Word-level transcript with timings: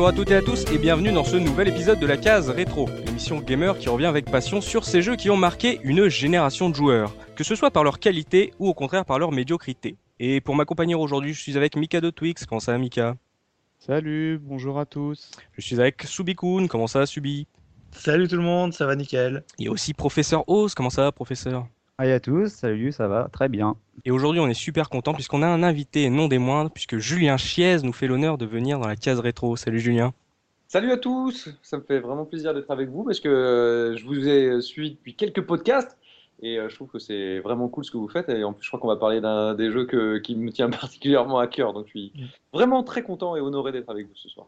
Bonjour 0.00 0.14
à 0.14 0.16
toutes 0.16 0.30
et 0.30 0.36
à 0.36 0.40
tous 0.40 0.64
et 0.72 0.78
bienvenue 0.78 1.12
dans 1.12 1.24
ce 1.24 1.36
nouvel 1.36 1.68
épisode 1.68 2.00
de 2.00 2.06
la 2.06 2.16
case 2.16 2.48
rétro, 2.48 2.88
l'émission 3.04 3.38
gamer 3.38 3.76
qui 3.76 3.90
revient 3.90 4.06
avec 4.06 4.30
passion 4.30 4.62
sur 4.62 4.86
ces 4.86 5.02
jeux 5.02 5.14
qui 5.14 5.28
ont 5.28 5.36
marqué 5.36 5.78
une 5.84 6.08
génération 6.08 6.70
de 6.70 6.74
joueurs, 6.74 7.14
que 7.36 7.44
ce 7.44 7.54
soit 7.54 7.70
par 7.70 7.84
leur 7.84 7.98
qualité 7.98 8.54
ou 8.58 8.66
au 8.66 8.72
contraire 8.72 9.04
par 9.04 9.18
leur 9.18 9.30
médiocrité. 9.30 9.98
Et 10.18 10.40
pour 10.40 10.54
m'accompagner 10.54 10.94
aujourd'hui, 10.94 11.34
je 11.34 11.40
suis 11.42 11.54
avec 11.58 11.76
Mika 11.76 12.00
de 12.00 12.08
Twix. 12.08 12.46
Comment 12.46 12.60
ça 12.60 12.72
va 12.72 12.78
Mika? 12.78 13.14
Salut, 13.78 14.40
bonjour 14.42 14.78
à 14.78 14.86
tous. 14.86 15.32
Je 15.58 15.60
suis 15.60 15.78
avec 15.78 16.02
Subikun. 16.04 16.66
Comment 16.66 16.86
ça 16.86 17.00
va 17.00 17.04
Subi? 17.04 17.46
Salut 17.92 18.26
tout 18.26 18.36
le 18.36 18.42
monde, 18.42 18.72
ça 18.72 18.86
va 18.86 18.96
nickel. 18.96 19.44
Et 19.58 19.68
aussi 19.68 19.92
Professeur 19.92 20.48
Oz. 20.48 20.72
Comment 20.72 20.88
ça 20.88 21.02
va 21.02 21.12
Professeur? 21.12 21.66
Salut 22.00 22.12
à 22.12 22.20
tous, 22.20 22.48
salut, 22.48 22.92
ça 22.92 23.08
va? 23.08 23.28
Très 23.30 23.50
bien. 23.50 23.76
Et 24.06 24.10
aujourd'hui, 24.10 24.40
on 24.40 24.46
est 24.46 24.54
super 24.54 24.88
content 24.88 25.12
puisqu'on 25.12 25.42
a 25.42 25.46
un 25.46 25.62
invité, 25.62 26.08
non 26.08 26.28
des 26.28 26.38
moindres, 26.38 26.70
puisque 26.70 26.96
Julien 26.96 27.36
Chiez 27.36 27.76
nous 27.82 27.92
fait 27.92 28.06
l'honneur 28.06 28.38
de 28.38 28.46
venir 28.46 28.78
dans 28.80 28.88
la 28.88 28.96
case 28.96 29.20
rétro. 29.20 29.54
Salut 29.54 29.80
Julien. 29.80 30.14
Salut 30.66 30.92
à 30.92 30.96
tous, 30.96 31.50
ça 31.60 31.76
me 31.76 31.82
fait 31.82 32.00
vraiment 32.00 32.24
plaisir 32.24 32.54
d'être 32.54 32.70
avec 32.70 32.88
vous 32.88 33.04
parce 33.04 33.20
que 33.20 33.28
euh, 33.28 33.96
je 33.98 34.06
vous 34.06 34.26
ai 34.26 34.62
suivi 34.62 34.92
depuis 34.92 35.14
quelques 35.14 35.42
podcasts 35.42 35.98
et 36.40 36.58
euh, 36.58 36.70
je 36.70 36.74
trouve 36.74 36.88
que 36.88 36.98
c'est 36.98 37.40
vraiment 37.40 37.68
cool 37.68 37.84
ce 37.84 37.90
que 37.90 37.98
vous 37.98 38.08
faites 38.08 38.30
et 38.30 38.44
en 38.44 38.54
plus 38.54 38.64
je 38.64 38.70
crois 38.70 38.80
qu'on 38.80 38.88
va 38.88 38.96
parler 38.96 39.20
d'un 39.20 39.54
des 39.54 39.70
jeux 39.70 39.84
que, 39.84 40.16
qui 40.16 40.36
me 40.36 40.50
tient 40.52 40.70
particulièrement 40.80 41.38
à 41.38 41.48
cœur 41.48 41.74
donc 41.74 41.84
je 41.84 41.90
suis 41.90 42.12
vraiment 42.54 42.82
très 42.82 43.02
content 43.02 43.36
et 43.36 43.40
honoré 43.40 43.72
d'être 43.72 43.90
avec 43.90 44.06
vous 44.06 44.16
ce 44.16 44.30
soir 44.30 44.46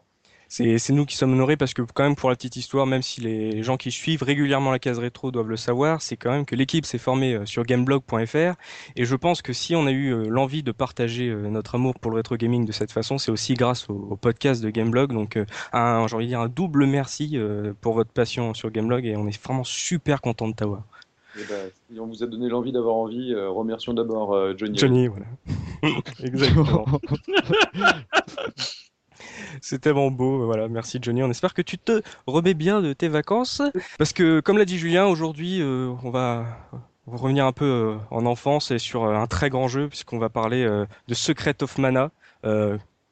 c'est 0.53 0.93
nous 0.93 1.05
qui 1.05 1.15
sommes 1.15 1.33
honorés 1.33 1.57
parce 1.57 1.73
que 1.73 1.81
quand 1.81 2.03
même 2.03 2.15
pour 2.15 2.29
la 2.29 2.35
petite 2.35 2.57
histoire, 2.57 2.85
même 2.85 3.01
si 3.01 3.21
les 3.21 3.63
gens 3.63 3.75
qui 3.75 3.89
suivent 3.89 4.21
régulièrement 4.21 4.71
la 4.71 4.77
case 4.77 4.99
rétro 4.99 5.31
doivent 5.31 5.49
le 5.49 5.57
savoir, 5.57 6.03
c'est 6.03 6.15
quand 6.15 6.29
même 6.29 6.45
que 6.45 6.55
l'équipe 6.55 6.85
s'est 6.85 6.99
formée 6.99 7.33
euh, 7.33 7.45
sur 7.45 7.63
gameblog.fr 7.63 8.53
et 8.95 9.05
je 9.05 9.15
pense 9.15 9.41
que 9.41 9.51
si 9.51 9.75
on 9.75 9.87
a 9.87 9.91
eu 9.91 10.13
euh, 10.13 10.27
l'envie 10.29 10.61
de 10.61 10.71
partager 10.71 11.29
euh, 11.29 11.49
notre 11.49 11.73
amour 11.73 11.95
pour 11.99 12.11
le 12.11 12.17
rétro 12.17 12.35
gaming 12.35 12.65
de 12.65 12.71
cette 12.71 12.91
façon, 12.91 13.17
c'est 13.17 13.31
aussi 13.31 13.55
grâce 13.55 13.89
au, 13.89 14.15
podcast 14.21 14.63
de 14.63 14.69
Gameblog. 14.69 15.11
Donc 15.11 15.39
un, 15.73 16.07
j'ai 16.07 16.15
envie 16.15 16.25
de 16.25 16.29
dire 16.29 16.39
un 16.39 16.49
double 16.49 16.85
merci 16.85 17.37
pour 17.81 17.95
votre 17.95 18.11
passion 18.11 18.53
sur 18.53 18.69
Gameblog 18.69 19.05
et 19.05 19.17
on 19.17 19.27
est 19.27 19.43
vraiment 19.43 19.63
super 19.63 20.21
content 20.21 20.47
de 20.47 20.53
t'avoir. 20.53 20.83
Eh 21.35 21.43
ben, 21.49 21.71
si 21.91 21.99
on 21.99 22.05
vous 22.05 22.23
a 22.23 22.27
donné 22.27 22.47
l'envie 22.47 22.71
d'avoir 22.71 22.95
envie, 22.95 23.33
remercions 23.33 23.93
d'abord 23.93 24.55
Johnny. 24.55 24.77
Johnny, 24.77 25.07
voilà. 25.07 25.25
Exactement. 26.23 26.85
C'est 29.61 29.79
tellement 29.79 30.11
beau. 30.11 30.45
Voilà, 30.45 30.67
merci 30.67 30.99
Johnny. 31.01 31.23
On 31.23 31.29
espère 31.29 31.53
que 31.53 31.61
tu 31.61 31.77
te 31.77 32.01
remets 32.27 32.53
bien 32.53 32.81
de 32.81 32.93
tes 32.93 33.07
vacances. 33.07 33.61
Parce 33.97 34.13
que, 34.13 34.39
comme 34.39 34.57
l'a 34.57 34.65
dit 34.65 34.77
Julien, 34.77 35.05
aujourd'hui, 35.05 35.61
euh, 35.61 35.93
on 36.03 36.09
va 36.09 36.45
revenir 37.07 37.45
un 37.45 37.51
peu 37.51 37.65
euh, 37.65 37.97
en 38.11 38.25
enfance 38.25 38.71
et 38.71 38.79
sur 38.79 39.03
euh, 39.03 39.15
un 39.15 39.27
très 39.27 39.49
grand 39.49 39.67
jeu, 39.67 39.89
puisqu'on 39.89 40.19
va 40.19 40.29
parler 40.29 40.65
de 41.07 41.13
Secret 41.13 41.61
of 41.61 41.77
Mana. 41.77 42.11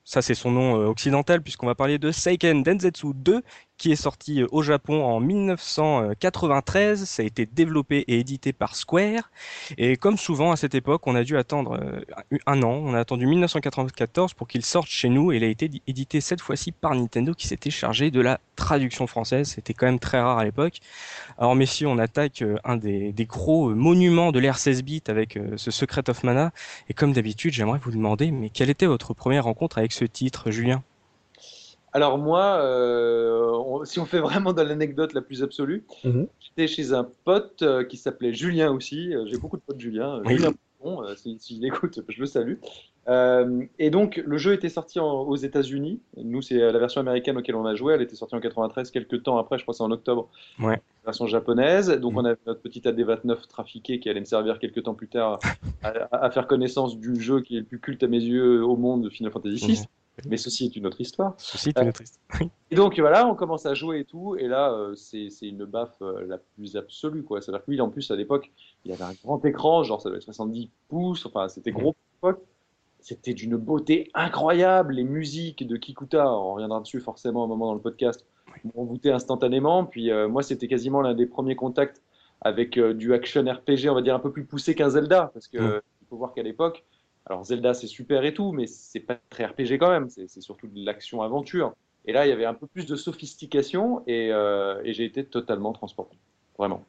ça, 0.04 0.22
c'est 0.22 0.34
son 0.34 0.52
nom 0.52 0.74
occidental, 0.88 1.42
puisqu'on 1.42 1.68
va 1.68 1.76
parler 1.76 1.98
de 1.98 2.12
Seiken 2.12 2.64
Densetsu 2.64 3.14
2, 3.14 3.44
qui 3.82 3.92
est 3.92 3.96
sorti 3.96 4.44
euh, 4.44 4.48
au 4.52 4.62
Japon 4.62 5.04
en 5.04 5.20
1993. 5.20 7.06
Ça 7.06 7.24
a 7.24 7.26
été 7.26 7.48
développé 7.48 8.06
et 8.08 8.20
édité 8.20 8.54
par 8.54 8.76
Square. 8.76 9.32
Et 9.80 9.98
comme 9.98 10.18
souvent 10.18 10.52
à 10.52 10.56
cette 10.56 10.76
époque, 10.76 11.08
on 11.08 11.16
a 11.16 11.24
dû 11.24 11.36
attendre 11.36 11.80
euh, 11.82 12.38
un 12.46 12.62
an. 12.62 12.74
On 12.86 12.94
a 12.94 13.00
attendu 13.00 13.26
1994 13.26 14.36
pour 14.36 14.48
qu'il 14.48 14.64
sorte 14.64 14.88
chez 14.88 15.10
nous. 15.10 15.32
Et 15.32 15.38
il 15.38 15.44
a 15.44 15.48
été 15.48 15.72
édité 15.88 16.22
cette 16.22 16.42
fois-ci 16.42 16.72
par 16.72 16.94
Nintendo 16.94 17.34
qui 17.34 17.48
s'était 17.48 17.72
chargé 17.72 18.12
de 18.12 18.22
la 18.22 18.40
traduction 18.56 19.08
française. 19.08 19.50
C'était 19.50 19.74
quand 19.74 19.88
même 19.88 20.00
très 20.00 20.22
rare 20.22 20.38
à 20.38 20.46
l'époque. 20.46 20.78
Alors 21.40 21.56
messieurs, 21.56 21.88
on 21.88 21.98
attaque 21.98 22.44
euh, 22.44 22.58
un 22.64 22.78
des, 22.78 23.14
gros 23.28 23.70
monuments 23.70 24.32
de 24.32 24.38
l'ère 24.38 24.60
16 24.60 24.84
bits 24.84 25.04
avec 25.08 25.40
ce 25.56 25.72
Secret 25.72 26.08
of 26.08 26.24
Mana. 26.24 26.52
Et 26.88 26.94
comme 26.94 27.14
d'habitude, 27.14 27.54
j'aimerais 27.54 27.80
vous 27.82 27.92
demander, 27.92 28.30
mais 28.30 28.50
quelle 28.50 28.70
était 28.70 28.86
votre 28.86 29.16
première 29.16 29.46
rencontre 29.46 29.80
avec 29.80 29.92
ce 29.92 30.06
titre, 30.06 30.52
Julien? 30.52 30.84
Alors 31.94 32.18
moi, 32.18 32.62
euh, 32.62 33.84
si 33.86 34.00
on 34.00 34.06
fait 34.06 34.20
vraiment 34.20 34.54
dans 34.54 34.64
l'anecdote 34.64 35.14
la 35.14 35.22
plus 35.22 35.44
absolue, 35.44 35.84
mhm. 36.04 36.28
j'étais 36.40 36.68
chez 36.68 36.94
un 36.94 37.08
pote 37.26 37.62
euh, 37.62 37.84
qui 37.84 37.98
s'appelait 37.98 38.34
Julien 38.34 38.72
aussi. 38.72 39.14
Euh, 39.14 39.26
j'ai 39.28 39.38
beaucoup 39.38 39.58
de 39.58 39.62
potes 39.62 39.80
Julien. 39.80 40.22
Julien 40.26 40.52
s'il 41.16 41.40
si, 41.40 41.60
l'écoute, 41.60 42.00
je 42.08 42.20
le 42.20 42.26
salue. 42.26 42.56
et 43.78 43.90
donc 43.92 44.20
le 44.26 44.38
jeu 44.40 44.54
était 44.54 44.70
sorti 44.70 45.00
aux 45.00 45.36
États-Unis. 45.36 46.02
Nous, 46.18 46.42
c'est 46.42 46.56
la 46.56 46.80
version 46.80 47.02
américaine 47.02 47.38
auquel 47.38 47.54
on 47.54 47.68
a 47.68 47.76
joué. 47.76 47.94
Elle 47.94 48.02
était 48.02 48.16
sortie 48.16 48.34
en 48.34 48.40
93, 48.40 48.90
quelques 48.90 49.22
temps 49.22 49.38
après. 49.38 49.60
Je 49.60 49.64
crois 49.64 49.76
c'est 49.76 49.84
en 49.84 49.92
octobre. 49.92 50.30
Ouais. 50.60 50.82
La 51.04 51.12
version 51.12 51.28
japonaise. 51.28 51.90
Donc 51.90 52.14
mhm. 52.14 52.18
on 52.18 52.26
avait 52.26 52.40
notre 52.48 52.62
petit 52.62 52.80
AD29 52.80 53.48
trafiqué 53.48 54.00
qui 54.00 54.10
allait 54.10 54.22
me 54.22 54.26
servir 54.26 54.58
quelques 54.58 54.82
temps 54.82 54.96
plus 54.96 55.08
tard 55.08 55.38
à, 55.84 56.32
faire 56.32 56.48
connaissance 56.48 56.98
du 56.98 57.22
jeu 57.22 57.42
qui 57.42 57.58
est 57.58 57.60
le 57.60 57.66
plus 57.66 57.80
culte 57.80 58.02
à 58.02 58.08
mes 58.08 58.20
yeux 58.20 58.64
au 58.66 58.76
monde, 58.76 59.08
Final 59.12 59.32
Fantasy 59.32 59.74
VI. 59.74 59.86
Mais 60.30 60.38
ceci 60.38 60.66
est 60.66 60.76
une 60.76 60.86
autre 60.86 61.02
histoire. 61.02 61.34
Ceci 61.38 61.70
est 61.70 61.80
une 61.80 61.90
autre 61.90 62.02
histoire. 62.02 62.42
et 62.72 62.76
donc 62.76 63.00
voilà, 63.00 63.28
on 63.28 63.36
commence 63.36 63.66
à 63.66 63.74
jouer 63.74 64.00
et 64.00 64.06
tout, 64.06 64.36
et 64.36 64.48
là 64.48 64.72
euh, 64.72 64.96
c'est 64.96 65.30
une 65.42 65.66
baffe 65.66 66.02
euh, 66.02 66.26
la 66.28 66.38
plus 66.38 66.76
absolue 66.76 67.24
quoi. 67.24 67.42
C'est-à-dire 67.42 67.64
que 67.66 67.72
lui 67.72 67.82
en 67.82 67.90
plus 67.90 68.10
à 68.12 68.16
l'époque, 68.16 68.52
il 68.86 68.92
avait 68.92 69.04
un 69.04 69.14
grand 69.24 69.44
écran, 69.46 69.84
genre 69.84 70.02
ça 70.02 70.10
devait 70.10 70.18
être 70.18 70.26
70 70.26 70.70
pouces, 70.88 71.26
enfin 71.26 71.48
c'était 71.48 71.72
gros 71.72 71.96
pour 72.20 72.34
C'était 73.00 73.34
d'une 73.34 73.58
beauté 73.58 74.10
incroyable, 74.14 74.94
les 74.94 75.04
musiques 75.04 75.68
de 75.68 75.78
Kikuta, 75.78 76.32
on 76.32 76.54
reviendra 76.54 76.80
dessus 76.82 77.00
forcément 77.00 77.44
un 77.44 77.48
moment 77.48 77.68
dans 77.68 77.76
le 77.76 77.82
podcast, 77.82 78.26
m'ont 78.76 78.86
bouté 78.86 79.12
instantanément. 79.12 79.86
Puis 79.86 80.12
euh, 80.12 80.28
moi 80.28 80.44
c'était 80.44 80.68
quasiment 80.68 81.02
l'un 81.02 81.14
des 81.14 81.26
premiers 81.26 81.56
contacts 81.56 82.02
avec 82.44 82.80
du 82.80 83.14
action 83.14 83.44
RPG, 83.44 83.88
on 83.90 83.94
va 83.94 84.02
dire 84.02 84.16
un 84.16 84.20
peu 84.20 84.32
plus 84.32 84.46
poussé 84.46 84.74
qu'un 84.74 84.90
Zelda, 84.90 85.30
parce 85.32 85.48
que 85.48 85.82
il 86.02 86.08
faut 86.08 86.18
voir 86.18 86.34
qu'à 86.34 86.42
l'époque 86.42 86.84
alors 87.32 87.46
Zelda 87.46 87.74
c'est 87.74 87.88
super 87.88 88.26
et 88.26 88.34
tout, 88.34 88.52
mais 88.52 88.68
c'est 88.68 89.00
pas 89.00 89.18
très 89.30 89.46
RPG 89.46 89.78
quand 89.80 89.90
même, 89.90 90.10
c'est 90.10 90.42
surtout 90.42 90.68
de 90.68 90.86
l'action-aventure. 90.86 91.74
Et 92.04 92.12
là, 92.12 92.26
il 92.26 92.30
y 92.30 92.34
avait 92.34 92.46
un 92.46 92.54
peu 92.54 92.68
plus 92.68 92.86
de 92.86 92.96
sophistication 92.98 94.04
et, 94.06 94.34
euh, 94.34 94.82
j'ai 94.84 95.06
été 95.06 95.24
totalement 95.24 95.72
transporté. 95.72 96.18
Vraiment. 96.58 96.86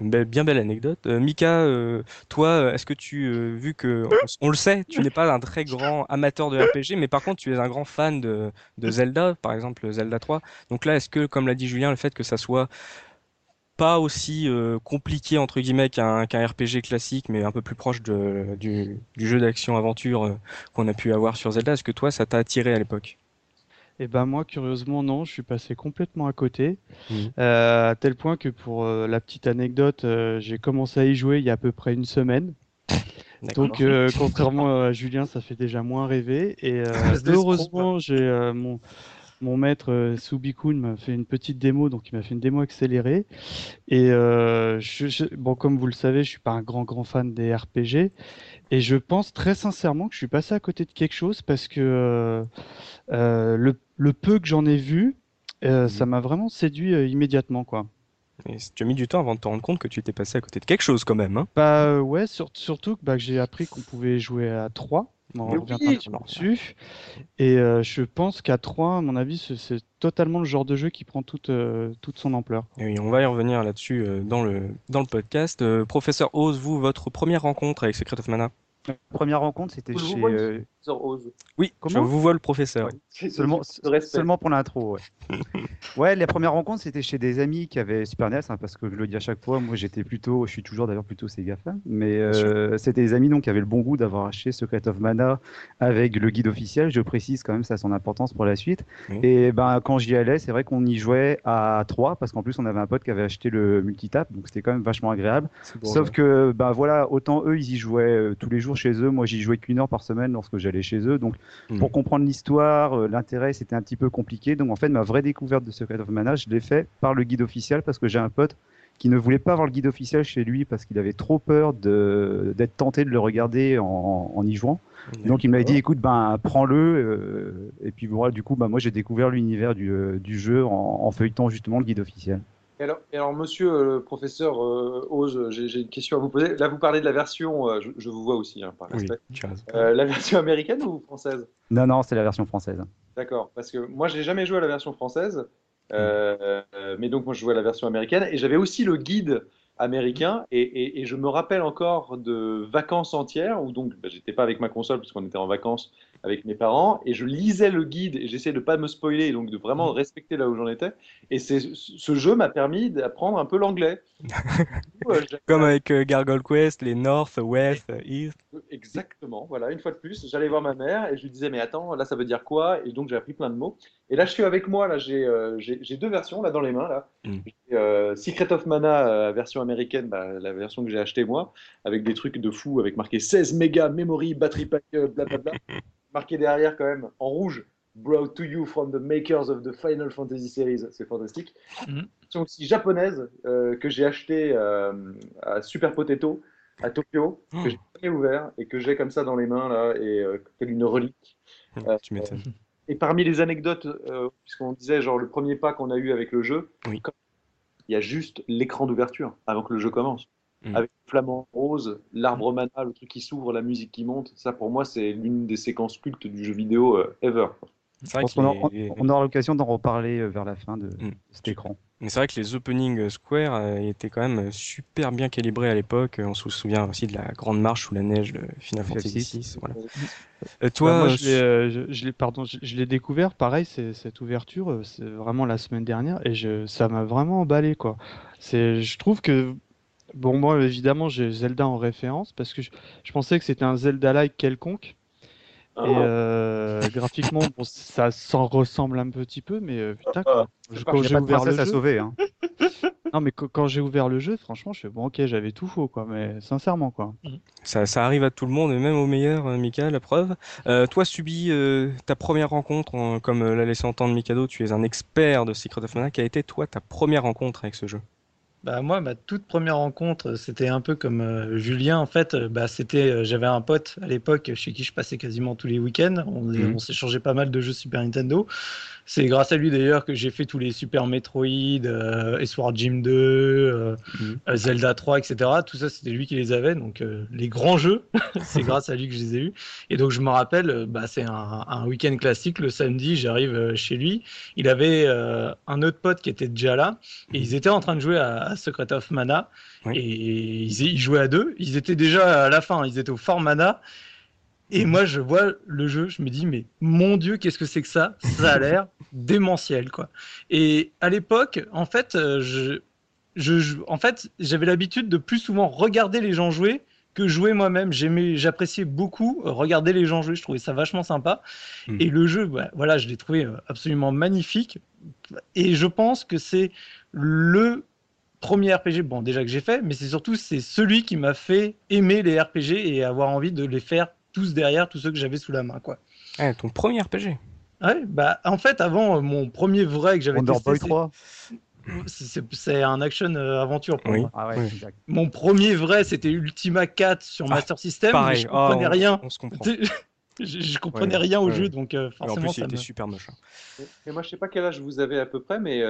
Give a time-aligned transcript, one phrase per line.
[0.00, 1.00] Bien belle anecdote.
[1.06, 4.04] Euh, Mika, euh, toi, est-ce que tu, vu que
[4.40, 7.42] on, le sait, tu n'es pas un très grand amateur de RPG, mais par contre
[7.42, 10.40] tu es un grand fan de, de Zelda, par exemple Zelda 3.
[10.68, 12.68] Donc là, est-ce que, comme l'a dit Julien, le fait que ça soit
[13.80, 18.54] pas aussi euh, compliqué entre guillemets qu'un RPG classique, mais un peu plus proche de,
[18.60, 20.34] du, jeu d'action-aventure euh,
[20.74, 21.72] qu'on a pu avoir sur Zelda.
[21.72, 23.16] Est-ce que toi, ça t'a attiré à l'époque?
[23.98, 25.24] Eh ben moi, curieusement, non.
[25.24, 26.76] Je suis passé complètement à côté,
[27.08, 27.14] mmh.
[27.38, 30.04] euh, à tel point que pour la petite anecdote,
[30.40, 32.52] j'ai commencé à y jouer il y a à peu près une semaine.
[33.56, 33.82] Donc,
[34.18, 36.54] contrairement à Julien, ça fait déjà moins rêver.
[36.60, 36.82] Et
[37.26, 38.78] heureusement, j'ai mon
[39.40, 42.60] mon maître euh, Subikun m'a fait une petite démo, donc il m'a fait une démo
[42.60, 43.26] accélérée.
[43.88, 44.80] Et euh,
[45.36, 48.12] bon, comme vous le savez, je suis pas un grand grand fan des RPG,
[48.70, 51.68] et je pense très sincèrement que je suis passé à côté de quelque chose parce
[51.68, 52.44] que
[53.10, 55.16] euh, le, peu que j'en ai vu,
[55.62, 55.88] mhm.
[55.88, 57.86] ça m'a vraiment séduit immédiatement, quoi.
[58.48, 60.38] Et tu as mis du temps avant de te rendre compte que tu étais passé
[60.38, 61.36] à côté de quelque chose quand même.
[61.36, 65.74] Hein bah ouais, surtout que bah, j'ai appris qu'on pouvait jouer à 3 on revient
[65.74, 66.74] un petit peu dessus.
[67.38, 70.90] Et euh, je pense qu'à 3, à mon avis, c'est totalement le genre de jeu
[70.90, 72.64] qui prend toute, euh, toute son ampleur.
[72.78, 75.64] Et oui, on va y revenir là-dessus euh, dans, le, dans le podcast.
[75.84, 78.50] professeur Oz, vous, votre première rencontre avec Secret of Mana?
[79.10, 80.64] Première rencontre, c'était chez.
[81.58, 82.88] Oui, Comment je vous vois le professeur.
[83.10, 84.94] Seulement, seulement pour l'intro.
[84.94, 85.00] Ouais.
[85.96, 88.88] ouais, la première rencontre, c'était chez des amis qui avaient Super NES, hein, parce que
[88.88, 91.56] je le dis à chaque fois, moi j'étais plutôt, je suis toujours d'ailleurs plutôt Sega
[91.56, 94.88] fan, mais euh, c'était des amis donc, qui avaient le bon goût d'avoir acheté Secret
[94.88, 95.40] of Mana
[95.78, 96.90] avec le guide officiel.
[96.90, 98.84] Je précise quand même, ça a son importance pour la suite.
[99.22, 102.58] Et ben, quand j'y allais, c'est vrai qu'on y jouait à 3, parce qu'en plus
[102.58, 105.48] on avait un pote qui avait acheté le multitap, donc c'était quand même vachement agréable.
[105.82, 109.10] Sauf que, ben voilà, autant eux ils y jouaient euh, tous les jours chez eux.
[109.10, 111.18] Moi, j'y jouais qu'une heure par semaine lorsque j'allais j'allais chez eux.
[111.18, 111.34] Donc,
[111.68, 111.78] hmm.
[111.78, 114.56] pour comprendre l'histoire, euh, l'intérêt, c'était un petit peu compliqué.
[114.56, 117.24] Donc, en fait, ma vraie découverte de Secret of Mana, je l'ai fait par le
[117.24, 118.56] guide officiel parce que j'ai un pote
[119.00, 121.72] qui ne voulait pas avoir le guide officiel chez lui parce qu'il avait trop peur
[121.72, 124.78] d'être tenté de le regarder en, y jouant.
[125.24, 128.78] Donc il m'a dit écoute ben prends-le euh, et puis voilà du coup ben, moi
[128.78, 132.40] j'ai découvert l'univers du, euh, jeu en, feuilletant justement le guide officiel.
[132.80, 136.56] Et alors, alors monsieur euh, le professeur Oz, j'ai une question à vous poser.
[136.56, 139.18] Là vous parlez de la version, je, vous vois aussi hein, par respect.
[139.74, 141.46] la version américaine ou française?
[141.70, 142.82] Non non c'est la version française.
[143.16, 145.46] D'accord parce que moi j'ai jamais joué à la version française.
[145.92, 146.62] Euh,
[146.98, 148.26] mais donc, moi, je jouais à la version américaine.
[148.30, 149.44] Et j'avais aussi le guide
[149.78, 150.44] américain.
[150.50, 154.68] Et, je me rappelle encore de vacances entières où donc bah, j'étais pas avec ma
[154.68, 155.90] console puisqu'on était en vacances
[156.22, 159.50] avec mes parents et je lisais le guide et j'essayais de pas me spoiler donc
[159.50, 159.96] de vraiment mmh.
[159.96, 160.92] respecter là où j'en étais.
[161.30, 164.00] Et ce jeu m'a permis d'apprendre un peu l'anglais.
[165.46, 168.38] Comme avec euh, Gargoyle Quest, les North, West, East.
[168.70, 171.60] Exactement, voilà, une fois de plus, j'allais voir ma mère et je lui disais, mais
[171.60, 172.84] attends, là ça veut dire quoi?
[172.86, 173.76] Et donc j'ai appris plein de mots.
[174.10, 175.58] Et là je suis avec moi, là j'ai euh,
[176.00, 176.88] deux versions là dans les mains.
[176.88, 177.08] Là.
[177.24, 177.38] Mm.
[177.72, 181.52] Euh, Secret of Mana, version américaine, bah, la version que j'ai achetée moi,
[181.84, 185.52] avec des trucs de fou, avec marqué 16 mégas, memory, battery pack, blablabla.
[186.12, 187.64] marqué derrière quand même en rouge
[187.94, 190.84] brought to you from the makers of the Final Fantasy series.
[190.90, 191.54] C'est fantastique.
[191.86, 192.42] Mm -hmm.
[192.42, 194.92] aussi japonaise euh, que j'ai acheté euh,
[195.42, 196.42] à Super Potato
[196.82, 199.94] à Tokyo, que j'ai jamais ouvert et que j'ai comme ça dans les mains là
[199.96, 201.38] et euh, une relique.
[201.76, 202.42] Euh, tu m'étonnes.
[202.90, 203.86] Et parmi les anecdotes,
[204.44, 207.00] puisqu'on disait genre le premier pas qu'on a eu avec le jeu, oui.
[207.88, 210.28] il y a juste l'écran d'ouverture avant que le jeu commence.
[210.64, 210.76] Mm.
[210.76, 214.52] Avec le flamant rose, l'arbre mana, le truc qui s'ouvre, la musique qui monte, ça
[214.52, 217.46] pour moi c'est l'une des séquences cultes du jeu vidéo ever.
[218.14, 221.12] On, aura l'occasion d'en reparler euh, vers la fin de, mm.
[221.30, 221.76] cet écran.
[222.00, 225.74] Mais c'est vrai que les openings Square euh, étaient quand même super bien calibrés à
[225.74, 226.18] l'époque.
[226.18, 229.56] On se souvient aussi de la grande marche sous la neige de Final Fantasy VI.
[229.60, 229.74] Voilà.
[230.62, 233.34] Euh, toi, bah, moi, je l'ai, pardon, je, l'ai découvert.
[233.34, 237.74] Pareil, c'est cette ouverture, c'est vraiment la semaine dernière, et je, ça m'a vraiment emballé,
[237.74, 237.98] quoi.
[238.38, 239.54] C'est, je trouve que
[240.14, 242.70] bon, moi, évidemment, j'ai Zelda en référence parce que je,
[243.04, 244.96] je pensais que c'était un Zelda-like quelconque.
[245.84, 246.00] Et ah.
[246.00, 250.46] euh, graphiquement, bon, ça s'en ressemble un petit peu, mais euh, putain, quand,
[250.86, 252.14] quand j'ai ouvert le jeu, sauver, hein.
[253.12, 255.88] non, mais quand j'ai ouvert le jeu, franchement, je fais bon, ok, j'avais tout faux,
[255.88, 257.14] quoi, mais sincèrement, quoi.
[257.62, 260.36] Ça, ça arrive à tout le monde, même au meilleur, euh, Mika, la preuve.
[260.66, 264.82] Euh, toi, Subi, euh, ta première rencontre, comme l'a laissé entendre Mikado, tu es un
[264.82, 266.10] expert de Secret of Mana.
[266.10, 268.00] Quelle a été, toi, ta première rencontre avec ce jeu?
[268.62, 271.98] Bah moi, ma toute première rencontre, c'était un peu comme euh, Julien.
[271.98, 275.16] En fait, euh, bah, c'était, euh, j'avais un pote à l'époque chez qui je passais
[275.16, 276.24] quasiment tous les week-ends.
[276.26, 276.74] On, mmh.
[276.74, 278.46] on s'échangeait pas mal de jeux Super Nintendo.
[279.12, 281.44] C'est grâce à lui d'ailleurs que j'ai fait tous les Super Metroid,
[281.84, 284.38] euh, Sword Gym 2, euh, mhm.
[284.48, 285.50] euh, Zelda 3, etc.
[285.66, 286.76] Tout ça, c'était lui qui les avait.
[286.76, 288.04] Donc euh, les grands jeux,
[288.44, 289.52] c'est grâce à lui que je les ai eus.
[289.90, 292.60] Et donc je me rappelle, bah, c'est un, un week-end classique.
[292.60, 294.22] Le samedi, j'arrive chez lui.
[294.54, 297.00] Il avait un autre pote qui était déjà là.
[297.34, 299.50] Et ils étaient en train de jouer à, Secret of Mana.
[299.92, 301.56] Et ils, ils, jouaient à deux.
[301.58, 303.80] Ils étaient déjà à la fin, ils étaient au fort Mana.
[304.70, 307.82] Et moi, je vois le jeu, je me dis, mais mon Dieu, qu'est-ce que c'est
[307.82, 308.16] que ça?
[308.22, 310.08] Ça a l'air démentiel, quoi.
[310.48, 312.80] Et à l'époque, en fait, euh, je,
[313.36, 316.82] je, en fait, j'avais l'habitude de plus souvent regarder les gens jouer
[317.14, 317.92] que jouer moi-même.
[317.92, 320.36] J'aimais, j'appréciais beaucoup regarder les gens jouer.
[320.36, 321.42] Je trouvais ça vachement sympa.
[321.88, 321.96] Hmm.
[321.98, 324.78] Et le jeu, bah, voilà, je l'ai trouvé euh, absolument magnifique.
[325.54, 326.70] Et je pense que c'est
[327.12, 327.84] le
[328.40, 331.76] premier RPG, bon déjà que j'ai fait, mais c'est surtout c'est celui qui m'a fait
[331.90, 335.38] aimer les RPG et avoir envie de les faire tous derrière, tous ceux que j'avais
[335.38, 335.80] sous la main.
[335.80, 335.98] Quoi.
[336.38, 337.36] Ah, ton premier RPG
[337.82, 340.78] Ouais, bah en fait, avant, euh, mon premier vrai que j'avais testé.
[340.78, 341.10] 3
[342.06, 344.30] c'est un action euh, aventure pour moi.
[344.34, 344.68] Ah ouais,
[345.06, 348.14] Mon premier vrai, c'était Ultima 4 sur ah, Master System.
[348.28, 349.20] mais je comprenais oh, rien.
[349.22, 349.64] On, se comprend.
[350.44, 352.46] je, comprenais rien au jeu, donc euh, forcément.
[352.46, 353.28] en plus, c'était super moche.
[354.06, 355.82] Et, moi, je sais pas quel âge vous avez à peu près, mais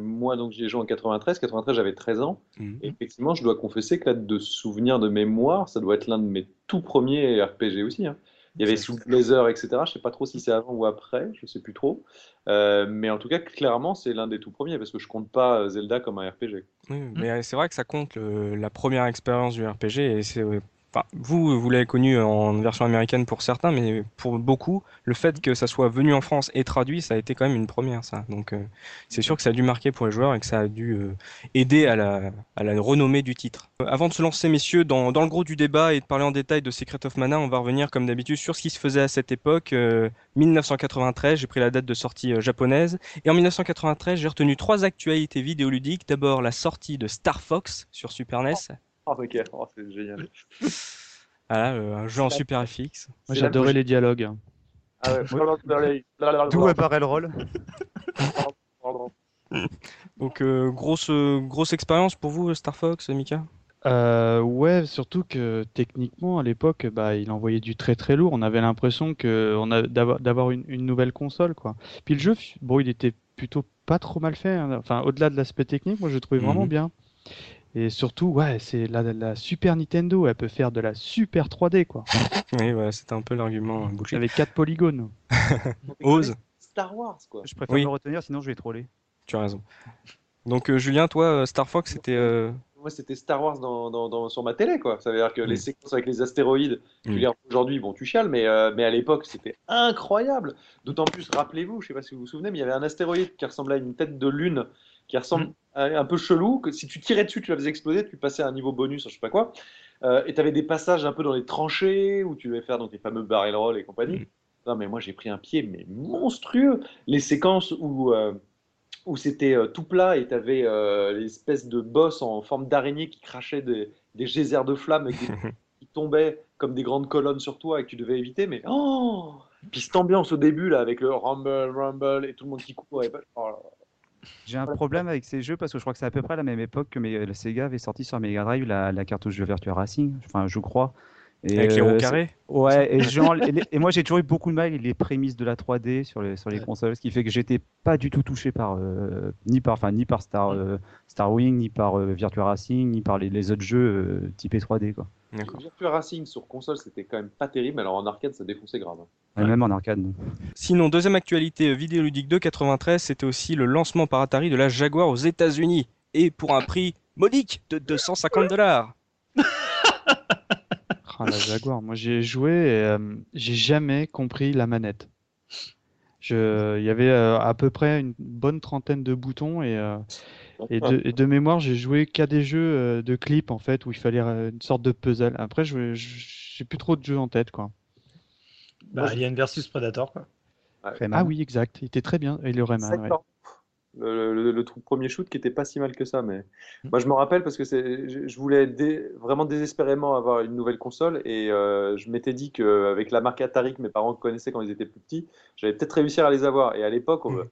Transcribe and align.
moi, 0.00 0.36
donc 0.36 0.52
j'ai 0.52 0.68
joué 0.68 0.80
en 0.80 0.84
93. 0.84 1.38
93, 1.38 1.76
j'avais 1.76 1.94
13 1.94 2.20
ans. 2.20 2.40
Mhm. 2.58 2.78
Et 2.82 2.88
effectivement, 2.88 3.34
je 3.34 3.42
dois 3.42 3.56
confesser 3.56 3.98
que 3.98 4.10
là, 4.10 4.14
de 4.14 4.38
souvenir 4.38 4.98
de 4.98 5.08
mémoire, 5.08 5.68
ça 5.68 5.80
doit 5.80 5.94
être 5.94 6.06
l'un 6.06 6.18
de 6.18 6.26
mes 6.26 6.48
tout 6.66 6.80
premiers 6.80 7.42
RPG 7.42 7.82
aussi. 7.84 8.06
Hein. 8.06 8.16
Il 8.56 8.64
y 8.64 8.68
avait 8.68 8.76
sous 8.76 8.96
Blazer, 9.04 9.48
etc. 9.48 9.68
Je 9.84 9.92
sais 9.92 9.98
pas 9.98 10.12
trop 10.12 10.26
si 10.26 10.38
c'est 10.38 10.52
avant 10.52 10.72
ou 10.74 10.86
après, 10.86 11.28
je 11.34 11.44
sais 11.44 11.60
plus 11.60 11.74
trop. 11.74 12.04
Euh, 12.48 12.86
mais 12.88 13.10
en 13.10 13.18
tout 13.18 13.28
cas, 13.28 13.40
clairement, 13.40 13.96
c'est 13.96 14.12
l'un 14.12 14.28
des 14.28 14.38
tout 14.38 14.52
premiers 14.52 14.78
parce 14.78 14.92
que 14.92 15.00
je 15.00 15.08
compte 15.08 15.28
pas 15.28 15.58
euh, 15.58 15.68
Zelda 15.70 15.98
comme 15.98 16.18
un 16.18 16.30
RPG. 16.30 16.64
Oui, 16.88 17.00
mais 17.16 17.42
c'est 17.42 17.56
vrai 17.56 17.68
que 17.68 17.74
ça 17.74 17.82
compte 17.82 18.16
la 18.16 18.70
première 18.70 19.06
expérience 19.06 19.54
du 19.54 19.66
RPG 19.66 19.98
et 19.98 20.22
c'est 20.22 20.44
vous, 21.12 21.60
vous 21.60 21.70
l'avez 21.70 21.86
connu 21.86 22.18
en 22.18 22.52
version 22.60 22.84
américaine 22.84 23.26
pour 23.26 23.42
certains, 23.42 23.72
mais 23.72 24.04
pour 24.16 24.38
beaucoup, 24.38 24.82
le 25.04 25.14
fait 25.14 25.40
que 25.40 25.54
ça 25.54 25.66
soit 25.66 25.88
venu 25.88 26.14
en 26.14 26.20
France 26.20 26.50
et 26.54 26.64
traduit, 26.64 27.02
ça 27.02 27.14
a 27.14 27.16
été 27.16 27.34
quand 27.34 27.46
même 27.46 27.56
une 27.56 27.66
première, 27.66 28.04
ça. 28.04 28.24
Donc, 28.28 28.52
euh, 28.52 28.64
c'est 29.08 29.22
sûr 29.22 29.36
que 29.36 29.42
ça 29.42 29.50
a 29.50 29.52
dû 29.52 29.62
marquer 29.62 29.92
pour 29.92 30.06
les 30.06 30.12
joueurs 30.12 30.34
et 30.34 30.40
que 30.40 30.46
ça 30.46 30.60
a 30.60 30.68
dû 30.68 30.92
euh, 30.92 31.16
aider 31.54 31.86
à 31.86 31.96
la, 31.96 32.30
à 32.56 32.64
la 32.64 32.80
renommée 32.80 33.22
du 33.22 33.34
titre. 33.34 33.70
Euh, 33.82 33.86
avant 33.86 34.08
de 34.08 34.14
se 34.14 34.22
lancer, 34.22 34.48
messieurs, 34.48 34.84
dans, 34.84 35.12
dans, 35.12 35.22
le 35.22 35.28
gros 35.28 35.44
du 35.44 35.56
débat 35.56 35.94
et 35.94 36.00
de 36.00 36.04
parler 36.04 36.24
en 36.24 36.30
détail 36.30 36.62
de 36.62 36.70
Secret 36.70 37.04
of 37.04 37.16
Mana, 37.16 37.38
on 37.38 37.48
va 37.48 37.58
revenir 37.58 37.90
comme 37.90 38.06
d'habitude 38.06 38.36
sur 38.36 38.56
ce 38.56 38.62
qui 38.62 38.70
se 38.70 38.78
faisait 38.78 39.02
à 39.02 39.08
cette 39.08 39.32
époque. 39.32 39.74
1993, 40.36 41.38
j'ai 41.38 41.46
pris 41.46 41.60
la 41.60 41.70
date 41.70 41.84
de 41.84 41.94
sortie 41.94 42.40
japonaise. 42.40 42.98
Et 43.24 43.30
en 43.30 43.34
1993, 43.34 44.18
j'ai 44.18 44.28
retenu 44.28 44.56
trois 44.56 44.84
actualités 44.84 45.42
vidéoludiques. 45.42 46.08
D'abord, 46.08 46.42
la 46.42 46.52
sortie 46.52 46.98
de 46.98 47.06
Star 47.06 47.40
Fox 47.40 47.88
sur 47.90 48.12
Super 48.12 48.42
NES. 48.42 48.54
Ah, 49.06 49.12
ok, 49.18 49.38
oh, 49.52 49.66
c'est 49.76 49.90
génial. 49.92 50.28
Ah 51.48 51.70
un 51.70 52.06
jeu 52.06 52.22
en 52.22 52.30
Super 52.30 52.66
FX. 52.66 53.08
Moi 53.28 53.36
j'adorais 53.36 53.72
les 53.72 53.84
dialogues. 53.84 54.30
Ah 55.02 55.14
ouais, 55.14 56.04
D'où 56.50 56.66
apparaît 56.66 57.00
le 57.00 57.06
rôle 57.06 57.30
Donc 60.16 60.40
euh, 60.40 60.70
grosse 60.70 61.10
grosse 61.10 61.72
expérience 61.74 62.14
pour 62.14 62.30
vous 62.30 62.54
Star 62.54 62.74
Fox, 62.74 63.10
Mika? 63.10 63.44
Euh, 63.86 64.40
ouais, 64.40 64.86
surtout 64.86 65.24
que 65.28 65.64
techniquement 65.74 66.38
à 66.38 66.42
l'époque, 66.42 66.86
bah, 66.86 67.16
il 67.16 67.30
envoyait 67.30 67.60
du 67.60 67.76
très 67.76 67.94
très 67.96 68.16
lourd. 68.16 68.32
On 68.32 68.40
avait 68.40 68.62
l'impression 68.62 69.14
que 69.14 69.54
on 69.58 69.70
a 69.70 69.82
d'avoir 69.82 70.50
une, 70.52 70.64
une, 70.68 70.86
nouvelle 70.86 71.12
console, 71.12 71.54
quoi. 71.54 71.76
Puis 72.06 72.14
le 72.14 72.20
jeu, 72.20 72.34
bon, 72.62 72.80
il 72.80 72.88
était 72.88 73.12
plutôt 73.36 73.64
pas 73.84 73.98
trop 73.98 74.20
mal 74.20 74.36
fait. 74.36 74.54
Hein. 74.54 74.72
Enfin, 74.78 75.02
au-delà 75.02 75.28
de 75.28 75.36
l'aspect 75.36 75.66
technique, 75.66 76.00
moi 76.00 76.08
je 76.08 76.14
le 76.14 76.20
trouvais 76.20 76.40
vraiment 76.40 76.62
mhm. 76.62 76.68
bien. 76.68 76.90
Et 77.76 77.90
surtout, 77.90 78.26
ouais, 78.26 78.58
c'est 78.60 78.86
la, 78.86 79.02
la, 79.02 79.34
Super 79.34 79.74
Nintendo, 79.74 80.28
elle 80.28 80.36
peut 80.36 80.48
faire 80.48 80.70
de 80.70 80.80
la 80.80 80.94
super 80.94 81.48
3D, 81.48 81.86
quoi. 81.86 82.04
Oui, 82.60 82.72
ouais, 82.72 82.92
c'était 82.92 83.14
un 83.14 83.22
peu 83.22 83.34
l'argument 83.34 83.86
bouché. 83.86 84.14
Avec 84.14 84.32
4 84.32 84.52
polygones. 84.52 85.10
Ose. 86.04 86.36
Star 86.60 86.96
Wars, 86.96 87.18
quoi. 87.28 87.42
Je 87.44 87.54
préfère 87.54 87.76
me 87.76 87.86
retenir, 87.86 88.22
sinon 88.22 88.40
je 88.40 88.46
vais 88.46 88.54
troller. 88.54 88.86
Tu 89.26 89.36
as 89.36 89.40
raison. 89.40 89.60
Donc, 90.46 90.70
euh, 90.70 90.78
Julien, 90.78 91.08
toi, 91.08 91.26
euh, 91.26 91.46
Star 91.46 91.68
Fox, 91.68 91.92
c'était. 91.92 92.14
Euh, 92.14 92.52
moi, 92.76 92.90
c'était 92.90 93.14
Star 93.14 93.42
Wars 93.42 93.58
dans, 93.58 93.90
dans, 93.90 94.28
sur 94.28 94.42
ma 94.42 94.54
télé, 94.54 94.78
quoi. 94.78 95.00
Ça 95.00 95.10
veut 95.10 95.16
dire 95.16 95.32
que 95.32 95.40
les 95.40 95.54
mm. 95.54 95.58
séquences 95.58 95.92
avec 95.94 96.06
les 96.06 96.20
astéroïdes, 96.20 96.80
tu 97.02 97.12
mm. 97.12 97.16
les 97.16 97.28
aujourd'hui, 97.48 97.80
bon, 97.80 97.92
tu 97.92 98.04
chiales, 98.04 98.28
mais, 98.28 98.44
mais 98.74 98.84
à 98.84 98.90
l'époque, 98.90 99.24
c'était 99.24 99.56
incroyable. 99.68 100.54
D'autant 100.84 101.06
plus, 101.06 101.28
rappelez-vous, 101.34 101.80
je 101.80 101.88
sais 101.88 101.94
pas 101.94 102.02
si 102.02 102.14
vous 102.14 102.20
vous 102.20 102.26
souvenez, 102.26 102.50
mais 102.50 102.58
il 102.58 102.60
y 102.60 102.64
avait 102.64 102.72
un 102.72 102.82
astéroïde 102.82 103.34
qui 103.36 103.44
ressemblait 103.46 103.76
à 103.76 103.78
une 103.78 103.94
tête 103.94 104.18
de 104.18 104.28
lune 104.28 104.66
qui 105.08 105.16
ressemble 105.16 105.46
mm. 105.46 105.54
Un 105.74 106.04
peu 106.04 106.16
chelou, 106.16 106.60
que 106.60 106.70
si 106.70 106.86
tu 106.86 107.00
tirais 107.00 107.24
dessus, 107.24 107.40
tu 107.42 107.50
la 107.50 107.56
faisais 107.56 107.70
exploser, 107.70 108.06
tu 108.06 108.16
passais 108.16 108.42
à 108.42 108.48
un 108.48 108.52
niveau 108.52 108.72
bonus, 108.72 109.08
je 109.08 109.14
sais 109.14 109.20
pas 109.20 109.30
quoi. 109.30 109.52
Euh, 110.02 110.22
et 110.26 110.34
tu 110.34 110.40
avais 110.40 110.52
des 110.52 110.62
passages 110.62 111.04
un 111.04 111.12
peu 111.12 111.22
dans 111.22 111.32
les 111.32 111.44
tranchées 111.44 112.24
où 112.24 112.34
tu 112.34 112.48
devais 112.48 112.62
faire 112.62 112.78
donc, 112.78 112.90
tes 112.90 112.98
fameux 112.98 113.22
barrel 113.22 113.56
roll 113.56 113.78
et 113.78 113.84
compagnie. 113.84 114.18
Mm. 114.18 114.26
Non, 114.66 114.76
mais 114.76 114.86
moi 114.86 115.00
j'ai 115.00 115.12
pris 115.12 115.28
un 115.28 115.38
pied 115.38 115.62
mais 115.62 115.84
monstrueux. 115.88 116.80
Les 117.06 117.20
séquences 117.20 117.74
où, 117.78 118.12
euh, 118.12 118.32
où 119.04 119.16
c'était 119.16 119.54
euh, 119.54 119.66
tout 119.66 119.84
plat 119.84 120.16
et 120.16 120.26
tu 120.26 120.34
avais 120.34 120.62
l'espèce 121.12 121.68
de 121.68 121.80
boss 121.80 122.22
en 122.22 122.42
forme 122.42 122.68
d'araignée 122.68 123.08
qui 123.08 123.20
crachait 123.20 123.62
des, 123.62 123.92
des 124.14 124.26
geysers 124.26 124.64
de 124.64 124.74
flammes 124.74 125.10
qui 125.12 125.86
tombaient 125.92 126.42
comme 126.56 126.74
des 126.74 126.82
grandes 126.82 127.08
colonnes 127.08 127.40
sur 127.40 127.58
toi 127.58 127.80
et 127.80 127.84
que 127.84 127.90
tu 127.90 127.96
devais 127.96 128.18
éviter. 128.18 128.46
Mais 128.46 128.62
oh 128.66 129.34
Puis 129.70 129.82
cette 129.82 129.96
ambiance 129.96 130.32
au 130.32 130.36
début 130.36 130.70
là 130.70 130.80
avec 130.80 131.00
le 131.00 131.12
rumble, 131.12 131.76
rumble 131.76 132.26
et 132.26 132.34
tout 132.34 132.44
le 132.44 132.50
monde 132.50 132.62
qui 132.62 132.74
court. 132.74 133.04
Et... 133.04 133.12
Oh 133.36 133.52
j'ai 134.46 134.58
un 134.58 134.66
problème 134.66 135.08
avec 135.08 135.24
ces 135.24 135.42
jeux 135.42 135.56
parce 135.56 135.72
que 135.72 135.78
je 135.78 135.82
crois 135.82 135.92
que 135.92 135.98
c'est 135.98 136.06
à 136.06 136.10
peu 136.10 136.22
près 136.22 136.34
à 136.34 136.36
la 136.36 136.42
même 136.42 136.60
époque 136.60 136.88
que 136.90 136.98
le 136.98 137.34
Sega 137.34 137.66
avait 137.66 137.78
sorti 137.78 138.04
sur 138.04 138.18
Mega 138.20 138.44
Drive 138.44 138.64
la, 138.64 138.92
la 138.92 139.04
cartouche 139.04 139.36
de 139.38 139.44
Virtua 139.44 139.74
Racing, 139.74 140.14
enfin 140.26 140.46
je 140.46 140.58
crois. 140.58 140.92
Et 141.46 141.58
avec 141.58 141.74
les 141.74 141.82
ronds 141.82 141.90
euh, 141.90 141.98
carrés 141.98 142.30
Ouais, 142.48 142.94
et, 142.94 143.00
genre, 143.00 143.36
et, 143.72 143.78
moi 143.78 143.90
j'ai 143.90 144.02
toujours 144.02 144.18
eu 144.18 144.22
beaucoup 144.22 144.50
de 144.50 144.54
mal 144.54 144.68
avec 144.68 144.82
les 144.82 144.94
prémices 144.94 145.36
de 145.36 145.44
la 145.44 145.56
3D 145.56 146.04
sur 146.04 146.22
les, 146.22 146.36
sur 146.36 146.48
les 146.48 146.60
consoles, 146.60 146.96
ce 146.96 147.00
qui 147.02 147.10
fait 147.10 147.22
que 147.22 147.30
j'étais 147.30 147.60
pas 147.82 147.98
du 147.98 148.08
tout 148.08 148.22
touché 148.22 148.50
par, 148.50 148.78
euh, 148.80 149.32
ni 149.44 149.60
par, 149.60 149.74
enfin, 149.74 149.92
ni 149.92 150.06
par 150.06 150.22
Star, 150.22 150.50
euh, 150.50 150.78
Star 151.06 151.30
Wing, 151.30 151.58
ni 151.58 151.68
par 151.68 151.98
Virtua 151.98 152.44
Racing, 152.44 152.90
ni 152.90 153.02
par 153.02 153.18
les, 153.18 153.28
les 153.28 153.50
autres 153.50 153.62
jeux 153.62 154.32
typés 154.38 154.58
3D. 154.58 154.94
Quoi. 154.94 155.06
Virtua 155.58 155.90
Racing 155.90 156.26
sur 156.26 156.46
console 156.46 156.76
c'était 156.76 157.04
quand 157.04 157.16
même 157.16 157.30
pas 157.30 157.48
terrible, 157.48 157.80
alors 157.80 157.94
en 157.94 158.06
arcade 158.06 158.34
ça 158.34 158.44
défonçait 158.44 158.78
grave. 158.78 158.98
Hein. 159.36 159.46
Même 159.46 159.62
en 159.62 159.70
arcade. 159.70 160.00
Sinon, 160.54 160.88
deuxième 160.88 161.16
actualité 161.16 161.74
vidéoludique 161.74 162.28
de 162.28 162.38
93, 162.38 163.02
c'était 163.02 163.26
aussi 163.26 163.54
le 163.54 163.64
lancement 163.64 164.06
par 164.06 164.20
Atari 164.20 164.50
de 164.50 164.56
la 164.56 164.68
Jaguar 164.68 165.08
aux 165.08 165.16
États-Unis 165.16 165.88
et 166.12 166.30
pour 166.30 166.54
un 166.54 166.62
prix 166.62 166.94
modique 167.16 167.62
de 167.70 167.78
250 167.78 168.48
dollars. 168.48 168.94
Ah, 171.20 171.26
la 171.26 171.38
Jaguar, 171.38 171.80
moi 171.80 171.94
j'ai 171.94 172.22
joué 172.22 172.50
et 172.50 172.82
euh, 172.82 172.98
j'ai 173.34 173.54
jamais 173.54 174.08
compris 174.08 174.52
la 174.52 174.66
manette. 174.66 175.08
Il 176.30 176.82
y 176.82 176.90
avait 176.90 177.10
euh, 177.10 177.38
à 177.38 177.54
peu 177.54 177.70
près 177.70 178.00
une 178.00 178.14
bonne 178.18 178.60
trentaine 178.60 179.04
de 179.04 179.14
boutons 179.14 179.62
et, 179.62 179.76
euh, 179.76 179.96
et, 180.70 180.80
de, 180.80 181.24
mémoire 181.24 181.60
j'ai 181.60 181.74
joué 181.74 182.06
qu'à 182.06 182.26
des 182.26 182.42
jeux 182.42 183.02
de 183.02 183.16
clips 183.16 183.50
en 183.50 183.58
fait 183.58 183.86
où 183.86 183.92
il 183.92 183.96
fallait 183.96 184.20
une 184.20 184.62
sorte 184.62 184.82
de 184.82 184.92
puzzle. 184.92 185.34
Après, 185.38 185.64
je 185.64 185.94
j'ai 185.94 186.64
plus 186.64 186.78
trop 186.78 186.96
de 186.96 187.04
jeux 187.04 187.18
en 187.18 187.28
tête 187.28 187.50
quoi. 187.50 187.70
Bah, 188.92 189.06
Alien 189.06 189.34
versus 189.34 189.66
Predator 189.66 190.12
quoi. 190.12 190.26
Ah 190.84 191.24
oui, 191.24 191.40
exact. 191.40 191.78
Il 191.80 191.86
était 191.86 192.02
très 192.02 192.18
bien. 192.18 192.38
Et 192.44 192.52
le 192.52 192.62
Rayman 192.62 193.08
le, 193.96 194.64
premier 194.84 195.08
shoot 195.08 195.28
qui 195.28 195.36
était 195.36 195.50
pas 195.50 195.64
si 195.64 195.78
mal 195.80 195.94
que 195.94 196.04
ça. 196.04 196.22
Mais 196.22 196.38
mm. 196.84 196.88
moi, 196.90 196.98
je 196.98 197.06
me 197.06 197.12
rappelle 197.12 197.42
parce 197.42 197.56
que 197.56 197.64
je, 197.64 198.26
je 198.26 198.38
voulais 198.38 198.66
vraiment 199.20 199.44
désespérément 199.44 200.16
avoir 200.16 200.40
une 200.40 200.54
nouvelle 200.54 200.78
console 200.78 201.22
et 201.24 201.50
euh, 201.50 201.96
je 201.96 202.10
m'étais 202.10 202.32
dit 202.32 202.50
qu'avec 202.50 203.10
la 203.10 203.20
marque 203.20 203.40
Atari 203.40 203.74
que 203.74 203.82
mes 203.82 203.88
parents 203.88 204.14
connaissaient 204.14 204.52
quand 204.52 204.62
ils 204.62 204.70
étaient 204.70 204.86
plus 204.86 205.00
petits, 205.00 205.28
j'allais 205.56 205.74
peut-être 205.74 205.92
réussir 205.92 206.26
à 206.26 206.30
les 206.30 206.44
avoir. 206.44 206.74
Et 206.76 206.84
à 206.84 206.90
l'époque, 206.90 207.24
mm. 207.24 207.44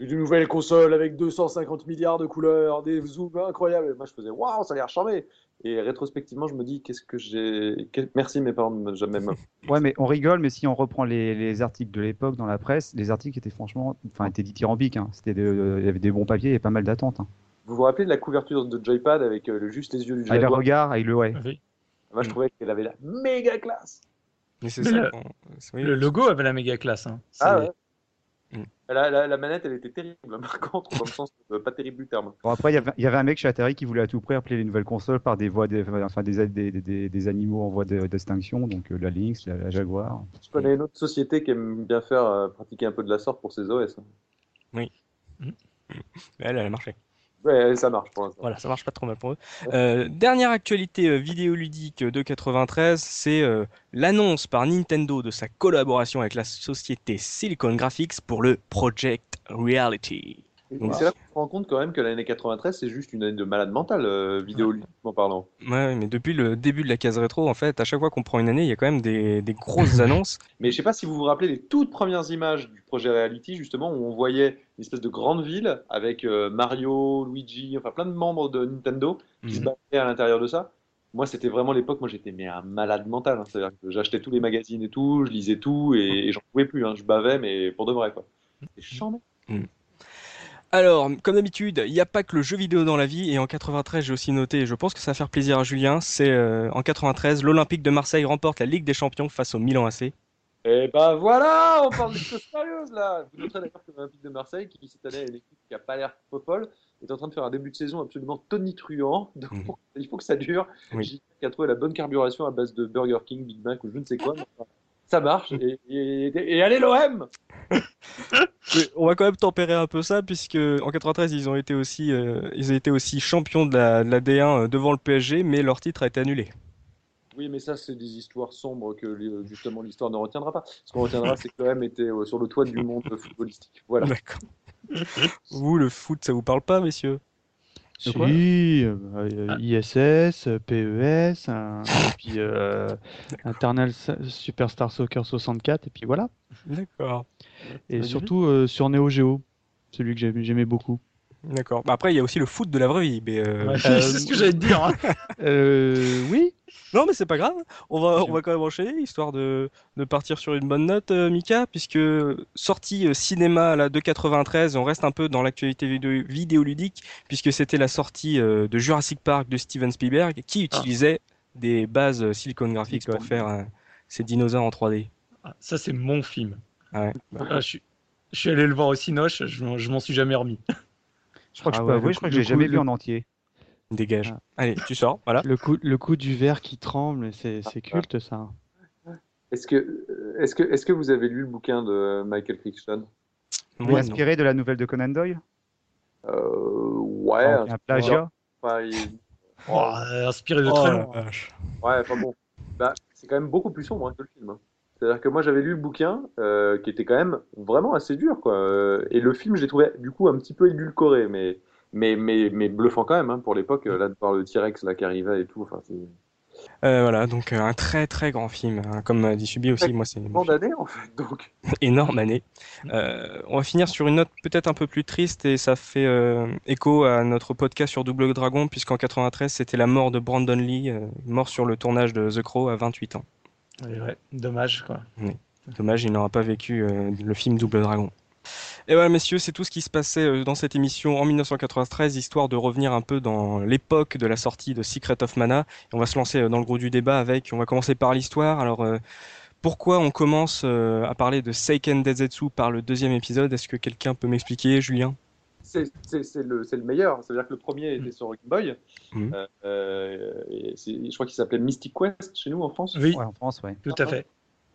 Une 0.00 0.18
nouvelle 0.18 0.46
console 0.46 0.94
avec 0.94 1.16
250 1.16 1.86
milliards 1.86 2.18
de 2.18 2.26
couleurs, 2.26 2.82
des 2.82 3.04
zooms 3.04 3.36
incroyables. 3.36 3.90
Et 3.90 3.94
moi, 3.94 4.06
je 4.06 4.14
faisais 4.14 4.30
waouh, 4.30 4.64
ça 4.64 4.74
a 4.74 4.76
l'air 4.76 4.88
charmé. 4.88 5.26
Et 5.64 5.80
rétrospectivement, 5.80 6.46
je 6.46 6.54
me 6.54 6.62
dis, 6.62 6.82
qu'est-ce 6.82 7.02
que 7.02 7.18
j'ai. 7.18 7.88
Merci 8.14 8.40
mes 8.40 8.52
parents 8.52 8.70
de 8.70 8.94
jamais. 8.94 9.18
ouais, 9.68 9.80
mais 9.80 9.94
on 9.98 10.06
rigole, 10.06 10.38
mais 10.38 10.50
si 10.50 10.68
on 10.68 10.74
reprend 10.74 11.04
les, 11.04 11.62
articles 11.62 11.90
de 11.90 12.00
l'époque 12.00 12.36
dans 12.36 12.46
la 12.46 12.58
presse, 12.58 12.94
les 12.94 13.10
articles 13.10 13.38
étaient 13.38 13.50
franchement. 13.50 13.96
Enfin, 14.12 14.26
étaient 14.26 14.44
dithyrambiques. 14.44 14.96
Hein. 14.96 15.08
C'était 15.12 15.32
il 15.32 15.84
y 15.84 15.88
avait 15.88 15.98
des 15.98 16.12
bons 16.12 16.26
papiers 16.26 16.54
et 16.54 16.58
pas 16.60 16.70
mal 16.70 16.84
d'attentes. 16.84 17.18
Hein. 17.18 17.26
Vous 17.66 17.74
vous 17.74 17.82
rappelez 17.82 18.04
de 18.04 18.10
la 18.10 18.16
couverture 18.16 18.64
de 18.64 18.82
Joypad 18.82 19.22
avec 19.22 19.48
euh, 19.48 19.68
juste 19.68 19.92
les 19.92 20.06
yeux 20.06 20.16
du 20.16 20.22
Jaguar 20.22 20.36
Avec 20.36 20.48
le 20.48 20.54
regard, 20.54 20.92
avec 20.92 21.04
le 21.04 21.14
ouais. 21.14 21.34
Moi, 22.14 22.22
je 22.22 22.30
trouvais 22.30 22.50
qu'elle 22.50 22.70
avait 22.70 22.84
la 22.84 22.94
méga 23.02 23.58
classe. 23.58 24.00
Mais 24.62 24.70
c'est 24.70 24.84
ça. 24.84 25.10
Le, 25.74 25.94
logo 25.94 26.22
avait 26.22 26.44
la 26.44 26.52
méga 26.52 26.76
classe. 26.78 27.06
Hein. 27.06 27.20
Ah 27.40 27.58
ouais. 27.58 27.70
Mm. 28.52 28.62
La, 28.88 29.36
manette, 29.36 29.66
elle 29.66 29.74
était 29.74 29.90
terrible, 29.90 30.16
par 30.40 30.60
contre, 30.60 30.96
dans 30.96 31.04
le 31.04 31.10
sens 31.10 31.30
euh, 31.50 31.60
pas 31.60 31.72
terrible 31.72 31.98
du 31.98 32.06
terme. 32.06 32.32
Bon, 32.42 32.50
après, 32.50 32.72
il 32.72 32.82
y, 32.96 33.06
avait 33.06 33.16
un 33.16 33.22
mec 33.22 33.36
chez 33.36 33.48
Atari 33.48 33.74
qui 33.74 33.84
voulait 33.84 34.02
à 34.02 34.06
tout 34.06 34.20
prix 34.20 34.34
appeler 34.34 34.56
les 34.56 34.64
nouvelles 34.64 34.84
consoles 34.84 35.20
par 35.20 35.36
des 35.36 35.50
voix, 35.50 35.66
des, 35.66 35.84
enfin, 36.02 36.22
des, 36.22 36.48
des, 36.48 37.08
des, 37.08 37.28
animaux 37.28 37.62
en 37.62 37.68
voie 37.68 37.84
d'extinction, 37.84 38.66
donc 38.66 38.90
euh, 38.90 38.98
la 38.98 39.10
Lynx, 39.10 39.46
la, 39.46 39.68
Jaguar. 39.68 40.24
Je 40.42 40.50
connais 40.50 40.74
une 40.74 40.82
autre 40.82 40.96
société 40.96 41.42
qui 41.42 41.50
aime 41.50 41.84
bien 41.84 42.00
faire 42.00 42.24
euh, 42.24 42.48
pratiquer 42.48 42.86
un 42.86 42.92
peu 42.92 43.02
de 43.02 43.10
la 43.10 43.18
sorte 43.18 43.40
pour 43.42 43.52
ses 43.52 43.68
OS. 43.70 43.98
Hein. 43.98 44.04
Oui. 44.72 44.90
Mm. 45.40 45.50
Elle, 46.38 46.58
elle 46.58 46.66
a 46.66 46.70
marché. 46.70 46.94
Ouais, 47.44 47.76
ça 47.76 47.88
marche 47.90 48.10
pour 48.10 48.24
l'instant. 48.24 48.40
Voilà, 48.40 48.56
ça 48.56 48.68
marche 48.68 48.84
pas 48.84 48.90
trop 48.90 49.06
mal 49.06 49.16
pour 49.16 49.32
eux. 49.32 49.36
Euh, 49.72 50.08
dernière 50.10 50.50
actualité 50.50 51.08
euh, 51.08 51.16
vidéoludique 51.16 52.02
de 52.02 52.22
93, 52.22 53.00
c'est 53.00 53.42
euh, 53.42 53.64
l'annonce 53.92 54.46
par 54.46 54.66
Nintendo 54.66 55.22
de 55.22 55.30
sa 55.30 55.48
collaboration 55.48 56.20
avec 56.20 56.34
la 56.34 56.44
société 56.44 57.16
Silicon 57.16 57.74
Graphics 57.74 58.20
pour 58.20 58.42
le 58.42 58.58
Project 58.70 59.38
Reality. 59.48 60.42
Donc 60.70 60.94
c'est 60.94 61.04
là 61.04 61.12
qu'on 61.12 61.18
se 61.18 61.34
rend 61.34 61.48
compte 61.48 61.66
quand 61.66 61.78
même 61.78 61.92
que 61.92 62.00
l'année 62.00 62.24
93 62.24 62.76
c'est 62.78 62.88
juste 62.88 63.12
une 63.12 63.22
année 63.22 63.36
de 63.36 63.44
malade 63.44 63.70
mentale 63.70 64.04
euh, 64.04 64.42
vidéoludiquement 64.42 65.12
parlant. 65.14 65.48
Ouais, 65.66 65.94
mais 65.94 66.06
depuis 66.06 66.34
le 66.34 66.56
début 66.56 66.82
de 66.82 66.88
la 66.88 66.98
case 66.98 67.18
rétro, 67.18 67.48
en 67.48 67.54
fait, 67.54 67.80
à 67.80 67.84
chaque 67.84 68.00
fois 68.00 68.10
qu'on 68.10 68.22
prend 68.22 68.38
une 68.38 68.48
année, 68.48 68.64
il 68.64 68.68
y 68.68 68.72
a 68.72 68.76
quand 68.76 68.86
même 68.86 69.00
des, 69.00 69.40
des 69.40 69.54
grosses 69.54 70.00
annonces. 70.00 70.38
Mais 70.60 70.70
je 70.70 70.76
sais 70.76 70.82
pas 70.82 70.92
si 70.92 71.06
vous 71.06 71.14
vous 71.14 71.24
rappelez 71.24 71.48
les 71.48 71.58
toutes 71.58 71.90
premières 71.90 72.30
images 72.30 72.68
du 72.70 72.82
projet 72.82 73.08
Reality 73.08 73.56
justement 73.56 73.90
où 73.90 74.04
on 74.04 74.14
voyait 74.14 74.58
une 74.78 74.82
espèce 74.82 75.00
de 75.00 75.08
grande 75.08 75.44
ville 75.44 75.82
avec 75.90 76.24
euh, 76.24 76.50
Mario, 76.50 77.24
Luigi, 77.24 77.76
enfin 77.76 77.90
plein 77.90 78.06
de 78.06 78.12
membres 78.12 78.48
de 78.48 78.64
Nintendo 78.64 79.18
qui 79.44 79.54
se 79.54 79.58
mhm. 79.58 79.64
battaient 79.66 79.98
à 79.98 80.04
l'intérieur 80.04 80.38
de 80.38 80.46
ça. 80.46 80.72
Moi, 81.14 81.26
c'était 81.26 81.48
vraiment 81.48 81.72
l'époque, 81.72 82.00
moi 82.00 82.08
j'étais 82.08 82.30
mais 82.30 82.46
un 82.46 82.62
malade 82.62 83.08
mental. 83.08 83.38
Hein. 83.38 83.44
C'est-à-dire 83.44 83.76
que 83.82 83.90
j'achetais 83.90 84.20
tous 84.20 84.30
les 84.30 84.40
magazines 84.40 84.82
et 84.82 84.88
tout, 84.88 85.24
je 85.26 85.32
lisais 85.32 85.58
tout 85.58 85.94
et, 85.94 86.30
j'en 86.32 86.40
pouvais 86.52 86.64
plus. 86.64 86.86
Hein. 86.86 86.94
Je 86.94 87.02
bavais, 87.02 87.40
mais 87.40 87.72
pour 87.72 87.86
de 87.86 87.92
vrai 87.92 88.12
quoi. 88.12 88.24
Mm. 89.48 89.62
Alors, 90.70 91.10
comme 91.22 91.34
d'habitude, 91.34 91.82
il 91.86 91.92
n'y 91.92 92.00
a 92.00 92.06
pas 92.06 92.22
que 92.22 92.36
le 92.36 92.42
jeu 92.42 92.56
vidéo 92.56 92.84
dans 92.84 92.96
la 92.96 93.06
vie, 93.06 93.32
et 93.32 93.38
en 93.38 93.46
93, 93.46 94.04
j'ai 94.04 94.12
aussi 94.12 94.32
noté, 94.32 94.60
et 94.60 94.66
je 94.66 94.74
pense 94.74 94.92
que 94.92 95.00
ça 95.00 95.12
va 95.12 95.14
faire 95.14 95.30
plaisir 95.30 95.58
à 95.58 95.64
Julien, 95.64 96.00
c'est 96.02 96.28
euh, 96.28 96.70
en 96.72 96.82
93, 96.82 97.42
l'Olympique 97.42 97.82
de 97.82 97.90
Marseille 97.90 98.26
remporte 98.26 98.60
la 98.60 98.66
Ligue 98.66 98.84
des 98.84 98.92
Champions 98.92 99.30
face 99.30 99.54
au 99.54 99.58
Milan 99.58 99.86
AC. 99.86 100.12
Et 100.68 100.84
eh 100.84 100.88
ben 100.88 101.14
voilà, 101.14 101.80
on 101.82 101.88
parle 101.88 102.12
de 102.12 102.18
choses 102.18 102.42
sérieuses 102.42 102.92
là. 102.92 103.26
Vous 103.32 103.40
noterez 103.40 103.60
d'ailleurs 103.60 103.82
que 103.86 103.92
l'Olympique 103.96 104.20
de 104.20 104.28
Marseille, 104.28 104.68
qui 104.68 104.86
cette 104.86 105.06
année 105.06 105.22
est 105.22 105.28
une 105.28 105.36
équipe 105.36 105.58
qui 105.66 105.72
n'a 105.72 105.78
pas 105.78 105.96
l'air 105.96 106.14
folle, 106.44 106.68
est 107.02 107.10
en 107.10 107.16
train 107.16 107.28
de 107.28 107.32
faire 107.32 107.44
un 107.44 107.50
début 107.50 107.70
de 107.70 107.76
saison 107.76 108.02
absolument 108.02 108.36
tonitruant. 108.50 109.30
Donc 109.34 109.52
mhm. 109.52 109.64
il 109.96 110.08
faut 110.08 110.18
que 110.18 110.24
ça 110.24 110.36
dure. 110.36 110.66
Oui. 110.92 111.22
J'ai 111.40 111.46
a 111.46 111.50
trouvé 111.50 111.68
la 111.68 111.74
bonne 111.74 111.94
carburation 111.94 112.44
à 112.44 112.50
base 112.50 112.74
de 112.74 112.84
Burger 112.84 113.18
King, 113.24 113.46
Big 113.46 113.64
Mac 113.64 113.82
ou 113.82 113.90
je 113.90 113.98
ne 113.98 114.04
sais 114.04 114.18
quoi 114.18 114.34
ça 115.08 115.20
marche. 115.20 115.52
Et, 115.88 116.62
allez 116.62 116.78
l'OM 116.78 117.28
On 118.96 119.06
va 119.06 119.14
quand 119.14 119.24
même 119.24 119.36
tempérer 119.36 119.72
un 119.72 119.86
peu 119.86 120.02
ça, 120.02 120.22
puisque 120.22 120.58
en 120.82 120.90
93 120.90 121.32
ils 121.32 121.48
ont 121.48 121.56
été 121.56 121.74
aussi, 121.74 122.12
euh, 122.12 122.50
ils 122.54 122.70
ont 122.72 122.76
été 122.76 122.90
aussi 122.90 123.18
champions 123.18 123.64
de 123.64 123.74
la, 123.74 124.04
D1 124.04 124.64
euh, 124.64 124.68
devant 124.68 124.92
le 124.92 124.98
PSG, 124.98 125.42
mais 125.42 125.62
leur 125.62 125.80
titre 125.80 126.02
a 126.02 126.08
été 126.08 126.20
annulé. 126.20 126.50
Oui, 127.38 127.48
mais 127.48 127.60
ça, 127.60 127.76
c'est 127.76 127.94
des 127.94 128.18
histoires 128.18 128.52
sombres 128.52 128.94
que 128.94 129.44
justement 129.46 129.80
l'histoire 129.80 130.10
ne 130.10 130.16
retiendra 130.16 130.50
pas. 130.50 130.64
Ce 130.84 130.92
qu'on 130.92 131.02
retiendra, 131.02 131.36
c'est 131.36 131.48
que 131.48 131.62
l'OM 131.62 131.84
était 131.84 132.02
euh, 132.02 132.24
sur 132.24 132.38
le 132.40 132.48
toit 132.48 132.64
du 132.64 132.82
monde 132.82 133.04
footballistique. 133.16 133.84
Voilà. 133.86 134.06
D'accord. 134.06 134.40
vous, 135.52 135.78
le 135.78 135.88
foot, 135.88 136.24
ça 136.24 136.32
vous 136.32 136.42
parle 136.42 136.62
pas, 136.62 136.80
messieurs? 136.80 137.20
Si, 138.00 138.84
euh, 138.84 139.56
ISS, 139.58 140.48
PES, 140.66 141.48
et 141.48 142.12
puis 142.16 142.38
euh, 142.38 142.94
Internal 143.44 143.92
Superstar 144.22 144.92
Soccer 144.92 145.26
64, 145.26 145.88
et 145.88 145.90
puis 145.90 146.06
voilà. 146.06 146.28
D'accord. 146.66 147.24
Et 147.88 148.02
surtout 148.02 148.44
euh, 148.44 148.68
sur 148.68 148.88
Neo 148.88 149.08
Geo, 149.08 149.42
celui 149.90 150.14
que 150.14 150.42
j'aimais 150.42 150.64
beaucoup. 150.64 151.00
D'accord. 151.44 151.82
Bah, 151.84 151.92
après, 151.92 152.12
il 152.12 152.16
y 152.16 152.18
a 152.18 152.22
aussi 152.22 152.38
le 152.38 152.46
foot 152.46 152.68
de 152.68 152.78
la 152.78 152.86
vraie 152.86 153.02
vie. 153.02 153.22
Mais 153.24 153.42
c'est 153.78 154.00
ce 154.00 154.26
que 154.26 154.34
j'allais 154.34 154.52
te 154.52 154.56
dire. 154.56 154.82
Hein. 154.82 154.94
oui. 156.30 156.54
Non, 156.94 157.04
mais 157.06 157.12
c'est 157.12 157.26
pas 157.26 157.36
grave. 157.36 157.54
On 157.90 158.00
va, 158.00 158.24
on 158.24 158.32
va 158.32 158.40
quand 158.40 158.50
même 158.50 158.62
enchaîner, 158.62 159.00
histoire 159.00 159.32
de, 159.32 159.70
de 159.96 160.04
partir 160.04 160.38
sur 160.38 160.54
une 160.54 160.66
bonne 160.66 160.86
note, 160.86 161.10
Mika, 161.10 161.66
puisque 161.66 161.98
sortie 162.54 163.14
cinéma 163.14 163.72
à 163.72 163.76
la 163.76 163.88
293, 163.88 164.76
on 164.76 164.84
reste 164.84 165.04
un 165.04 165.10
peu 165.10 165.28
dans 165.28 165.42
l'actualité 165.42 165.86
vidéoludique, 166.28 167.02
puisque 167.28 167.52
c'était 167.52 167.76
la 167.76 167.88
sortie 167.88 168.38
de 168.38 168.78
Jurassic 168.78 169.20
Park 169.20 169.48
de 169.48 169.56
Steven 169.56 169.92
Spielberg, 169.92 170.42
qui 170.46 170.60
ah. 170.60 170.64
utilisait 170.64 171.20
des 171.54 171.86
bases 171.86 172.32
Silicon 172.32 172.68
Graphics 172.68 173.06
pour 173.06 173.22
faire 173.22 173.66
ces 174.08 174.24
dinosaures 174.24 174.64
en 174.64 174.70
3D. 174.70 175.08
Ah, 175.44 175.54
ça, 175.60 175.78
c'est 175.78 175.92
mon 175.92 176.22
film. 176.22 176.56
Ah 176.92 177.12
je, 177.32 177.60
suis, 177.60 177.82
je, 178.32 178.38
suis, 178.38 178.50
allé 178.50 178.66
le 178.66 178.74
voir 178.74 178.88
au 178.88 178.94
Cinoche, 178.94 179.44
je, 179.44 179.90
m'en 179.90 180.00
suis 180.00 180.14
jamais 180.14 180.34
remis. 180.34 180.58
Je 181.58 181.62
crois 181.62 181.72
que 181.72 181.78
je 181.78 181.82
peux 181.82 181.92
avouer, 181.92 182.12
je 182.12 182.18
crois 182.18 182.28
que 182.28 182.36
j'ai 182.36 182.44
jamais 182.44 182.68
vu 182.68 182.78
en 182.78 182.86
entier. 182.86 183.26
Dégage. 183.90 184.32
Allez, 184.56 184.76
tu 184.86 184.94
sors, 184.94 185.18
voilà. 185.24 185.42
Le 185.44 185.56
coup, 185.56 185.76
le 185.82 185.98
coup 185.98 186.14
du 186.14 186.36
verre 186.36 186.60
qui 186.60 186.78
tremble, 186.78 187.32
c'est 187.32 187.82
culte 187.82 188.20
ça. 188.20 188.48
Est-ce 189.50 189.66
que, 189.66 190.06
est 190.38 190.54
que, 190.54 190.62
est 190.62 190.84
que 190.84 190.92
vous 190.92 191.10
avez 191.10 191.28
lu 191.28 191.40
le 191.40 191.46
bouquin 191.46 191.82
de 191.82 192.22
Michael 192.22 192.58
Crichton? 192.58 193.06
Inspiré 193.80 194.36
de 194.36 194.44
la 194.44 194.54
nouvelle 194.54 194.76
de 194.76 194.84
Conan 194.86 195.08
Doyle? 195.08 195.40
Euh, 196.26 196.92
Ouais. 196.98 197.44
un 197.44 197.78
plagiat 197.86 198.30
oh, 198.62 199.92
Inspiré 200.28 200.62
de 200.62 200.68
oh, 200.68 200.72
très 200.72 200.90
loin. 200.92 201.06
Ouais, 201.82 201.98
enfin 202.00 202.20
bon. 202.20 202.34
Bah, 202.78 202.94
c'est 203.14 203.26
quand 203.26 203.40
même 203.40 203.48
beaucoup 203.48 203.70
plus 203.70 203.82
sombre 203.82 204.06
hein, 204.08 204.14
que 204.16 204.22
le 204.22 204.28
film. 204.32 204.50
Hein. 204.50 204.58
C'est-à-dire 204.98 205.20
que 205.20 205.28
moi 205.28 205.42
j'avais 205.42 205.62
lu 205.62 205.70
le 205.70 205.76
bouquin 205.76 206.22
euh, 206.40 206.78
qui 206.78 206.90
était 206.90 207.04
quand 207.04 207.16
même 207.16 207.38
vraiment 207.56 207.94
assez 207.94 208.16
dur 208.16 208.40
quoi. 208.40 208.54
Euh, 208.54 209.04
et 209.10 209.20
le 209.20 209.32
film 209.32 209.56
j'ai 209.56 209.68
trouvé 209.68 209.92
du 209.98 210.10
coup 210.10 210.28
un 210.28 210.36
petit 210.36 210.54
peu 210.54 210.68
édulcoré 210.68 211.28
mais 211.28 211.58
mais, 211.92 212.16
mais, 212.16 212.50
mais 212.52 212.68
bluffant 212.68 213.04
quand 213.04 213.16
même 213.16 213.30
hein, 213.30 213.38
pour 213.38 213.54
l'époque 213.54 213.86
là 213.86 214.08
de 214.08 214.14
voir 214.20 214.32
le 214.32 214.44
T-Rex 214.44 214.82
là 214.82 214.94
qui 214.94 215.04
arrivait 215.04 215.42
et 215.42 215.46
tout. 215.46 215.62
Enfin, 215.62 215.80
euh, 216.84 217.02
voilà, 217.02 217.28
donc 217.28 217.52
un 217.52 217.72
très 217.72 218.08
très 218.08 218.32
grand 218.32 218.48
film, 218.48 218.82
hein, 218.92 219.00
comme 219.02 219.36
dit 219.36 219.46
Subi 219.46 219.70
aussi, 219.70 219.92
moi 219.92 220.04
c'est... 220.04 220.18
Énorme 220.18 220.50
année 220.50 220.74
en 220.76 220.84
fait, 220.84 221.14
donc. 221.16 221.54
Énorme 221.80 222.18
année. 222.18 222.42
on 222.84 223.56
va 223.56 223.62
finir 223.62 223.88
sur 223.88 224.08
une 224.08 224.16
note 224.16 224.28
peut-être 224.42 224.66
un 224.66 224.74
peu 224.74 224.88
plus 224.88 225.04
triste 225.04 225.44
et 225.44 225.56
ça 225.56 225.76
fait 225.76 226.06
écho 226.66 227.04
à 227.04 227.22
notre 227.22 227.54
podcast 227.54 227.92
sur 227.92 228.02
Double 228.02 228.34
Dragon 228.34 228.66
puisqu'en 228.66 228.96
93 228.96 229.52
c'était 229.52 229.76
la 229.76 229.86
mort 229.86 230.10
de 230.10 230.18
Brandon 230.18 230.56
Lee, 230.56 230.92
mort 231.24 231.48
sur 231.48 231.64
le 231.64 231.76
tournage 231.76 232.12
de 232.12 232.28
The 232.28 232.42
Crow 232.42 232.68
à 232.68 232.76
28 232.76 233.16
ans. 233.16 233.24
Dommage 234.32 234.84
quoi. 234.84 235.00
Dommage, 235.76 236.04
il 236.04 236.12
n'aura 236.12 236.28
pas 236.28 236.42
vécu 236.42 236.82
euh, 236.82 237.10
le 237.22 237.34
film 237.34 237.58
Double 237.58 237.82
Dragon. 237.82 238.10
Et 238.86 238.94
voilà, 238.94 239.10
messieurs, 239.10 239.38
c'est 239.38 239.52
tout 239.52 239.64
ce 239.64 239.70
qui 239.70 239.82
se 239.82 239.90
passait 239.90 240.24
euh, 240.24 240.44
dans 240.44 240.54
cette 240.54 240.74
émission 240.74 241.20
en 241.20 241.24
1993, 241.26 242.16
histoire 242.16 242.48
de 242.48 242.56
revenir 242.56 242.92
un 242.92 243.02
peu 243.02 243.20
dans 243.20 243.58
l'époque 243.58 244.16
de 244.16 244.26
la 244.26 244.36
sortie 244.36 244.72
de 244.72 244.82
Secret 244.82 245.22
of 245.22 245.36
Mana. 245.36 245.66
on 245.92 245.98
va 245.98 246.06
se 246.06 246.18
lancer 246.18 246.40
euh, 246.40 246.48
dans 246.48 246.58
le 246.58 246.64
gros 246.64 246.78
du 246.78 246.90
débat 246.90 247.20
avec, 247.20 247.50
on 247.52 247.58
va 247.58 247.66
commencer 247.66 247.94
par 247.94 248.14
l'histoire. 248.14 248.60
Alors, 248.60 248.86
pourquoi 249.60 249.98
on 249.98 250.10
commence 250.10 250.64
à 250.64 251.14
parler 251.16 251.42
de 251.42 251.52
Seiken 251.52 252.02
Densetsu 252.02 252.48
par 252.48 252.70
le 252.70 252.80
deuxième 252.80 253.12
épisode? 253.12 253.52
Est-ce 253.52 253.68
que 253.68 253.76
quelqu'un 253.76 254.14
peut 254.14 254.28
m'expliquer, 254.28 254.80
Julien? 254.80 255.14
C'est 255.68 256.42
le, 256.42 256.62
le, 256.70 256.82
meilleur. 256.82 257.22
Ça 257.22 257.32
veut 257.32 257.38
dire 257.38 257.46
que 257.46 257.52
le 257.52 257.58
premier 257.58 257.94
était 257.94 258.10
sur 258.10 258.30
Game 258.30 258.38
Boy. 258.44 258.76
Mm. 259.12 259.34
Euh, 259.34 259.46
euh, 259.64 260.32
je 260.76 261.14
crois 261.14 261.26
qu'il 261.26 261.34
s'appelait 261.34 261.58
Mystic 261.58 261.94
Quest 261.94 262.34
chez 262.36 262.50
nous 262.50 262.62
en 262.62 262.70
France. 262.70 262.96
Oui, 263.00 263.16
en 263.16 263.32
France, 263.32 263.60
oui. 263.62 263.72
Tout 263.82 263.94
à 263.98 264.06
fait. 264.06 264.26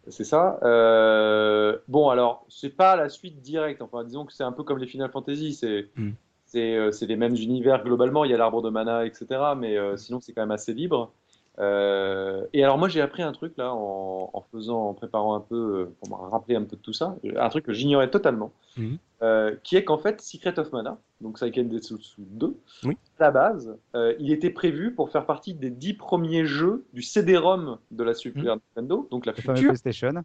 C'est 0.07 0.25
ça. 0.25 0.59
Euh, 0.63 1.77
bon, 1.87 2.09
alors, 2.09 2.45
c'est 2.49 2.69
pas 2.69 2.95
la 2.95 3.09
suite 3.09 3.41
directe. 3.41 3.81
Enfin, 3.81 4.03
disons 4.03 4.25
que 4.25 4.33
c'est 4.33 4.43
un 4.43 4.51
peu 4.51 4.63
comme 4.63 4.77
les 4.77 4.87
Final 4.87 5.09
Fantasy. 5.11 5.53
C'est 5.53 5.89
mm. 5.95 6.11
c'est 6.45 7.07
les 7.07 7.15
mêmes 7.15 7.35
univers 7.35 7.83
globalement. 7.83 8.25
Il 8.25 8.31
y 8.31 8.33
a 8.33 8.37
l'arbre 8.37 8.61
de 8.61 8.69
mana, 8.69 9.05
etc. 9.05 9.25
Mais 9.57 9.77
sinon, 9.97 10.19
c'est 10.19 10.33
quand 10.33 10.41
même 10.41 10.51
assez 10.51 10.73
libre. 10.73 11.11
Euh, 11.59 12.45
et 12.51 12.63
alors 12.63 12.79
moi 12.79 12.87
j'ai 12.89 12.99
appris 12.99 13.21
un 13.21 13.31
truc 13.31 13.53
là 13.57 13.73
en, 13.73 14.43
faisant, 14.51 14.89
en 14.89 14.93
préparant 14.93 15.35
un 15.35 15.39
peu, 15.39 15.55
euh, 15.55 15.95
pour 15.99 16.09
me 16.09 16.29
rappeler 16.29 16.55
un 16.55 16.63
peu 16.63 16.75
de 16.75 16.81
tout 16.81 16.93
ça, 16.93 17.15
un 17.35 17.49
truc 17.49 17.65
que 17.65 17.73
j'ignorais 17.73 18.09
totalement, 18.09 18.51
mhm. 18.75 18.97
euh, 19.21 19.55
qui 19.63 19.75
est 19.75 19.83
qu'en 19.83 19.99
fait 19.99 20.19
Secret 20.21 20.57
of 20.59 20.71
Mana, 20.71 20.97
donc 21.21 21.37
Seiken 21.37 21.69
Densetsu 21.69 21.99
2, 22.17 22.57
oui. 22.85 22.97
à 23.19 23.25
la 23.25 23.31
base, 23.31 23.77
il 24.19 24.31
était 24.31 24.49
prévu 24.49 24.93
pour 24.93 25.11
faire 25.11 25.25
partie 25.25 25.53
des 25.53 25.69
dix 25.69 25.93
premiers 25.93 26.45
jeux 26.45 26.85
du 26.93 27.03
CD-ROM 27.03 27.77
de 27.91 28.03
la 28.03 28.15
Super 28.15 28.55
mhm. 28.55 28.61
Nintendo, 28.75 29.07
donc 29.11 29.25
la 29.25 29.33
future 29.33 29.53
PlayStation. 29.53 30.23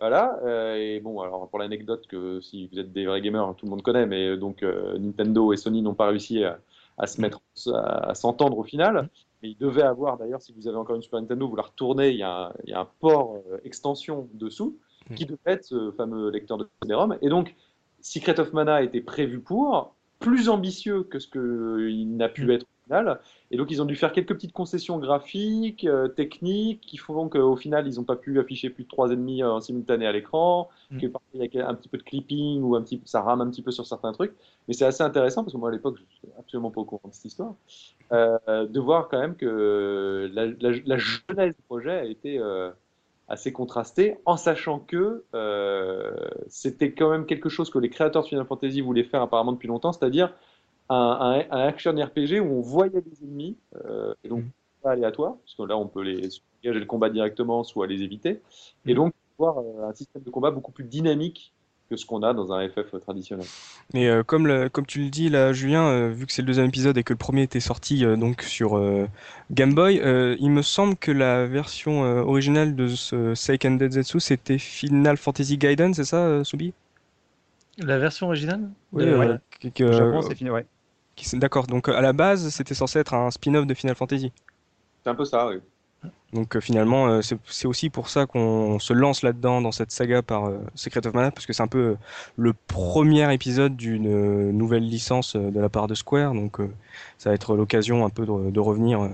Voilà, 0.00 0.76
et 0.76 1.00
bon, 1.00 1.20
alors 1.20 1.48
pour 1.48 1.58
l'anecdote 1.58 2.06
que 2.08 2.40
si 2.40 2.68
vous 2.68 2.78
êtes 2.78 2.92
des 2.92 3.06
vrais 3.06 3.20
gamers, 3.20 3.54
tout 3.56 3.66
le 3.66 3.70
monde 3.70 3.82
connaît, 3.82 4.06
mais 4.06 4.36
donc 4.36 4.62
Nintendo 4.62 5.52
et 5.52 5.56
Sony 5.56 5.82
n'ont 5.82 5.94
pas 5.94 6.06
réussi 6.06 6.44
à, 6.44 6.60
à 6.98 7.06
se 7.06 7.20
mettre, 7.20 7.40
à, 7.72 8.14
s'entendre 8.14 8.58
au 8.58 8.64
final. 8.64 9.08
Mais 9.42 9.50
il 9.50 9.56
devait 9.56 9.82
avoir, 9.82 10.18
d'ailleurs, 10.18 10.42
si 10.42 10.52
vous 10.52 10.66
avez 10.68 10.76
encore 10.76 10.96
une 10.96 11.02
Super 11.02 11.20
Nintendo, 11.20 11.48
vous 11.48 11.56
la 11.56 11.62
retournez, 11.62 12.10
il 12.10 12.16
y 12.16 12.22
a 12.22 12.46
un, 12.46 12.52
il 12.64 12.70
y 12.70 12.72
a 12.72 12.80
un 12.80 12.88
port 13.00 13.36
euh, 13.50 13.58
extension 13.64 14.28
dessous 14.34 14.78
mm. 15.10 15.14
qui 15.14 15.26
devait 15.26 15.38
être 15.46 15.64
ce 15.64 15.92
fameux 15.92 16.30
lecteur 16.30 16.58
de 16.58 16.68
CD-ROM. 16.82 17.16
Et 17.22 17.28
donc, 17.28 17.54
Secret 18.00 18.40
of 18.40 18.52
Mana 18.52 18.82
était 18.82 19.00
prévu 19.00 19.40
pour, 19.40 19.94
plus 20.18 20.48
ambitieux 20.48 21.04
que 21.04 21.18
ce 21.18 21.28
qu'il 21.28 22.16
n'a 22.16 22.28
pu 22.28 22.46
mm. 22.46 22.50
être 22.50 22.66
final. 22.88 23.20
Et 23.50 23.56
donc, 23.56 23.70
ils 23.70 23.80
ont 23.80 23.84
dû 23.84 23.96
faire 23.96 24.12
quelques 24.12 24.34
petites 24.34 24.52
concessions 24.52 24.98
graphiques, 24.98 25.84
euh, 25.84 26.08
techniques, 26.08 26.80
qui 26.80 26.96
font 26.96 27.28
qu'au 27.28 27.56
final, 27.56 27.86
ils 27.86 27.96
n'ont 27.96 28.04
pas 28.04 28.16
pu 28.16 28.38
afficher 28.38 28.70
plus 28.70 28.84
de 28.84 28.88
trois 28.88 29.10
ennemis 29.10 29.42
en 29.44 29.60
simultané 29.60 30.06
à 30.06 30.12
l'écran, 30.12 30.68
mm. 30.90 31.00
que 31.00 31.06
il 31.34 31.54
y 31.54 31.60
a 31.60 31.68
un 31.68 31.74
petit 31.74 31.88
peu 31.88 31.98
de 31.98 32.02
clipping 32.02 32.62
ou 32.62 32.76
un 32.76 32.82
petit, 32.82 33.00
ça 33.04 33.22
rame 33.22 33.40
un 33.40 33.50
petit 33.50 33.62
peu 33.62 33.70
sur 33.70 33.86
certains 33.86 34.12
trucs. 34.12 34.34
Mais 34.66 34.74
c'est 34.74 34.84
assez 34.84 35.02
intéressant 35.02 35.44
parce 35.44 35.52
que 35.52 35.58
moi, 35.58 35.68
à 35.68 35.72
l'époque, 35.72 35.96
je 35.96 36.02
n'étais 36.02 36.38
absolument 36.38 36.70
pas 36.70 36.80
au 36.80 36.84
courant 36.84 37.08
de 37.08 37.14
cette 37.14 37.26
histoire, 37.26 37.54
euh, 38.12 38.66
de 38.66 38.80
voir 38.80 39.08
quand 39.08 39.18
même 39.18 39.36
que 39.36 40.30
la, 40.32 40.46
la, 40.46 40.98
jeunesse 40.98 41.54
du 41.54 41.62
projet 41.68 41.98
a 41.98 42.04
été 42.04 42.38
euh, 42.38 42.70
assez 43.28 43.52
contrastée, 43.52 44.16
en 44.24 44.36
sachant 44.36 44.78
que 44.78 45.24
c'était 46.48 46.92
quand 46.92 47.10
même 47.10 47.26
quelque 47.26 47.48
chose 47.48 47.70
que 47.70 47.78
les 47.78 47.90
créateurs 47.90 48.22
de 48.22 48.28
Final 48.28 48.46
Fantasy 48.46 48.80
voulaient 48.80 49.04
faire 49.04 49.22
apparemment 49.22 49.52
depuis 49.52 49.68
longtemps, 49.68 49.92
c'est-à-dire 49.92 50.34
un, 50.88 51.44
action 51.50 51.92
RPG 51.92 52.40
où 52.40 52.58
on 52.58 52.60
voyait 52.60 53.00
des 53.00 53.24
ennemis, 53.24 53.56
euh, 53.84 54.14
et 54.24 54.28
donc 54.28 54.44
mm. 54.44 54.50
pas 54.82 54.92
aléatoire, 54.92 55.34
parce 55.36 55.54
que 55.54 55.62
là 55.62 55.76
on 55.76 55.86
peut 55.86 56.02
les 56.02 56.28
engager 56.64 56.80
le 56.80 56.86
combat 56.86 57.10
directement, 57.10 57.64
soit 57.64 57.86
les 57.86 58.02
éviter, 58.02 58.40
et 58.86 58.92
mm. 58.92 58.96
donc 58.96 59.14
avoir 59.38 59.58
euh, 59.58 59.88
un 59.88 59.94
système 59.94 60.22
de 60.22 60.30
combat 60.30 60.50
beaucoup 60.50 60.72
plus 60.72 60.84
dynamique 60.84 61.52
que 61.90 61.96
ce 61.96 62.04
qu'on 62.04 62.22
a 62.22 62.34
dans 62.34 62.52
un 62.52 62.68
FF 62.68 63.00
traditionnel. 63.00 63.46
Mais 63.94 64.08
euh, 64.08 64.22
comme, 64.22 64.68
comme 64.68 64.84
tu 64.84 65.00
le 65.00 65.08
dis 65.08 65.30
là, 65.30 65.54
Julien, 65.54 66.08
vu 66.08 66.26
que 66.26 66.32
c'est 66.32 66.42
le 66.42 66.46
deuxième 66.46 66.66
épisode 66.66 66.98
et 66.98 67.02
que 67.02 67.14
le 67.14 67.18
premier 67.18 67.42
était 67.42 67.60
sorti 67.60 68.04
donc 68.18 68.42
sur 68.42 68.78
Game 69.50 69.74
Boy, 69.74 69.98
il 70.38 70.50
me 70.50 70.60
semble 70.60 70.96
que 70.96 71.10
la 71.10 71.46
version 71.46 72.02
originale 72.02 72.76
de 72.76 72.88
ce 72.88 73.34
Seiken 73.34 73.78
Densetsu 73.78 74.20
c'était 74.20 74.58
Final 74.58 75.16
Fantasy 75.16 75.56
Gaiden, 75.56 75.94
c'est 75.94 76.04
ça, 76.04 76.44
Subi 76.44 76.74
La 77.78 77.98
version 77.98 78.26
originale? 78.26 78.68
Oui, 78.92 79.06
Japon, 79.78 80.20
c'est 80.20 80.34
fini, 80.34 80.50
ouais. 80.50 80.66
D'accord, 81.34 81.66
donc 81.66 81.88
à 81.88 82.00
la 82.00 82.12
base, 82.12 82.48
c'était 82.50 82.74
censé 82.74 82.98
être 82.98 83.14
un 83.14 83.30
spin-off 83.30 83.66
de 83.66 83.74
Final 83.74 83.94
Fantasy. 83.94 84.32
C'est 85.02 85.10
un 85.10 85.14
peu 85.14 85.24
ça, 85.24 85.48
oui. 85.48 85.60
Donc 86.32 86.56
euh, 86.56 86.60
finalement, 86.60 87.08
euh, 87.08 87.20
c'est 87.22 87.66
aussi 87.66 87.88
pour 87.88 88.08
ça 88.08 88.26
qu'on 88.26 88.78
se 88.78 88.92
lance 88.92 89.22
là-dedans 89.22 89.62
dans 89.62 89.72
cette 89.72 89.90
saga 89.90 90.22
par 90.22 90.46
euh, 90.46 90.58
Secret 90.74 91.06
of 91.06 91.14
Mana, 91.14 91.30
parce 91.30 91.46
que 91.46 91.52
c'est 91.52 91.62
un 91.62 91.68
peu 91.68 91.96
le 92.36 92.52
premier 92.52 93.32
épisode 93.32 93.76
d'une 93.76 94.52
nouvelle 94.52 94.86
licence 94.86 95.36
de 95.36 95.58
la 95.58 95.68
part 95.68 95.86
de 95.86 95.94
Square, 95.94 96.34
donc 96.34 96.58
ça 97.16 97.30
va 97.30 97.34
être 97.34 97.56
l'occasion 97.56 98.04
un 98.04 98.10
peu 98.10 98.26
de, 98.26 98.60
revenir, 98.60 99.08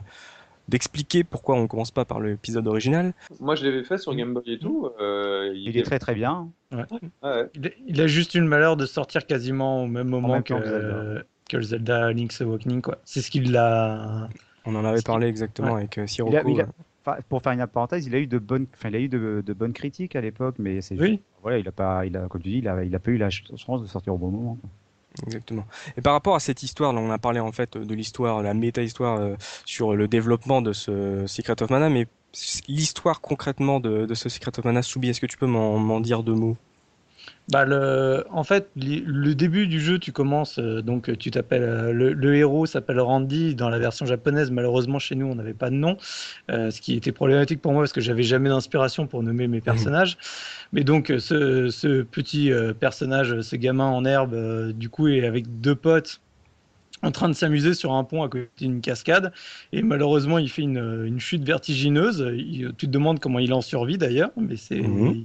d'expliquer 0.68 1.22
pourquoi 1.22 1.54
on 1.54 1.62
ne 1.62 1.66
commence 1.68 1.92
pas 1.92 2.04
par 2.04 2.18
l'épisode 2.18 2.66
original. 2.66 3.12
Moi 3.38 3.54
je 3.54 3.64
l'avais 3.64 3.84
fait 3.84 3.98
sur 3.98 4.14
Game 4.16 4.34
Boy 4.34 4.54
et 4.54 4.58
tout. 4.58 4.90
il, 4.98 5.78
est 5.78 5.84
très 5.84 6.00
très 6.00 6.16
bien. 6.16 6.48
Il, 7.86 8.00
a 8.00 8.06
juste 8.08 8.34
eu 8.34 8.40
le 8.40 8.48
malheur 8.48 8.76
de 8.76 8.86
sortir 8.86 9.24
quasiment 9.24 9.84
au 9.84 9.86
même 9.86 10.08
moment 10.08 10.42
que, 10.42 11.24
que 11.54 11.58
le 11.58 11.62
Zelda 11.62 12.12
Link's 12.12 12.40
Awakening. 12.40 12.82
Quoi. 12.82 12.98
C'est 13.04 13.22
ce 13.22 13.30
qu'il 13.30 13.52
l'a. 13.52 14.28
On 14.64 14.74
en 14.74 14.84
avait 14.84 15.02
parlé 15.02 15.28
exactement 15.28 15.76
avec 15.76 15.98
euh, 15.98 16.06
Sirocco. 16.06 16.36
pour 17.28 17.42
faire 17.42 17.52
une 17.52 17.66
parenthèse, 17.66 18.06
il 18.06 18.14
a 18.14 18.18
eu 18.18 18.26
de 18.26 18.38
bonnes, 18.38 18.66
enfin, 18.74 18.88
il 18.88 18.96
a 18.96 18.98
eu 18.98 19.08
de, 19.08 19.52
bonnes 19.52 19.72
critiques 19.72 20.16
à 20.16 20.20
l'époque, 20.20 20.56
mais 20.58 20.80
c'est 20.80 20.98
oui. 20.98 21.20
voilà, 21.42 21.58
il 21.58 21.68
a 21.68 21.72
pas, 21.72 22.06
il 22.06 22.16
a, 22.16 22.26
comme 22.28 22.42
tu 22.42 22.48
dis, 22.48 22.58
il 22.58 22.68
a, 22.68 22.82
il 22.82 22.94
a 22.94 22.98
pas 22.98 23.10
eu 23.10 23.18
la 23.18 23.30
chance 23.30 23.82
de 23.82 23.86
sortir 23.86 24.14
au 24.14 24.18
bon 24.18 24.30
moment. 24.30 24.58
Exactement. 25.26 25.64
Et 25.96 26.00
par 26.00 26.12
rapport 26.14 26.34
à 26.34 26.40
cette 26.40 26.62
histoire, 26.64 26.92
on 26.92 27.10
a 27.10 27.18
parlé 27.18 27.38
en 27.38 27.52
fait 27.52 27.76
de 27.76 27.94
l'histoire, 27.94 28.42
la 28.42 28.52
méta-histoire 28.52 29.20
euh, 29.20 29.36
sur 29.64 29.94
le 29.94 30.08
développement 30.08 30.60
de 30.60 30.72
ce 30.72 31.24
Secret 31.28 31.62
of 31.62 31.70
Mana, 31.70 31.88
mais 31.88 32.08
l'histoire 32.66 33.20
concrètement 33.20 33.78
de, 33.78 34.06
de, 34.06 34.14
ce 34.14 34.28
Secret 34.28 34.58
of 34.58 34.64
Mana, 34.64 34.82
Soubi, 34.82 35.10
est-ce 35.10 35.20
que 35.20 35.26
tu 35.26 35.36
peux 35.36 35.46
m'en 35.46 36.00
dire 36.00 36.24
deux 36.24 36.34
mots? 36.34 36.56
Bah 37.48 37.66
le, 37.66 38.24
en 38.30 38.42
fait, 38.42 38.70
le 38.74 39.34
début 39.34 39.66
du 39.66 39.78
jeu, 39.78 39.98
tu 39.98 40.12
commences, 40.12 40.58
euh, 40.58 40.80
donc 40.80 41.16
tu 41.18 41.30
t'appelles, 41.30 41.62
euh, 41.62 41.92
le, 41.92 42.36
héros 42.36 42.64
s'appelle 42.64 42.98
Randy 43.00 43.54
dans 43.54 43.68
la 43.68 43.78
version 43.78 44.06
japonaise. 44.06 44.50
Malheureusement, 44.50 44.98
chez 44.98 45.14
nous, 45.14 45.26
on 45.26 45.34
n'avait 45.34 45.52
pas 45.52 45.68
de 45.68 45.74
nom, 45.74 45.98
euh, 46.50 46.70
ce 46.70 46.80
qui 46.80 46.94
était 46.94 47.12
problématique 47.12 47.60
pour 47.60 47.72
moi 47.72 47.82
parce 47.82 47.92
que 47.92 48.00
j'avais 48.00 48.22
jamais 48.22 48.48
d'inspiration 48.48 49.06
pour 49.06 49.22
nommer 49.22 49.46
mes 49.46 49.58
mmh. 49.58 49.62
personnages. 49.62 50.16
Mais 50.72 50.84
donc, 50.84 51.12
ce, 51.18 51.68
ce 51.68 52.02
petit 52.02 52.50
personnage, 52.80 53.42
ce 53.42 53.56
gamin 53.56 53.86
en 53.86 54.04
herbe, 54.06 54.72
du 54.72 54.88
coup, 54.88 55.08
est 55.08 55.26
avec 55.26 55.60
deux 55.60 55.74
potes 55.74 56.20
en 57.02 57.10
train 57.10 57.28
de 57.28 57.34
s'amuser 57.34 57.74
sur 57.74 57.92
un 57.92 58.04
pont 58.04 58.22
à 58.22 58.28
côté 58.28 58.48
d'une 58.58 58.80
cascade. 58.80 59.32
Et 59.72 59.82
malheureusement, 59.82 60.38
il 60.38 60.48
fait 60.48 60.62
une, 60.62 61.04
une 61.06 61.20
chute 61.20 61.44
vertigineuse. 61.44 62.26
tu 62.78 62.86
te 62.86 62.86
demandes 62.86 63.20
comment 63.20 63.38
il 63.38 63.52
en 63.52 63.60
survit 63.60 63.98
d'ailleurs, 63.98 64.30
mais 64.36 64.56
c'est. 64.56 64.80
Mmh 64.80 65.24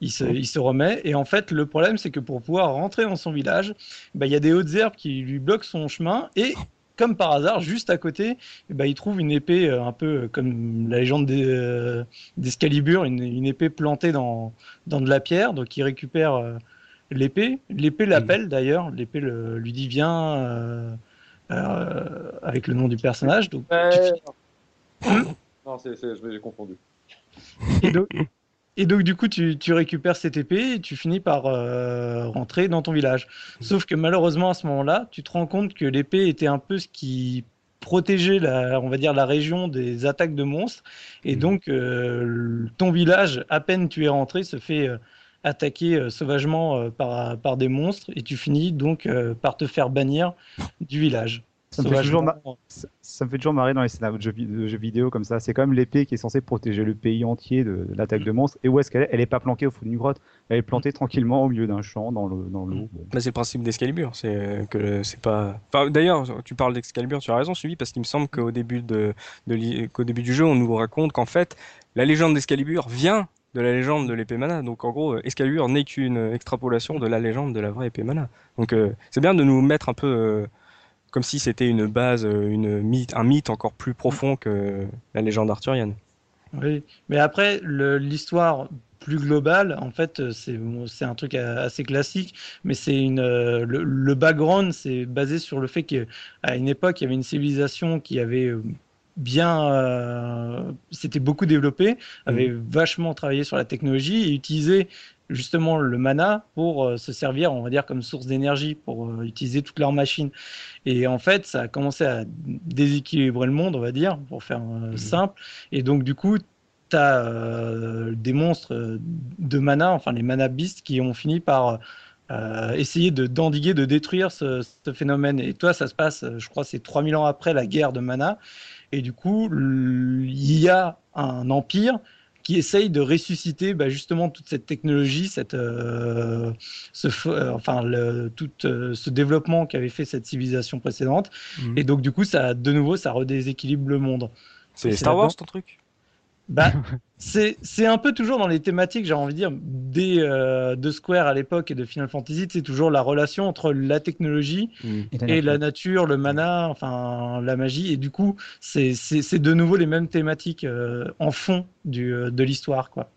il 0.00 0.10
se, 0.10 0.58
remet. 0.58 1.00
Et 1.04 1.14
en 1.14 1.24
fait, 1.24 1.50
le 1.50 1.66
problème, 1.66 1.98
c'est 1.98 2.10
que 2.10 2.20
pour 2.20 2.42
pouvoir 2.42 2.72
rentrer 2.72 3.04
dans 3.04 3.16
son 3.16 3.32
village, 3.32 3.74
bah, 4.14 4.26
il 4.26 4.32
y 4.32 4.36
a 4.36 4.40
des 4.40 4.52
hautes 4.52 4.74
herbes 4.74 4.94
qui 4.96 5.20
lui 5.20 5.38
bloquent 5.38 5.64
son 5.64 5.88
chemin. 5.88 6.30
Et 6.36 6.54
comme 6.96 7.16
par 7.16 7.32
hasard, 7.32 7.60
juste 7.60 7.90
à 7.90 7.96
côté, 7.96 8.38
bah, 8.70 8.86
il 8.86 8.94
trouve 8.94 9.20
une 9.20 9.30
épée 9.30 9.68
euh, 9.68 9.84
un 9.84 9.92
peu 9.92 10.28
comme 10.30 10.88
la 10.88 10.98
légende 10.98 11.30
euh, 11.30 12.04
d'Escalibur, 12.36 13.04
une, 13.04 13.46
épée 13.46 13.70
plantée 13.70 14.12
dans, 14.12 14.52
dans 14.86 15.00
de 15.00 15.08
la 15.08 15.20
pierre. 15.20 15.52
Donc 15.52 15.76
il 15.76 15.82
récupère 15.82 16.34
euh, 16.34 16.54
l'épée. 17.10 17.58
L'épée 17.70 18.06
l'appelle 18.06 18.48
d'ailleurs. 18.48 18.90
L'épée 18.90 19.20
lui 19.20 19.72
dit 19.72 19.88
viens 19.88 20.98
avec 21.48 22.66
le 22.66 22.74
nom 22.74 22.88
du 22.88 22.96
personnage. 22.96 23.50
Donc, 23.50 23.64
Non, 25.66 25.76
j'ai 25.84 26.40
confondu. 26.40 26.74
Et 27.82 27.92
donc, 27.92 28.08
et 28.78 28.86
donc, 28.86 29.02
du 29.02 29.16
coup, 29.16 29.26
tu, 29.26 29.72
récupères 29.72 30.16
cette 30.16 30.36
épée 30.36 30.74
et 30.74 30.80
tu 30.80 30.96
finis 30.96 31.18
par 31.18 31.46
euh, 31.46 32.28
rentrer 32.28 32.68
dans 32.68 32.80
ton 32.80 32.92
village. 32.92 33.26
Sauf 33.60 33.84
que 33.84 33.96
malheureusement, 33.96 34.50
à 34.50 34.54
ce 34.54 34.68
moment-là, 34.68 35.08
tu 35.10 35.24
te 35.24 35.32
rends 35.32 35.48
compte 35.48 35.74
que 35.74 35.84
l'épée 35.84 36.28
était 36.28 36.46
un 36.46 36.60
peu 36.60 36.78
ce 36.78 36.86
qui 36.86 37.44
protégeait, 37.80 38.38
la, 38.38 38.80
on 38.80 38.88
va 38.88 38.96
dire, 38.96 39.12
la 39.12 39.26
région 39.26 39.66
des 39.66 40.06
attaques 40.06 40.36
de 40.36 40.44
monstres. 40.44 40.84
Et 41.24 41.34
mmh. 41.34 41.38
donc, 41.40 41.68
euh, 41.68 42.68
ton 42.78 42.92
village, 42.92 43.44
à 43.48 43.58
peine 43.58 43.88
tu 43.88 44.04
es 44.04 44.08
rentré, 44.08 44.44
se 44.44 44.58
fait 44.58 44.88
euh, 45.44 45.48
attaquer 45.48 46.10
sauvagement 46.10 46.90
par, 46.90 47.38
par 47.38 47.56
des 47.56 47.68
monstres. 47.68 48.10
Et 48.14 48.22
tu 48.22 48.36
finis 48.36 48.72
donc 48.72 49.08
par 49.40 49.56
te 49.56 49.66
faire 49.66 49.90
bannir 49.90 50.34
du 50.80 51.00
village. 51.00 51.44
Ça 51.70 51.82
me, 51.82 51.90
fait 51.90 52.02
toujours 52.02 52.24
ça, 53.02 53.24
me 53.26 53.30
fait 53.30 53.36
toujours 53.36 53.52
marrer 53.52 53.74
dans 53.74 53.82
les 53.82 53.88
scénarios 53.88 54.16
de 54.16 54.22
jeux, 54.22 54.78
vidéo 54.78 55.10
comme 55.10 55.24
ça. 55.24 55.38
C'est 55.38 55.52
quand 55.52 55.62
même 55.62 55.74
l'épée 55.74 56.06
qui 56.06 56.14
est 56.14 56.18
censée 56.18 56.40
protéger 56.40 56.82
le 56.82 56.94
pays 56.94 57.26
entier 57.26 57.62
de, 57.62 57.86
l'attaque 57.94 58.24
de 58.24 58.32
monstres. 58.32 58.56
Et 58.64 58.68
où 58.68 58.80
est-ce 58.80 58.90
qu'elle 58.90 59.02
est? 59.02 59.08
Elle 59.12 59.20
est 59.20 59.26
pas 59.26 59.38
planquée 59.38 59.66
au 59.66 59.70
fond 59.70 59.80
d'une 59.82 59.98
grotte. 59.98 60.18
Elle 60.48 60.58
est 60.58 60.62
plantée 60.62 60.92
tranquillement 60.92 61.44
au 61.44 61.48
milieu 61.48 61.66
d'un 61.66 61.82
champ 61.82 62.10
dans 62.10 62.26
l'eau. 62.26 62.46
Dans 62.48 62.64
l'eau. 62.64 62.88
Bah, 63.12 63.20
c'est 63.20 63.28
le 63.28 63.32
principe 63.32 63.62
d'Excalibur. 63.62 64.12
C'est 64.14 64.66
que 64.70 65.02
c'est 65.02 65.20
pas. 65.20 65.60
Enfin, 65.72 65.90
D'ailleurs, 65.90 66.42
tu 66.42 66.54
parles 66.54 66.72
d'Excalibur, 66.72 67.20
tu 67.20 67.30
as 67.30 67.36
raison, 67.36 67.52
Suivi, 67.54 67.76
parce 67.76 67.92
qu'il 67.92 68.00
me 68.00 68.06
semble 68.06 68.28
qu'au 68.28 68.50
début 68.50 68.80
de, 68.80 69.12
début 69.46 70.22
du 70.22 70.32
jeu, 70.32 70.46
on 70.46 70.54
nous 70.54 70.74
raconte 70.74 71.12
qu'en 71.12 71.26
fait, 71.26 71.54
la 71.96 72.06
légende 72.06 72.32
d'Excalibur 72.32 72.88
vient 72.88 73.28
de 73.58 73.62
la 73.64 73.72
légende 73.72 74.08
de 74.08 74.14
l'épée 74.14 74.36
mana. 74.36 74.62
Donc 74.62 74.84
en 74.84 74.90
gros, 74.90 75.18
Excalibur 75.18 75.68
n'est 75.68 75.82
qu'une 75.82 76.32
extrapolation 76.32 77.00
de 77.00 77.08
la 77.08 77.18
légende 77.18 77.52
de 77.54 77.60
la 77.60 77.72
vraie 77.72 77.88
épée 77.88 78.04
mana? 78.04 78.28
Donc 78.56 78.72
euh, 78.72 78.92
c'est 79.10 79.20
bien 79.20 79.34
de 79.34 79.42
nous 79.42 79.60
mettre 79.60 79.88
un 79.88 79.94
peu 79.94 80.06
euh, 80.06 80.46
comme 81.10 81.24
si 81.24 81.40
c'était 81.40 81.68
une 81.68 81.86
base, 81.86 82.24
euh, 82.24 82.48
une 82.48 82.80
mythe, 82.80 83.14
un 83.16 83.24
mythe 83.24 83.50
encore 83.50 83.72
plus 83.72 83.94
profond 83.94 84.36
que 84.36 84.86
la 85.12 85.22
légende 85.22 85.50
arthurienne. 85.50 85.94
Oui, 86.62 86.84
mais 87.08 87.18
après, 87.18 87.60
l'histoire 87.64 88.68
plus 89.00 89.18
globale, 89.18 89.76
en 89.80 89.90
fait, 89.90 90.22
c'est 90.30 91.04
un 91.04 91.14
truc 91.16 91.34
assez 91.34 91.82
classique, 91.82 92.34
mais 92.62 92.74
c'est 92.74 92.96
une 92.96 93.18
euh, 93.18 93.64
le, 93.66 94.14
background, 94.14 94.72
c'est 94.72 95.04
basé 95.04 95.40
sur 95.40 95.58
le 95.58 95.66
fait 95.66 95.82
qu'à 95.82 96.54
une 96.56 96.68
époque, 96.68 97.00
il 97.00 97.04
y 97.04 97.06
avait 97.06 97.14
une 97.14 97.24
civilisation 97.24 97.98
qui 97.98 98.20
avait 98.20 98.52
euh, 99.18 100.62
bien, 100.62 100.76
c'était 100.90 101.20
beaucoup 101.20 101.46
développé, 101.46 101.96
avait 102.26 102.48
mmh. 102.48 102.64
vachement 102.70 103.14
travaillé 103.14 103.44
sur 103.44 103.56
la 103.56 103.64
technologie 103.64 104.24
et 104.24 104.34
utilisait 104.34 104.88
justement 105.30 105.78
le 105.78 105.98
mana 105.98 106.44
pour 106.54 106.84
euh, 106.84 106.96
se 106.96 107.12
servir, 107.12 107.52
on 107.52 107.62
va 107.62 107.70
dire, 107.70 107.84
comme 107.84 108.02
source 108.02 108.26
d'énergie 108.26 108.74
pour 108.74 109.08
euh, 109.08 109.22
utiliser 109.22 109.62
toutes 109.62 109.78
leurs 109.78 109.92
machines. 109.92 110.30
Et 110.86 111.06
en 111.06 111.18
fait, 111.18 111.46
ça 111.46 111.62
a 111.62 111.68
commencé 111.68 112.04
à 112.04 112.24
déséquilibrer 112.26 113.46
le 113.46 113.52
monde, 113.52 113.76
on 113.76 113.80
va 113.80 113.92
dire, 113.92 114.18
pour 114.28 114.42
faire 114.42 114.60
euh, 114.60 114.90
mhm. 114.90 114.96
simple. 114.96 115.40
Et 115.72 115.82
donc, 115.82 116.02
du 116.02 116.14
coup, 116.14 116.38
tu 116.38 116.96
as 116.96 117.30
des 118.14 118.32
monstres 118.32 118.98
de 119.38 119.58
mana, 119.58 119.92
enfin 119.92 120.10
les 120.10 120.22
mana 120.22 120.48
beasts, 120.48 120.80
qui 120.80 121.02
ont 121.02 121.12
fini 121.12 121.38
par 121.38 121.80
essayer 122.74 123.10
de 123.10 123.26
d'endiguer, 123.26 123.74
de 123.74 123.84
détruire 123.84 124.32
ce, 124.32 124.62
ce, 124.62 124.92
phénomène. 124.94 125.38
Et 125.38 125.52
toi, 125.52 125.74
ça 125.74 125.86
se 125.86 125.94
passe, 125.94 126.24
je 126.38 126.48
crois, 126.48 126.64
c'est 126.64 126.82
3000 126.82 127.14
ans 127.16 127.26
après 127.26 127.52
la 127.52 127.66
guerre 127.66 127.92
de 127.92 128.00
mana. 128.00 128.38
Et 128.92 129.02
du 129.02 129.12
coup, 129.12 129.48
il 129.52 130.58
y 130.58 130.68
a 130.68 130.98
un 131.14 131.50
empire 131.50 131.98
qui 132.42 132.56
essaye 132.56 132.88
de 132.88 133.00
ressusciter 133.00 133.74
bah, 133.74 133.90
justement 133.90 134.30
toute 134.30 134.48
cette 134.48 134.64
technologie, 134.64 135.28
cette, 135.28 135.52
euh, 135.52 136.50
ce, 136.94 137.08
euh, 137.28 137.52
enfin, 137.52 137.82
le, 137.82 138.32
tout 138.34 138.50
euh, 138.64 138.94
ce 138.94 139.10
développement 139.10 139.66
qu'avait 139.66 139.90
fait 139.90 140.06
cette 140.06 140.24
civilisation 140.24 140.80
précédente. 140.80 141.30
Mhm. 141.58 141.76
Et 141.76 141.84
donc, 141.84 142.00
du 142.00 142.10
coup, 142.10 142.24
ça, 142.24 142.54
de 142.54 142.72
nouveau, 142.72 142.96
ça 142.96 143.12
redéséquilibre 143.12 143.90
le 143.90 143.98
monde. 143.98 144.30
C'est 144.74 144.92
Star 144.92 145.14
Wars 145.14 145.34
ton 145.36 145.44
truc? 145.44 145.78
Bah, 146.48 146.72
c'est 147.18 147.86
un 147.86 147.98
peu 147.98 148.12
toujours 148.12 148.38
dans 148.38 148.46
les 148.46 148.60
thématiques, 148.60 149.04
j'ai 149.04 149.12
envie 149.12 149.34
de 149.34 149.38
dire, 149.38 149.50
des, 149.52 150.20
euh, 150.20 150.76
de 150.76 150.90
Square 150.90 151.26
à 151.26 151.34
l'époque 151.34 151.70
et 151.70 151.74
de 151.74 151.84
Final 151.84 152.08
Fantasy, 152.08 152.46
c'est 152.50 152.62
toujours 152.62 152.90
la 152.90 153.02
relation 153.02 153.46
entre 153.46 153.72
la 153.72 154.00
technologie 154.00 154.70
mm. 154.82 155.00
et, 155.28 155.42
la, 155.42 155.58
nature. 155.58 156.06
le 156.06 156.16
mana, 156.16 156.68
enfin 156.68 157.40
la 157.42 157.56
magie. 157.56 157.92
Et 157.92 157.96
du 157.96 158.10
coup, 158.10 158.36
c'est 158.60 158.92
de 158.92 159.52
nouveau 159.52 159.76
les 159.76 159.86
mêmes 159.86 160.08
thématiques 160.08 160.64
euh, 160.64 161.08
en 161.18 161.30
fond 161.30 161.66
du, 161.84 162.14
euh, 162.14 162.30
de 162.30 162.44
l'histoire. 162.44 162.90
quoi. 162.90 163.10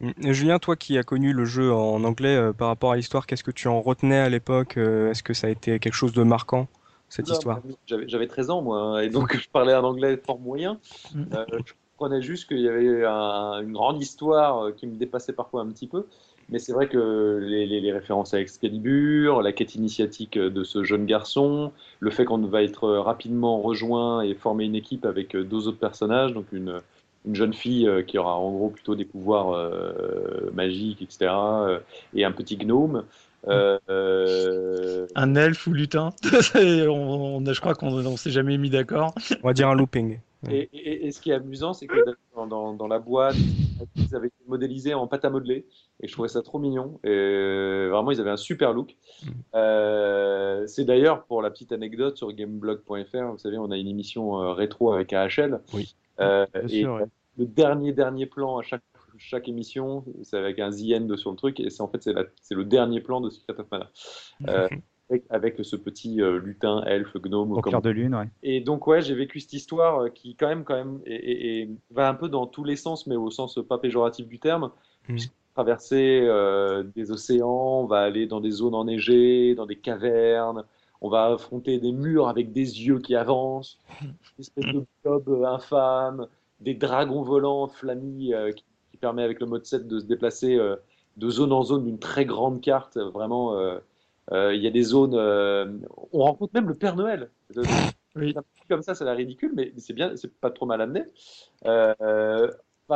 Mm. 0.00 0.32
Julien, 0.32 0.58
toi 0.58 0.74
qui 0.74 0.98
as 0.98 1.04
connu 1.04 1.32
le 1.32 1.44
jeu 1.44 1.72
en 1.72 2.02
anglais 2.02 2.52
par 2.58 2.68
rapport 2.68 2.92
à 2.92 2.96
l'histoire, 2.96 3.26
qu'est-ce 3.26 3.44
que 3.44 3.52
tu 3.52 3.68
en 3.68 3.80
retenais 3.80 4.18
à 4.18 4.28
l'époque 4.28 4.76
Est-ce 4.76 5.22
que 5.22 5.34
ça 5.34 5.46
a 5.46 5.50
été 5.50 5.78
quelque 5.78 5.94
chose 5.94 6.12
de 6.12 6.24
marquant 6.24 6.66
cette 7.08 7.28
histoire? 7.28 7.60
J'avais 7.86 8.26
13 8.26 8.50
ans, 8.50 8.62
moi, 8.62 9.04
et 9.04 9.08
donc 9.08 9.36
je 9.36 9.48
parlais 9.48 9.72
un 9.72 9.82
anglais 9.82 10.20
fort 10.24 10.40
moyen. 10.40 10.80
Mm 11.14 11.24
comprenais 12.00 12.22
juste 12.22 12.48
qu'il 12.48 12.60
y 12.60 12.68
avait 12.68 13.04
une 13.62 13.72
grande 13.72 14.00
histoire 14.00 14.64
euh, 14.64 14.72
qui 14.72 14.86
me 14.86 14.96
dépassait 14.96 15.34
parfois 15.34 15.60
un 15.60 15.66
petit 15.68 15.86
peu. 15.86 16.06
Mais 16.48 16.58
c'est 16.58 16.72
vrai 16.72 16.88
que 16.88 17.38
les, 17.42 17.92
références 17.92 18.34
à 18.34 18.40
Excalibur, 18.40 19.42
la 19.42 19.52
quête 19.52 19.76
initiatique 19.76 20.36
de 20.36 20.64
ce 20.64 20.82
jeune 20.82 21.06
garçon, 21.06 21.72
le 22.00 22.10
fait 22.10 22.24
qu'on 22.24 22.38
va 22.38 22.62
être 22.62 22.88
rapidement 22.88 23.60
rejoint 23.60 24.22
et 24.22 24.34
former 24.34 24.64
une 24.64 24.74
équipe 24.74 25.04
avec 25.04 25.36
deux 25.36 25.68
autres 25.68 25.78
personnages, 25.78 26.32
donc 26.32 26.46
une, 26.50 26.80
une 27.24 27.34
jeune 27.36 27.52
fille 27.52 27.86
euh, 27.86 28.02
qui 28.02 28.18
aura 28.18 28.34
en 28.34 28.50
gros 28.50 28.70
plutôt 28.70 28.96
des 28.96 29.04
pouvoirs 29.04 29.52
euh, 29.52 30.50
magiques, 30.52 31.02
etc., 31.02 31.30
et 32.14 32.24
un 32.24 32.32
petit 32.32 32.56
gnome. 32.56 33.04
Un 33.46 33.78
elfe 35.36 35.66
ou 35.68 35.72
lutin 35.72 36.10
on, 36.54 37.44
Je 37.44 37.60
crois 37.60 37.74
qu'on 37.74 37.92
ne 37.92 38.16
s'est 38.16 38.30
jamais 38.30 38.58
mis 38.58 38.70
d'accord. 38.70 39.14
On 39.44 39.46
va 39.46 39.52
dire 39.52 39.68
un 39.68 39.76
looping. 39.76 40.18
Et, 40.48 41.10
ce 41.10 41.20
qui 41.20 41.30
est 41.30 41.34
amusant, 41.34 41.72
c'est 41.72 41.86
que 41.86 41.98
dans, 42.34 42.74
dans, 42.74 42.88
la 42.88 42.98
boîte, 42.98 43.36
ils 43.96 44.14
avaient 44.14 44.28
été 44.28 44.42
modélisés 44.46 44.94
en 44.94 45.06
pâte 45.06 45.24
à 45.24 45.30
modeler. 45.30 45.66
Et 46.00 46.08
je 46.08 46.12
trouvais 46.12 46.28
ça 46.28 46.42
trop 46.42 46.58
mignon. 46.58 46.98
Et 47.04 47.88
vraiment, 47.90 48.10
ils 48.10 48.20
avaient 48.20 48.30
un 48.30 48.38
super 48.38 48.72
look. 48.72 48.96
Mm. 49.22 49.28
Euh, 49.54 50.66
c'est 50.66 50.84
d'ailleurs, 50.84 51.24
pour 51.24 51.42
la 51.42 51.50
petite 51.50 51.72
anecdote, 51.72 52.16
sur 52.16 52.32
gameblog.fr, 52.32 53.32
vous 53.32 53.38
savez, 53.38 53.58
on 53.58 53.70
a 53.70 53.76
une 53.76 53.88
émission 53.88 54.40
euh, 54.40 54.52
rétro 54.52 54.92
avec 54.92 55.12
AHL. 55.12 55.60
Oui. 55.74 55.94
Euh, 56.20 56.46
et 56.68 56.84
le 56.84 57.46
dernier, 57.46 57.92
dernier 57.92 58.26
plan 58.26 58.58
à 58.58 58.62
chaque, 58.62 58.82
chaque 59.18 59.48
émission, 59.48 60.04
c'est 60.22 60.38
avec 60.38 60.58
un 60.58 60.70
The 60.70 61.16
sur 61.16 61.30
le 61.30 61.36
truc. 61.36 61.60
Et 61.60 61.68
c'est 61.68 61.82
en 61.82 61.88
fait, 61.88 62.02
c'est 62.02 62.54
le 62.54 62.64
dernier 62.64 63.00
plan 63.00 63.20
de 63.20 63.28
Secret 63.28 63.60
of 63.60 63.66
Mana. 63.70 63.90
Avec, 65.28 65.56
ce 65.62 65.76
petit 65.76 66.20
euh, 66.20 66.38
lutin, 66.38 66.82
elfe, 66.86 67.16
gnome. 67.16 67.52
Au 67.52 67.60
cœur 67.60 67.82
de 67.82 67.90
lune, 67.90 68.14
ouais. 68.14 68.28
Et 68.42 68.60
donc, 68.60 68.86
ouais, 68.86 69.02
j'ai 69.02 69.14
vécu 69.14 69.40
cette 69.40 69.52
histoire 69.52 70.02
euh, 70.02 70.08
qui, 70.08 70.34
quand 70.34 70.48
même, 70.48 70.64
quand 70.64 70.74
même, 70.74 71.00
et, 71.06 71.68
va 71.90 72.08
un 72.08 72.14
peu 72.14 72.28
dans 72.28 72.46
tous 72.46 72.64
les 72.64 72.76
sens, 72.76 73.06
mais 73.06 73.16
au 73.16 73.30
sens 73.30 73.58
pas 73.68 73.78
péjoratif 73.78 74.28
du 74.28 74.38
terme. 74.38 74.70
Mmh. 75.08 75.16
Traverser 75.54 76.20
euh, 76.22 76.84
des 76.94 77.10
océans, 77.10 77.80
on 77.82 77.86
va 77.86 78.00
aller 78.00 78.26
dans 78.26 78.40
des 78.40 78.50
zones 78.50 78.74
enneigées, 78.74 79.54
dans 79.54 79.66
des 79.66 79.76
cavernes, 79.76 80.64
on 81.00 81.08
va 81.08 81.26
affronter 81.26 81.78
des 81.78 81.92
murs 81.92 82.28
avec 82.28 82.52
des 82.52 82.82
yeux 82.86 83.00
qui 83.00 83.16
avancent, 83.16 83.78
une 84.02 84.14
espèce 84.38 84.64
de 84.66 84.84
globe 85.04 85.44
infâme, 85.44 86.26
des 86.60 86.74
dragons 86.74 87.22
volants, 87.22 87.68
flammy, 87.68 88.32
qui, 88.54 88.64
qui, 88.90 88.96
permet 88.96 89.22
avec 89.22 89.40
le 89.40 89.46
mode 89.46 89.66
7 89.66 89.88
de 89.88 89.98
se 89.98 90.04
déplacer 90.04 90.58
de 91.16 91.30
zone 91.30 91.52
en 91.52 91.62
zone 91.62 91.84
d'une 91.84 91.98
très 91.98 92.24
grande 92.24 92.60
carte, 92.60 92.96
vraiment 92.96 93.54
euh, 93.54 93.78
il 94.32 94.60
y 94.62 94.66
a 94.66 94.70
des 94.70 94.82
zones. 94.82 95.14
Euh, 95.14 95.66
on 96.12 96.22
rencontre 96.22 96.54
même 96.54 96.68
le 96.68 96.74
Père 96.74 96.96
Noël. 96.96 97.30
Oui. 98.16 98.34
Comme 98.68 98.82
ça, 98.82 98.96
ça 98.96 99.04
a 99.04 99.06
l'air 99.06 99.16
ridicule, 99.18 99.52
mais 99.54 99.72
c'est 99.76 99.92
bien, 99.92 100.16
c'est 100.16 100.34
pas 100.40 100.50
trop 100.50 100.66
mal 100.66 100.80
amené. 100.80 101.04
Euh, 101.64 102.48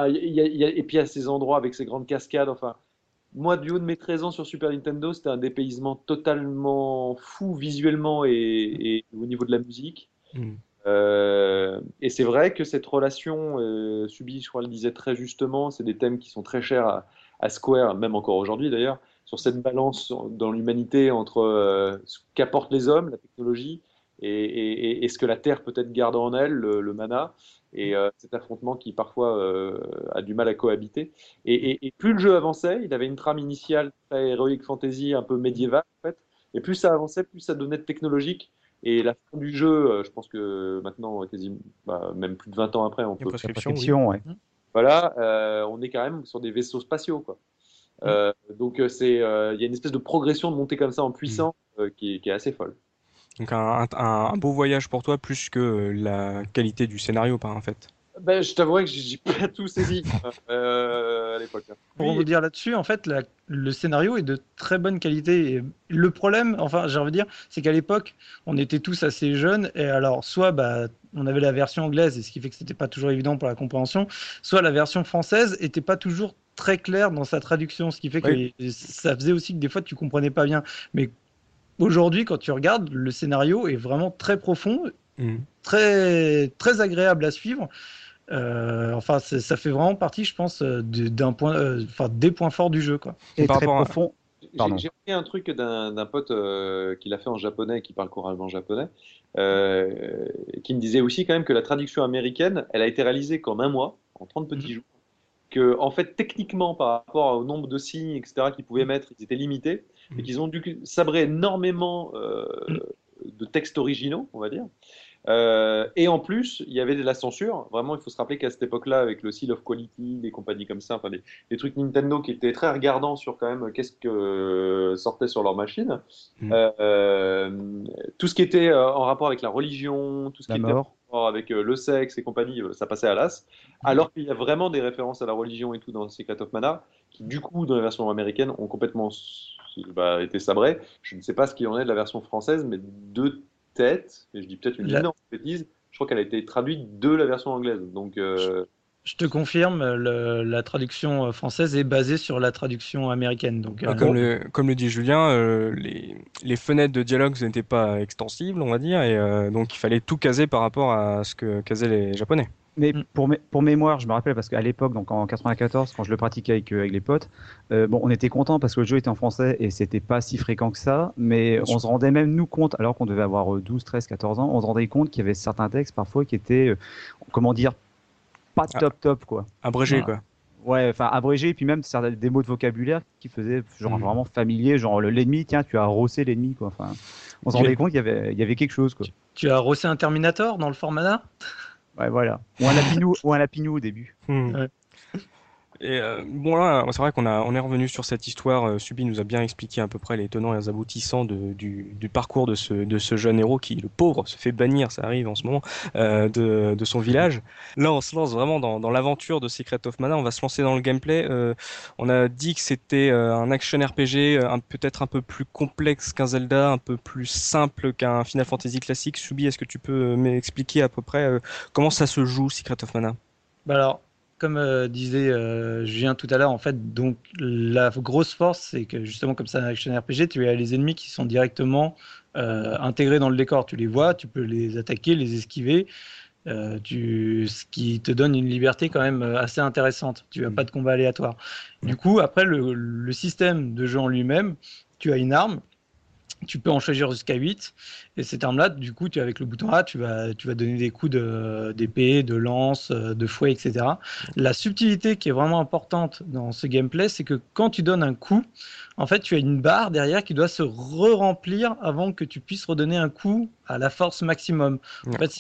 et 0.09 0.83
puis 0.83 0.97
il 0.97 0.99
y 0.99 0.99
a 0.99 1.07
ces 1.07 1.29
endroits 1.29 1.57
avec 1.57 1.75
ces 1.77 1.85
grandes 1.85 2.07
cascades. 2.07 2.49
Enfin, 2.49 2.75
moi, 3.33 3.57
du 3.57 3.71
haut 3.71 3.79
de 3.79 3.85
mes 3.85 3.97
13 3.97 4.25
ans 4.25 4.31
sur 4.33 4.47
Super 4.47 4.71
Nintendo, 4.71 5.13
c'était 5.13 5.29
un 5.29 5.37
dépaysement 5.37 5.95
totalement 5.95 7.17
fou 7.17 7.55
visuellement 7.55 8.25
et, 8.25 9.05
au 9.17 9.27
niveau 9.27 9.45
de 9.45 9.53
la 9.53 9.59
musique. 9.59 10.11
Euh, 10.87 11.81
et 12.01 12.11
c'est 12.11 12.25
vrai 12.25 12.53
que 12.53 12.65
cette 12.65 12.87
relation, 12.87 13.59
euh, 13.59 14.07
subie, 14.09 14.41
je 14.41 14.49
crois, 14.49 14.63
le 14.63 14.69
disait 14.69 14.93
très 14.93 15.17
justement, 15.17 15.71
c'est 15.71 15.85
des 15.85 15.97
thèmes 15.97 16.19
qui 16.19 16.29
sont 16.29 16.43
très 16.43 16.63
chers 16.63 17.05
à, 17.41 17.49
Square, 17.49 17.95
même 17.97 18.15
encore 18.15 18.37
aujourd'hui 18.37 18.71
d'ailleurs, 18.71 18.99
sur 19.25 19.39
cette 19.39 19.61
balance 19.61 20.13
dans 20.31 20.53
l'humanité 20.53 21.11
entre 21.11 21.39
euh, 21.39 21.99
ce 22.05 22.19
qu'apportent 22.35 22.73
les 22.73 22.89
hommes, 22.89 23.11
la 23.11 23.19
technologie, 23.19 23.83
et, 24.21 25.07
ce 25.09 25.19
que 25.19 25.27
la 25.27 25.37
Terre 25.37 25.63
peut-être 25.63 25.93
garde 25.93 26.17
en 26.17 26.33
elle, 26.33 26.53
le 26.53 26.95
mana 26.95 27.35
et 27.75 27.95
euh, 27.95 28.09
cet 28.17 28.33
affrontement 28.33 28.77
qui 28.77 28.93
parfois 28.93 29.37
euh, 29.37 29.79
a 30.13 30.23
du 30.23 30.33
mal 30.33 30.49
à 30.49 30.55
cohabiter. 30.55 31.13
Et, 31.45 31.93
plus 31.99 32.13
le 32.15 32.19
jeu 32.19 32.37
avançait, 32.37 32.81
il 32.85 32.95
avait 32.95 33.07
une 33.07 33.17
trame 33.17 33.39
initiale 33.39 33.93
très 34.09 34.29
héroïque 34.29 34.63
fantasy, 34.63 35.13
un 35.13 35.23
peu 35.23 35.37
médiévale 35.37 35.83
en 35.99 36.09
fait, 36.09 36.17
et 36.55 36.61
plus 36.61 36.77
ça 36.77 36.95
avançait, 36.95 37.25
plus 37.25 37.41
ça 37.41 37.55
donnait 37.55 37.79
de 37.79 37.83
technologique. 37.83 38.51
Et 38.85 39.03
la 39.03 39.15
fin 39.15 39.39
du 39.39 39.51
jeu, 39.51 40.03
je 40.05 40.11
pense 40.11 40.29
que 40.29 40.81
maintenant, 40.85 41.27
quasiment, 41.27 41.57
bah, 41.87 42.13
même 42.15 42.37
plus 42.37 42.51
de 42.51 42.57
20 42.57 42.77
ans 42.77 42.85
après, 42.85 43.05
on 43.05 43.17
peut. 43.17 43.31
Prescription, 43.31 44.09
ouais. 44.09 44.23
Voilà, 44.75 45.65
on 45.69 45.81
est 45.83 45.91
quand 45.91 46.05
même 46.05 46.25
sur 46.25 46.41
des 46.41 46.51
vaisseaux 46.51 46.81
spatiaux, 46.81 47.21
quoi. 47.21 47.39
Donc 48.59 48.81
c'est, 48.89 49.15
il 49.15 49.61
y 49.61 49.65
a 49.65 49.67
une 49.67 49.73
espèce 49.73 49.93
de 49.93 49.99
progression 49.99 50.51
de 50.51 50.57
montée 50.57 50.77
comme 50.77 50.93
ça 50.93 51.03
en 51.03 51.11
puissance 51.11 51.55
qui, 51.97 52.21
qui, 52.21 52.29
est 52.29 52.33
assez 52.33 52.53
folle. 52.53 52.77
Donc 53.39 53.53
un, 53.53 53.87
un, 53.97 54.37
beau 54.37 54.53
voyage 54.53 54.89
pour 54.89 55.03
toi 55.03 55.19
plus 55.19 55.49
que 55.51 55.93
la 55.95 56.45
qualité 56.53 56.87
du 56.87 56.99
scénario, 56.99 57.39
pas 57.39 57.51
en 57.51 57.61
fait. 57.61 57.89
Ben, 58.21 58.43
je 58.43 58.55
t'avouerai 58.55 58.85
que 58.85 58.91
j'ai 58.91 59.17
pas 59.17 59.49
tout 59.55 59.67
saisi 59.67 60.05
euh, 60.49 61.37
à 61.37 61.39
l'époque. 61.39 61.65
Hein. 61.71 61.75
Pour 61.97 62.15
vous 62.15 62.23
dire 62.23 62.41
là-dessus, 62.41 62.75
en 62.75 62.85
fait, 62.85 63.11
le 63.49 63.73
scénario 63.73 64.17
est 64.17 64.23
de 64.23 64.39
très 64.57 64.79
bonne 64.79 65.01
qualité. 65.01 65.55
Et 65.55 65.65
le 65.89 66.11
problème, 66.11 66.57
enfin, 66.59 66.87
j'ai 66.87 66.99
envie 66.99 67.11
de 67.11 67.17
dire, 67.17 67.27
c'est 67.51 67.61
qu'à 67.61 67.73
l'époque, 67.73 68.15
on 68.47 68.57
était 68.57 68.79
tous 68.79 69.03
assez 69.03 69.35
jeunes. 69.35 69.71
Et 69.75 69.85
alors, 69.85 70.25
soit 70.25 70.53
bah, 70.53 70.87
on 71.15 71.27
avait 71.27 71.41
la 71.41 71.53
version 71.53 71.85
anglaise, 71.85 72.19
et 72.19 72.23
ce 72.23 72.31
qui 72.31 72.41
fait 72.41 72.51
que 72.51 72.57
c'était 72.57 72.75
pas 72.75 72.89
toujours 72.89 73.11
évident 73.11 73.37
pour 73.37 73.49
la 73.49 73.55
compréhension, 73.55 74.07
soit 74.43 74.63
la 74.63 74.71
version 74.71 75.03
française 75.05 75.57
était 75.61 75.81
pas 75.81 75.97
toujours 75.97 76.35
très 76.57 76.79
claire 76.79 77.11
dans 77.11 77.25
sa 77.25 77.41
traduction, 77.41 77.91
ce 77.91 78.01
qui 78.01 78.11
fait 78.11 78.21
que 78.21 78.71
ça 78.71 79.17
faisait 79.17 79.33
aussi 79.33 79.55
que 79.55 79.59
des 79.59 79.69
fois 79.69 79.83
tu 79.83 79.97
comprenais 79.97 80.31
pas 80.31 80.45
bien. 80.45 80.63
Mais 80.93 81.11
aujourd'hui, 81.79 82.25
quand 82.25 82.39
tu 82.39 82.53
regardes, 82.53 82.91
le 82.93 83.11
scénario 83.11 83.67
est 83.67 83.77
vraiment 83.77 84.11
très 84.11 84.39
profond, 84.39 84.85
mm. 85.19 85.37
très, 85.63 86.49
très 86.59 86.81
agréable 86.81 87.25
à 87.25 87.31
suivre. 87.33 87.69
Euh, 88.31 88.93
enfin, 88.93 89.19
ça 89.19 89.57
fait 89.57 89.71
vraiment 89.71 89.95
partie, 89.95 90.25
je 90.25 90.35
pense, 90.35 90.63
euh, 90.63 90.83
d'un 90.83 91.33
point, 91.33 91.55
euh, 91.55 91.85
enfin, 91.85 92.09
des 92.09 92.31
points 92.31 92.51
forts 92.51 92.71
du 92.71 92.81
jeu, 92.81 92.99
quoi. 92.99 93.17
Et 93.37 93.47
très 93.47 93.67
profond. 93.67 94.13
J'ai 94.77 94.91
pris 95.05 95.13
un 95.13 95.23
truc 95.23 95.51
d'un 95.51 96.07
pote 96.07 96.33
qui 97.01 97.09
l'a 97.09 97.19
fait 97.19 97.29
en 97.29 97.39
japonais 97.39 97.79
et 97.79 97.83
qui 97.83 97.93
parle 97.93 98.09
couramment 98.09 98.49
japonais, 98.49 98.87
qui 99.35 100.75
me 100.75 100.79
disait 100.79 101.01
aussi 101.01 101.27
quand 101.27 101.35
même 101.35 101.45
que 101.45 101.53
la 101.53 101.63
traduction 101.63 102.05
américaine, 102.05 102.67
elle 102.71 102.83
a 102.83 102.87
été 102.87 103.03
réalisée 103.03 103.41
qu'en 103.41 103.59
un 103.59 103.69
mois, 103.69 103.99
en 104.15 104.27
30 104.27 104.49
petits 104.49 104.71
mm. 104.71 104.75
jours. 104.75 104.85
Que, 105.51 105.77
en 105.79 105.91
fait, 105.91 106.17
techniquement, 106.17 106.75
par 106.75 106.89
rapport 106.89 107.37
au 107.39 107.45
nombre 107.45 107.69
de 107.69 107.79
signes, 107.79 108.17
etc., 108.17 108.49
qu'ils 108.55 108.65
pouvaient 108.65 108.87
mettre, 108.87 109.13
ils 109.19 109.25
étaient 109.25 109.37
limités 109.37 109.85
et 110.19 110.23
qu'ils 110.23 110.41
ont 110.41 110.49
dû 110.49 110.81
sabrer 110.85 111.23
énormément 111.23 112.13
euh, 112.15 112.45
de 113.25 113.45
textes 113.45 113.79
originaux, 113.79 114.29
on 114.33 114.41
va 114.41 114.51
dire. 114.51 114.67
Euh, 115.29 115.89
et 115.97 116.09
en 116.09 116.19
plus, 116.19 116.63
il 116.67 116.73
y 116.73 116.81
avait 116.81 116.95
de 116.95 117.03
la 117.03 117.15
censure. 117.15 117.69
Vraiment, 117.71 117.95
il 117.97 118.01
faut 118.01 118.11
se 118.11 118.17
rappeler 118.17 118.39
qu'à 118.39 118.51
cette 118.51 118.63
époque-là, 118.63 119.01
avec 119.01 119.23
le 119.23 119.33
Seal 119.33 119.53
of 119.53 119.65
Quality, 119.65 120.19
des 120.19 120.31
compagnies 120.31 120.67
comme 120.67 120.81
ça, 120.81 120.97
enfin 120.97 121.11
des, 121.11 121.57
trucs 121.57 121.77
Nintendo 121.77 122.21
qui 122.21 122.31
étaient 122.33 122.53
très 122.53 122.71
regardants 122.71 123.17
sur 123.17 123.39
quand 123.39 123.49
même 123.49 123.73
qu'est-ce 123.73 123.93
que 123.93 124.95
sortait 124.97 125.29
sur 125.29 125.43
leur 125.43 125.57
machine. 125.57 126.01
Mm. 126.41 126.53
Euh, 126.53 127.51
tout 128.19 128.27
ce 128.27 128.35
qui 128.35 128.43
était 128.43 128.73
en 128.73 129.03
rapport 129.03 129.29
avec 129.29 129.43
la 129.43 129.49
religion, 129.49 130.31
tout 130.31 130.43
ce 130.43 130.53
qui 130.53 130.59
était 130.59 130.73
en 130.73 130.83
rapport 130.83 131.29
avec 131.29 131.49
le 131.49 131.77
sexe 131.77 132.19
et 132.19 132.23
compagnie, 132.23 132.61
ça 132.73 132.87
passait 132.87 133.09
à 133.09 133.15
l'as. 133.15 133.47
Mm. 133.83 133.87
Alors 133.87 134.13
qu'il 134.13 134.25
y 134.25 134.31
a 134.31 134.35
vraiment 134.35 134.69
des 134.69 134.81
références 134.81 135.23
à 135.23 135.27
la 135.27 135.33
religion 135.33 135.73
et 135.75 135.79
tout 135.79 135.93
dans 135.93 136.09
Secret 136.09 136.41
of 136.43 136.53
Mana, 136.53 136.85
qui 137.11 137.25
du 137.25 137.41
coup, 137.41 137.65
dans 137.65 137.77
la 137.77 137.83
version 137.83 138.11
américaine, 138.11 138.51
ont 138.59 138.67
complètement 138.67 139.11
va 139.95 140.23
été 140.23 140.39
sabré. 140.39 140.79
Je 141.03 141.17
ne 141.17 141.23
sais 141.23 141.35
pas 141.35 141.47
ce 141.47 141.55
qu'il 141.55 141.67
en 141.69 141.79
est 141.79 141.85
de 141.85 141.89
la 141.89 141.95
version 141.95 142.21
française, 142.21 142.65
mais 142.65 142.79
de 142.81 143.43
tête, 143.75 144.29
et 144.35 144.43
je 144.43 144.47
dis 144.49 144.57
peut-être 144.57 144.79
une 144.79 144.91
énorme 144.91 145.17
bêtise, 145.31 145.69
je 145.91 145.97
crois 145.99 146.07
qu'elle 146.07 146.19
a 146.19 146.23
été 146.23 146.45
traduite 146.45 146.99
de 146.99 147.11
la 147.11 147.27
version 147.27 147.53
anglaise. 147.53 147.93
Donc, 147.93 148.19
euh, 148.19 148.67
je 149.05 149.17
te 149.17 149.27
confirme, 149.27 149.85
la 149.85 150.63
traduction 150.63 151.31
française 151.33 151.77
est 151.77 151.85
basée 151.85 152.17
sur 152.17 152.41
la 152.41 152.53
traduction 152.53 153.11
américaine. 153.11 153.61
Donc, 153.61 153.85
ah, 153.87 153.95
comme, 153.95 154.15
le, 154.15 154.41
comme, 154.51 154.69
le, 154.69 154.75
dit 154.75 154.89
Julien, 154.89 155.29
euh, 155.29 155.75
les, 155.77 156.17
les, 156.43 156.57
fenêtres 156.57 156.95
de 156.95 157.03
dialogue 157.03 157.39
n'étaient 157.43 157.63
pas 157.63 158.01
extensibles, 158.01 158.63
on 158.63 158.71
va 158.71 158.79
dire, 158.79 159.03
et 159.03 159.17
euh, 159.17 159.51
donc 159.51 159.75
il 159.75 159.79
fallait 159.79 160.01
tout 160.01 160.17
caser 160.17 160.47
par 160.47 160.63
rapport 160.63 160.93
à 160.93 161.23
ce 161.23 161.35
que 161.35 161.61
casaient 161.61 161.89
les 161.89 162.15
Japonais. 162.15 162.49
Mais 162.77 162.93
mm. 162.93 163.05
pour, 163.13 163.29
pour 163.51 163.63
mémoire, 163.63 164.01
je 164.01 164.09
me 164.09 164.13
rappelle 164.13 164.35
parce 164.35 164.49
qu'à 164.49 164.61
l'époque, 164.61 164.93
donc 164.93 165.11
en 165.11 165.27
94, 165.27 165.93
quand 165.93 166.05
je 166.05 166.11
le 166.11 166.17
pratiquais 166.17 166.53
avec, 166.53 166.73
euh, 166.73 166.81
avec 166.81 166.93
les 166.93 167.01
potes, 167.01 167.29
euh, 167.73 167.87
bon, 167.87 168.01
on 168.03 168.11
était 168.11 168.29
content 168.29 168.59
parce 168.59 168.75
que 168.75 168.81
le 168.81 168.87
jeu 168.87 168.97
était 168.97 169.09
en 169.09 169.15
français 169.15 169.57
et 169.61 169.71
c'était 169.71 170.01
pas 170.01 170.21
si 170.21 170.37
fréquent 170.37 170.71
que 170.71 170.79
ça, 170.79 171.13
mais 171.17 171.61
on 171.69 171.79
se 171.79 171.87
rendait 171.87 172.11
même 172.11 172.35
nous 172.35 172.47
compte, 172.47 172.75
alors 172.79 172.97
qu'on 172.97 173.07
devait 173.07 173.23
avoir 173.23 173.57
12, 173.57 173.85
13, 173.85 174.07
14 174.07 174.39
ans, 174.39 174.51
on 174.53 174.61
se 174.61 174.67
rendait 174.67 174.87
compte 174.89 175.11
qu'il 175.11 175.21
y 175.21 175.25
avait 175.25 175.35
certains 175.35 175.69
textes 175.69 175.95
parfois 175.95 176.25
qui 176.25 176.35
étaient, 176.35 176.69
euh, 176.69 176.79
comment 177.33 177.55
dire, 177.55 177.73
pas 178.55 178.67
ah. 178.75 178.79
top 178.79 179.01
top 179.01 179.25
quoi. 179.25 179.47
Abrégé 179.63 180.03
quoi. 180.03 180.21
Ouais, 180.65 180.89
enfin 180.89 181.09
abrégé, 181.13 181.51
et 181.51 181.55
puis 181.55 181.67
même 181.67 181.83
des 182.17 182.31
mots 182.31 182.41
de 182.41 182.47
vocabulaire 182.47 183.03
qui 183.21 183.29
faisaient 183.29 183.63
genre 183.79 183.99
mm. 183.99 184.03
vraiment 184.03 184.25
familier, 184.25 184.79
genre 184.79 185.01
l'ennemi, 185.01 185.45
tiens, 185.45 185.63
tu 185.63 185.77
as 185.77 185.85
rossé 185.85 186.25
l'ennemi 186.25 186.55
quoi. 186.55 186.69
Enfin, 186.69 186.93
on 187.45 187.51
se 187.51 187.57
rendait 187.59 187.77
compte 187.77 187.89
qu'il 187.89 187.97
y 187.97 187.99
avait, 187.99 188.33
il 188.33 188.39
y 188.39 188.43
avait 188.43 188.57
quelque 188.57 188.73
chose 188.73 188.95
quoi. 188.95 189.07
Tu, 189.35 189.51
as 189.51 189.59
rossé 189.59 189.89
un 189.89 189.97
Terminator 189.97 190.57
dans 190.57 190.69
le 190.69 190.75
format 190.75 191.23
Ouais, 191.99 192.09
voilà. 192.09 192.41
Ou 192.61 192.67
un 192.67 192.73
lapinou, 192.73 193.15
ou 193.23 193.35
un 193.35 193.39
lapinou 193.39 193.77
au 193.77 193.81
début. 193.81 194.17
Hmm. 194.27 194.67
Et 195.81 195.99
euh, 196.01 196.23
bon 196.27 196.57
là, 196.57 196.85
c'est 196.93 196.99
vrai 196.99 197.13
qu'on 197.13 197.27
a, 197.27 197.41
on 197.41 197.55
est 197.55 197.61
revenu 197.61 197.89
sur 197.89 198.05
cette 198.05 198.27
histoire. 198.27 198.65
Euh, 198.65 198.79
Subi 198.79 199.05
nous 199.05 199.21
a 199.21 199.25
bien 199.25 199.43
expliqué 199.43 199.81
à 199.81 199.89
peu 199.89 199.99
près 199.99 200.17
les 200.17 200.29
tenants 200.29 200.55
et 200.55 200.57
les 200.57 200.69
aboutissants 200.69 201.25
du, 201.25 202.11
parcours 202.13 202.47
de 202.47 202.55
ce, 202.55 202.75
de 202.75 202.99
ce 202.99 203.17
jeune 203.17 203.41
héros 203.41 203.59
qui, 203.59 203.75
le 203.75 203.89
pauvre, 203.89 204.27
se 204.27 204.37
fait 204.37 204.53
bannir, 204.53 204.93
ça 204.93 205.03
arrive 205.03 205.29
en 205.29 205.35
ce 205.35 205.45
moment, 205.45 205.63
euh, 205.97 206.29
de, 206.29 206.75
de 206.77 206.85
son 206.85 207.01
village. 207.01 207.43
Là, 207.77 207.93
on 207.93 208.01
se 208.01 208.15
lance 208.15 208.33
vraiment 208.33 208.61
dans, 208.61 208.79
dans 208.79 208.91
l'aventure 208.91 209.41
de 209.41 209.49
Secret 209.49 209.85
of 209.87 209.99
Mana. 209.99 210.17
On 210.17 210.23
va 210.23 210.31
se 210.31 210.43
lancer 210.43 210.63
dans 210.63 210.75
le 210.75 210.81
gameplay. 210.81 211.29
On 211.99 212.09
a 212.09 212.29
dit 212.29 212.55
que 212.55 212.61
c'était 212.61 213.11
un 213.11 213.51
action 213.51 213.79
RPG, 213.79 214.39
peut-être 214.69 215.03
un 215.03 215.07
peu 215.07 215.23
plus 215.23 215.45
complexe 215.45 216.13
qu'un 216.13 216.27
Zelda, 216.27 216.71
un 216.71 216.79
peu 216.79 216.97
plus 216.97 217.27
simple 217.27 217.93
qu'un 217.93 218.23
Final 218.25 218.47
Fantasy 218.47 218.81
classique. 218.81 219.17
Subi, 219.17 219.47
est-ce 219.47 219.59
que 219.59 219.65
tu 219.65 219.79
peux 219.79 220.15
m'expliquer 220.17 220.83
à 220.83 220.89
peu 220.89 221.03
près 221.03 221.41
comment 221.73 221.91
ça 221.91 222.07
se 222.07 222.25
joue 222.25 222.49
Secret 222.49 222.77
of 222.83 222.95
Mana? 222.95 223.15
Bah 223.67 223.75
alors, 223.75 224.01
comme 224.39 224.57
euh, 224.57 224.89
disait 224.89 225.31
euh, 225.31 225.85
Julien 225.85 226.15
tout 226.15 226.27
à 226.31 226.39
l'heure, 226.39 226.51
en 226.51 226.59
fait, 226.59 226.93
donc 226.95 227.17
la 227.39 227.91
grosse 227.91 228.35
force, 228.35 228.61
c'est 228.61 228.85
que 228.85 229.05
justement, 229.05 229.35
comme 229.35 229.47
ça, 229.47 229.59
un 229.63 229.67
action 229.67 229.97
RPG, 229.97 230.29
tu 230.31 230.47
as 230.49 230.55
les 230.55 230.75
ennemis 230.75 230.95
qui 230.95 231.11
sont 231.11 231.25
directement 231.25 231.97
euh, 232.37 232.77
intégrés 232.81 233.19
dans 233.19 233.31
le 233.31 233.37
décor. 233.37 233.67
Tu 233.67 233.77
les 233.77 233.87
vois, 233.87 234.15
tu 234.15 234.27
peux 234.27 234.43
les 234.43 234.77
attaquer, 234.79 235.15
les 235.15 235.35
esquiver. 235.35 235.87
tu, 236.83 237.49
ce 237.49 237.65
qui 237.71 238.01
te 238.01 238.13
donne 238.13 238.35
une 238.35 238.49
liberté 238.49 238.89
quand 238.89 239.01
même 239.01 239.23
assez 239.23 239.61
intéressante. 239.61 240.27
Tu 240.31 240.43
n'as 240.43 240.51
pas 240.51 240.65
de 240.65 240.71
combat 240.71 240.93
aléatoire. 240.93 241.37
Du 241.83 241.97
coup, 241.97 242.21
après, 242.21 242.45
le, 242.45 242.75
le 242.75 243.13
système 243.13 243.75
de 243.75 243.87
jeu 243.87 244.01
en 244.01 244.09
lui-même, 244.09 244.57
tu 244.99 245.13
as 245.13 245.17
une 245.17 245.33
arme 245.33 245.61
tu 246.47 246.59
peux 246.59 246.71
en 246.71 246.81
choisir 246.81 247.11
jusqu'à 247.11 247.35
8. 247.35 247.75
Et 248.17 248.23
cette 248.23 248.45
arme-là, 248.45 248.69
du 248.69 248.93
coup, 248.93 249.09
tu, 249.09 249.21
avec 249.21 249.41
le 249.41 249.47
bouton 249.47 249.69
A, 249.71 249.83
tu 249.83 249.99
vas, 249.99 250.35
tu 250.35 250.47
vas 250.47 250.55
donner 250.55 250.77
des 250.77 250.91
coups 250.91 251.13
d'épée, 251.75 252.23
de, 252.23 252.35
lance, 252.35 252.91
de 252.91 253.27
fouet, 253.27 253.53
etc. 253.53 253.87
La 254.37 254.53
subtilité 254.53 255.17
qui 255.17 255.29
est 255.29 255.33
vraiment 255.33 255.61
importante 255.61 256.23
dans 256.27 256.53
ce 256.53 256.67
gameplay, 256.67 257.09
c'est 257.09 257.25
que 257.25 257.41
quand 257.53 257.71
tu 257.71 257.83
donnes 257.83 258.03
un 258.03 258.15
coup, 258.15 258.45
en 258.97 259.07
fait, 259.07 259.21
tu 259.21 259.35
as 259.35 259.39
une 259.39 259.61
barre 259.61 259.91
derrière 259.91 260.23
qui 260.23 260.35
doit 260.35 260.49
se 260.49 260.63
re-remplir 260.63 261.77
avant 261.81 262.13
que 262.13 262.25
tu 262.25 262.41
puisses 262.41 262.65
redonner 262.65 262.97
un 262.97 263.09
coup 263.09 263.51
à 263.67 263.79
la 263.79 263.91
force 263.91 264.23
maximum. 264.23 264.79
En 265.07 265.13
fait, 265.13 265.33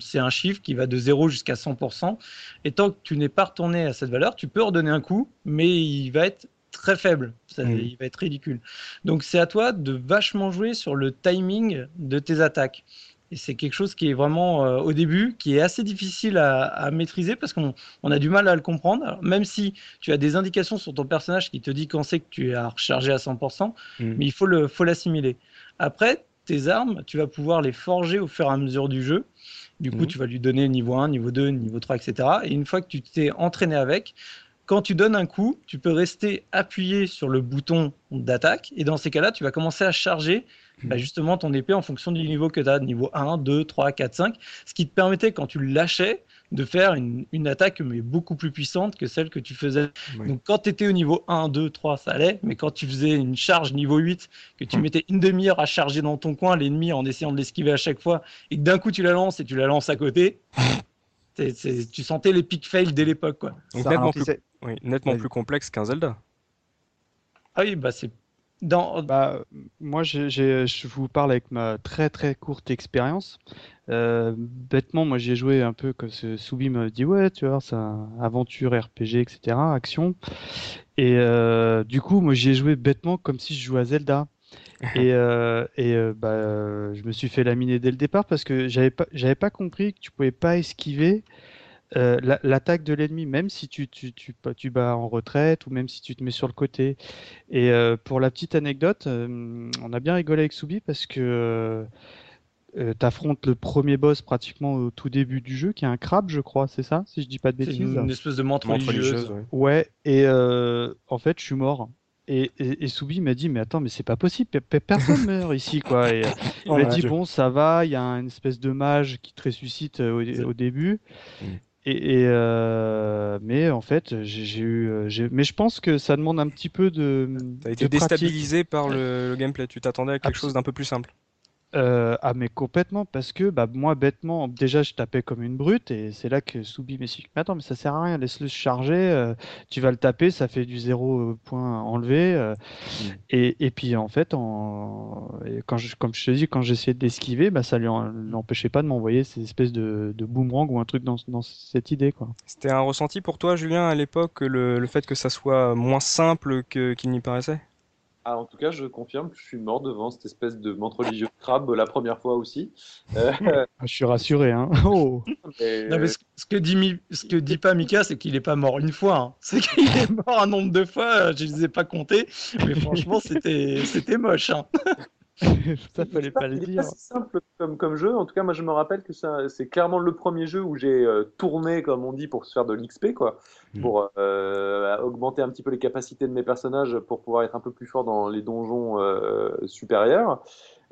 c'est 0.00 0.18
un 0.18 0.30
chiffre 0.30 0.60
qui 0.60 0.74
va 0.74 0.86
de 0.86 0.96
0 0.96 1.28
jusqu'à 1.28 1.54
100%. 1.54 2.18
Et 2.64 2.72
tant 2.72 2.90
que 2.90 2.96
tu 3.02 3.16
n'es 3.16 3.28
pas 3.28 3.44
retourné 3.44 3.84
à 3.84 3.92
cette 3.92 4.10
valeur, 4.10 4.34
tu 4.34 4.48
peux 4.48 4.62
redonner 4.62 4.90
un 4.90 5.00
coup, 5.00 5.30
mais 5.44 5.68
il 5.68 6.10
va 6.10 6.26
être 6.26 6.48
très 6.80 6.96
faible. 6.96 7.32
Ça, 7.46 7.64
mm. 7.64 7.78
Il 7.78 7.96
va 7.98 8.06
être 8.06 8.16
ridicule. 8.16 8.60
Donc 9.04 9.22
c'est 9.22 9.38
à 9.38 9.46
toi 9.46 9.72
de 9.72 9.92
vachement 9.92 10.50
jouer 10.50 10.74
sur 10.74 10.94
le 10.94 11.12
timing 11.12 11.86
de 11.96 12.18
tes 12.18 12.40
attaques. 12.40 12.84
Et 13.30 13.36
c'est 13.36 13.54
quelque 13.54 13.74
chose 13.74 13.94
qui 13.94 14.08
est 14.08 14.14
vraiment 14.14 14.64
euh, 14.64 14.78
au 14.78 14.94
début, 14.94 15.36
qui 15.38 15.56
est 15.56 15.60
assez 15.60 15.82
difficile 15.82 16.38
à, 16.38 16.90
maîtriser 16.90 17.36
parce 17.36 17.52
qu'on 17.52 17.74
a 18.02 18.18
du 18.18 18.30
mal 18.30 18.48
à 18.48 18.54
le 18.54 18.62
comprendre. 18.62 19.18
même 19.20 19.44
si 19.44 19.74
tu 20.00 20.12
as 20.12 20.16
des 20.16 20.34
indications 20.34 20.78
sur 20.78 20.94
ton 20.94 21.04
personnage 21.04 21.50
qui 21.50 21.60
te 21.60 21.70
dit 21.70 21.88
qu'on 21.88 22.02
sait 22.02 22.20
que 22.20 22.28
tu 22.30 22.50
es 22.50 22.54
à 22.54 22.68
recharger 22.68 23.12
à 23.12 23.16
100%, 23.16 23.74
mm. 24.00 24.14
mais 24.16 24.24
il 24.24 24.32
faut 24.32 24.46
l'assimiler. 24.84 25.34
Faut 25.34 25.74
Après, 25.78 26.24
tes 26.46 26.68
armes, 26.68 27.02
tu 27.06 27.18
vas 27.18 27.26
pouvoir 27.26 27.60
les 27.60 27.72
forger 27.72 28.18
au 28.18 28.26
fur 28.26 28.46
et 28.46 28.52
à 28.52 28.56
mesure 28.56 28.88
du 28.88 29.02
jeu. 29.02 29.26
Du 29.78 29.90
coup, 29.90 30.04
mm. 30.04 30.06
tu 30.06 30.18
vas 30.18 30.26
lui 30.26 30.40
donner 30.40 30.66
niveau 30.66 30.94
1, 30.94 31.08
niveau 31.08 31.30
2, 31.30 31.50
niveau 31.50 31.80
3, 31.80 31.96
etc. 31.96 32.28
Et 32.44 32.54
une 32.54 32.64
fois 32.64 32.80
que 32.80 32.88
tu 32.88 33.02
t'es 33.02 33.30
entraîné 33.32 33.76
avec, 33.76 34.14
quand 34.68 34.82
tu 34.82 34.94
donnes 34.94 35.16
un 35.16 35.24
coup, 35.24 35.58
tu 35.66 35.78
peux 35.78 35.90
rester 35.90 36.44
appuyé 36.52 37.06
sur 37.06 37.30
le 37.30 37.40
bouton 37.40 37.94
d'attaque. 38.10 38.70
Et 38.76 38.84
dans 38.84 38.98
ces 38.98 39.10
cas-là, 39.10 39.32
tu 39.32 39.42
vas 39.42 39.50
commencer 39.50 39.82
à 39.82 39.92
charger 39.92 40.44
bah, 40.82 40.96
hmm. 40.96 40.98
justement 40.98 41.38
ton 41.38 41.54
épée 41.54 41.72
en 41.72 41.80
fonction 41.80 42.12
du 42.12 42.22
niveau 42.28 42.50
que 42.50 42.60
tu 42.60 42.68
as, 42.68 42.78
niveau 42.78 43.08
1, 43.14 43.38
2, 43.38 43.64
3, 43.64 43.92
4, 43.92 44.14
5. 44.14 44.34
Ce 44.66 44.74
qui 44.74 44.86
te 44.86 44.94
permettait, 44.94 45.32
quand 45.32 45.46
tu 45.46 45.58
lâchais, 45.58 46.22
de 46.52 46.64
faire 46.66 46.94
une, 46.94 47.48
attaque 47.48 47.80
mais 47.80 48.00
beaucoup 48.00 48.34
plus 48.34 48.50
puissante 48.50 48.96
que 48.96 49.06
celle 49.06 49.30
que 49.30 49.38
tu 49.38 49.54
faisais. 49.54 49.88
Donc 50.26 50.40
quand 50.44 50.58
tu 50.58 50.70
étais 50.70 50.86
au 50.86 50.92
niveau 50.92 51.24
1, 51.28 51.48
2, 51.48 51.70
3, 51.70 51.96
ça 51.96 52.10
allait, 52.12 52.38
mais 52.42 52.54
quand 52.54 52.70
tu 52.70 52.86
faisais 52.86 53.14
une 53.14 53.36
charge 53.36 53.72
niveau 53.72 53.96
8, 53.96 54.28
que 54.58 54.64
tu 54.64 54.76
hmm. 54.76 54.80
mettais 54.80 55.04
une 55.08 55.20
demi-heure 55.20 55.60
à 55.60 55.66
charger 55.66 56.02
dans 56.02 56.18
ton 56.18 56.34
coin 56.34 56.56
l'ennemi 56.56 56.92
en 56.92 57.06
essayant 57.06 57.32
de 57.32 57.38
l'esquiver 57.38 57.72
à 57.72 57.78
chaque 57.78 58.00
fois, 58.00 58.22
et 58.50 58.56
que 58.56 58.62
d'un 58.62 58.78
coup 58.78 58.90
tu 58.90 59.02
la 59.02 59.12
lances 59.12 59.40
et 59.40 59.44
tu 59.44 59.56
la 59.56 59.66
lances 59.66 59.88
à 59.88 59.96
côté, 59.96 60.40
tu 61.92 62.02
sentais 62.02 62.32
les 62.32 62.42
pics 62.42 62.66
fail 62.66 62.92
dès 62.92 63.04
l'époque. 63.04 63.38
Quoi. 63.38 63.56
nettement, 63.74 64.10
plus, 64.10 64.24
nettement 64.82 65.16
plus 65.16 65.28
complexe 65.28 65.70
qu'un 65.70 65.84
Zelda. 65.84 66.18
Ah 67.54 67.62
oui, 67.62 67.76
bah 67.76 67.90
c'est 67.90 68.10
dans... 68.62 69.02
Bah, 69.02 69.44
moi, 69.80 70.02
je 70.02 70.86
vous 70.86 71.08
parle 71.08 71.30
avec 71.30 71.50
ma 71.50 71.78
très 71.78 72.10
très 72.10 72.34
courte 72.34 72.70
expérience. 72.70 73.38
Euh, 73.90 74.34
bêtement, 74.36 75.04
moi 75.06 75.16
j'ai 75.16 75.34
joué 75.34 75.62
un 75.62 75.72
peu 75.72 75.92
comme 75.92 76.10
ce 76.10 76.36
Soubi 76.36 76.68
me 76.68 76.90
dit 76.90 77.04
ouais, 77.04 77.30
tu 77.30 77.46
vois, 77.46 77.60
c'est 77.60 77.76
aventure, 78.20 78.72
RPG, 78.72 79.16
etc., 79.16 79.56
action. 79.56 80.14
Et 80.96 81.14
euh, 81.16 81.84
du 81.84 82.00
coup, 82.00 82.20
moi 82.20 82.34
j'ai 82.34 82.54
joué 82.54 82.76
bêtement 82.76 83.16
comme 83.16 83.38
si 83.38 83.54
je 83.54 83.64
jouais 83.64 83.80
à 83.80 83.84
Zelda. 83.84 84.26
Et, 84.94 85.12
euh, 85.12 85.66
et 85.76 85.96
bah, 86.14 86.94
je 86.94 87.02
me 87.02 87.12
suis 87.12 87.28
fait 87.28 87.44
laminer 87.44 87.78
dès 87.78 87.90
le 87.90 87.96
départ 87.96 88.24
parce 88.24 88.44
que 88.44 88.68
j'avais 88.68 88.90
pas, 88.90 89.06
j'avais 89.12 89.34
pas 89.34 89.50
compris 89.50 89.92
que 89.94 90.00
tu 90.00 90.10
pouvais 90.10 90.30
pas 90.30 90.56
esquiver 90.58 91.22
l'attaque 91.94 92.84
de 92.84 92.92
l'ennemi, 92.92 93.24
même 93.24 93.48
si 93.48 93.66
tu, 93.66 93.88
tu, 93.88 94.12
tu, 94.12 94.34
tu, 94.56 94.70
bats 94.70 94.94
en 94.94 95.08
retraite 95.08 95.66
ou 95.66 95.70
même 95.70 95.88
si 95.88 96.02
tu 96.02 96.14
te 96.14 96.22
mets 96.22 96.30
sur 96.30 96.46
le 96.46 96.52
côté. 96.52 96.96
Et 97.50 97.72
pour 98.04 98.20
la 98.20 98.30
petite 98.30 98.54
anecdote, 98.54 99.06
on 99.08 99.92
a 99.92 100.00
bien 100.00 100.14
rigolé 100.14 100.42
avec 100.42 100.52
Soubi 100.52 100.80
parce 100.80 101.06
que 101.06 101.86
euh, 102.76 102.92
t'affrontes 102.92 103.46
le 103.46 103.54
premier 103.54 103.96
boss 103.96 104.20
pratiquement 104.20 104.74
au 104.74 104.90
tout 104.90 105.08
début 105.08 105.40
du 105.40 105.56
jeu, 105.56 105.72
qui 105.72 105.86
est 105.86 105.88
un 105.88 105.96
crabe, 105.96 106.28
je 106.28 106.40
crois, 106.40 106.68
c'est 106.68 106.82
ça, 106.82 107.02
si 107.06 107.22
je 107.22 107.28
dis 107.28 107.38
pas 107.38 107.50
de 107.50 107.56
bêtises. 107.56 107.80
Une, 107.80 108.10
espèce 108.10 108.36
de 108.36 108.42
menthe 108.42 108.64
religieuse. 108.64 109.32
ouais. 109.52 109.88
et 110.04 110.26
euh, 110.26 110.92
en 111.08 111.18
fait, 111.18 111.40
je 111.40 111.44
suis 111.46 111.54
mort. 111.54 111.88
Et, 112.30 112.52
et, 112.58 112.88
Soubi 112.88 113.22
m'a 113.22 113.32
dit, 113.32 113.48
mais 113.48 113.60
attends, 113.60 113.80
mais 113.80 113.88
c'est 113.88 114.02
pas 114.02 114.16
possible, 114.16 114.50
personne 114.60 115.24
meurt 115.26 115.54
ici, 115.54 115.80
quoi. 115.80 116.12
Et, 116.12 116.22
il 116.66 116.72
m'a 116.72 116.84
dit, 116.84 117.00
bon, 117.00 117.24
ça 117.24 117.48
va, 117.48 117.86
il 117.86 117.90
y 117.92 117.96
a 117.96 118.02
une 118.02 118.26
espèce 118.26 118.60
de 118.60 118.70
mage 118.70 119.18
qui 119.22 119.32
te 119.32 119.44
ressuscite 119.44 120.00
euh, 120.00 120.44
au, 120.44 120.52
début. 120.52 121.00
Mm. 121.40 121.46
Et, 121.86 122.26
mais 123.40 123.70
en 123.70 123.80
fait, 123.80 124.22
j'ai 124.22 124.60
eu. 124.60 124.90
mais 125.32 125.44
je 125.44 125.54
pense 125.54 125.80
que 125.80 125.96
ça 125.96 126.16
demande 126.16 126.38
un 126.38 126.48
petit 126.48 126.68
peu 126.68 126.90
de. 126.90 127.34
T'as 127.62 127.70
été 127.70 127.88
déstabilisé 127.88 128.62
par 128.62 128.90
le, 128.90 129.34
gameplay. 129.38 129.66
Tu 129.66 129.80
t'attendais 129.80 130.12
à 130.12 130.18
quelque 130.18 130.36
chose 130.36 130.52
d'un 130.52 130.62
peu 130.62 130.72
plus 130.72 130.84
simple. 130.84 131.14
Euh, 131.74 132.16
ah 132.22 132.32
mais 132.32 132.48
complètement 132.48 133.04
parce 133.04 133.32
que 133.32 133.50
bah 133.50 133.66
moi 133.70 133.94
bêtement 133.94 134.48
déjà 134.48 134.82
je 134.82 134.94
tapais 134.94 135.20
comme 135.20 135.42
une 135.42 135.58
brute 135.58 135.90
et 135.90 136.12
c'est 136.12 136.30
là 136.30 136.40
que 136.40 136.62
Soubi 136.62 136.96
me 136.96 137.04
dit 137.04 137.26
mais 137.36 137.40
attends 137.40 137.56
mais 137.56 137.60
ça 137.60 137.76
sert 137.76 137.94
à 137.94 138.04
rien 138.04 138.16
laisse-le 138.16 138.48
se 138.48 138.56
charger 138.56 138.94
euh, 138.94 139.34
tu 139.68 139.82
vas 139.82 139.90
le 139.90 139.98
taper 139.98 140.30
ça 140.30 140.48
fait 140.48 140.64
du 140.64 140.78
zéro 140.78 141.20
euh, 141.20 141.38
point 141.44 141.82
enlevé 141.82 142.34
mmh. 142.34 143.04
et, 143.28 143.66
et, 143.66 143.70
puis 143.70 143.96
en 143.96 144.08
fait 144.08 144.32
en... 144.32 145.28
quand 145.66 145.76
je, 145.76 145.94
comme 145.94 146.14
je 146.14 146.24
te 146.24 146.30
dis 146.30 146.48
quand 146.48 146.62
j'essayais 146.62 146.94
d'esquiver 146.94 147.50
bah 147.50 147.62
ça 147.62 147.76
lui 147.76 147.86
n'empêchait 147.86 148.70
pas 148.70 148.80
de 148.80 148.86
m'envoyer 148.86 149.22
ces 149.22 149.42
espèces 149.42 149.72
de, 149.72 150.14
de 150.16 150.24
boomerang 150.24 150.70
ou 150.70 150.80
un 150.80 150.86
truc 150.86 151.04
dans, 151.04 151.16
dans 151.28 151.42
cette 151.42 151.90
idée 151.90 152.12
quoi. 152.12 152.28
C'était 152.46 152.70
un 152.70 152.80
ressenti 152.80 153.20
pour 153.20 153.36
toi 153.36 153.56
Julien 153.56 153.86
à 153.86 153.94
l'époque 153.94 154.40
le, 154.40 154.78
le 154.78 154.86
fait 154.86 155.04
que 155.04 155.14
ça 155.14 155.28
soit 155.28 155.74
moins 155.74 156.00
simple 156.00 156.62
que 156.62 156.94
qu'il 156.94 157.10
n'y 157.10 157.20
paraissait? 157.20 157.60
Ah, 158.30 158.36
en 158.36 158.44
tout 158.44 158.58
cas, 158.58 158.70
je 158.70 158.84
confirme 158.84 159.30
que 159.30 159.36
je 159.38 159.42
suis 159.42 159.56
mort 159.56 159.80
devant 159.80 160.10
cette 160.10 160.26
espèce 160.26 160.58
de 160.58 160.74
montre 160.74 160.98
religieux 160.98 161.28
crabe 161.40 161.70
la 161.70 161.86
première 161.86 162.18
fois 162.18 162.34
aussi. 162.34 162.74
Euh, 163.16 163.32
ah, 163.40 163.64
je 163.86 163.94
suis 163.94 164.04
rassuré. 164.04 164.52
Hein. 164.52 164.68
Oh. 164.84 165.24
ce, 165.58 166.46
que 166.48 166.56
dit, 166.56 166.98
ce 167.10 167.24
que 167.24 167.36
dit 167.36 167.56
pas 167.56 167.72
Mika, 167.72 168.04
c'est 168.04 168.18
qu'il 168.18 168.32
n'est 168.32 168.42
pas 168.42 168.54
mort 168.54 168.80
une 168.80 168.92
fois. 168.92 169.16
Hein. 169.16 169.34
C'est 169.40 169.60
qu'il 169.60 169.88
est 169.88 170.10
mort 170.10 170.42
un 170.42 170.46
nombre 170.46 170.72
de 170.72 170.84
fois. 170.84 171.32
Je 171.32 171.46
ne 171.46 171.56
les 171.56 171.64
ai 171.64 171.68
pas 171.68 171.84
comptés. 171.84 172.28
Mais 172.66 172.74
franchement, 172.74 173.18
c'était 173.20 173.82
moche. 174.18 174.50
Hein. 174.50 174.66
ça 175.94 176.04
fallait 176.04 176.30
pas 176.30 176.48
le 176.48 176.58
dire. 176.58 176.82
C'est 176.82 176.98
simple 176.98 177.40
comme, 177.58 177.76
comme 177.76 177.96
jeu. 177.96 178.14
En 178.16 178.24
tout 178.24 178.34
cas, 178.34 178.42
moi, 178.42 178.54
je 178.54 178.62
me 178.62 178.72
rappelle 178.72 179.02
que 179.02 179.12
c'est 179.48 179.68
clairement 179.68 179.98
le 179.98 180.14
premier 180.14 180.46
jeu 180.46 180.62
où 180.62 180.76
j'ai 180.76 181.04
euh, 181.04 181.32
tourné, 181.38 181.82
comme 181.82 182.04
on 182.04 182.12
dit, 182.12 182.26
pour 182.26 182.44
se 182.44 182.52
faire 182.52 182.64
de 182.64 182.74
l'XP, 182.74 183.14
quoi, 183.14 183.38
mm. 183.74 183.80
pour 183.80 184.10
euh, 184.18 184.98
augmenter 184.98 185.42
un 185.42 185.48
petit 185.48 185.62
peu 185.62 185.70
les 185.70 185.78
capacités 185.78 186.26
de 186.26 186.32
mes 186.32 186.42
personnages 186.42 186.98
pour 186.98 187.22
pouvoir 187.22 187.44
être 187.44 187.54
un 187.54 187.60
peu 187.60 187.70
plus 187.70 187.86
fort 187.86 188.04
dans 188.04 188.28
les 188.28 188.42
donjons 188.42 189.00
euh, 189.00 189.56
supérieurs. 189.66 190.42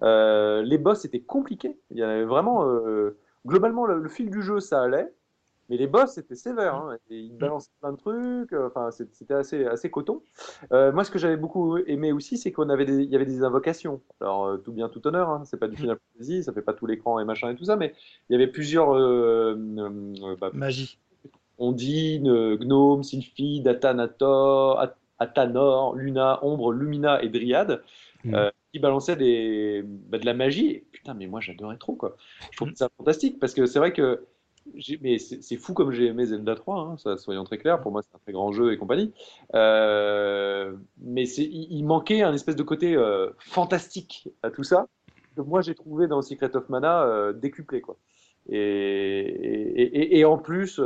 les 0.03 0.79
boss 0.79 1.05
étaient 1.05 1.21
compliqués. 1.21 1.79
Il 1.91 1.99
y 1.99 2.03
avait 2.03 2.25
vraiment, 2.25 2.65
globalement, 3.47 3.87
le, 3.87 4.09
fil 4.09 4.31
du 4.31 4.43
jeu, 4.43 4.61
ça 4.61 4.83
allait. 4.83 5.13
Mais 5.69 5.77
les 5.77 5.87
boss, 5.87 6.13
c'était 6.13 6.37
sévère. 6.37 6.75
Hein, 6.75 6.97
et 7.11 7.19
ils 7.19 7.37
balançaient 7.37 7.71
plein 7.81 7.93
de 7.93 7.97
trucs. 7.97 8.53
Euh, 8.53 8.69
enfin, 8.69 8.91
c'était 8.91 9.35
assez, 9.35 9.65
assez 9.65 9.91
coton. 9.91 10.23
Euh, 10.73 10.93
moi, 10.93 11.05
ce 11.05 11.11
que 11.11 11.19
j'avais 11.19 11.37
beaucoup 11.37 11.77
aimé 11.79 12.13
aussi, 12.13 12.39
c'est 12.39 12.53
qu'on 12.53 12.69
avait 12.69 12.85
des, 12.85 13.03
il 13.03 13.11
y 13.11 13.17
avait 13.17 13.27
des 13.27 13.43
invocations. 13.43 14.01
Alors, 14.21 14.47
euh, 14.47 14.57
tout 14.59 14.73
bien, 14.73 14.89
tout 14.89 15.05
honneur. 15.07 15.29
Hein, 15.31 15.43
c'est 15.45 15.59
pas 15.59 15.69
du 15.69 15.77
Final 15.77 15.99
Fantasy, 16.13 16.45
ça 16.45 16.53
fait 16.53 16.63
pas 16.63 16.73
tout 16.73 16.87
l'écran 16.87 17.19
et 17.19 17.25
machin 17.25 17.51
et 17.51 17.57
tout 17.57 17.65
ça, 17.65 17.77
mais 17.77 17.95
il 18.29 18.33
y 18.33 18.37
avait 18.37 18.47
plusieurs 18.47 18.91
bah, 20.39 20.51
magie. 20.53 20.99
Ondine, 21.59 22.57
Gnome, 22.57 23.03
Sylphide, 23.03 23.67
Atanator, 23.67 24.87
Atanor, 25.19 25.97
Luna, 25.97 26.45
Ombre, 26.45 26.73
Lumina 26.73 27.23
et 27.23 27.29
Dryade. 27.29 27.83
Mm. 28.25 28.49
qui 28.73 28.81
balançaient 28.81 29.15
des, 29.15 29.85
bah, 29.85 30.19
de 30.19 30.27
la 30.27 30.35
magie. 30.35 30.83
putain, 30.91 31.15
mais 31.15 31.27
moi 31.27 31.41
j'adorais 31.41 31.77
trop 31.77 31.95
quoi. 31.95 32.17
Je 32.51 32.57
trouve 32.57 32.71
mm. 32.71 32.77
ça 32.77 32.89
fantastique 32.97 33.39
parce 33.39 33.55
que 33.55 33.67
c'est 33.67 33.79
vrai 33.79 33.93
que 33.93 34.27
mais 35.01 35.19
c'est 35.19 35.57
fou 35.57 35.75
comme 35.75 35.91
j'ai 35.93 36.07
aimé 36.07 36.27
Zelda 36.27 36.55
3, 36.55 36.97
hein, 37.07 37.17
soyons 37.17 37.45
très 37.45 37.59
clairs. 37.59 37.81
Pour 37.81 37.93
moi, 37.93 38.03
c'est 38.03 38.15
un 38.15 38.19
très 38.19 38.33
grand 38.33 38.53
jeu 38.53 38.73
et 38.73 38.79
compagnie. 38.79 39.13
Euh, 39.55 40.75
mais 40.99 41.29
il, 41.29 41.85
manquait 41.85 42.23
un 42.23 42.33
espèce 42.33 42.57
de 42.57 42.63
côté 42.63 42.97
euh, 42.97 43.31
fantastique 43.39 44.29
à 44.43 44.51
tout 44.51 44.65
ça 44.65 44.87
que 45.37 45.43
moi 45.43 45.61
j'ai 45.61 45.75
trouvé 45.75 46.07
dans 46.07 46.23
Secret 46.23 46.57
of 46.57 46.69
Mana 46.71 47.03
euh, 47.03 47.33
décuplé 47.35 47.83
quoi. 47.83 47.97
Et, 48.49 50.25
en 50.25 50.39
plus, 50.39 50.81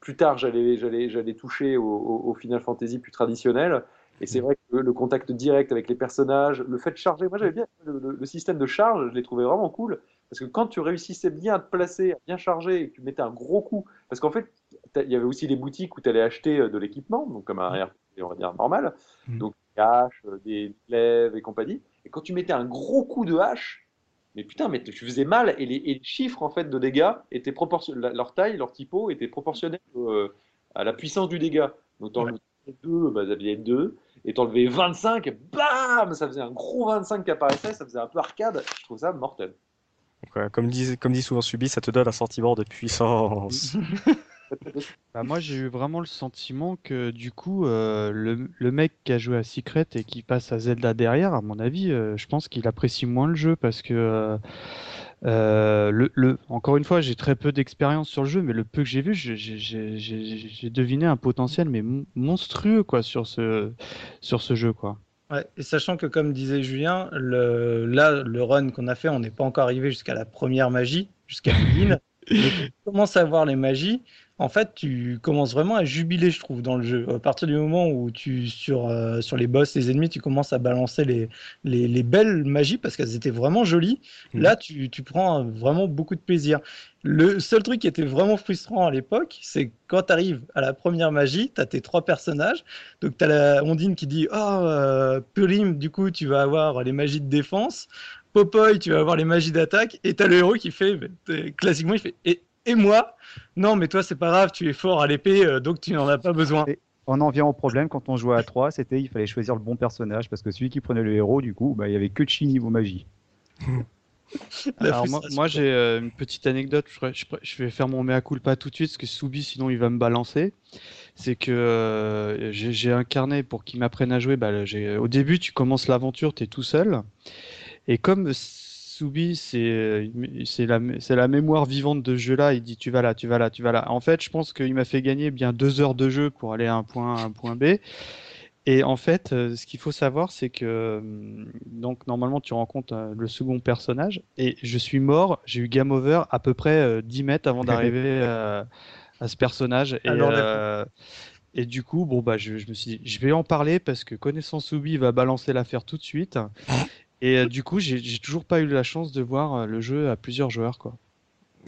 plus 0.00 0.16
tard, 0.16 0.38
j'allais 0.38 1.34
toucher 1.34 1.76
au, 1.76 2.34
Final 2.34 2.60
Fantasy 2.60 2.98
plus 3.00 3.12
traditionnel. 3.12 3.82
Et 4.20 4.26
c'est 4.26 4.40
vrai 4.40 4.56
que 4.70 4.76
le 4.76 4.92
contact 4.92 5.32
direct 5.32 5.72
avec 5.72 5.88
les 5.88 5.94
personnages, 5.94 6.62
le 6.62 6.78
fait 6.78 6.92
de 6.92 6.96
charger, 6.96 7.26
moi 7.28 7.38
j'avais 7.38 7.52
bien 7.52 7.66
le, 7.84 8.26
système 8.26 8.58
de 8.58 8.66
charge, 8.66 9.08
je 9.10 9.14
l'ai 9.14 9.22
trouvé 9.22 9.44
vraiment 9.44 9.70
cool. 9.70 10.00
Parce 10.30 10.38
que 10.38 10.44
quand 10.44 10.68
tu 10.68 10.78
réussissais 10.78 11.30
bien 11.30 11.54
à 11.54 11.58
te 11.58 11.68
placer, 11.68 12.12
à 12.12 12.16
bien 12.24 12.36
charger, 12.36 12.82
et 12.82 12.88
que 12.88 12.94
tu 12.94 13.02
mettais 13.02 13.20
un 13.20 13.30
gros 13.30 13.62
coup, 13.62 13.84
parce 14.08 14.20
qu'en 14.20 14.30
fait, 14.30 14.46
il 14.94 15.10
y 15.10 15.16
avait 15.16 15.24
aussi 15.24 15.48
les 15.48 15.56
boutiques 15.56 15.96
où 15.96 16.00
tu 16.00 16.08
allais 16.08 16.22
acheter 16.22 16.58
euh, 16.60 16.68
de 16.68 16.78
l'équipement, 16.78 17.26
donc 17.26 17.44
comme 17.44 17.58
un 17.58 17.84
RPG, 17.84 18.22
on 18.22 18.28
va 18.28 18.36
dire, 18.36 18.54
normal, 18.54 18.94
mm. 19.26 19.38
donc 19.38 19.54
des 19.74 19.82
haches, 19.82 20.22
euh, 20.26 20.38
des 20.44 20.72
glaives 20.88 21.34
et 21.34 21.42
compagnie. 21.42 21.82
Et 22.04 22.10
quand 22.10 22.20
tu 22.20 22.32
mettais 22.32 22.52
un 22.52 22.64
gros 22.64 23.04
coup 23.04 23.24
de 23.24 23.36
hache, 23.36 23.88
mais 24.36 24.44
putain, 24.44 24.68
mais 24.68 24.80
tu 24.84 24.92
faisais 24.92 25.24
mal, 25.24 25.56
et 25.58 25.66
les, 25.66 26.00
chiffres 26.04 26.44
en 26.44 26.50
fait 26.50 26.70
de 26.70 26.78
dégâts 26.78 27.12
étaient 27.32 27.50
proportionnels, 27.50 28.12
leur 28.14 28.32
taille, 28.32 28.56
leur 28.56 28.70
typo 28.70 29.10
était 29.10 29.26
proportionnel 29.26 29.80
euh, 29.96 30.28
à 30.76 30.84
la 30.84 30.92
puissance 30.92 31.28
du 31.28 31.40
dégât. 31.40 31.74
Donc 31.98 32.12
t'enlevais 32.12 32.38
2, 32.84 33.10
bah, 33.10 33.26
ça 33.26 33.34
faisait 33.34 33.56
2, 33.56 33.96
et 34.24 34.32
t'enlevais 34.32 34.68
25, 34.68 35.36
bam, 35.50 36.14
ça 36.14 36.28
faisait 36.28 36.40
un 36.40 36.52
gros 36.52 36.86
25 36.86 37.24
qui 37.24 37.32
apparaissait, 37.32 37.72
ça 37.72 37.84
faisait 37.84 37.98
un 37.98 38.06
peu 38.06 38.20
arcade. 38.20 38.62
Je 38.78 38.84
trouve 38.84 38.98
ça 38.98 39.12
mortel 39.12 39.54
comme, 40.52 40.68
dit, 40.68 40.96
comme 40.98 41.12
dit 41.12 41.22
souvent 41.22 41.40
Subi, 41.40 41.68
ça 41.68 41.80
te 41.80 41.90
donne 41.90 42.08
un 42.08 42.12
sentiment 42.12 42.54
de 42.54 42.64
puissance. 42.64 43.76
bah 45.14 45.22
moi 45.22 45.40
j'ai 45.40 45.56
eu 45.56 45.68
vraiment 45.68 46.00
le 46.00 46.06
sentiment 46.06 46.76
que 46.82 47.10
du 47.10 47.30
coup 47.30 47.66
euh, 47.66 48.10
le, 48.10 48.48
le, 48.58 48.72
mec 48.72 48.92
qui 49.04 49.12
a 49.12 49.18
joué 49.18 49.36
à 49.36 49.44
Secret 49.44 49.86
et 49.94 50.04
qui 50.04 50.22
passe 50.22 50.52
à 50.52 50.58
Zelda 50.58 50.94
derrière, 50.94 51.34
à 51.34 51.40
mon 51.40 51.58
avis, 51.58 51.92
euh, 51.92 52.16
je 52.16 52.26
pense 52.26 52.48
qu'il 52.48 52.66
apprécie 52.66 53.06
moins 53.06 53.28
le 53.28 53.34
jeu 53.34 53.56
parce 53.56 53.82
que 53.82 54.38
euh, 55.24 55.90
le, 55.90 56.10
le, 56.14 56.38
encore 56.48 56.76
une 56.76 56.84
fois 56.84 57.00
j'ai 57.00 57.14
très 57.14 57.36
peu 57.36 57.52
d'expérience 57.52 58.08
sur 58.08 58.22
le 58.22 58.28
jeu, 58.28 58.42
mais 58.42 58.52
le 58.52 58.64
peu 58.64 58.82
que 58.82 58.88
j'ai 58.88 59.02
vu, 59.02 59.14
j'ai 59.14 60.70
deviné 60.70 61.06
un 61.06 61.16
potentiel 61.16 61.68
mais 61.68 61.82
monstrueux 62.14 62.82
quoi 62.82 63.02
sur 63.02 63.26
ce 63.26 63.72
sur 64.20 64.42
ce 64.42 64.54
jeu 64.54 64.72
quoi. 64.72 64.98
Ouais, 65.30 65.46
et 65.56 65.62
sachant 65.62 65.96
que, 65.96 66.06
comme 66.06 66.32
disait 66.32 66.62
Julien, 66.62 67.08
le, 67.12 67.86
là, 67.86 68.22
le 68.24 68.42
run 68.42 68.70
qu'on 68.70 68.88
a 68.88 68.96
fait, 68.96 69.08
on 69.08 69.20
n'est 69.20 69.30
pas 69.30 69.44
encore 69.44 69.64
arrivé 69.64 69.90
jusqu'à 69.90 70.14
la 70.14 70.24
première 70.24 70.70
magie, 70.70 71.08
jusqu'à 71.28 71.52
Lune. 71.52 72.00
tu 72.26 72.36
commences 72.84 73.16
à 73.16 73.24
voir 73.24 73.44
les 73.44 73.54
magies, 73.54 74.02
en 74.40 74.48
fait, 74.48 74.74
tu 74.74 75.18
commences 75.20 75.52
vraiment 75.52 75.76
à 75.76 75.84
jubiler, 75.84 76.30
je 76.30 76.40
trouve, 76.40 76.62
dans 76.62 76.76
le 76.76 76.82
jeu. 76.82 77.06
À 77.14 77.18
partir 77.18 77.46
du 77.46 77.54
moment 77.56 77.88
où 77.88 78.10
tu, 78.10 78.48
sur, 78.48 78.88
euh, 78.88 79.20
sur 79.20 79.36
les 79.36 79.46
boss, 79.46 79.74
les 79.74 79.90
ennemis, 79.90 80.08
tu 80.08 80.18
commences 80.18 80.54
à 80.54 80.58
balancer 80.58 81.04
les, 81.04 81.28
les, 81.62 82.02
belles 82.02 82.44
magies 82.44 82.78
parce 82.78 82.96
qu'elles 82.96 83.14
étaient 83.14 83.30
vraiment 83.30 83.64
jolies, 83.64 84.00
mhm. 84.32 84.40
là, 84.40 84.56
tu, 84.56 84.88
tu, 84.88 85.02
prends 85.02 85.44
vraiment 85.44 85.86
beaucoup 85.88 86.14
de 86.14 86.20
plaisir. 86.20 86.60
Le 87.02 87.38
seul 87.38 87.62
truc 87.62 87.82
qui 87.82 87.86
était 87.86 88.06
vraiment 88.06 88.38
frustrant 88.38 88.86
à 88.86 88.90
l'époque, 88.90 89.38
c'est 89.42 89.72
quand 89.88 90.04
tu 90.04 90.12
arrives 90.14 90.40
à 90.54 90.62
la 90.62 90.72
première 90.72 91.12
magie, 91.12 91.52
tu 91.54 91.60
as 91.60 91.66
tes 91.66 91.82
trois 91.82 92.06
personnages. 92.06 92.64
Donc, 93.02 93.18
tu 93.18 93.24
as 93.24 93.28
la 93.28 93.62
Ondine 93.62 93.94
qui 93.94 94.06
dit 94.06 94.26
Oh, 94.32 94.36
euh, 94.36 95.20
Purim, 95.34 95.76
du 95.76 95.90
coup, 95.90 96.10
tu 96.10 96.24
vas 96.24 96.40
avoir 96.40 96.82
les 96.82 96.92
magies 96.92 97.20
de 97.20 97.28
défense. 97.28 97.88
Popoy, 98.32 98.78
tu 98.78 98.92
vas 98.92 99.00
avoir 99.00 99.16
les 99.16 99.24
magies 99.26 99.52
d'attaque. 99.52 100.00
Et 100.02 100.14
tu 100.14 100.22
as 100.22 100.28
le 100.28 100.36
héros 100.36 100.54
qui 100.54 100.70
fait, 100.70 100.98
classiquement, 101.58 101.92
il 101.92 102.00
fait 102.00 102.14
Et 102.24 102.40
et 102.66 102.74
moi, 102.74 103.16
non, 103.56 103.76
mais 103.76 103.88
toi, 103.88 104.02
c'est 104.02 104.16
pas 104.16 104.30
grave, 104.30 104.50
tu 104.52 104.68
es 104.68 104.72
fort 104.72 105.00
à 105.00 105.06
l'épée, 105.06 105.44
euh, 105.44 105.60
donc 105.60 105.80
tu 105.80 105.92
n'en 105.92 106.06
as 106.08 106.18
pas 106.18 106.32
besoin. 106.32 106.66
on 107.06 107.20
en 107.20 107.30
vient 107.30 107.46
au 107.46 107.52
problème 107.52 107.88
quand 107.88 108.08
on 108.08 108.16
jouait 108.16 108.36
à 108.36 108.42
3, 108.42 108.70
c'était 108.70 109.00
il 109.00 109.08
fallait 109.08 109.26
choisir 109.26 109.54
le 109.54 109.60
bon 109.60 109.76
personnage 109.76 110.28
parce 110.28 110.42
que 110.42 110.50
celui 110.50 110.70
qui 110.70 110.80
prenait 110.80 111.02
le 111.02 111.14
héros, 111.14 111.40
du 111.40 111.54
coup, 111.54 111.74
bah, 111.76 111.88
il 111.88 111.92
y 111.92 111.96
avait 111.96 112.10
que 112.10 112.24
chi 112.26 112.46
niveau 112.46 112.70
magie. 112.70 113.06
Alors 114.78 115.06
moi, 115.08 115.48
j'ai 115.48 115.70
euh, 115.70 115.98
une 115.98 116.12
petite 116.12 116.46
anecdote, 116.46 116.86
je, 117.42 117.62
vais 117.62 117.70
faire 117.70 117.88
mon 117.88 118.04
mea 118.04 118.20
culpa 118.20 118.54
tout 118.54 118.70
de 118.70 118.74
suite 118.76 118.90
parce 118.90 118.98
que 118.98 119.06
Soubi 119.06 119.42
sinon 119.42 119.70
il 119.70 119.78
va 119.78 119.90
me 119.90 119.98
balancer. 119.98 120.52
C'est 121.16 121.34
que 121.34 121.50
euh, 121.50 122.52
j'ai 122.52 122.92
incarné 122.92 123.42
pour 123.42 123.64
qu'il 123.64 123.80
m'apprenne 123.80 124.12
à 124.12 124.20
jouer. 124.20 124.36
Bah, 124.36 124.52
au 124.98 125.08
début 125.08 125.38
tu 125.40 125.52
commences 125.52 125.88
l'aventure, 125.88 126.32
tu 126.32 126.44
es 126.44 126.46
tout 126.46 126.62
seul. 126.62 127.02
Et 127.88 127.98
comme 127.98 128.32
Soubi, 129.00 129.34
c'est 129.34 130.66
la, 130.66 130.78
la 130.78 131.28
mémoire 131.28 131.64
vivante 131.64 132.02
de 132.02 132.16
ce 132.16 132.20
jeu-là. 132.20 132.52
Il 132.52 132.62
dit 132.62 132.76
tu 132.76 132.90
vas 132.90 133.00
là, 133.00 133.14
tu 133.14 133.26
vas 133.26 133.38
là, 133.38 133.48
tu 133.48 133.62
vas 133.62 133.72
là. 133.72 133.90
En 133.90 134.00
fait, 134.00 134.22
je 134.22 134.28
pense 134.28 134.52
qu'il 134.52 134.74
m'a 134.74 134.84
fait 134.84 135.00
gagner 135.00 135.30
bien 135.30 135.54
deux 135.54 135.80
heures 135.80 135.94
de 135.94 136.10
jeu 136.10 136.28
pour 136.28 136.52
aller 136.52 136.66
à 136.66 136.74
un 136.74 136.82
point 136.82 137.16
A, 137.16 137.22
un 137.22 137.30
point 137.30 137.56
B. 137.56 137.76
Et 138.66 138.84
en 138.84 138.96
fait, 138.96 139.32
euh, 139.32 139.56
ce 139.56 139.64
qu'il 139.64 139.80
faut 139.80 139.90
savoir, 139.90 140.30
c'est 140.30 140.50
que 140.50 140.98
hum, 140.98 141.50
donc 141.64 142.06
normalement 142.06 142.42
tu 142.42 142.52
rencontres 142.52 142.92
euh, 142.92 143.14
le 143.16 143.26
second 143.26 143.58
personnage 143.58 144.20
et 144.36 144.58
je 144.62 144.76
suis 144.76 145.00
mort. 145.00 145.40
J'ai 145.46 145.62
eu 145.62 145.68
game 145.68 145.92
over 145.92 146.24
à 146.30 146.38
peu 146.38 146.52
près 146.52 147.02
10 147.02 147.22
euh, 147.22 147.24
mètres 147.24 147.48
avant 147.48 147.64
d'arriver 147.64 148.20
à, 148.22 148.66
ce 149.26 149.36
personnage. 149.36 149.98
Et, 150.04 150.10
et 151.54 151.64
du 151.64 151.82
coup, 151.82 152.04
bon 152.04 152.20
bah 152.20 152.36
je, 152.36 152.52
me 152.52 152.74
suis 152.74 152.98
dit, 152.98 153.00
je 153.02 153.18
vais 153.18 153.32
en 153.32 153.44
parler 153.44 153.78
parce 153.78 154.04
que 154.04 154.14
connaissant 154.14 154.60
Soubi, 154.60 154.92
il 154.92 154.98
va 154.98 155.10
balancer 155.10 155.54
l'affaire 155.54 155.84
tout 155.84 155.96
de 155.96 156.02
suite. 156.02 156.38
Et 157.22 157.36
euh, 157.36 157.46
du 157.46 157.62
coup, 157.62 157.80
j'ai 157.80 158.18
toujours 158.18 158.44
pas 158.44 158.60
eu 158.60 158.66
la 158.66 158.82
chance 158.82 159.12
de 159.12 159.22
voir 159.22 159.54
euh, 159.54 159.66
le 159.66 159.80
jeu 159.80 160.10
à 160.10 160.16
plusieurs 160.16 160.50
joueurs, 160.50 160.78
quoi. 160.78 160.94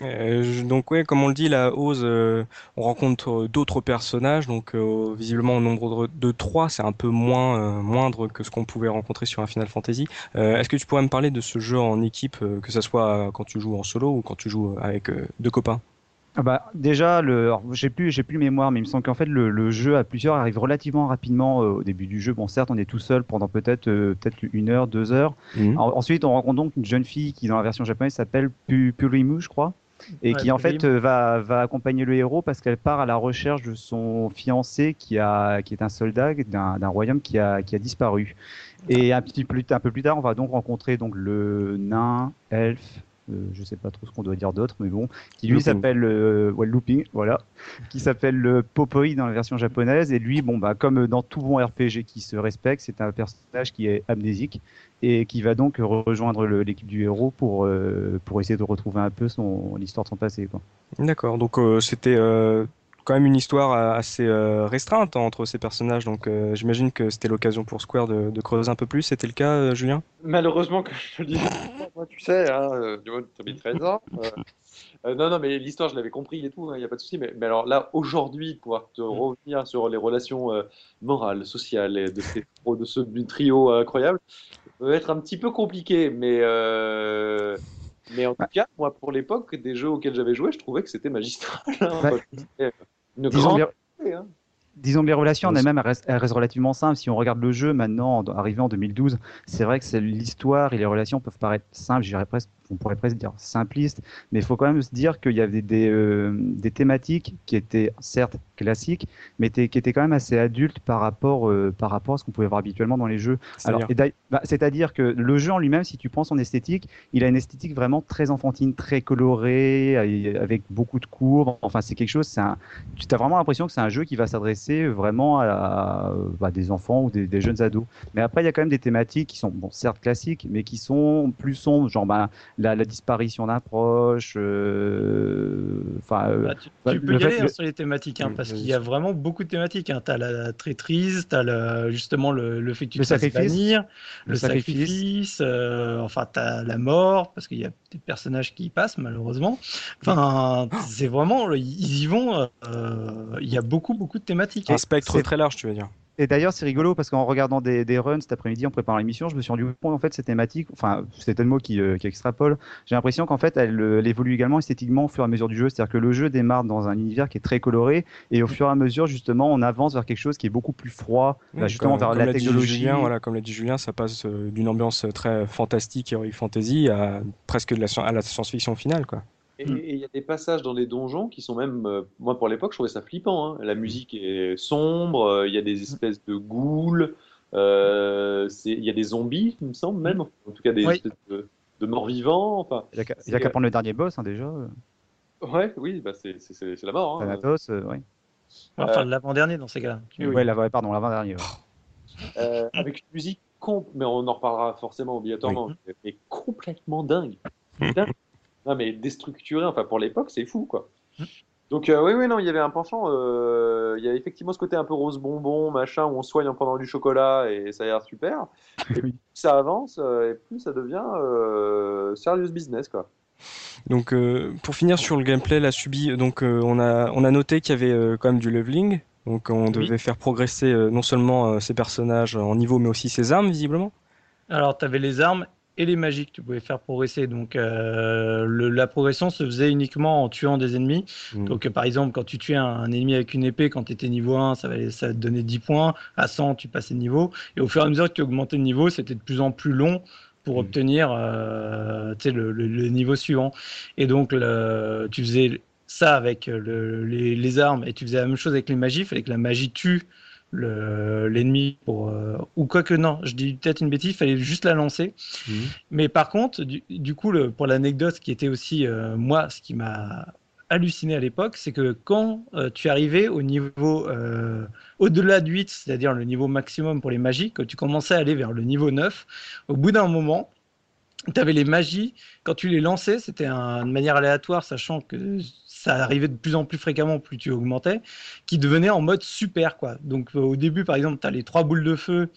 Euh, 0.01 0.63
donc 0.63 0.91
ouais, 0.91 1.05
comme 1.05 1.23
on 1.23 1.29
le 1.29 1.35
dit, 1.35 1.51
la 1.51 1.77
Ose, 1.77 2.03
on 2.03 2.83
rencontre 2.83 3.47
d'autres 3.47 3.83
personnages, 3.83 4.47
donc 4.47 4.75
visiblement 4.75 5.59
au 5.59 5.61
nombre 5.61 6.09
de 6.09 6.33
3, 6.33 6.71
c'est 6.71 6.83
un 6.83 6.93
peu 6.93 7.09
moins 7.09 7.83
moindre 7.83 8.27
que 8.27 8.43
ce 8.43 8.51
qu'on 8.51 8.65
pouvait 8.65 8.89
rencontrer 8.89 9.27
sur 9.27 9.43
un 9.43 9.47
Final 9.47 9.69
Fantasy. 9.69 10.09
Est-ce 10.35 10.71
que 10.71 10.79
tu 10.79 10.87
pourrais 10.87 11.03
me 11.03 11.09
parler 11.09 11.31
de 11.31 11.43
ce 11.43 11.59
jeu 11.59 11.79
en 11.79 12.01
équipe, 12.01 12.39
que 12.63 12.73
ce 12.73 12.81
soit 12.81 13.31
quand 13.35 13.45
tu 13.45 13.61
joues 13.61 13.77
en 13.79 13.83
solo 13.83 14.09
ou 14.09 14.23
quand 14.23 14.35
tu 14.35 14.49
joues 14.49 14.77
avec 14.81 15.11
deux 15.41 15.51
copains? 15.51 15.83
Ah 16.35 16.43
bah, 16.43 16.71
déjà, 16.75 17.21
le, 17.21 17.53
j'ai 17.73 17.91
plus, 17.91 18.11
j'ai 18.11 18.23
plus 18.23 18.39
mémoire, 18.39 18.71
mais 18.71 18.81
il 18.81 18.83
me 18.83 18.87
semble 18.87 19.05
qu'en 19.05 19.15
fait 19.15 19.27
le, 19.27 19.71
jeu 19.71 19.99
à 19.99 20.05
plusieurs 20.05 20.35
arrive 20.37 20.59
relativement 20.59 21.07
rapidement 21.07 21.63
euh, 21.63 21.67
au 21.67 21.83
début 21.83 22.07
du 22.07 22.21
jeu. 22.21 22.33
Bon, 22.33 22.49
certes, 22.49 22.71
on 22.71 22.79
est 22.79 22.87
tout 22.87 22.99
seul 22.99 23.23
pendant 23.23 23.49
peut-être 23.49 23.89
euh, 23.89 24.15
peut-être 24.19 24.37
une 24.53 24.71
heure, 24.71 24.87
deux 24.87 25.13
heures. 25.13 25.35
Mhm. 25.57 25.77
ensuite, 25.79 26.25
on 26.25 26.33
rencontre 26.33 26.57
donc 26.57 26.73
une 26.77 26.87
jeune 26.87 27.05
fille 27.05 27.35
qui, 27.35 27.49
dans 27.49 27.57
la 27.57 27.63
version 27.63 27.85
japonaise, 27.85 28.15
s'appelle 28.15 28.51
Purimu, 28.67 29.43
je 29.43 29.49
crois, 29.49 29.75
et 30.23 30.33
qui 30.33 30.51
en 30.51 30.59
fait 30.59 30.85
euh, 30.85 30.99
va, 30.99 31.41
va 31.41 31.61
accompagner 31.61 32.07
le 32.07 32.15
héros 32.15 32.41
parce 32.41 32.63
qu'elle 32.63 32.79
part 32.79 33.01
à 33.01 33.07
la 33.07 33.17
recherche 33.17 33.63
de 33.63 33.75
son 33.75 34.31
fiancé 34.31 34.95
qui 34.99 35.19
a, 35.19 35.61
qui 35.61 35.75
est 35.75 35.83
un 35.83 35.91
soldat 35.91 36.33
d'un, 36.35 36.89
royaume 36.89 37.21
qui 37.21 37.39
a, 37.39 37.63
qui 37.63 37.77
a 37.77 37.79
disparu. 37.79 38.37
Et 38.89 39.13
un 39.13 39.21
petit 39.21 39.45
plus, 39.45 39.65
un 39.71 39.81
peu 39.81 39.91
plus 39.91 40.03
tard, 40.03 40.17
on 40.17 40.23
va 40.23 40.35
donc 40.35 40.51
rencontrer 40.51 40.97
donc 40.97 41.15
le 41.15 41.77
nain, 41.79 42.33
elfe, 42.51 43.03
euh, 43.31 43.47
je 43.53 43.63
sais 43.63 43.77
pas 43.77 43.91
trop 43.91 44.07
ce 44.07 44.11
qu'on 44.11 44.23
doit 44.23 44.35
dire 44.35 44.53
d'autre, 44.53 44.75
mais 44.81 44.89
bon, 44.89 45.09
qui 45.37 45.47
lui 45.47 45.63
s'appelle 45.63 46.03
euh, 46.05 46.53
Looping, 46.59 47.05
voilà, 47.13 47.41
qui 47.89 48.01
s'appelle 48.01 48.37
le 48.37 48.63
Popoi 48.63 49.15
dans 49.15 49.27
la 49.27 49.33
version 49.33 49.59
japonaise. 49.59 50.13
Et 50.13 50.19
lui, 50.19 50.43
bon, 50.43 50.59
bah, 50.59 50.75
comme 50.75 51.07
dans 51.07 51.23
tout 51.23 51.41
bon 51.41 51.65
RPG 51.65 52.05
qui 52.05 52.21
se 52.21 52.37
respecte, 52.37 52.83
c'est 52.83 53.01
un 53.01 53.13
personnage 53.13 53.73
qui 53.73 53.87
est 53.87 54.03
amnésique 54.09 54.61
et 55.03 55.27
qui 55.27 55.43
va 55.43 55.55
donc 55.55 55.77
rejoindre 55.79 56.47
l'équipe 56.47 56.87
du 56.87 57.05
héros 57.05 57.31
pour, 57.31 57.65
euh, 57.65 58.21
pour 58.25 58.41
essayer 58.41 58.57
de 58.57 58.63
retrouver 58.63 59.01
un 59.01 59.11
peu 59.11 59.29
son 59.29 59.77
l'histoire 59.77 60.05
de 60.05 60.09
son 60.09 60.17
passé. 60.17 60.49
D'accord, 60.99 61.39
donc 61.39 61.59
c'était 61.81 62.17
quand 63.05 63.15
même 63.15 63.27
une 63.27 63.37
histoire 63.37 63.73
euh, 63.73 63.99
assez 63.99 64.25
euh, 64.25 64.67
restreinte 64.67 65.17
entre 65.17 65.45
ces 65.45 65.59
personnages, 65.59 66.05
donc 66.05 66.27
euh, 66.27 66.55
j'imagine 66.55 66.93
que 66.93 67.11
c'était 67.11 67.29
l'occasion 67.29 67.65
pour 67.65 67.81
Square 67.81 68.09
de, 68.09 68.41
creuser 68.41 68.71
un 68.71 68.75
peu 68.75 68.87
plus. 68.87 69.03
C'était 69.03 69.27
le 69.27 69.33
cas, 69.33 69.75
Julien? 69.75 70.03
Malheureusement, 70.23 70.83
comme 70.83 70.95
je 70.95 71.23
te 71.23 71.23
dis, 71.23 71.39
tu 72.11 72.21
sais, 72.21 72.51
hein, 72.51 72.99
tu 73.05 73.13
as 73.13 73.55
13 73.57 73.85
ans. 73.85 74.03
non, 75.05 75.31
non, 75.31 75.39
mais 75.39 75.59
l'histoire, 75.59 75.89
je 75.89 75.97
l'avais 75.97 76.11
compris 76.11 76.45
et 76.45 76.51
tout, 76.51 76.71
il 76.71 76.75
hein, 76.75 76.79
n'y 76.79 76.85
a 76.85 76.89
pas 76.89 76.97
de 76.97 77.01
souci. 77.01 77.19
Mais, 77.19 77.33
mais, 77.37 77.47
alors 77.47 77.67
là, 77.67 77.91
aujourd'hui, 77.93 78.55
pouvoir 78.55 78.89
te 78.95 79.03
mm. 79.03 79.05
revenir 79.05 79.67
sur 79.67 79.89
les 79.89 79.97
relations 79.97 80.51
morales, 81.01 81.47
sociales 81.47 81.97
et 81.99 82.11
de, 82.11 82.21
ces, 82.21 82.45
de 82.67 82.85
ce 82.85 83.01
du 83.01 83.27
trio 83.27 83.71
incroyable, 83.71 84.19
peut 84.79 84.93
être 84.93 85.11
un 85.11 85.21
petit 85.21 85.37
peu 85.37 85.51
compliqué. 85.51 86.11
Mais, 86.11 86.41
mais 88.17 88.27
en 88.27 88.35
tout 88.35 88.47
cas, 88.53 88.67
moi, 88.79 88.95
pour 88.95 89.13
l'époque, 89.13 89.55
des 89.55 89.75
jeux 89.75 89.91
auxquels 89.91 90.15
j'avais 90.15 90.35
joué, 90.35 90.53
je 90.53 90.59
trouvais 90.59 90.83
que 90.83 90.91
c'était 90.91 91.11
magistral. 91.11 91.61
Hein, 91.81 92.19
une 93.17 93.29
grande... 93.29 93.69
Hein 94.05 94.27
disons, 94.77 95.03
les 95.03 95.13
relations 95.13 95.55
elles-mêmes 95.55 95.79
restent, 95.79 96.07
relativement 96.09 96.73
simples. 96.73 96.97
Si 96.97 97.11
on 97.11 97.17
regarde 97.17 97.41
le 97.41 97.53
jeu 97.53 97.73
maintenant, 97.73 98.23
arrivé 98.25 98.61
en 98.61 98.69
2012, 98.69 99.19
c'est 99.47 99.65
vrai 99.65 99.79
que 99.79 99.85
c'est 99.85 100.01
l'histoire 100.01 100.73
et 100.73 100.79
les 100.79 100.87
relations 100.87 101.21
peuvent 101.21 101.39
paraître 101.39 101.67
simples, 101.73 102.07
presque, 102.27 102.49
on 102.73 102.77
pourrait 102.77 102.97
presque 102.97 103.17
dire 103.17 103.33
simplistes, 103.37 104.03
mais 104.33 104.41
il 104.41 104.45
faut 104.45 104.57
quand 104.57 104.67
même 104.67 104.83
se 104.83 104.91
dire 104.93 105.21
qu'il 105.21 105.33
y 105.33 105.41
avait 105.41 105.63
des, 105.63 105.89
euh, 105.89 106.33
des, 106.35 106.71
thématiques 106.71 107.37
qui 107.47 107.57
étaient 107.57 107.93
certes 108.01 108.37
classiques, 108.57 109.07
mais 109.39 109.51
qui 109.51 109.63
étaient 109.63 109.93
quand 109.93 110.03
même 110.03 110.13
assez 110.13 110.39
adultes 110.39 110.81
par 110.81 111.01
rapport, 111.01 111.51
euh, 111.51 111.75
par 111.77 111.91
rapport 111.91 112.15
à 112.15 112.19
ce 112.19 112.25
qu'on 112.25 112.33
pouvait 112.33 112.47
voir 112.47 112.61
habituellement 112.61 112.99
dans 112.99 113.07
les 113.07 113.19
jeux. 113.19 113.39
Bah, 114.31 114.41
c'est-à-dire 114.45 114.93
que 114.93 115.03
le 115.03 115.39
jeu 115.39 115.53
en 115.53 115.59
lui-même, 115.59 115.85
si 115.85 115.99
tu 115.99 116.09
prends 116.09 116.25
son 116.25 116.39
esthétique, 116.39 116.89
il 117.13 117.25
a 117.25 117.29
une 117.29 117.37
esthétique 117.37 117.75
vraiment 117.75 118.01
très 118.01 118.31
enfantine, 118.31 118.75
très 118.75 119.03
colorée, 119.03 119.97
avec 119.97 120.63
beaucoup 120.71 120.99
de 120.99 121.07
courbes. 121.07 121.57
Enfin, 121.63 121.81
c'est 121.81 121.95
quelque 121.95 122.09
chose, 122.09 122.39
un, 122.39 122.57
tu 122.97 123.07
as 123.15 123.19
vraiment 123.19 123.37
l'impression 123.37 123.67
que 123.67 123.73
c'est 123.73 123.81
un 123.81 123.89
jeu 123.89 124.05
qui 124.05 124.17
va 124.17 124.27
s'adresser 124.27 124.87
vraiment 124.87 125.41
à, 125.41 126.15
bah, 126.41 126.51
des 126.51 126.71
enfants 126.71 127.05
ou 127.05 127.11
des, 127.11 127.41
jeunes 127.41 127.61
ados. 127.61 127.85
Mais 128.15 128.23
après, 128.23 128.43
il 128.43 128.47
y 128.47 128.49
a 128.49 128.53
quand 128.53 128.63
même 128.63 128.69
des 128.69 128.79
thématiques 128.79 129.29
qui 129.29 129.39
sont, 129.39 129.51
bon, 129.51 129.71
certes 129.71 130.01
classiques, 130.01 130.47
mais 130.49 130.63
qui 130.63 130.79
sont 130.79 131.33
plus 131.37 131.55
sombres, 131.55 131.89
genre 131.89 132.07
bah, 132.07 132.31
la, 132.63 132.85
disparition 132.85 133.47
d'un 133.47 133.61
proche. 133.61 134.35
Euh, 134.37 135.83
enfin, 135.99 136.31
euh, 136.31 136.47
bah, 136.47 136.55
tu, 136.55 136.71
bah, 136.85 136.93
peux 136.95 137.19
y 137.19 137.25
aller 137.25 137.41
hein, 137.41 137.49
sur 137.49 137.63
les 137.63 137.73
thématiques, 137.73 138.21
hein, 138.21 138.33
parce 138.37 138.53
qu'il 138.53 138.67
y 138.67 138.73
a 138.73 138.79
vraiment 138.79 139.13
beaucoup 139.13 139.45
de 139.45 139.49
thématiques. 139.49 139.91
Hein. 139.91 140.03
Tu 140.05 140.11
as 140.11 140.19
la 140.19 140.53
traîtrise, 140.53 141.27
tu 141.29 141.37
as 141.37 141.91
justement 141.91 142.33
le, 142.33 142.75
fait 142.75 142.87
que 142.87 142.93
tu 142.93 142.99
le 142.99 143.05
sacrifice, 143.05 143.77
le, 144.27 144.35
sacrifice, 144.37 145.39
euh, 145.41 145.99
enfin, 146.01 146.27
tu 146.33 146.41
as 146.41 146.63
la 146.63 146.79
mort, 146.79 147.33
parce 147.33 147.49
qu'il 147.49 147.59
y 147.59 147.65
a 147.65 147.71
des 147.91 147.99
personnages 147.99 148.55
qui 148.55 148.65
y 148.65 148.71
passent, 148.71 148.99
malheureusement. 148.99 149.59
Enfin, 150.01 150.69
c'est 150.87 151.09
vraiment, 151.09 151.53
ils 151.53 152.03
y 152.03 152.07
vont. 152.07 152.49
Il 153.41 153.49
y 153.49 153.59
a 153.59 153.63
beaucoup, 153.63 153.95
beaucoup 153.95 154.19
de 154.19 154.25
thématiques. 154.25 154.71
Un 154.71 154.79
spectre 154.79 155.21
très 155.21 155.37
large, 155.37 155.57
tu 155.57 155.67
veux 155.67 155.75
dire. 155.75 155.89
Et 156.19 156.27
d'ailleurs, 156.27 156.53
c'est 156.53 156.67
rigolo 156.67 156.95
parce 156.95 157.09
qu'en 157.09 157.25
regardant 157.25 157.61
des, 157.61 157.99
runs 157.99 158.21
cet 158.21 158.33
après-midi 158.33 158.67
en 158.67 158.71
préparant 158.71 158.99
l'émission, 158.99 159.29
je 159.29 159.37
me 159.37 159.41
suis 159.41 159.51
rendu 159.51 159.65
compte 159.81 159.95
en 159.95 159.99
fait 159.99 160.13
cette 160.13 160.27
thématique, 160.27 160.69
enfin 160.73 161.05
c'est 161.19 161.41
un 161.41 161.45
mot 161.45 161.59
qui, 161.59 161.81
euh, 161.81 161.97
qui 161.97 162.07
extrapole. 162.07 162.59
J'ai 162.87 162.95
l'impression 162.95 163.25
qu'en 163.25 163.39
fait 163.39 163.57
euh, 163.57 163.99
elle, 163.99 164.07
évolue 164.07 164.35
également 164.35 164.59
esthétiquement 164.59 165.07
au 165.07 165.09
fur 165.09 165.25
et 165.25 165.27
à 165.27 165.29
mesure 165.29 165.49
du 165.49 165.57
jeu, 165.57 165.69
c'est-à-dire 165.69 165.91
que 165.91 165.99
le 165.99 166.13
jeu 166.13 166.29
démarre 166.29 166.65
dans 166.65 166.89
un 166.89 166.99
univers 166.99 167.29
qui 167.29 167.39
est 167.39 167.41
très 167.41 167.61
coloré 167.61 168.05
et 168.31 168.43
au 168.43 168.47
fur 168.47 168.67
et 168.67 168.71
à 168.71 168.75
mesure 168.75 169.07
justement 169.07 169.53
on 169.53 169.63
avance 169.63 169.95
vers 169.95 170.05
quelque 170.05 170.19
chose 170.19 170.37
qui 170.37 170.47
est 170.47 170.51
beaucoup 170.51 170.73
plus 170.73 170.91
froid, 170.91 171.39
bah, 171.55 171.67
justement 171.67 171.97
vers 171.97 172.15
la 172.15 172.33
technologie. 172.33 172.79
Julien, 172.79 172.99
voilà, 172.99 173.19
comme 173.19 173.35
l'a 173.35 173.41
dit 173.41 173.53
Julien, 173.53 173.79
ça 173.79 173.93
passe 173.93 174.27
euh, 174.27 174.51
d'une 174.51 174.69
ambiance 174.69 175.07
très 175.15 175.47
fantastique 175.47 176.13
et 176.13 176.33
fantasy 176.33 176.89
à 176.89 177.23
presque 177.47 177.75
de 177.75 177.81
la, 177.81 177.87
à 178.05 178.13
la 178.13 178.23
science-fiction 178.23 178.75
finale, 178.75 179.07
quoi. 179.07 179.23
Mm. 179.59 179.77
Et 179.77 179.95
il 179.95 179.99
y 179.99 180.05
a 180.05 180.09
des 180.09 180.23
passages 180.23 180.63
dans 180.63 180.73
les 180.73 180.87
donjons 180.87 181.29
qui 181.29 181.43
sont 181.43 181.55
même, 181.55 181.87
euh, 181.87 182.03
moi 182.19 182.39
pour 182.39 182.49
l'époque, 182.49 182.73
je 182.73 182.77
trouvais 182.77 182.89
ça 182.89 183.03
flippant. 183.03 183.55
Hein. 183.55 183.59
La 183.63 183.75
musique 183.75 184.15
est 184.15 184.57
sombre, 184.57 185.25
euh, 185.25 185.49
il 185.49 185.55
y 185.55 185.59
a 185.59 185.63
des 185.63 185.83
espèces 185.83 186.25
de 186.25 186.35
ghouls, 186.35 187.15
euh, 187.55 188.49
il 188.65 188.85
y 188.85 188.91
a 188.91 188.93
des 188.93 189.03
zombies, 189.03 189.57
il 189.61 189.69
me 189.69 189.73
semble 189.75 190.01
même, 190.01 190.19
mm. 190.19 190.49
en 190.49 190.51
tout 190.53 190.63
cas 190.63 190.73
des 190.73 190.85
espèces 190.85 191.13
de, 191.29 191.87
morts 191.87 192.07
vivants. 192.07 192.61
Enfin, 192.61 192.85
il 192.93 193.05
n'y 193.29 193.35
a 193.35 193.41
qu'à 193.41 193.51
prendre 193.51 193.65
le 193.65 193.71
dernier 193.71 193.93
boss 193.93 194.19
hein, 194.19 194.23
déjà. 194.23 194.51
Ouais, 195.43 195.73
oui, 195.77 196.01
bah 196.01 196.13
c'est 196.15 196.37
la 196.83 196.93
mort. 196.93 197.21
Hein. 197.21 197.27
Thanatos, 197.27 197.69
oui. 197.69 197.99
Enfin, 198.77 199.05
l'avant-dernier 199.05 199.59
dans 199.59 199.69
ces 199.69 199.81
cas-là. 199.81 200.01
Oui, 200.19 200.71
pardon, 200.71 200.93
l'avant-dernier. 200.93 201.37
avec 202.37 203.01
une 203.01 203.15
musique, 203.15 203.41
mais 203.95 204.05
on 204.05 204.27
en 204.29 204.33
reparlera 204.33 204.75
forcément 204.75 205.17
obligatoirement, 205.17 205.73
mais 206.05 206.17
complètement 206.29 207.03
dingue. 207.03 207.37
dingue 207.81 208.13
Non, 208.67 208.77
mais 208.77 208.93
déstructuré, 208.93 209.65
enfin 209.65 209.85
pour 209.85 209.99
l'époque, 209.99 210.31
c'est 210.31 210.47
fou, 210.47 210.67
quoi. 210.67 210.89
Mmh. 211.19 211.25
Donc 211.73 211.89
euh, 211.89 212.03
oui, 212.03 212.13
oui, 212.13 212.29
non, 212.29 212.39
il 212.39 212.45
y 212.45 212.51
avait 212.51 212.59
un 212.59 212.69
penchant. 212.69 213.05
Euh, 213.07 213.95
il 213.97 214.05
y 214.05 214.09
a 214.09 214.13
effectivement 214.13 214.53
ce 214.53 214.59
côté 214.59 214.77
un 214.77 214.85
peu 214.85 214.93
rose 214.93 215.17
bonbon, 215.17 215.71
machin, 215.71 216.05
où 216.05 216.19
on 216.19 216.23
soigne 216.23 216.47
en 216.47 216.55
prenant 216.55 216.77
du 216.77 216.85
chocolat 216.85 217.51
et 217.51 217.73
ça 217.73 217.85
a 217.85 217.87
l'air 217.87 218.03
super. 218.03 218.47
Et 218.91 219.01
plus 219.01 219.15
ça 219.33 219.57
avance, 219.57 219.99
euh, 219.99 220.33
et 220.33 220.35
plus 220.35 220.61
ça 220.61 220.73
devient 220.73 221.03
serious 222.15 222.53
business, 222.53 222.89
quoi. 222.89 223.09
Donc 223.87 224.15
pour 224.63 224.75
finir 224.75 224.99
sur 224.99 225.17
le 225.17 225.25
gameplay, 225.25 225.61
la 225.61 225.73
subi, 225.73 226.15
donc 226.15 226.43
on 226.43 226.79
a 226.79 227.11
on 227.11 227.25
a 227.25 227.31
noté 227.31 227.63
qu'il 227.63 227.81
y 227.81 227.83
avait 227.83 228.19
quand 228.19 228.33
même 228.33 228.39
du 228.39 228.51
leveling. 228.51 229.01
Donc 229.25 229.49
on 229.49 229.71
devait 229.71 229.97
faire 229.97 230.19
progresser 230.19 230.73
non 230.75 231.03
seulement 231.03 231.59
ses 231.59 231.73
personnages 231.73 232.37
en 232.37 232.55
niveau, 232.55 232.79
mais 232.79 232.91
aussi 232.91 233.09
ses 233.09 233.33
armes, 233.33 233.49
visiblement. 233.49 233.93
Alors 234.51 234.77
tu 234.77 234.85
avais 234.85 234.99
les 234.99 235.23
armes 235.23 235.47
et 235.79 235.87
les 235.87 235.97
magies 235.97 236.27
que 236.27 236.33
tu 236.33 236.43
pouvais 236.43 236.61
faire 236.61 236.79
progresser. 236.79 237.27
Donc 237.27 237.57
euh, 237.57 238.47
la 238.71 238.87
progression 238.87 239.31
se 239.31 239.45
faisait 239.45 239.71
uniquement 239.71 240.25
en 240.25 240.29
tuant 240.29 240.59
des 240.59 240.77
ennemis. 240.77 241.05
Mmh. 241.35 241.45
Donc 241.47 241.69
par 241.71 241.85
exemple, 241.85 242.13
quand 242.13 242.25
tu 242.25 242.39
tuais 242.39 242.57
un, 242.57 242.91
ennemi 242.91 243.15
avec 243.15 243.35
une 243.35 243.45
épée, 243.45 243.71
quand 243.71 243.85
tu 243.85 243.93
étais 243.93 244.09
niveau 244.09 244.37
1, 244.37 244.55
ça, 244.55 244.69
valait, 244.69 244.91
ça 244.91 245.09
te 245.09 245.19
donnait 245.19 245.43
10 245.43 245.59
points. 245.61 245.95
À 246.17 246.29
100, 246.29 246.57
tu 246.57 246.69
passais 246.69 246.95
de 246.95 246.99
niveau. 246.99 247.31
Et 247.57 247.61
au 247.61 247.69
fur 247.69 247.83
et 247.83 247.87
à 247.87 247.89
mesure 247.89 248.09
que 248.09 248.15
tu 248.15 248.23
augmentais 248.23 248.57
de 248.57 248.63
niveau, 248.63 248.91
c'était 248.91 249.15
de 249.15 249.21
plus 249.21 249.41
en 249.41 249.51
plus 249.51 249.73
long 249.73 250.03
pour 250.45 250.57
mmh. 250.57 250.61
obtenir 250.61 251.13
euh, 251.13 252.15
le, 252.25 252.53
le, 252.53 252.89
niveau 252.89 253.17
suivant. 253.17 253.53
Et 253.97 254.07
donc 254.07 254.35
tu 255.11 255.23
faisais 255.23 255.63
ça 255.87 256.17
avec 256.17 256.47
les, 256.47 257.35
les, 257.37 257.59
armes 257.59 257.85
et 257.87 257.93
tu 257.93 258.05
faisais 258.05 258.17
la 258.19 258.27
même 258.27 258.37
chose 258.37 258.53
avec 258.53 258.69
les 258.69 258.77
magies. 258.77 259.01
Il 259.01 259.07
fallait 259.07 259.23
que 259.23 259.31
la 259.31 259.39
magie 259.39 259.71
tue 259.71 260.03
l'ennemi 260.53 261.79
pour 261.85 262.09
euh, 262.09 262.37
ou 262.57 262.67
quoi 262.67 262.83
que 262.83 262.95
non 262.95 263.19
je 263.23 263.35
dis 263.35 263.55
peut-être 263.55 263.81
une 263.81 263.89
bêtise 263.89 264.11
il 264.11 264.17
fallait 264.17 264.37
juste 264.37 264.65
la 264.65 264.75
lancer 264.75 265.15
mhm. 265.49 265.63
mais 265.91 266.09
par 266.09 266.29
contre 266.29 266.63
du, 266.63 267.15
coup 267.15 267.33
le, 267.33 267.51
pour 267.51 267.67
l'anecdote 267.67 268.19
qui 268.21 268.31
était 268.31 268.49
aussi 268.49 268.87
euh, 268.87 269.17
moi 269.17 269.49
ce 269.49 269.63
qui 269.63 269.75
m'a 269.75 270.27
halluciné 270.69 271.15
à 271.15 271.21
l'époque 271.21 271.57
c'est 271.57 271.73
que 271.73 271.93
quand 272.05 272.45
euh, 272.55 272.69
tu 272.69 272.91
arrivais 272.91 273.29
au 273.29 273.41
niveau 273.41 274.07
au-delà 274.99 275.41
de 275.41 275.51
8 275.51 275.71
c'est-à-dire 275.71 276.13
le 276.13 276.25
niveau 276.25 276.49
maximum 276.49 277.01
pour 277.01 277.11
les 277.11 277.19
magies 277.19 277.51
quand 277.51 277.67
tu 277.67 277.77
commençais 277.77 278.15
à 278.15 278.19
aller 278.19 278.35
vers 278.35 278.53
le 278.53 278.63
niveau 278.63 278.91
9 278.91 279.27
au 279.69 279.77
bout 279.77 279.91
d'un 279.91 280.09
moment 280.09 280.51
tu 281.33 281.41
avais 281.41 281.53
les 281.53 281.65
magies, 281.65 282.15
quand 282.43 282.55
tu 282.55 282.69
les 282.69 282.81
lançais, 282.81 283.21
c'était 283.21 283.47
de 283.47 283.85
manière 283.85 284.17
aléatoire, 284.17 284.65
sachant 284.65 285.01
que 285.01 285.39
ça 285.83 285.97
arrivait 285.97 286.29
de 286.29 286.37
plus 286.37 286.55
en 286.55 286.65
plus 286.65 286.79
fréquemment 286.79 287.19
plus 287.19 287.37
tu 287.39 287.51
augmentais, 287.51 288.01
qui 288.47 288.59
devenait 288.59 288.91
en 288.91 289.01
mode 289.01 289.23
super. 289.23 289.77
quoi. 289.77 289.97
Donc 290.03 290.31
euh, 290.37 290.39
au 290.39 290.55
début, 290.55 290.85
par 290.85 290.95
exemple, 290.95 291.19
tu 291.21 291.27
as 291.27 291.31
les 291.31 291.43
trois 291.43 291.65
boules 291.65 291.83
de 291.83 291.97
feu 291.97 292.29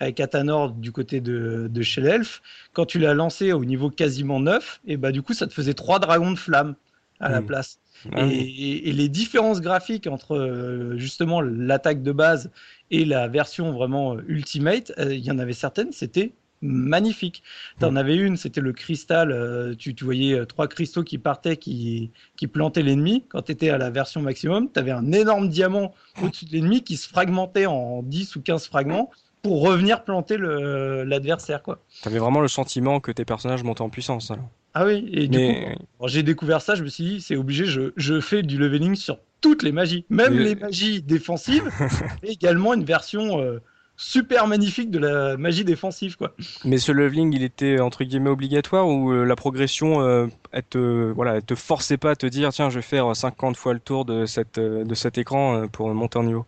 avec 0.00 0.20
Athanor 0.20 0.70
du 0.72 0.90
côté 0.90 1.20
de, 1.20 1.68
de 1.70 1.82
chez 1.82 2.00
l'elfe. 2.00 2.40
Quand 2.72 2.86
tu 2.86 2.98
l'as 2.98 3.12
lancé 3.12 3.52
au 3.52 3.64
niveau 3.64 3.90
quasiment 3.90 4.40
9, 4.40 4.80
et 4.86 4.96
bah, 4.96 5.12
du 5.12 5.20
coup, 5.20 5.34
ça 5.34 5.46
te 5.46 5.52
faisait 5.52 5.74
trois 5.74 5.98
dragons 5.98 6.30
de 6.30 6.38
flamme 6.38 6.76
à 7.20 7.28
la 7.28 7.42
mmh. 7.42 7.46
place. 7.46 7.78
Ah 8.12 8.26
et, 8.26 8.92
les 8.92 9.08
différences 9.08 9.60
graphiques 9.60 10.06
entre 10.06 10.36
euh, 10.36 10.96
justement 10.96 11.40
l'attaque 11.42 12.02
de 12.02 12.12
base 12.12 12.50
et 12.90 13.04
la 13.04 13.28
version 13.28 13.72
vraiment 13.72 14.14
euh, 14.14 14.24
ultimate, 14.28 14.92
il 14.98 15.24
y 15.24 15.30
en 15.30 15.38
avait 15.38 15.52
certaines, 15.52 15.92
c'était 15.92 16.32
magnifique. 16.64 17.42
Tu 17.78 17.84
en 17.84 17.92
mm. 17.92 17.96
avais 17.96 18.16
une, 18.16 18.36
c'était 18.36 18.60
le 18.60 18.72
cristal, 18.72 19.30
euh, 19.30 19.74
tu, 19.76 19.94
voyais 20.02 20.34
euh, 20.34 20.44
trois 20.44 20.66
cristaux 20.66 21.04
qui 21.04 21.18
partaient, 21.18 21.56
qui, 21.56 22.10
qui 22.36 22.46
plantaient 22.46 22.82
l'ennemi. 22.82 23.24
Quand 23.28 23.42
tu 23.42 23.52
étais 23.52 23.70
à 23.70 23.78
la 23.78 23.90
version 23.90 24.22
maximum, 24.22 24.68
tu 24.72 24.80
avais 24.80 24.90
un 24.90 25.12
énorme 25.12 25.48
diamant 25.48 25.94
au-dessus 26.22 26.46
de 26.46 26.52
l'ennemi 26.52 26.82
qui 26.82 26.96
se 26.96 27.08
fragmentait 27.08 27.66
en 27.66 28.02
10 28.02 28.36
ou 28.36 28.42
15 28.42 28.66
fragments 28.66 29.10
pour 29.42 29.62
revenir 29.62 30.04
planter 30.04 30.38
l'adversaire. 30.38 31.62
Tu 31.62 32.08
avais 32.08 32.18
vraiment 32.18 32.40
le 32.40 32.48
sentiment 32.48 32.98
que 33.00 33.12
tes 33.12 33.26
personnages 33.26 33.62
montaient 33.62 33.82
en 33.82 33.90
puissance. 33.90 34.32
Ah 34.72 34.86
oui, 34.86 35.08
et 35.12 35.28
du 35.28 35.38
coup, 35.38 36.08
j'ai 36.08 36.22
découvert 36.22 36.62
ça, 36.62 36.74
je 36.74 36.82
me 36.82 36.88
suis 36.88 37.04
dit, 37.04 37.20
c'est 37.20 37.36
obligé, 37.36 37.66
je, 37.66 37.92
je, 37.96 38.20
fais 38.20 38.42
du 38.42 38.58
leveling 38.58 38.96
sur 38.96 39.18
toutes 39.40 39.62
les 39.62 39.70
magies, 39.70 40.04
même 40.08 40.36
les 40.36 40.56
magies 40.56 41.00
défensives, 41.02 41.70
et 42.22 42.32
également 42.32 42.74
une 42.74 42.84
version... 42.84 43.40
Euh, 43.40 43.60
super 43.96 44.46
magnifique 44.46 44.90
de 44.90 44.98
la 44.98 45.36
magie 45.36 45.64
défensive 45.64 46.16
quoi. 46.16 46.34
Mais 46.64 46.78
ce 46.78 46.92
leveling, 46.92 47.32
il 47.32 47.42
était 47.42 47.80
entre 47.80 48.04
guillemets 48.04 48.30
obligatoire 48.30 48.88
ou 48.88 49.12
euh, 49.12 49.24
la 49.24 49.36
progression, 49.36 50.00
euh, 50.00 50.26
elle 50.52 50.64
te 50.64 51.12
voilà, 51.12 51.40
te 51.40 51.54
forçait 51.54 51.96
pas 51.96 52.10
à 52.10 52.16
te 52.16 52.26
dire 52.26 52.52
tiens 52.52 52.70
je 52.70 52.76
vais 52.76 52.82
faire 52.82 53.14
50 53.14 53.56
fois 53.56 53.72
le 53.72 53.80
tour 53.80 54.04
de 54.04 54.26
cette 54.26 54.58
euh, 54.58 54.84
de 54.84 54.94
cet 54.94 55.18
écran 55.18 55.68
pour 55.68 55.92
monter 55.94 56.18
en 56.18 56.24
niveau? 56.24 56.46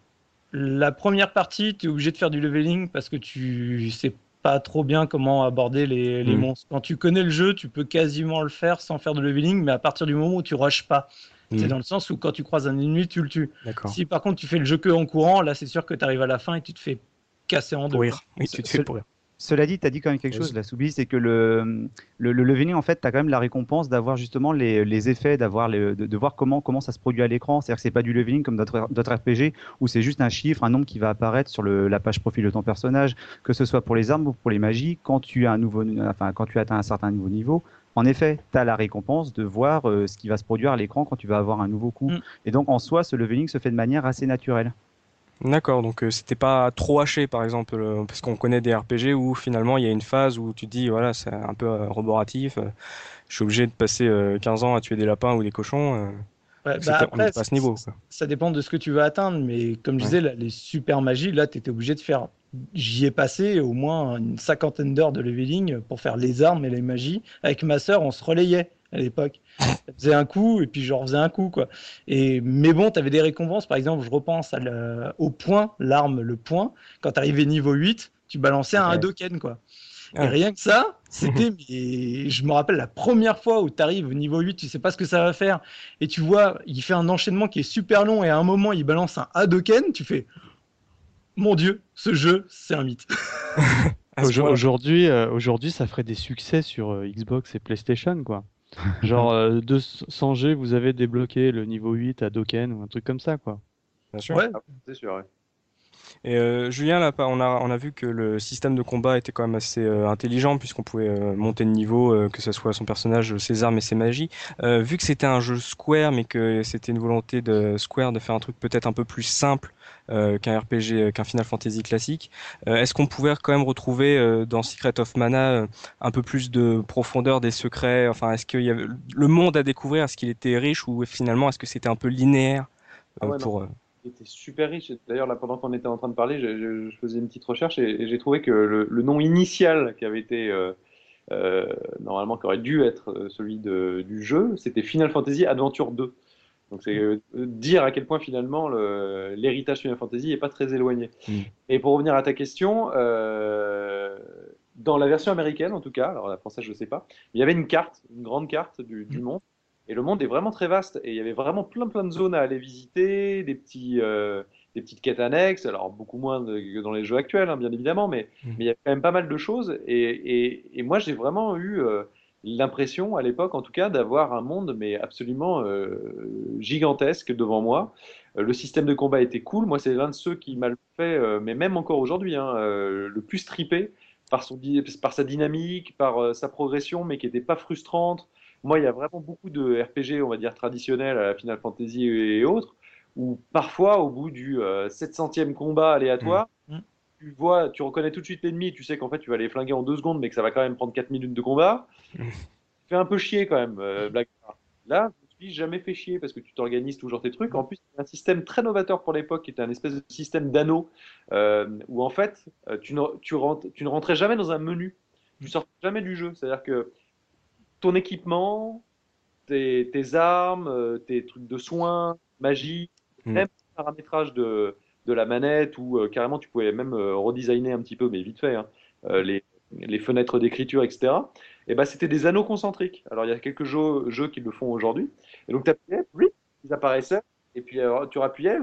La 0.52 0.92
première 0.92 1.32
partie, 1.32 1.76
tu 1.76 1.86
es 1.86 1.88
obligé 1.88 2.12
de 2.12 2.16
faire 2.16 2.30
du 2.30 2.40
leveling 2.40 2.88
parce 2.88 3.08
que 3.08 3.16
tu 3.16 3.90
sais 3.90 4.14
pas 4.42 4.60
trop 4.60 4.84
bien 4.84 5.06
comment 5.06 5.44
aborder 5.44 5.86
les, 5.86 6.22
les 6.22 6.36
hmm. 6.36 6.40
monstres. 6.40 6.66
Quand 6.70 6.80
tu 6.80 6.96
connais 6.96 7.22
le 7.22 7.30
jeu, 7.30 7.54
tu 7.54 7.68
peux 7.68 7.84
quasiment 7.84 8.42
le 8.42 8.48
faire 8.48 8.80
sans 8.80 8.98
faire 8.98 9.12
de 9.12 9.20
leveling, 9.20 9.62
mais 9.62 9.72
à 9.72 9.78
partir 9.78 10.06
du 10.06 10.14
moment 10.14 10.36
où 10.36 10.42
tu 10.42 10.54
rushes 10.54 10.84
pas. 10.84 11.08
C'est 11.50 11.66
hmm. 11.66 11.68
dans 11.68 11.76
le 11.76 11.82
sens 11.82 12.10
où 12.10 12.16
quand 12.16 12.32
tu 12.32 12.42
croises 12.42 12.66
un 12.66 12.78
ennemi, 12.78 13.06
tu 13.06 13.22
le 13.22 13.28
tues. 13.28 13.50
Si 13.86 14.04
par 14.04 14.20
contre 14.20 14.36
tu 14.36 14.46
fais 14.46 14.58
le 14.58 14.64
jeu 14.64 14.78
que 14.78 14.88
en 14.88 15.06
courant, 15.06 15.42
là 15.42 15.54
c'est 15.54 15.66
sûr 15.66 15.84
que 15.84 15.94
tu 15.94 16.04
arrives 16.04 16.22
à 16.22 16.26
la 16.26 16.38
fin 16.38 16.54
et 16.54 16.60
tu 16.60 16.72
te 16.72 16.80
fais 16.80 16.98
casser 17.46 17.76
en 17.76 17.88
deux. 17.88 17.98
Oui, 17.98 18.10
tu 18.52 18.62
te 18.62 18.68
fais 18.68 18.84
pourrir. 18.84 19.04
Cela 19.38 19.66
dit, 19.66 19.78
tu 19.78 19.86
as 19.86 19.90
dit 19.90 20.00
quand 20.00 20.08
même 20.08 20.18
quelque 20.18 20.36
chose, 20.36 20.54
la 20.54 20.62
Soubi, 20.62 20.90
c'est 20.90 21.04
que 21.04 21.16
le, 21.16 21.90
le, 22.16 22.32
le 22.32 22.42
leveling, 22.42 22.72
en 22.72 22.80
fait, 22.80 23.02
tu 23.02 23.06
as 23.06 23.12
quand 23.12 23.18
même 23.18 23.28
la 23.28 23.38
récompense 23.38 23.90
d'avoir 23.90 24.16
justement 24.16 24.50
les, 24.50 24.86
les 24.86 25.10
effets, 25.10 25.36
d'avoir 25.36 25.68
de, 25.68 25.92
de, 25.94 26.16
voir 26.16 26.36
comment, 26.36 26.62
comment 26.62 26.80
ça 26.80 26.90
se 26.90 26.98
produit 26.98 27.22
à 27.22 27.28
l'écran. 27.28 27.60
C'est-à-dire 27.60 27.76
que 27.76 27.82
c'est 27.82 27.90
pas 27.90 28.02
du 28.02 28.14
leveling 28.14 28.42
comme 28.42 28.56
d'autres 28.56 29.14
RPG 29.14 29.52
où 29.80 29.88
c'est 29.88 30.00
juste 30.00 30.22
un 30.22 30.30
chiffre, 30.30 30.64
un 30.64 30.70
nombre 30.70 30.86
qui 30.86 30.98
va 30.98 31.10
apparaître 31.10 31.50
sur 31.50 31.62
le, 31.62 31.86
la 31.86 32.00
page 32.00 32.20
profil 32.20 32.44
de 32.44 32.50
ton 32.50 32.62
personnage, 32.62 33.14
que 33.42 33.52
ce 33.52 33.66
soit 33.66 33.82
pour 33.82 33.94
les 33.94 34.10
armes 34.10 34.26
ou 34.26 34.32
pour 34.32 34.50
les 34.50 34.58
magies. 34.58 34.98
Quand 35.02 35.20
tu, 35.20 35.46
as 35.46 35.52
un 35.52 35.58
nouveau, 35.58 35.84
enfin, 36.00 36.32
quand 36.32 36.46
tu 36.46 36.58
atteins 36.58 36.78
un 36.78 36.82
certain 36.82 37.10
nouveau 37.10 37.28
niveau, 37.28 37.62
en 37.94 38.06
effet, 38.06 38.38
tu 38.52 38.58
as 38.58 38.64
la 38.64 38.74
récompense 38.74 39.34
de 39.34 39.42
voir 39.42 39.88
euh, 39.88 40.06
ce 40.06 40.16
qui 40.16 40.28
va 40.28 40.38
se 40.38 40.44
produire 40.44 40.72
à 40.72 40.76
l'écran 40.76 41.04
quand 41.04 41.16
tu 41.16 41.26
vas 41.26 41.36
avoir 41.36 41.60
un 41.60 41.68
nouveau 41.68 41.90
coup. 41.90 42.08
Mm. 42.08 42.20
Et 42.46 42.50
donc, 42.52 42.70
en 42.70 42.78
soi, 42.78 43.04
ce 43.04 43.16
leveling 43.16 43.48
se 43.48 43.58
fait 43.58 43.70
de 43.70 43.76
manière 43.76 44.06
assez 44.06 44.26
naturelle. 44.26 44.72
D'accord, 45.42 45.82
donc 45.82 46.02
euh, 46.02 46.10
c'était 46.10 46.34
pas 46.34 46.70
trop 46.70 47.00
haché 47.00 47.26
par 47.26 47.44
exemple, 47.44 47.74
euh, 47.74 48.04
parce 48.04 48.22
qu'on 48.22 48.36
connaît 48.36 48.62
des 48.62 48.74
RPG 48.74 49.14
où 49.14 49.34
finalement 49.34 49.76
il 49.76 49.84
y 49.84 49.86
a 49.86 49.90
une 49.90 50.00
phase 50.00 50.38
où 50.38 50.54
tu 50.54 50.66
te 50.66 50.70
dis 50.70 50.88
voilà 50.88 51.12
c'est 51.12 51.32
un 51.32 51.52
peu 51.52 51.66
euh, 51.66 51.88
roboratif, 51.88 52.58
je 53.28 53.34
suis 53.34 53.42
obligé 53.42 53.66
de 53.66 53.72
passer 53.72 54.10
15 54.40 54.64
ans 54.64 54.74
à 54.74 54.80
tuer 54.80 54.96
des 54.96 55.04
lapins 55.04 55.34
ou 55.34 55.42
des 55.42 55.50
cochons. 55.50 56.12
Ouais, 56.64 56.78
bah 56.84 56.98
après, 57.00 57.30
pas 57.30 57.40
à 57.40 57.44
ce 57.44 57.54
niveau. 57.54 57.76
Ça 58.08 58.26
dépend 58.26 58.50
de 58.50 58.60
ce 58.60 58.70
que 58.70 58.76
tu 58.76 58.90
veux 58.90 59.02
atteindre, 59.02 59.38
mais 59.38 59.76
comme 59.76 60.00
je 60.00 60.04
disais, 60.04 60.20
les 60.20 60.50
super 60.50 61.02
magies, 61.02 61.32
là 61.32 61.46
tu 61.46 61.58
étais 61.58 61.70
obligé 61.70 61.94
de 61.94 62.00
faire. 62.00 62.28
J'y 62.72 63.04
ai 63.04 63.10
passé 63.10 63.60
au 63.60 63.74
moins 63.74 64.16
une 64.16 64.38
cinquantaine 64.38 64.94
d'heures 64.94 65.12
de 65.12 65.20
leveling 65.20 65.80
pour 65.80 66.00
faire 66.00 66.16
les 66.16 66.42
armes 66.42 66.64
et 66.64 66.70
les 66.70 66.80
magies. 66.80 67.22
Avec 67.42 67.62
ma 67.62 67.78
sœur, 67.78 68.02
on 68.02 68.10
se 68.10 68.24
relayait 68.24 68.70
à 68.92 68.98
l'époque. 68.98 69.40
Elle 69.58 69.94
faisait 69.94 70.14
un 70.14 70.24
coup 70.24 70.60
et 70.60 70.66
puis 70.66 70.84
je 70.84 70.92
refaisais 70.92 71.16
un 71.16 71.28
coup 71.28 71.50
quoi. 71.50 71.68
Et 72.06 72.40
mais 72.40 72.72
bon, 72.72 72.90
tu 72.90 72.98
avais 72.98 73.10
des 73.10 73.22
récompenses. 73.22 73.66
Par 73.66 73.76
exemple, 73.76 74.04
je 74.04 74.10
repense 74.10 74.54
au 75.18 75.30
point, 75.30 75.72
l'arme, 75.78 76.20
le 76.20 76.36
point. 76.36 76.72
Quand 77.00 77.12
tu 77.12 77.18
arrivais 77.18 77.44
niveau 77.44 77.72
8, 77.72 78.12
tu 78.28 78.38
balançais 78.38 78.76
un 78.76 78.88
Hadoken 78.88 79.38
quoi. 79.38 79.58
Et 80.14 80.18
ah. 80.18 80.28
rien 80.28 80.52
que 80.52 80.60
ça, 80.60 80.98
c'était. 81.10 81.52
je 81.58 82.44
me 82.44 82.52
rappelle 82.52 82.76
la 82.76 82.86
première 82.86 83.42
fois 83.42 83.62
où 83.62 83.70
tu 83.70 83.82
arrives 83.82 84.08
au 84.08 84.14
niveau 84.14 84.40
8, 84.40 84.56
tu 84.56 84.68
sais 84.68 84.78
pas 84.78 84.90
ce 84.90 84.96
que 84.96 85.04
ça 85.04 85.22
va 85.22 85.32
faire. 85.32 85.60
Et 86.00 86.08
tu 86.08 86.20
vois, 86.20 86.60
il 86.66 86.82
fait 86.82 86.94
un 86.94 87.08
enchaînement 87.08 87.48
qui 87.48 87.60
est 87.60 87.64
super 87.64 88.04
long 88.04 88.22
et 88.22 88.28
à 88.28 88.38
un 88.38 88.44
moment, 88.44 88.72
il 88.72 88.84
balance 88.84 89.18
un 89.18 89.28
Hadoken. 89.34 89.92
Tu 89.92 90.04
fais 90.04 90.26
Mon 91.36 91.54
Dieu, 91.54 91.82
ce 91.94 92.14
jeu, 92.14 92.46
c'est 92.48 92.74
un 92.74 92.84
mythe. 92.84 93.06
Aujourd'hui, 94.18 95.08
euh, 95.08 95.30
aujourd'hui, 95.30 95.70
ça 95.70 95.86
ferait 95.86 96.02
des 96.02 96.14
succès 96.14 96.62
sur 96.62 96.90
euh, 96.90 97.06
Xbox 97.06 97.54
et 97.54 97.58
PlayStation, 97.58 98.24
quoi. 98.24 98.44
Genre, 99.02 99.30
euh, 99.32 99.60
de 99.60 99.78
100G, 99.78 100.54
vous 100.54 100.74
avez 100.74 100.92
débloqué 100.92 101.52
le 101.52 101.64
niveau 101.64 101.92
8 101.92 102.22
à 102.22 102.30
Doken 102.30 102.72
ou 102.72 102.82
un 102.82 102.86
truc 102.86 103.04
comme 103.04 103.20
ça, 103.20 103.38
quoi. 103.38 103.60
Bien 104.12 104.20
sûr. 104.20 104.36
Ouais. 104.36 104.48
Ah, 104.54 104.60
c'est 104.86 104.94
sûr, 104.94 105.14
ouais. 105.14 105.22
Et 106.24 106.36
euh, 106.36 106.70
Julien, 106.70 106.98
là, 106.98 107.12
on 107.18 107.40
a, 107.40 107.60
on 107.62 107.70
a 107.70 107.76
vu 107.76 107.92
que 107.92 108.06
le 108.06 108.38
système 108.38 108.74
de 108.74 108.82
combat 108.82 109.18
était 109.18 109.32
quand 109.32 109.46
même 109.46 109.54
assez 109.54 109.80
euh, 109.80 110.08
intelligent 110.08 110.58
puisqu'on 110.58 110.82
pouvait 110.82 111.08
euh, 111.08 111.34
monter 111.36 111.64
de 111.64 111.70
niveau, 111.70 112.28
que 112.30 112.42
ce 112.42 112.52
soit 112.52 112.72
son 112.72 112.84
personnage, 112.84 113.36
ses 113.38 113.64
armes 113.64 113.78
et 113.78 113.80
ses 113.80 113.94
magies. 113.94 114.30
vu 114.62 114.96
que 114.96 115.02
c'était 115.02 115.26
un 115.26 115.40
jeu 115.40 115.58
Square, 115.58 116.12
mais 116.12 116.24
que 116.24 116.62
c'était 116.62 116.92
une 116.92 116.98
volonté 116.98 117.42
de 117.42 117.76
Square 117.76 118.12
de 118.12 118.18
faire 118.18 118.34
un 118.34 118.40
truc 118.40 118.58
peut-être 118.58 118.86
un 118.86 118.92
peu 118.92 119.04
plus 119.04 119.22
simple 119.22 119.72
qu'un 120.08 120.58
RPG, 120.58 121.12
qu'un 121.12 121.24
Final 121.24 121.44
Fantasy 121.44 121.82
classique, 121.82 122.30
est-ce 122.66 122.94
qu'on 122.94 123.06
pouvait 123.06 123.34
quand 123.42 123.52
même 123.52 123.64
retrouver 123.64 124.44
dans 124.46 124.62
Secret 124.62 124.98
of 125.00 125.16
Mana 125.16 125.66
un 126.00 126.10
peu 126.10 126.22
plus 126.22 126.50
de 126.50 126.82
profondeur 126.86 127.40
des 127.40 127.50
secrets? 127.50 128.08
Enfin, 128.08 128.32
est-ce 128.32 128.46
qu'il 128.46 128.62
y 128.62 128.70
avait 128.70 128.86
le 129.14 129.28
monde 129.28 129.56
à 129.56 129.62
découvrir? 129.62 130.04
Est-ce 130.04 130.16
qu'il 130.16 130.28
était 130.28 130.58
riche? 130.58 130.86
Ou 130.88 131.04
finalement 131.04 131.48
est-ce 131.48 131.58
que 131.58 131.66
c'était 131.66 131.88
un 131.88 131.96
peu 131.96 132.08
linéaire 132.08 132.66
ah 133.20 133.26
pour 133.40 133.66
était 134.06 134.24
super 134.24 134.70
riche. 134.70 134.92
D'ailleurs, 135.08 135.26
là, 135.26 135.36
pendant 135.36 135.58
qu'on 135.58 135.72
était 135.72 135.86
en 135.86 135.98
train 135.98 136.08
de 136.08 136.14
parler, 136.14 136.40
je, 136.40 136.90
faisais 137.00 137.18
une 137.18 137.28
petite 137.28 137.44
recherche 137.44 137.78
et, 137.78 138.06
j'ai 138.06 138.18
trouvé 138.18 138.42
que 138.42 138.50
le, 138.50 139.02
nom 139.02 139.20
initial 139.20 139.94
qui 139.96 140.04
avait 140.04 140.20
été 140.20 140.50
euh, 140.50 140.72
euh, 141.32 141.66
normalement 142.00 142.36
qui 142.36 142.46
aurait 142.46 142.58
dû 142.58 142.82
être 142.82 143.10
euh, 143.10 143.28
celui 143.28 143.58
de, 143.58 144.04
du 144.06 144.22
jeu, 144.22 144.56
c'était 144.56 144.82
Final 144.82 145.10
Fantasy 145.10 145.46
Adventure 145.46 145.90
2. 145.90 146.14
Donc 146.72 146.82
c'est 146.82 147.00
dire 147.34 147.84
à 147.84 147.92
quel 147.92 148.06
point 148.06 148.18
finalement 148.18 148.68
l'héritage 148.68 149.82
Final 149.82 149.96
Fantasy 149.96 150.30
n'est 150.30 150.36
pas 150.36 150.48
très 150.48 150.74
éloigné. 150.74 151.10
Mm. 151.28 151.42
Et 151.68 151.78
pour 151.78 151.92
revenir 151.92 152.14
à 152.14 152.22
ta 152.22 152.32
question, 152.32 152.90
dans 154.74 154.98
la 154.98 155.06
version 155.06 155.30
américaine 155.30 155.72
en 155.72 155.80
tout 155.80 155.92
cas, 155.92 156.08
alors 156.08 156.26
la 156.26 156.38
française 156.38 156.64
je 156.64 156.70
ne 156.70 156.74
sais 156.74 156.86
pas, 156.86 157.06
il 157.34 157.40
y 157.40 157.44
avait 157.44 157.52
une 157.52 157.68
carte, 157.68 158.02
une 158.12 158.24
grande 158.24 158.48
carte 158.48 158.80
du, 158.80 159.06
mm. 159.08 159.20
monde, 159.20 159.40
et 159.88 159.94
le 159.94 160.02
monde 160.02 160.22
est 160.22 160.26
vraiment 160.26 160.50
très 160.50 160.66
vaste, 160.66 161.00
et 161.04 161.10
il 161.10 161.16
y 161.16 161.20
avait 161.20 161.32
vraiment 161.32 161.62
plein 161.62 161.86
plein 161.86 162.04
de 162.04 162.10
zones 162.10 162.34
à 162.34 162.40
aller 162.40 162.58
visiter, 162.58 163.44
des 163.44 163.54
petits, 163.54 164.00
euh, 164.00 164.42
des 164.74 164.82
petites 164.82 165.00
quêtes 165.00 165.20
annexes, 165.20 165.64
alors 165.64 165.90
beaucoup 165.90 166.18
moins 166.18 166.44
que 166.44 166.80
dans 166.80 166.92
les 166.92 167.04
jeux 167.04 167.16
actuels, 167.16 167.48
hein, 167.48 167.56
bien 167.56 167.70
évidemment, 167.70 168.08
mais, 168.08 168.28
mm. 168.44 168.48
mais 168.58 168.64
il 168.64 168.66
y 168.66 168.70
a 168.70 168.74
quand 168.74 168.90
même 168.90 169.02
pas 169.02 169.12
mal 169.12 169.28
de 169.28 169.36
choses. 169.36 169.78
Et, 169.86 170.78
et, 170.78 170.82
moi, 170.82 170.98
j'ai 170.98 171.12
vraiment 171.12 171.56
eu 171.56 171.80
euh, 171.80 172.02
l'impression, 172.42 173.16
à 173.16 173.22
l'époque 173.22 173.54
en 173.54 173.62
tout 173.62 173.72
cas, 173.72 173.88
d'avoir 173.88 174.32
un 174.32 174.40
monde 174.40 174.74
mais 174.76 174.96
absolument 174.96 175.62
euh, 175.62 176.28
gigantesque 176.58 177.32
devant 177.32 177.62
moi. 177.62 177.94
Le 178.34 178.52
système 178.52 178.84
de 178.84 178.92
combat 178.92 179.22
était 179.22 179.40
cool. 179.40 179.66
Moi, 179.66 179.78
c'est 179.78 179.94
l'un 179.94 180.08
de 180.08 180.14
ceux 180.14 180.34
qui 180.34 180.56
m'a 180.56 180.68
fait, 180.98 181.40
mais 181.40 181.54
même 181.54 181.78
encore 181.78 181.98
aujourd'hui, 182.00 182.36
hein, 182.36 182.52
le 182.54 183.22
plus 183.26 183.46
trippé 183.46 183.94
par, 184.30 184.42
son, 184.42 184.60
par 185.00 185.14
sa 185.14 185.24
dynamique, 185.24 185.96
par 185.96 186.34
sa 186.36 186.50
progression, 186.50 187.02
mais 187.02 187.16
qui 187.16 187.24
n'était 187.24 187.40
pas 187.40 187.56
frustrante. 187.56 188.28
Moi, 188.64 188.78
il 188.78 188.84
y 188.84 188.86
a 188.86 188.92
vraiment 188.92 189.20
beaucoup 189.20 189.50
de 189.50 189.82
RPG, 189.82 190.22
on 190.22 190.28
va 190.28 190.36
dire, 190.36 190.54
traditionnels 190.54 191.18
à 191.18 191.26
la 191.28 191.34
Final 191.34 191.58
Fantasy 191.58 192.06
et 192.06 192.44
autres, 192.44 192.74
où 193.16 193.40
parfois, 193.52 193.98
au 193.98 194.10
bout 194.10 194.30
du 194.30 194.58
700e 194.58 195.50
euh, 195.50 195.52
combat 195.52 195.92
aléatoire, 195.92 196.48
mm. 196.68 196.76
Mm. 196.76 196.82
tu 197.18 197.34
vois, 197.38 197.70
tu 197.70 197.82
reconnais 197.82 198.10
tout 198.10 198.20
de 198.20 198.24
suite 198.24 198.42
l'ennemi, 198.42 198.72
tu 198.72 198.84
sais 198.84 198.98
qu'en 198.98 199.08
fait 199.08 199.18
tu 199.18 199.30
vas 199.30 199.36
les 199.36 199.48
flinguer 199.48 199.72
en 199.72 199.82
deux 199.82 199.96
secondes, 199.96 200.20
mais 200.20 200.28
que 200.28 200.34
ça 200.34 200.42
va 200.42 200.50
quand 200.50 200.60
même 200.60 200.76
prendre 200.76 200.92
4 200.92 201.10
minutes 201.10 201.32
de 201.34 201.40
combat. 201.40 201.88
Mm. 202.14 202.24
Tu 202.28 202.90
fais 202.90 202.96
un 202.96 203.06
peu 203.06 203.18
chier 203.18 203.46
quand 203.46 203.56
même, 203.56 203.78
euh, 203.80 204.08
Black 204.10 204.28
Là, 204.88 205.10
je 205.18 205.24
me 205.24 205.48
suis 205.48 205.54
jamais 205.54 205.80
fait 205.80 205.94
chier 205.94 206.20
parce 206.20 206.32
que 206.32 206.38
tu 206.38 206.54
t'organises 206.54 206.98
toujours 206.98 207.20
tes 207.20 207.32
trucs. 207.32 207.56
En 207.56 207.64
plus, 207.64 207.78
c'est 207.92 208.00
un 208.00 208.06
système 208.06 208.44
très 208.44 208.62
novateur 208.62 209.02
pour 209.02 209.12
l'époque 209.12 209.44
qui 209.44 209.50
était 209.50 209.62
un 209.62 209.70
espèce 209.70 209.94
de 209.94 210.02
système 210.08 210.52
d'anneau 210.52 210.88
euh, 211.32 211.80
où 211.88 212.04
en 212.04 212.10
fait, 212.10 212.44
tu 212.82 212.94
ne, 212.94 213.02
tu, 213.20 213.34
tu 213.74 213.82
ne 213.82 213.88
rentrais 213.88 214.14
jamais 214.14 214.36
dans 214.36 214.52
un 214.52 214.58
menu. 214.58 214.96
Tu 215.40 215.48
sortais 215.48 215.68
jamais 215.82 216.02
du 216.02 216.14
jeu. 216.14 216.32
C'est-à-dire 216.34 216.62
que 216.62 216.92
ton 217.86 217.94
équipement, 217.94 218.82
tes, 219.46 219.90
tes, 219.92 220.14
armes, 220.14 220.98
tes 221.06 221.24
trucs 221.24 221.46
de 221.46 221.58
soins, 221.58 222.18
magie, 222.40 222.90
Mm. 223.26 223.32
même 223.32 223.48
le 223.48 223.76
paramétrage 223.76 224.32
de, 224.32 224.76
de 225.04 225.12
la 225.12 225.26
manette 225.26 225.76
ou 225.78 225.98
euh, 225.98 226.08
carrément 226.08 226.38
tu 226.38 226.48
pouvais 226.48 226.72
même 226.72 226.94
euh, 226.94 227.16
redesigner 227.16 227.72
un 227.72 227.82
petit 227.82 227.96
peu, 227.96 228.08
mais 228.08 228.22
vite 228.22 228.40
fait, 228.40 228.54
hein, 228.54 228.66
euh, 229.04 229.22
les, 229.22 229.44
les, 229.72 229.98
fenêtres 229.98 230.38
d'écriture, 230.38 230.84
etc. 230.84 231.12
Et 231.66 231.74
ben 231.74 231.84
c'était 231.84 232.08
des 232.08 232.26
anneaux 232.26 232.44
concentriques. 232.44 233.04
Alors 233.10 233.24
il 233.24 233.28
y 233.28 233.32
a 233.32 233.38
quelques 233.38 233.64
jeux, 233.64 234.08
jeux 234.08 234.28
qui 234.28 234.40
le 234.40 234.52
font 234.52 234.72
aujourd'hui. 234.72 235.10
Et 235.48 235.52
donc 235.52 235.64
tu 235.64 235.70
appuyais, 235.70 236.04
ils 236.64 236.72
apparaissaient. 236.72 237.22
Et 237.56 237.62
puis 237.62 237.78
tu 238.10 238.18
rappuyais, 238.18 238.58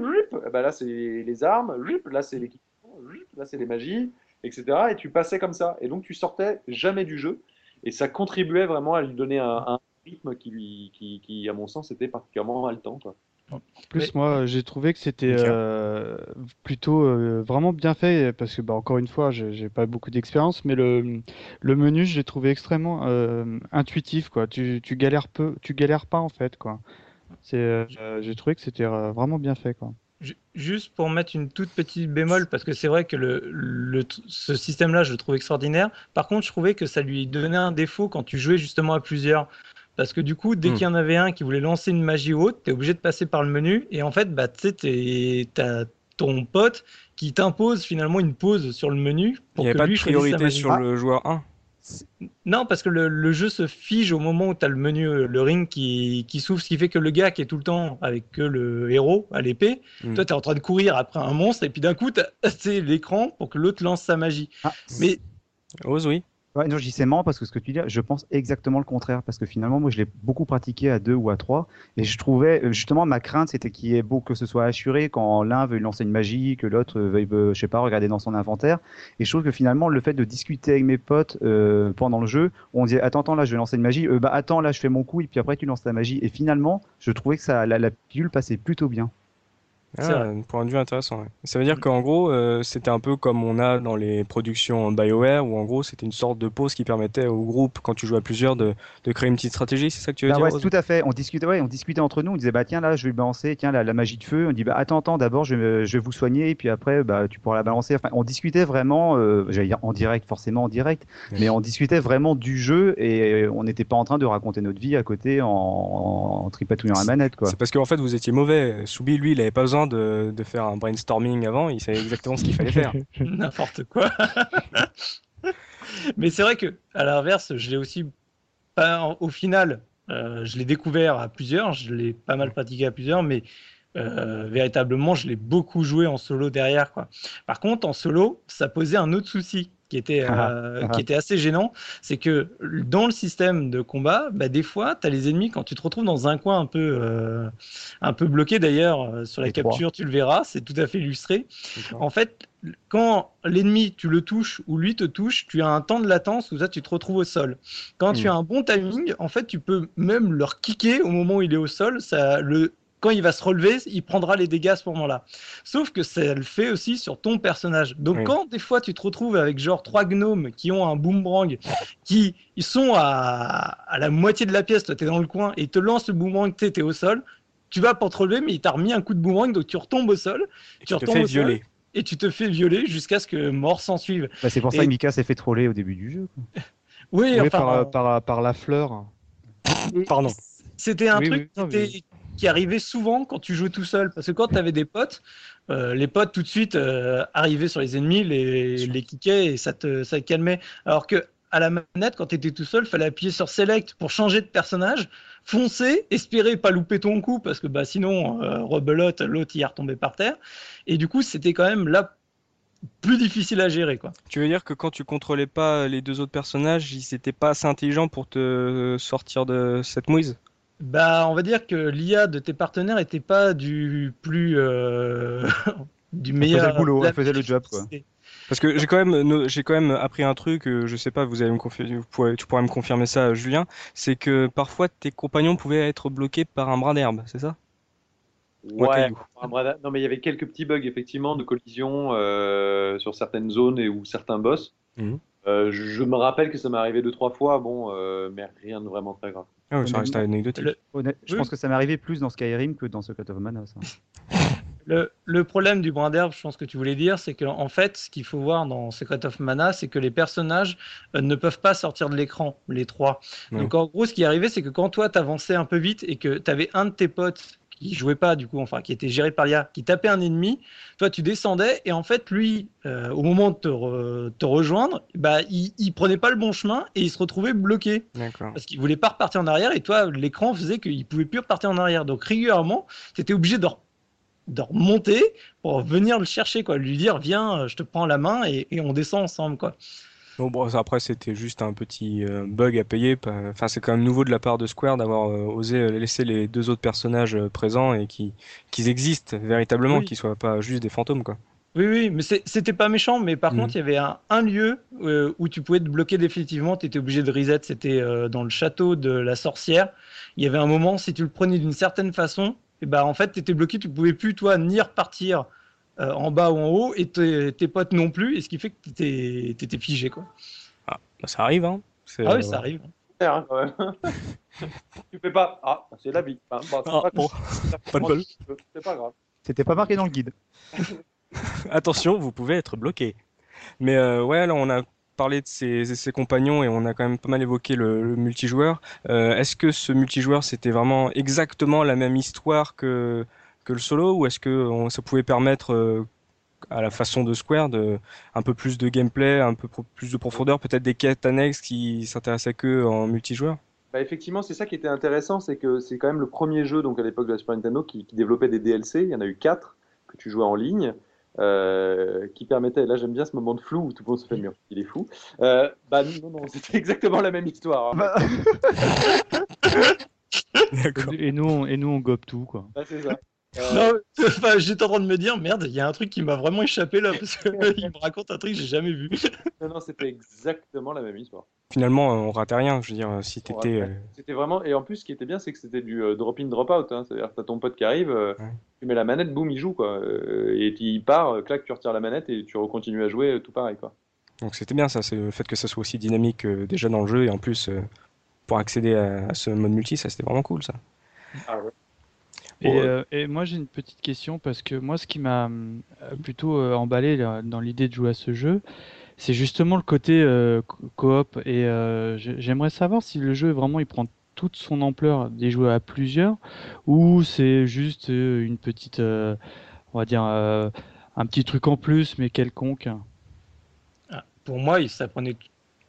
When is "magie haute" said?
42.02-42.62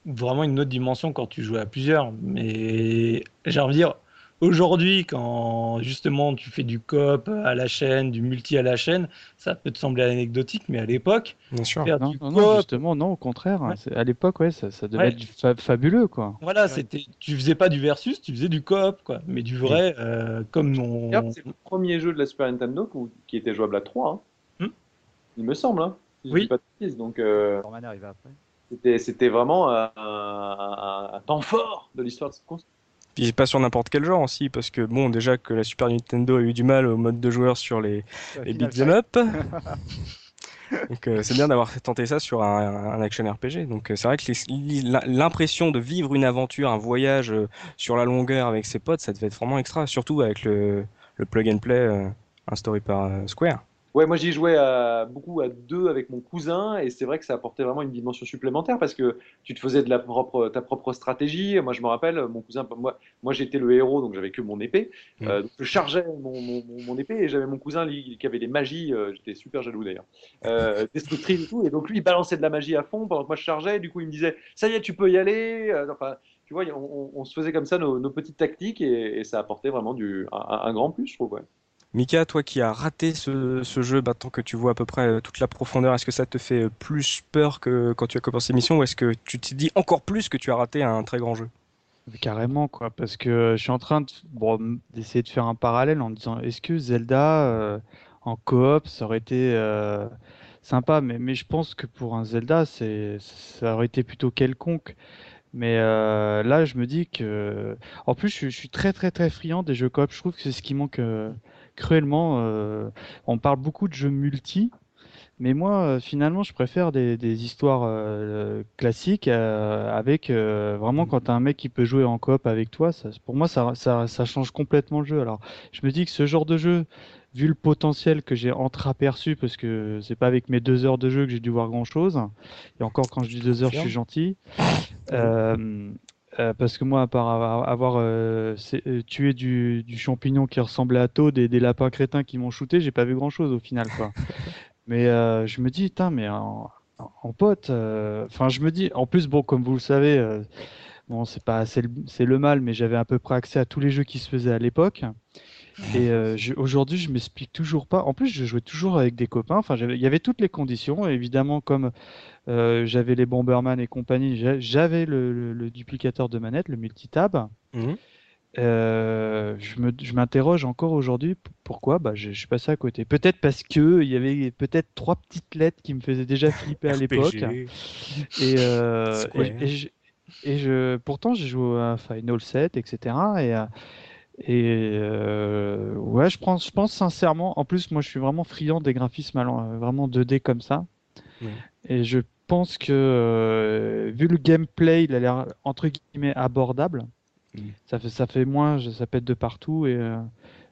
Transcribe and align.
vraiment 0.05 0.43
une 0.43 0.59
autre 0.59 0.69
dimension 0.69 1.13
quand 1.13 1.28
tu 1.28 1.43
jouais 1.43 1.59
à 1.59 1.65
plusieurs. 1.65 2.11
Mais 2.21 3.23
j'ai 3.45 3.59
envie 3.59 3.73
de 3.73 3.80
dire, 3.80 3.95
Aujourd'hui, 4.41 5.05
quand 5.05 5.79
justement 5.81 6.36
tu 6.36 6.49
fais 6.49 6.63
du 6.63 6.79
coop 6.79 7.29
à 7.29 7.55
la 7.55 7.67
chaîne, 7.67 8.11
du 8.11 8.21
multi 8.21 8.57
à 8.57 8.63
la 8.63 8.75
chaîne, 8.75 9.07
ça 9.38 9.55
peut 9.55 9.71
te 9.71 9.77
sembler 9.77 10.03
anecdotique, 10.03 10.63
mais 10.67 10.79
à 10.79 10.86
l'époque, 10.86 11.38
Bien 11.53 11.63
sûr. 11.63 11.86
non, 12.21 12.55
justement, 12.57 12.95
non, 12.95 13.13
au 13.13 13.15
contraire. 13.15 13.61
À 13.63 14.03
l'époque, 14.03 14.41
ouais, 14.41 14.51
ça, 14.51 14.71
ça 14.71 14.89
devait 14.89 15.15
être 15.41 15.61
fabuleux, 15.61 16.07
quoi. 16.07 16.36
Voilà, 16.41 16.67
c'était, 16.67 17.03
tu 17.19 17.36
faisais 17.36 17.55
pas 17.55 17.69
du 17.69 17.79
versus, 17.79 18.21
tu 18.21 18.33
faisais 18.33 18.49
du 18.49 18.61
coop, 18.61 18.97
quoi. 19.05 19.21
Mais 19.25 19.41
du 19.41 19.57
vrai, 19.57 19.95
euh, 19.99 20.43
comme 20.51 20.75
mon. 20.75 21.31
C'est 21.31 21.45
le 21.45 21.53
premier 21.63 22.01
jeu 22.01 22.11
de 22.11 22.19
la 22.19 22.25
Super 22.25 22.51
Nintendo 22.51 22.89
qui 23.27 23.38
était 23.38 23.53
jouable 23.53 23.77
à 23.77 23.81
3. 23.81 24.21
Hein. 24.59 24.65
Hmm. 24.65 24.71
Il 25.38 25.45
me 25.45 25.53
semble, 25.53 25.81
hein, 25.81 25.95
oui. 26.25 26.47
pas 26.47 26.57
de 26.57 26.89
donc. 26.89 27.19
Euh, 27.19 27.61
c'était 28.97 29.29
vraiment 29.29 29.69
un, 29.69 29.91
un, 29.95 31.21
temps 31.25 31.41
fort 31.41 31.89
de 31.95 32.03
l'histoire 32.03 32.31
de 32.31 32.36
cette 32.36 32.45
console. 32.45 32.67
Puis 33.16 33.32
pas 33.32 33.45
sur 33.45 33.59
n'importe 33.59 33.89
quel 33.89 34.03
genre 34.03 34.22
aussi, 34.22 34.49
parce 34.49 34.70
que 34.70 34.82
bon, 34.82 35.09
déjà 35.09 35.38
que 35.38 35.53
la 35.53 35.63
Super 35.63 35.88
Nintendo 35.88 36.38
a 36.38 36.41
eu 36.41 36.53
du 36.53 36.63
mal 36.63 36.86
au 36.86 36.97
mode 36.97 37.20
de 37.20 37.32
joueur 37.32 37.57
sur 37.57 37.82
les, 37.82 38.03
les 38.43 38.53
beat'em 38.53 38.89
up. 38.89 39.18
Donc 40.89 41.07
euh, 41.07 41.24
c'est 41.24 41.34
bien 41.34 41.47
d'avoir 41.47 41.80
tenté 41.82 42.05
ça 42.05 42.20
sur 42.20 42.43
un, 42.43 43.01
action 43.01 43.32
RPG. 43.32 43.68
Donc 43.68 43.91
euh, 43.91 43.95
c'est 43.95 44.07
vrai 44.07 44.18
que 44.18 44.32
l'impression 45.07 45.72
de 45.72 45.80
vivre 45.80 46.16
une 46.16 46.26
aventure, 46.26 46.70
un 46.72 46.78
voyage 46.78 47.32
euh, 47.32 47.47
sur 47.78 47.95
la 47.95 48.05
longueur 48.05 48.47
avec 48.47 48.66
ses 48.66 48.80
potes, 48.80 49.01
ça 49.01 49.13
devait 49.13 49.28
être 49.28 49.36
vraiment 49.36 49.59
extra, 49.59 49.88
surtout 49.88 50.22
avec 50.22 50.43
le, 50.43 50.86
le 51.18 51.26
plug 51.26 51.49
and 51.49 51.59
play 51.59 52.11
instauré 52.47 52.80
par 52.80 53.09
Square. 53.28 53.63
Ouais, 53.96 54.06
moi 54.06 54.18
j'y 54.18 54.34
jouais 54.34 54.58
à, 54.58 55.06
beaucoup 55.06 55.39
à 55.39 55.48
deux 55.48 55.88
avec 55.88 56.10
mon 56.10 56.20
cousin 56.20 56.80
et 56.80 56.89
c'est 56.89 57.06
vrai 57.06 57.18
que 57.18 57.24
ça 57.24 57.34
apportait 57.34 57.64
vraiment 57.64 57.82
une 57.82 57.93
dimension 57.93 58.26
supplémentaire 58.26 58.78
parce 58.78 58.93
que 58.93 59.18
tu 59.43 59.54
te 59.54 59.60
faisais 59.62 59.84
de 59.84 59.89
la 59.89 60.00
propre, 60.00 60.50
ta 60.50 60.62
propre 60.62 60.91
stratégie. 60.91 61.58
Moi 61.62 61.72
je 61.72 61.82
me 61.82 61.88
rappelle, 61.88 62.20
mon 62.28 62.41
cousin, 62.41 62.68
moi, 62.76 63.00
moi 63.24 63.32
j'étais 63.32 63.58
le 63.58 63.72
héros 63.72 64.02
donc 64.02 64.14
j'avais 64.14 64.32
que 64.32 64.41
mon 64.41 64.60
épée. 64.60 64.91
Mmh. 65.22 65.28
Euh, 65.30 65.41
donc 65.43 65.52
je 65.58 65.64
chargeais 65.64 66.06
mon, 66.06 66.41
mon, 66.41 66.64
mon 66.86 66.98
épée 66.98 67.16
et 67.16 67.30
j'avais 67.30 67.48
mon 67.48 67.58
cousin 67.58 67.88
qui 67.88 68.20
avait 68.28 68.38
des 68.38 68.48
magies, 68.48 68.93
euh, 68.93 69.14
j'étais 69.14 69.34
super 69.34 69.62
jaloux 69.62 69.86
d'ailleurs, 69.86 70.04
euh, 70.46 70.86
destructrices 70.93 71.46
et 71.46 71.48
tout. 71.48 71.66
Et 71.66 71.70
donc 71.70 71.89
lui 71.89 72.00
il 72.00 72.04
balançait 72.04 72.36
de 72.36 72.41
la 72.41 72.50
magie 72.50 72.76
à 72.76 72.84
fond 72.84 73.08
pendant 73.08 73.24
que 73.24 73.28
moi 73.28 73.38
je 73.38 73.43
chargeais. 73.43 73.80
Du 73.80 73.89
coup 73.89 74.02
il 74.02 74.08
me 74.08 74.12
disait 74.12 74.36
ça 74.56 74.68
y 74.68 74.74
est, 74.74 74.82
tu 74.82 74.93
peux 74.93 75.10
y 75.10 75.18
aller. 75.18 75.70
Euh, 75.72 75.89
enfin, 75.89 76.18
tu 76.48 76.54
vois, 76.54 76.66
on, 76.66 77.12
on, 77.16 77.24
se 77.24 77.34
faisait 77.34 77.54
comme 77.54 77.66
ça 77.66 77.78
nos, 77.78 77.98
nos 77.98 78.10
petites 78.10 78.36
tactiques 78.36 78.82
et, 78.82 79.20
et, 79.20 79.24
ça 79.24 79.39
apportait 79.39 79.70
vraiment 79.70 79.93
du, 79.93 80.28
un, 80.34 80.60
un 80.64 80.74
grand 80.74 80.91
plus, 80.91 81.08
je 81.08 81.16
trouve. 81.16 81.32
Ouais. 81.32 81.41
Mika, 81.96 82.26
toi 82.26 82.43
qui 82.43 82.62
as 82.62 82.74
raté 82.74 83.14
ce, 83.14 83.64
jeu, 83.64 84.02
maintenant 84.06 84.30
que 84.30 84.41
tu 84.41 84.58
vois 84.58 84.72
à 84.72 84.74
peu 84.74 84.86
près 84.86 85.08
euh, 85.08 85.22
toute 85.22 85.39
la 85.39 85.48
profondeur, 85.48 85.93
est-ce 85.93 86.06
que 86.06 86.12
ça 86.12 86.26
te 86.26 86.38
fait 86.38 86.70
plus 86.70 87.24
peur 87.32 87.62
que 87.62 87.93
quand 87.93 88.06
tu 88.06 88.18
as 88.18 88.22
commencé 88.22 88.52
l'émission 88.52 88.78
ou 88.78 88.84
est-ce 88.84 88.98
que 88.98 89.14
tu 89.24 89.39
te 89.39 89.56
dis 89.56 89.72
encore 89.76 90.02
plus 90.02 90.28
que 90.28 90.36
tu 90.36 90.52
as 90.52 90.56
raté 90.56 90.84
un 90.84 91.04
très 91.04 91.20
grand 91.20 91.36
jeu? 91.36 91.50
Carrément, 92.20 92.68
quoi, 92.68 92.89
parce 92.89 93.16
que 93.16 93.56
je 93.58 93.62
suis 93.62 93.72
en 93.72 93.80
train 93.80 94.06
d'essayer 94.93 95.24
de 95.24 95.30
faire 95.30 95.46
un 95.46 95.56
parallèle 95.56 96.02
en 96.02 96.10
disant 96.10 96.39
est-ce 96.39 96.62
que 96.62 96.78
Zelda 96.78 97.82
en 98.22 98.36
coop 98.36 98.88
ça 98.88 99.06
aurait 99.06 99.18
été 99.18 99.56
sympa, 100.62 101.00
mais, 101.00 101.34
je 101.34 101.46
pense 101.46 101.76
que 101.76 101.88
pour 101.88 102.16
un 102.16 102.26
Zelda, 102.26 102.66
ça 102.66 103.74
aurait 103.74 103.86
été 103.86 104.04
plutôt 104.04 104.32
quelconque. 104.32 104.96
Mais 105.54 105.78
euh, 105.78 106.43
là, 106.43 106.66
je 106.66 106.78
me 106.78 106.86
dis 106.86 107.08
que. 107.08 107.78
En 108.06 108.14
plus, 108.14 108.30
je, 108.30 108.50
suis 108.50 108.68
très, 108.68 108.91
très, 108.91 109.10
très 109.10 109.30
friand 109.30 109.64
des 109.64 109.74
jeux 109.74 109.89
coop. 109.89 110.12
Je 110.12 110.20
trouve 110.20 110.34
que 110.34 110.41
c'est 110.41 110.52
ce 110.52 110.62
qui 110.62 110.74
manque 110.74 111.00
euh, 111.00 111.32
cruellement. 111.76 112.38
Euh, 112.39 112.89
on 113.28 113.38
parle 113.38 113.57
beaucoup 113.57 113.88
de 113.88 113.93
jeux 113.93 114.09
multi. 114.09 114.71
Mais 115.38 115.53
moi, 115.53 115.99
finalement, 115.99 116.43
je 116.43 116.53
préfère 116.53 116.93
des, 116.93 117.17
des 117.17 117.43
histoires 117.43 117.91
classiques 118.78 119.28
avec 119.28 120.30
vraiment 120.30 121.05
quand 121.05 121.30
as 121.30 121.34
un 121.34 121.41
mec 121.41 121.57
qui 121.57 121.67
peut 121.67 121.84
jouer 121.84 122.05
en 122.05 122.17
coop 122.17 122.47
avec 122.47 122.71
toi. 122.71 122.93
Ça, 122.93 123.09
pour 123.26 123.36
moi, 123.36 123.49
ça, 123.49 123.73
ça, 123.76 124.07
ça 124.07 124.23
change 124.23 124.51
complètement 124.51 125.01
le 125.01 125.05
jeu. 125.05 125.19
Alors, 125.19 125.41
je 125.73 125.82
me 125.84 125.91
dis 125.91 126.05
que 126.05 126.11
ce 126.11 126.26
genre 126.26 126.45
de 126.45 126.55
jeu, 126.55 126.86
vu 127.34 127.49
le 127.49 127.53
potentiel 127.53 128.23
que 128.23 128.34
j'ai 128.34 128.53
entreaperçu, 128.53 129.36
parce 129.36 129.57
que 129.57 129.99
c'est 130.01 130.15
pas 130.15 130.28
avec 130.28 130.47
mes 130.47 130.61
deux 130.61 130.86
heures 130.86 130.97
de 130.97 131.09
jeu 131.09 131.26
que 131.26 131.32
j'ai 131.34 131.41
dû 131.41 131.49
voir 131.49 131.67
grand 131.67 131.84
chose, 131.84 132.21
et 132.80 132.84
encore 132.84 133.09
quand 133.09 133.23
je 133.23 133.30
dis 133.30 133.41
deux 133.41 133.61
heures, 133.61 133.71
je 133.71 133.80
suis 133.82 133.89
gentil. 133.89 134.38
Euh, 136.39 136.49
euh, 136.49 136.53
parce 136.53 136.77
que 136.77 136.83
moi, 136.83 137.01
à 137.01 137.07
part 137.07 137.67
avoir 137.67 137.95
euh, 137.97 138.55
tué 139.07 139.33
du, 139.33 139.83
champignon 139.97 140.47
qui 140.47 140.59
ressemblait 140.59 140.99
à 140.99 141.07
Toad 141.07 141.38
et 141.38 141.47
des 141.47 141.59
lapins 141.59 141.89
crétins 141.89 142.23
qui 142.23 142.38
m'ont 142.38 142.51
shooté, 142.51 142.79
j'ai 142.79 142.91
pas 142.91 143.05
vu 143.05 143.15
grand 143.15 143.29
chose 143.29 143.51
au 143.51 143.59
final. 143.59 143.88
Quoi. 143.97 144.11
mais 144.88 145.05
je 145.47 145.61
me 145.61 145.69
dis, 145.69 145.86
putain, 145.86 146.11
mais 146.11 146.27
en, 146.29 146.71
pote, 147.38 147.69
enfin, 147.69 148.49
je 148.49 148.61
me 148.61 148.71
dis, 148.71 148.91
en 148.93 149.05
plus, 149.07 149.27
bon, 149.27 149.43
comme 149.43 149.63
vous 149.63 149.73
le 149.73 149.79
savez, 149.79 150.41
bon, 151.07 151.25
c'est 151.25 151.43
pas, 151.43 151.65
c'est 151.65 151.81
le, 151.81 151.89
le, 152.19 152.39
mal, 152.39 152.61
mais 152.61 152.73
j'avais 152.73 152.97
à 152.97 153.05
peu 153.05 153.19
près 153.19 153.36
accès 153.36 153.59
à 153.59 153.65
tous 153.65 153.79
les 153.79 153.89
jeux 153.89 154.03
qui 154.03 154.19
se 154.19 154.29
faisaient 154.29 154.53
à 154.53 154.59
l'époque. 154.59 155.03
Et 155.93 156.09
euh, 156.09 156.38
aujourd'hui, 156.55 156.97
je 156.97 157.11
m'explique 157.11 157.51
toujours 157.51 157.86
pas. 157.86 158.01
En 158.03 158.13
plus, 158.13 158.28
je 158.28 158.45
jouais 158.45 158.61
toujours 158.61 158.97
avec 158.97 159.15
des 159.15 159.28
copains. 159.28 159.57
Enfin, 159.57 159.76
il 159.76 159.97
y 159.97 160.05
avait 160.05 160.19
toutes 160.19 160.39
les 160.39 160.49
conditions. 160.49 161.07
évidemment, 161.07 161.59
comme 161.59 161.91
euh, 162.47 162.86
j'avais 162.86 163.15
les 163.15 163.26
Bomberman 163.26 163.80
et 163.80 163.88
compagnie, 163.88 164.41
j'avais 164.59 165.05
le, 165.05 165.69
duplicateur 165.69 166.30
de 166.30 166.39
manette, 166.39 166.69
le 166.69 166.78
multitab. 166.78 167.49
Mmh. 167.73 167.93
Euh, 168.57 169.57
je 169.59 170.13
m'interroge 170.13 170.63
encore 170.63 170.93
aujourd'hui 170.93 171.36
pourquoi? 171.65 171.99
Bah, 171.99 172.11
je, 172.15 172.32
suis 172.32 172.47
passé 172.47 172.71
à 172.71 172.78
côté. 172.78 173.03
Peut-être 173.03 173.39
parce 173.41 173.63
que 173.63 174.01
il 174.01 174.07
y 174.07 174.15
avait 174.15 174.51
peut-être 174.51 174.88
trois 174.95 175.17
petites 175.17 175.55
lettres 175.55 175.82
qui 175.84 175.93
me 175.93 175.99
faisaient 175.99 176.26
déjà 176.26 176.51
flipper 176.51 176.89
à 176.89 176.95
l'époque. 176.95 177.36
Et, 177.36 177.67
et, 178.41 179.91
et, 180.43 180.57
je, 180.57 180.95
pourtant 180.97 181.34
j'ai 181.34 181.47
joué 181.47 181.82
à 181.82 181.97
Final 181.97 182.39
7, 182.39 182.78
etc. 182.78 183.15
Et, 183.41 183.53
et 184.39 184.91
euh, 184.93 185.93
ouais, 185.95 186.29
je 186.29 186.38
pense, 186.38 186.65
je 186.65 186.71
pense 186.71 186.93
sincèrement. 186.93 187.57
En 187.59 187.65
plus, 187.65 187.91
moi, 187.91 188.01
je 188.01 188.09
suis 188.09 188.19
vraiment 188.19 188.43
friand 188.43 188.81
des 188.81 188.93
graphismes 188.93 189.39
euh, 189.39 189.77
vraiment 189.77 190.07
2D 190.07 190.39
comme 190.41 190.61
ça. 190.61 190.86
Et 191.88 192.03
je 192.03 192.19
pense 192.47 192.77
que 192.77 192.91
euh, 192.91 194.11
vu 194.13 194.27
le 194.27 194.38
gameplay, 194.38 195.03
il 195.03 195.13
a 195.13 195.19
l'air 195.19 195.45
entre 195.63 195.88
guillemets 195.88 196.33
abordable. 196.36 197.05
Ça 197.86 197.99
fait, 197.99 198.09
ça 198.09 198.27
fait 198.27 198.43
moins, 198.43 198.79
ça 198.91 199.07
pète 199.07 199.23
de 199.23 199.33
partout 199.33 199.86
et 199.86 199.97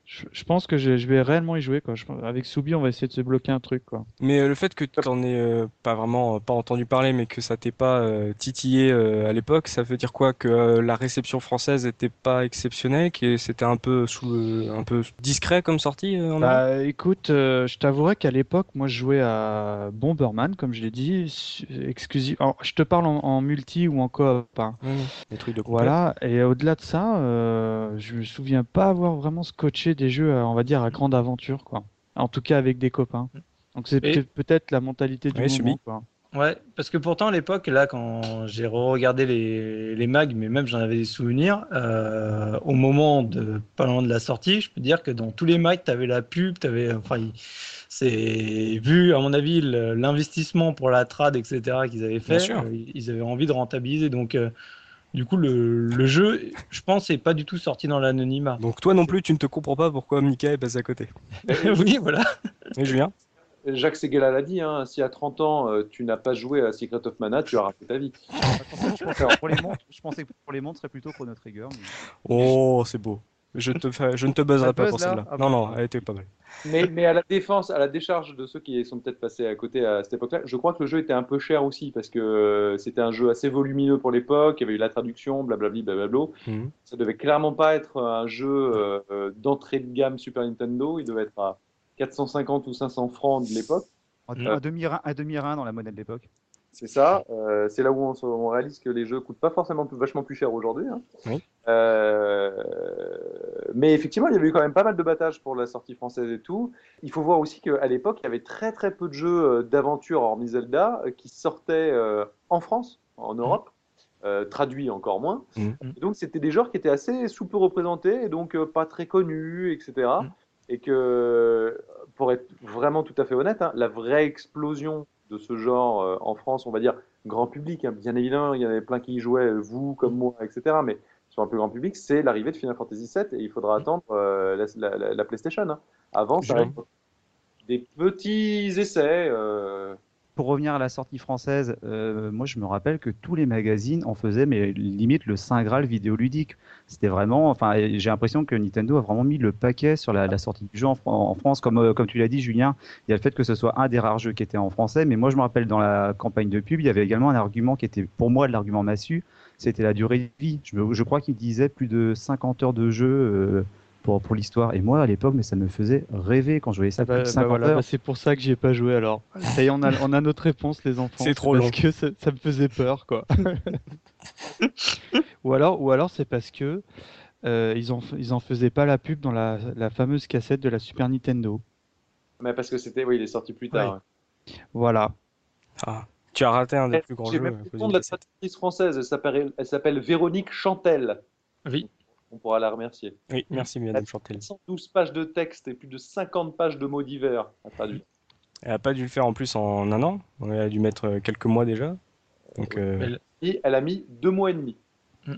je, 0.06 0.44
pense 0.44 0.68
que 0.68 0.78
je, 0.78 1.08
vais 1.08 1.22
réellement 1.22 1.56
y 1.56 1.62
jouer. 1.62 1.82
Quoi. 1.82 1.96
avec 2.24 2.46
Soubi, 2.46 2.76
on 2.76 2.82
va 2.82 2.90
essayer 2.90 3.08
de 3.08 3.14
se 3.14 3.22
bloquer 3.22 3.52
un 3.52 3.60
truc. 3.60 3.86
Quoi. 3.86 4.06
Mais 4.20 4.40
euh, 4.40 4.48
le 4.48 4.56
fait 4.56 4.76
que 4.76 4.84
tu 4.84 5.00
n'en 5.06 5.24
aies 5.24 5.40
euh, 5.40 5.68
pas 5.82 5.96
vraiment 5.96 6.36
euh, 6.36 6.40
pas 6.40 6.54
entendu 6.54 6.86
parler, 6.86 7.14
mais 7.14 7.26
que 7.26 7.42
ça 7.42 7.56
t'ait 7.56 7.72
pas 7.72 8.04
titillé 8.38 8.92
à 8.92 9.32
l'époque, 9.34 9.68
ça 9.68 9.84
veut 9.84 9.98
dire 9.98 10.12
quoi? 10.12 10.34
Que 10.34 10.80
la 10.80 10.96
réception 10.96 11.40
française 11.40 11.86
n'était 11.86 12.10
pas 12.10 12.46
exceptionnelle, 12.46 13.12
que 13.12 13.38
c'était 13.38 13.66
un 13.66 13.78
peu 13.78 14.08
sous, 14.08 14.70
un 14.70 14.84
peu 14.84 15.04
discret 15.22 15.62
comme 15.62 15.80
sortie 15.80 16.20
en 16.20 16.40
Bah 16.40 16.84
écoute, 16.84 17.28
je 17.30 17.78
t'avouerais 17.78 18.16
qu'à 18.16 18.32
l'époque, 18.32 18.68
moi 18.76 18.88
je 18.88 18.98
jouais 18.98 19.22
à 19.22 19.90
Bomberman, 19.94 20.56
comme 20.56 20.74
je 20.74 20.82
l'ai 20.82 20.92
dit, 20.92 21.66
exclusif. 21.88 22.38
je 22.62 22.74
te 22.74 22.84
parle 22.84 23.06
en, 23.06 23.42
multi 23.42 23.88
ou 23.88 24.02
en 24.02 24.10
coop. 24.10 24.48
Hein. 24.58 24.76
des 25.30 25.38
trucs 25.38 25.56
de 25.56 25.64
Voilà. 25.66 26.16
Et 26.22 26.44
au-delà 26.44 26.76
de 26.76 26.82
ça, 26.82 27.16
je 27.98 28.14
me 28.14 28.24
souviens 28.24 28.64
pas 28.64 28.88
avoir 28.88 29.16
vraiment 29.16 29.44
scotché 29.44 29.93
des 29.96 30.10
jeux, 30.10 30.32
euh, 30.32 30.46
on 30.46 30.54
va 30.54 30.64
dire, 30.64 30.82
à 30.82 30.90
grande 30.90 31.16
aventure, 31.16 31.64
quoi. 31.64 31.84
En 32.16 32.28
tout 32.28 32.42
cas 32.42 32.58
avec 32.58 32.78
des 32.78 32.92
copains. 32.92 33.30
Donc 33.76 33.88
c'est 33.88 34.02
peut-être 34.02 34.72
la 34.72 34.82
mentalité 34.82 35.32
du 35.32 35.42
moment, 35.42 35.80
quoi. 35.84 36.04
Ouais, 36.36 36.58
parce 36.76 36.90
que 36.90 36.98
pourtant 36.98 37.28
à 37.28 37.32
l'époque, 37.32 37.68
là, 37.68 37.86
quand 37.86 38.48
j'ai 38.48 38.66
regardé 38.66 39.28
les, 39.28 39.96
les 39.96 40.08
mags, 40.08 40.34
mais 40.36 40.50
même 40.50 40.66
j'en 40.66 40.80
avais 40.80 40.96
des 40.96 41.06
souvenirs, 41.06 41.66
euh, 41.74 42.60
au 42.62 42.74
moment 42.74 43.22
de 43.22 43.62
pas 43.76 43.86
loin 43.86 44.02
de 44.02 44.10
la 44.10 44.20
sortie, 44.20 44.62
je 44.62 44.72
peux 44.72 44.82
dire 44.82 45.04
que 45.04 45.12
dans 45.12 45.32
tous 45.32 45.46
les 45.46 45.60
mags, 45.60 45.82
tu 45.86 45.92
avais 45.92 46.08
la 46.08 46.24
pub, 46.24 46.58
tu 46.58 46.66
avais, 46.66 46.92
enfin, 46.92 47.30
c'est 47.88 48.80
vu, 48.84 49.14
à 49.14 49.20
mon 49.20 49.32
avis, 49.32 49.62
l'investissement 49.62 50.74
pour 50.74 50.90
la 50.90 51.06
trad, 51.06 51.36
etc., 51.36 51.62
qu'ils 51.90 52.04
avaient 52.04 52.20
fait, 52.20 52.50
euh, 52.50 52.62
ils 52.96 53.12
avaient 53.12 53.22
envie 53.22 53.46
de 53.46 53.52
rentabiliser. 53.52 54.10
Donc, 54.10 54.36
du 55.14 55.26
coup, 55.26 55.38
le, 55.38 56.06
jeu, 56.06 56.52
je 56.70 56.82
pense, 56.82 57.10
n'est 57.10 57.18
pas 57.18 57.34
du 57.34 57.46
tout 57.46 57.58
sorti 57.58 57.88
dans 57.88 58.00
l'anonymat. 58.00 58.58
Donc 58.60 58.82
toi 58.82 58.94
non 58.94 59.06
plus, 59.06 59.22
tu 59.22 59.32
ne 59.34 59.38
te 59.38 59.46
comprends 59.46 59.76
pas 59.76 59.92
pourquoi 59.92 60.22
Mika 60.22 60.52
est 60.52 60.58
passé 60.58 60.78
à 60.78 60.84
côté. 60.84 61.08
oui, 61.78 62.00
voilà. 62.02 62.24
Et 62.78 62.86
Julien? 62.86 63.12
Jacques 63.66 63.96
Seguela 63.96 64.32
l'a 64.32 64.42
dit, 64.42 64.60
hein, 64.60 64.86
si 64.86 65.02
à 65.02 65.10
30 65.10 65.40
ans 65.40 65.72
euh, 65.72 65.88
tu 65.90 66.04
n'as 66.04 66.18
pas 66.18 66.34
joué 66.34 66.62
à 66.62 66.74
Secret 66.74 67.06
of 67.08 67.18
Mana, 67.20 67.44
tu 67.44 67.58
as 67.58 67.62
raté 67.62 67.86
ta 67.86 67.98
vie. 67.98 68.12
pour 69.40 69.48
les 69.48 69.62
montres, 69.62 69.86
je 69.90 70.02
pensais 70.02 70.26
que 70.26 70.34
pour 70.44 70.52
les 70.52 70.60
montres, 70.60 70.78
ce 70.78 70.82
serait 70.82 70.90
plutôt 70.90 71.12
Chrono 71.12 71.34
Trigger. 71.34 71.68
Oh, 72.28 72.84
c'est 72.86 72.98
beau. 72.98 73.22
Je, 73.56 73.72
te 73.72 73.90
je 74.16 74.28
ne 74.28 74.34
te 74.34 74.42
buzzerai 74.42 74.74
pas 74.74 74.88
pour 74.88 75.00
celle-là. 75.00 75.26
Ah 75.30 75.38
non, 75.38 75.50
non, 75.50 75.76
elle 75.76 75.86
était 75.86 76.02
pas 76.02 76.14
mal. 76.14 76.26
Mais, 76.66 76.88
mais, 76.88 77.06
à 77.06 77.14
la 77.14 77.24
défense, 77.28 77.70
à 77.70 77.78
la 77.78 77.88
décharge 77.88 78.36
de 78.36 78.46
ceux 78.46 78.60
qui 78.60 78.84
sont 78.86 79.00
peut-être 79.00 79.20
passés 79.20 79.46
à 79.46 79.56
côté 79.56 79.86
à 79.86 80.04
cette 80.04 80.14
époque-là, 80.14 80.42
je 80.46 80.56
crois 80.56 80.74
que 80.74 80.84
le 80.84 80.88
jeu 80.88 81.00
était 81.00 81.14
un 81.14 81.24
peu 81.24 81.40
cher 81.40 81.64
aussi 81.64 81.92
parce 81.92 82.10
que 82.10 82.20
euh, 82.20 82.78
c'était 82.78 83.02
un 83.02 83.12
jeu 83.12 83.30
assez 83.30 83.50
volumineux 83.50 84.00
pour 84.00 84.12
l'époque. 84.12 84.58
Il 84.60 84.64
y 84.64 84.66
avait 84.66 84.76
eu 84.76 84.78
la 84.78 84.90
traduction, 84.90 85.44
blablabli, 85.44 85.84
blablabla. 85.84 86.26
Mhm. 86.48 86.72
Ça 86.86 86.96
devait 86.96 87.16
clairement 87.16 87.54
pas 87.54 87.76
être 87.76 88.02
un 88.02 88.28
jeu 88.28 89.02
euh, 89.10 89.32
d'entrée 89.36 89.80
de 89.80 89.92
gamme 89.94 90.18
Super 90.18 90.44
Nintendo. 90.44 91.00
Il 91.00 91.06
devait 91.06 91.24
être 91.24 91.40
à 91.40 91.60
450 91.98 92.68
ou 92.68 92.74
500 92.74 93.10
francs 93.10 93.48
de 93.48 93.54
l'époque. 93.54 93.86
Un 94.28 94.60
demi-rein 94.60 95.02
demi 95.16 95.36
dans 95.36 95.66
la 95.66 95.72
monnaie 95.72 95.92
de 95.92 95.98
l'époque. 95.98 96.30
C'est 96.74 96.88
ça. 96.88 97.24
Euh, 97.30 97.70
c'est 97.70 97.84
là 97.84 97.92
où 97.92 98.14
on, 98.24 98.48
réalise 98.50 98.80
que 98.80 98.90
les 98.90 99.06
jeux 99.06 99.20
coûtent 99.20 99.40
pas 99.40 99.52
forcément 99.52 99.88
vachement 99.92 100.24
plus 100.24 100.36
cher 100.36 100.52
aujourd'hui. 100.52 100.86
Hein. 100.88 101.38
Euh, 101.68 102.52
mais 103.76 103.94
effectivement, 103.94 104.28
il 104.28 104.34
y 104.34 104.38
avait 104.38 104.48
eu 104.48 104.52
quand 104.52 104.60
même 104.60 104.74
pas 104.74 104.84
mal 104.84 104.96
de 104.96 105.04
battages 105.04 105.40
pour 105.40 105.56
la 105.56 105.68
sortie 105.68 105.94
française 105.94 106.32
et 106.32 106.40
tout. 106.40 106.74
Il 107.04 107.12
faut 107.12 107.22
voir 107.22 107.40
aussi 107.40 107.62
qu'à 107.62 107.86
l'époque, 107.86 108.20
il 108.22 108.24
y 108.24 108.28
avait 108.28 108.42
très 108.42 108.72
très 108.72 108.90
peu 108.92 109.08
de 109.08 109.14
jeux 109.14 109.44
euh, 109.44 109.64
d'aventure 109.64 110.24
hormis 110.24 110.50
Zelda 110.50 111.04
qui 111.16 111.30
sortaient 111.30 111.94
en 112.50 112.60
France, 112.60 113.00
en 113.18 113.36
Europe. 113.36 113.70
traduits 114.50 114.90
encore 114.90 115.20
moins. 115.20 115.44
Mmh. 115.56 115.72
Donc 116.02 116.16
c'était 116.16 116.40
des 116.40 116.50
genres 116.50 116.72
qui 116.72 116.78
étaient 116.78 116.90
assez 116.90 117.28
sous-peu 117.28 117.58
représentés 117.58 118.24
et 118.24 118.30
donc 118.30 118.58
pas 118.66 118.88
très 118.88 119.06
connus, 119.06 119.72
etc. 119.72 120.10
Mmh. 120.22 120.28
Et 120.70 120.80
que, 120.80 121.80
pour 122.16 122.32
être 122.32 122.50
vraiment 122.64 123.04
tout 123.04 123.16
à 123.18 123.26
fait 123.26 123.36
honnête, 123.36 123.62
hein, 123.62 123.72
la 123.76 123.88
vraie 123.88 124.26
explosion 124.26 125.06
de 125.34 125.38
ce 125.38 125.58
genre 125.58 126.02
euh, 126.02 126.18
en 126.22 126.36
France, 126.36 126.66
on 126.66 126.72
va 126.72 126.80
dire 126.80 126.96
grand 127.26 127.48
public. 127.48 127.86
Hein. 127.86 127.92
Bien 127.92 128.16
évidemment, 128.16 128.54
il 128.54 128.62
y 128.62 128.66
en 128.66 128.70
avait 128.70 128.82
plein 128.82 129.00
qui 129.00 129.14
y 129.16 129.20
jouaient, 129.20 129.52
vous 129.52 129.96
comme 129.96 130.16
moi, 130.16 130.36
etc. 130.42 130.78
Mais 130.84 130.98
sur 131.30 131.42
un 131.42 131.48
plus 131.48 131.58
grand 131.58 131.70
public, 131.70 131.96
c'est 131.96 132.22
l'arrivée 132.22 132.52
de 132.52 132.58
Final 132.58 132.76
Fantasy 132.76 133.12
VII 133.14 133.40
et 133.40 133.44
il 133.44 133.50
faudra 133.50 133.78
attendre 133.78 134.04
euh, 134.12 134.66
la, 134.78 135.26
PlayStation. 135.26 135.70
Hein. 135.70 135.80
Avant, 136.14 136.42
ça 136.42 136.66
des 137.68 137.80
petits 137.98 138.74
essais. 138.78 139.28
Euh, 139.30 139.96
pour 140.36 140.48
revenir 140.48 140.74
à 140.74 140.80
la 140.80 140.90
sortie 140.90 141.18
française, 141.18 141.76
euh, 141.84 142.32
moi 142.32 142.46
je 142.46 142.58
me 142.60 142.66
rappelle 142.66 142.98
que 143.00 143.10
tous 143.10 143.36
les 143.36 143.46
magazines 143.46 144.04
en 144.06 144.16
faisaient, 144.16 144.46
mais 144.46 144.72
limite 144.74 145.26
le 145.26 145.36
saint 145.36 145.64
graal 145.64 145.86
vidéoludique. 145.86 146.58
C'était 146.88 147.08
vraiment, 147.08 147.50
enfin, 147.50 147.74
j'ai 147.76 148.10
l'impression 148.10 148.44
que 148.44 148.56
Nintendo 148.56 148.98
a 148.98 149.02
vraiment 149.02 149.24
mis 149.24 149.38
le 149.38 149.52
paquet 149.52 149.96
sur 149.96 150.12
la, 150.12 150.38
sortie 150.38 150.66
du 150.66 150.78
jeu 150.78 150.88
en, 150.88 151.36
France, 151.36 151.62
comme 151.62 151.78
euh, 151.78 151.94
comme 151.94 152.08
tu 152.08 152.18
l'as 152.18 152.28
dit, 152.28 152.42
Julien. 152.42 152.76
Il 153.08 153.12
y 153.12 153.14
a 153.14 153.18
le 153.18 153.22
fait 153.22 153.36
que 153.36 153.44
ce 153.44 153.56
soit 153.56 153.80
un 153.80 153.88
des 153.88 154.00
rares 154.00 154.20
jeux 154.20 154.34
qui 154.34 154.44
était 154.44 154.58
en 154.58 154.70
français, 154.70 155.06
mais 155.06 155.16
moi 155.16 155.30
je 155.30 155.36
me 155.36 155.42
rappelle 155.42 155.68
dans 155.68 155.80
la 155.80 156.14
campagne 156.18 156.50
de 156.50 156.60
pub, 156.60 156.80
il 156.80 156.86
y 156.86 156.90
avait 156.90 157.04
également 157.04 157.30
un 157.30 157.36
argument 157.36 157.76
qui 157.76 157.86
était 157.86 158.08
pour 158.18 158.32
moi 158.32 158.48
l'argument 158.48 158.84
massu, 158.84 159.24
c'était 159.58 159.84
la 159.84 159.94
durée 159.94 160.20
de 160.20 160.30
vie. 160.40 160.60
Je, 160.64 160.78
je 160.92 161.04
crois 161.04 161.22
qu'il 161.22 161.36
disait 161.36 161.70
plus 161.70 161.88
de 161.88 162.14
50 162.16 162.64
heures 162.64 162.74
de 162.74 162.90
jeu. 162.90 163.08
Euh, 163.08 163.64
pour, 164.04 164.22
pour 164.22 164.36
l'histoire. 164.36 164.76
Et 164.76 164.82
moi, 164.82 165.02
à 165.02 165.08
l'époque, 165.08 165.34
mais 165.34 165.44
ça 165.44 165.56
me 165.56 165.68
faisait 165.68 166.06
rêver 166.14 166.60
quand 166.60 166.72
je 166.72 166.78
voyais 166.78 166.92
ça. 166.92 167.06
Bah, 167.06 167.24
bah 167.24 167.44
voilà, 167.46 167.76
bah, 167.76 167.82
c'est 167.82 167.98
pour 167.98 168.18
ça 168.18 168.36
que 168.36 168.42
j'y 168.42 168.52
ai 168.52 168.56
pas 168.56 168.74
joué 168.74 168.96
alors. 168.96 169.22
Ça 169.40 169.64
y 169.64 169.68
est, 169.68 169.70
on 169.70 169.82
a, 169.82 169.92
on 170.02 170.14
a 170.14 170.22
notre 170.22 170.44
réponse, 170.44 170.84
les 170.84 171.00
enfants. 171.00 171.24
C'est 171.24 171.34
trop 171.34 171.56
long. 171.56 171.70
Parce 171.70 171.82
que 171.82 171.92
ça, 171.92 172.32
me 172.32 172.38
faisait 172.38 172.70
peur, 172.70 173.08
quoi. 173.08 173.26
ou 175.44 175.54
alors, 175.54 175.82
ou 175.82 175.92
alors 175.92 176.12
c'est 176.12 176.26
parce 176.26 176.52
que 176.52 176.84
ils, 177.44 177.92
en, 177.92 178.02
ils 178.18 178.34
en 178.34 178.40
faisaient 178.40 178.70
pas 178.70 178.86
la 178.86 178.98
pub 178.98 179.20
dans 179.20 179.32
la, 179.32 179.58
la 179.76 179.90
fameuse 179.90 180.28
cassette 180.28 180.60
de 180.60 180.70
la 180.70 180.80
Super 180.80 181.10
Nintendo. 181.10 181.62
Mais 182.42 182.54
parce 182.54 182.70
que 182.70 182.78
c'était, 182.78 183.06
oui, 183.06 183.16
il 183.16 183.22
est 183.22 183.28
sorti 183.28 183.54
plus 183.54 183.70
tard. 183.70 184.02
Voilà. 184.74 185.14
Ah, 185.88 186.06
tu 186.34 186.44
as 186.44 186.52
raté 186.52 186.78
un 186.78 186.90
des 186.90 187.00
plus 187.00 187.16
grands 187.16 187.26
jeux. 187.26 187.34
J'ai 187.34 187.40
même 187.40 187.64
le 187.72 187.80
nom 187.80 187.88
de 187.88 187.94
la 187.94 188.02
traductrice 188.02 188.56
française. 188.56 188.98
Elle 189.58 189.66
s'appelle 189.66 190.00
Véronique 190.00 190.52
Chantel. 190.52 191.22
Oui. 191.66 191.90
On 192.34 192.40
pourra 192.40 192.58
la 192.58 192.72
remercier. 192.72 193.16
Oui, 193.32 193.46
merci 193.52 193.80
Madame 193.80 194.08
Chantel. 194.08 194.42
112 194.42 194.88
pages 194.88 195.14
de 195.14 195.24
texte 195.24 195.68
et 195.68 195.76
plus 195.76 195.88
de 195.88 196.00
50 196.00 196.58
pages 196.58 196.80
de 196.80 196.88
mots 196.88 197.04
divers 197.04 197.52
à 197.64 197.70
traduire. 197.70 198.02
Elle 198.64 198.72
n'a 198.72 198.80
pas 198.80 198.94
dû 198.94 199.04
le 199.04 199.08
faire 199.08 199.28
en 199.28 199.34
plus 199.34 199.56
en 199.56 199.92
un 199.92 200.02
an. 200.02 200.20
Elle 200.42 200.60
a 200.60 200.70
dû 200.70 200.80
mettre 200.80 201.20
quelques 201.20 201.46
mois 201.46 201.64
déjà. 201.64 201.96
Donc, 202.58 202.76
euh... 202.76 203.18
Et 203.44 203.60
elle 203.64 203.76
a 203.76 203.82
mis 203.82 204.06
deux 204.10 204.32
mois 204.32 204.50
et 204.50 204.54
demi. 204.54 204.78
Mmh. 205.28 205.34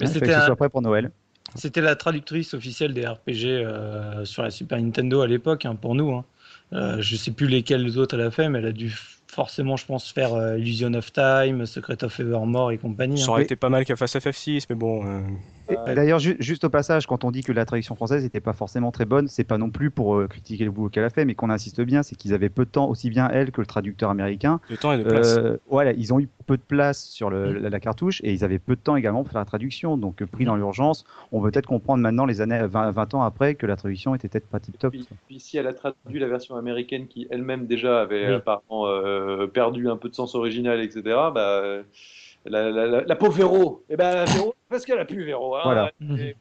Mais 0.00 0.06
c'était 0.06 0.34
un... 0.34 0.54
prêt 0.54 0.68
pour 0.68 0.82
Noël. 0.82 1.10
C'était 1.56 1.80
la 1.80 1.96
traductrice 1.96 2.54
officielle 2.54 2.94
des 2.94 3.04
RPG 3.04 3.46
euh, 3.46 4.24
sur 4.24 4.44
la 4.44 4.50
Super 4.50 4.80
Nintendo 4.80 5.22
à 5.22 5.26
l'époque, 5.26 5.64
hein, 5.64 5.74
pour 5.74 5.96
nous. 5.96 6.12
Hein. 6.12 6.24
Euh, 6.74 7.00
je 7.00 7.16
sais 7.16 7.32
plus 7.32 7.48
lesquels 7.48 7.98
autres 7.98 8.14
elle 8.14 8.26
a 8.26 8.30
fait, 8.30 8.48
mais 8.48 8.60
elle 8.60 8.66
a 8.66 8.72
dû 8.72 8.94
forcément, 9.26 9.76
je 9.76 9.86
pense, 9.86 10.12
faire 10.12 10.34
euh, 10.34 10.58
Illusion 10.58 10.94
of 10.94 11.12
Time, 11.12 11.66
Secret 11.66 12.04
of 12.04 12.20
Evermore 12.20 12.70
et 12.70 12.78
compagnie. 12.78 13.18
Ça 13.18 13.24
hein. 13.24 13.28
aurait 13.30 13.42
été 13.42 13.56
pas 13.56 13.70
mal 13.70 13.84
qu'elle 13.84 13.96
fasse 13.96 14.14
FF6, 14.14 14.66
mais 14.70 14.76
bon. 14.76 15.24
Euh... 15.70 15.94
D'ailleurs, 15.94 16.18
juste 16.18 16.64
au 16.64 16.70
passage, 16.70 17.06
quand 17.06 17.24
on 17.24 17.30
dit 17.30 17.42
que 17.42 17.52
la 17.52 17.64
traduction 17.64 17.94
française 17.94 18.22
n'était 18.22 18.40
pas 18.40 18.52
forcément 18.52 18.90
très 18.90 19.04
bonne, 19.04 19.28
c'est 19.28 19.44
pas 19.44 19.58
non 19.58 19.70
plus 19.70 19.90
pour 19.90 20.16
euh, 20.16 20.26
critiquer 20.26 20.64
le 20.64 20.70
boulot 20.70 20.88
qu'elle 20.88 21.04
a 21.04 21.10
fait, 21.10 21.24
mais 21.24 21.34
qu'on 21.34 21.50
insiste 21.50 21.80
bien, 21.82 22.02
c'est 22.02 22.16
qu'ils 22.16 22.34
avaient 22.34 22.48
peu 22.48 22.64
de 22.64 22.70
temps, 22.70 22.88
aussi 22.88 23.10
bien 23.10 23.28
elle 23.28 23.50
que 23.50 23.60
le 23.60 23.66
traducteur 23.66 24.10
américain. 24.10 24.60
De 24.70 24.76
temps 24.76 24.92
et 24.92 24.98
de 24.98 25.02
place. 25.02 25.36
Euh, 25.36 25.58
voilà, 25.68 25.92
ils 25.92 26.12
ont 26.14 26.20
eu 26.20 26.28
peu 26.46 26.56
de 26.56 26.62
place 26.62 27.04
sur 27.04 27.30
le, 27.30 27.60
mm. 27.60 27.68
la, 27.68 27.80
cartouche 27.80 28.20
et 28.24 28.32
ils 28.32 28.44
avaient 28.44 28.58
peu 28.58 28.76
de 28.76 28.80
temps 28.80 28.96
également 28.96 29.22
pour 29.22 29.32
faire 29.32 29.40
la 29.40 29.46
traduction. 29.46 29.96
Donc, 29.96 30.24
pris 30.24 30.44
dans 30.44 30.56
l'urgence, 30.56 31.04
on 31.32 31.42
peut 31.42 31.50
peut-être 31.50 31.66
comprendre 31.66 32.02
maintenant, 32.02 32.24
les 32.24 32.40
années 32.40 32.66
20, 32.66 32.92
20, 32.92 33.14
ans 33.14 33.22
après, 33.22 33.54
que 33.54 33.66
la 33.66 33.76
traduction 33.76 34.14
était 34.14 34.28
peut-être 34.28 34.48
pas 34.48 34.60
tip 34.60 34.78
top. 34.78 34.92
Puis, 34.92 35.06
puis, 35.26 35.40
si 35.40 35.58
elle 35.58 35.66
a 35.66 35.72
traduit 35.72 36.18
la 36.18 36.28
version 36.28 36.56
américaine 36.56 37.06
qui 37.06 37.26
elle-même 37.30 37.66
déjà 37.66 38.00
avait 38.00 38.28
oui. 38.28 38.34
apparemment 38.34 38.86
perdu 39.48 39.88
un 39.88 39.96
peu 39.96 40.08
de 40.08 40.14
sens 40.14 40.34
original, 40.34 40.80
etc., 40.80 41.02
bah, 41.34 41.82
la, 42.44 42.70
la, 42.70 43.02
la, 43.02 43.16
pauvre 43.16 43.32
Véro, 43.32 43.84
et 43.88 43.94
eh 43.94 43.96
ben, 43.96 44.24
Véro, 44.24 44.54
parce 44.68 44.84
qu'elle 44.84 44.98
a 44.98 45.04
plus 45.04 45.24
Véro. 45.24 45.56
Hein, 45.56 45.60
voilà. 45.64 45.92
Et... 46.18 46.36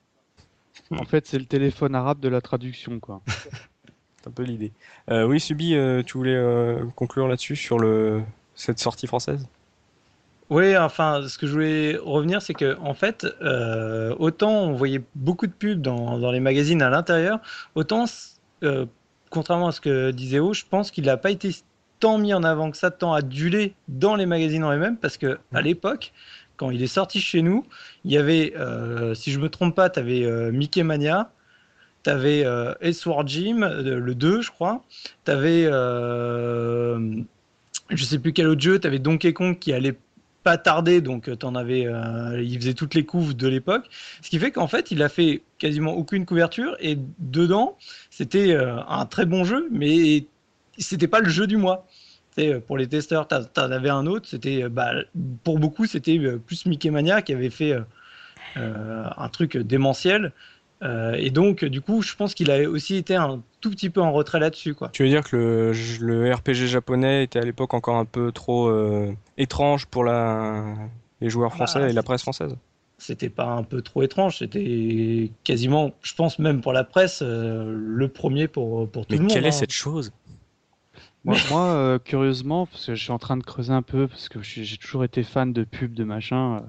En 0.91 1.05
fait, 1.05 1.25
c'est 1.25 1.39
le 1.39 1.45
téléphone 1.45 1.95
arabe 1.95 2.19
de 2.19 2.29
la 2.29 2.41
traduction, 2.41 2.99
quoi. 2.99 3.21
c'est 3.27 4.27
un 4.27 4.31
peu 4.31 4.43
l'idée. 4.43 4.71
Euh, 5.09 5.25
oui, 5.25 5.39
Subi, 5.39 5.75
euh, 5.75 6.03
tu 6.03 6.17
voulais 6.17 6.35
euh, 6.35 6.85
conclure 6.95 7.27
là-dessus 7.27 7.55
sur 7.55 7.79
le... 7.79 8.21
cette 8.55 8.79
sortie 8.79 9.07
française? 9.07 9.47
Oui, 10.49 10.77
enfin, 10.77 11.27
ce 11.27 11.37
que 11.37 11.45
je 11.45 11.51
voulais 11.51 11.97
revenir, 11.97 12.41
c'est 12.41 12.53
que 12.53 12.77
en 12.79 12.93
fait, 12.93 13.27
euh, 13.41 14.15
autant 14.17 14.63
on 14.63 14.73
voyait 14.73 15.01
beaucoup 15.15 15.45
de 15.45 15.51
pubs 15.51 15.81
dans, 15.81 16.17
dans 16.19 16.31
les 16.31 16.39
magazines 16.39 16.81
à 16.81 16.89
l'intérieur, 16.89 17.39
autant, 17.75 18.05
euh, 18.63 18.85
contrairement 19.29 19.67
à 19.67 19.71
ce 19.73 19.81
que 19.81 20.11
disait 20.11 20.39
O, 20.39 20.53
je 20.53 20.63
pense 20.69 20.89
qu'il 20.89 21.05
n'a 21.05 21.17
pas 21.17 21.31
été 21.31 21.51
tant 21.99 22.17
mis 22.17 22.33
en 22.33 22.43
avant 22.43 22.71
que 22.71 22.77
ça, 22.77 22.91
tant 22.91 23.13
adulé 23.13 23.73
dans 23.87 24.15
les 24.15 24.25
magazines 24.25 24.63
en 24.63 24.71
eux-mêmes, 24.71 24.97
parce 24.97 25.17
que 25.17 25.39
à 25.53 25.61
l'époque, 25.61 26.13
quand 26.57 26.71
il 26.71 26.81
est 26.83 26.87
sorti 26.87 27.21
chez 27.21 27.41
nous, 27.41 27.65
il 28.03 28.11
y 28.11 28.17
avait, 28.17 28.53
euh, 28.57 29.13
si 29.13 29.31
je 29.31 29.39
me 29.39 29.47
trompe 29.49 29.75
pas, 29.75 29.89
tu 29.89 29.99
avais 29.99 30.25
euh, 30.25 30.51
Mickey 30.51 30.83
Mania, 30.83 31.31
tu 32.03 32.09
avais 32.09 32.45
euh, 32.45 32.73
Sword 32.91 33.27
Gym, 33.27 33.63
euh, 33.63 33.99
le 33.99 34.15
2, 34.15 34.41
je 34.41 34.51
crois, 34.51 34.83
tu 35.25 35.31
avais, 35.31 35.63
je 37.89 38.03
sais 38.03 38.19
plus 38.19 38.33
quel 38.33 38.47
autre 38.47 38.61
jeu, 38.61 38.79
tu 38.79 38.87
avais 38.87 38.99
Donkey 38.99 39.33
Kong 39.33 39.57
qui 39.57 39.71
allait 39.71 39.97
pas 40.43 40.57
tarder, 40.57 41.01
donc 41.01 41.29
en 41.43 41.55
avais, 41.55 41.87
il 42.41 42.57
faisait 42.59 42.73
toutes 42.73 42.95
les 42.95 43.05
couves 43.05 43.35
de 43.35 43.47
l'époque, 43.47 43.89
ce 44.21 44.29
qui 44.29 44.39
fait 44.39 44.51
qu'en 44.51 44.67
fait, 44.67 44.91
il 44.91 45.03
a 45.03 45.09
fait 45.09 45.43
quasiment 45.57 45.91
aucune 45.91 46.25
couverture, 46.25 46.77
et 46.79 46.97
dedans, 47.19 47.77
c'était 48.09 48.55
un 48.55 49.05
très 49.05 49.25
bon 49.25 49.43
jeu, 49.43 49.67
mais 49.71 50.25
c'était 50.77 51.07
pas 51.07 51.19
le 51.19 51.29
jeu 51.29 51.47
du 51.47 51.57
mois. 51.57 51.87
Pour 52.67 52.77
les 52.77 52.87
testeurs, 52.87 53.27
tu 53.27 53.35
en 53.35 53.71
avais 53.71 53.89
un 53.89 54.05
autre. 54.05 54.27
C'était, 54.29 54.63
euh, 54.63 54.69
bah, 54.69 54.91
pour 55.43 55.57
beaucoup, 55.57 55.87
c'était 55.87 56.19
euh, 56.19 56.37
plus 56.37 56.67
Mickey 56.67 56.91
Mania 56.91 57.23
qui 57.23 57.33
avait 57.33 57.49
fait 57.49 57.73
euh, 58.57 59.03
un 59.17 59.29
truc 59.29 59.57
démentiel. 59.57 60.33
Euh, 60.83 61.13
et 61.17 61.31
donc, 61.31 61.65
du 61.65 61.81
coup, 61.81 62.01
je 62.01 62.15
pense 62.15 62.33
qu'il 62.33 62.51
a 62.51 62.69
aussi 62.69 62.95
été 62.95 63.15
un 63.15 63.41
tout 63.61 63.71
petit 63.71 63.89
peu 63.89 64.01
en 64.01 64.11
retrait 64.11 64.39
là-dessus. 64.39 64.75
Quoi. 64.75 64.89
Tu 64.89 65.03
veux 65.03 65.09
dire 65.09 65.23
que 65.23 65.35
le, 65.35 65.73
le 65.99 66.33
RPG 66.33 66.67
japonais 66.67 67.23
était 67.23 67.39
à 67.39 67.43
l'époque 67.43 67.73
encore 67.73 67.95
un 67.95 68.05
peu 68.05 68.31
trop 68.31 68.67
euh, 68.67 69.11
étrange 69.37 69.87
pour 69.87 70.03
la, 70.03 70.75
les 71.21 71.29
joueurs 71.29 71.53
français 71.53 71.79
bah, 71.79 71.89
et 71.89 71.93
la 71.93 72.03
presse 72.03 72.21
française? 72.21 72.55
C'était 72.99 73.29
pas 73.29 73.45
un 73.45 73.63
peu 73.63 73.81
trop 73.83 74.01
étrange, 74.01 74.39
c'était 74.39 75.29
quasiment, 75.43 75.91
je 76.01 76.15
pense 76.15 76.39
même 76.39 76.61
pour 76.61 76.73
la 76.73 76.83
presse, 76.83 77.21
euh, 77.21 77.71
le 77.75 78.07
premier 78.07 78.47
pour, 78.47 78.89
pour 78.89 79.05
tout 79.05 79.11
Mais 79.11 79.17
le 79.17 79.23
monde. 79.23 79.29
Mais 79.29 79.33
quelle 79.35 79.45
hein. 79.45 79.49
est 79.49 79.51
cette 79.51 79.71
chose? 79.71 80.11
Moi, 81.27 81.35
moi 81.49 81.61
euh, 81.61 81.99
curieusement, 81.99 82.67
parce 82.67 82.85
que 82.85 82.95
je 82.95 83.03
suis 83.03 83.11
en 83.11 83.19
train 83.19 83.35
de 83.35 83.43
creuser 83.43 83.73
un 83.73 83.81
peu, 83.81 84.07
parce 84.07 84.29
que 84.29 84.41
j'ai 84.41 84.77
toujours 84.77 85.03
été 85.03 85.23
fan 85.23 85.51
de 85.51 85.65
pubs, 85.65 85.93
de 85.93 86.05
machin, 86.05 86.63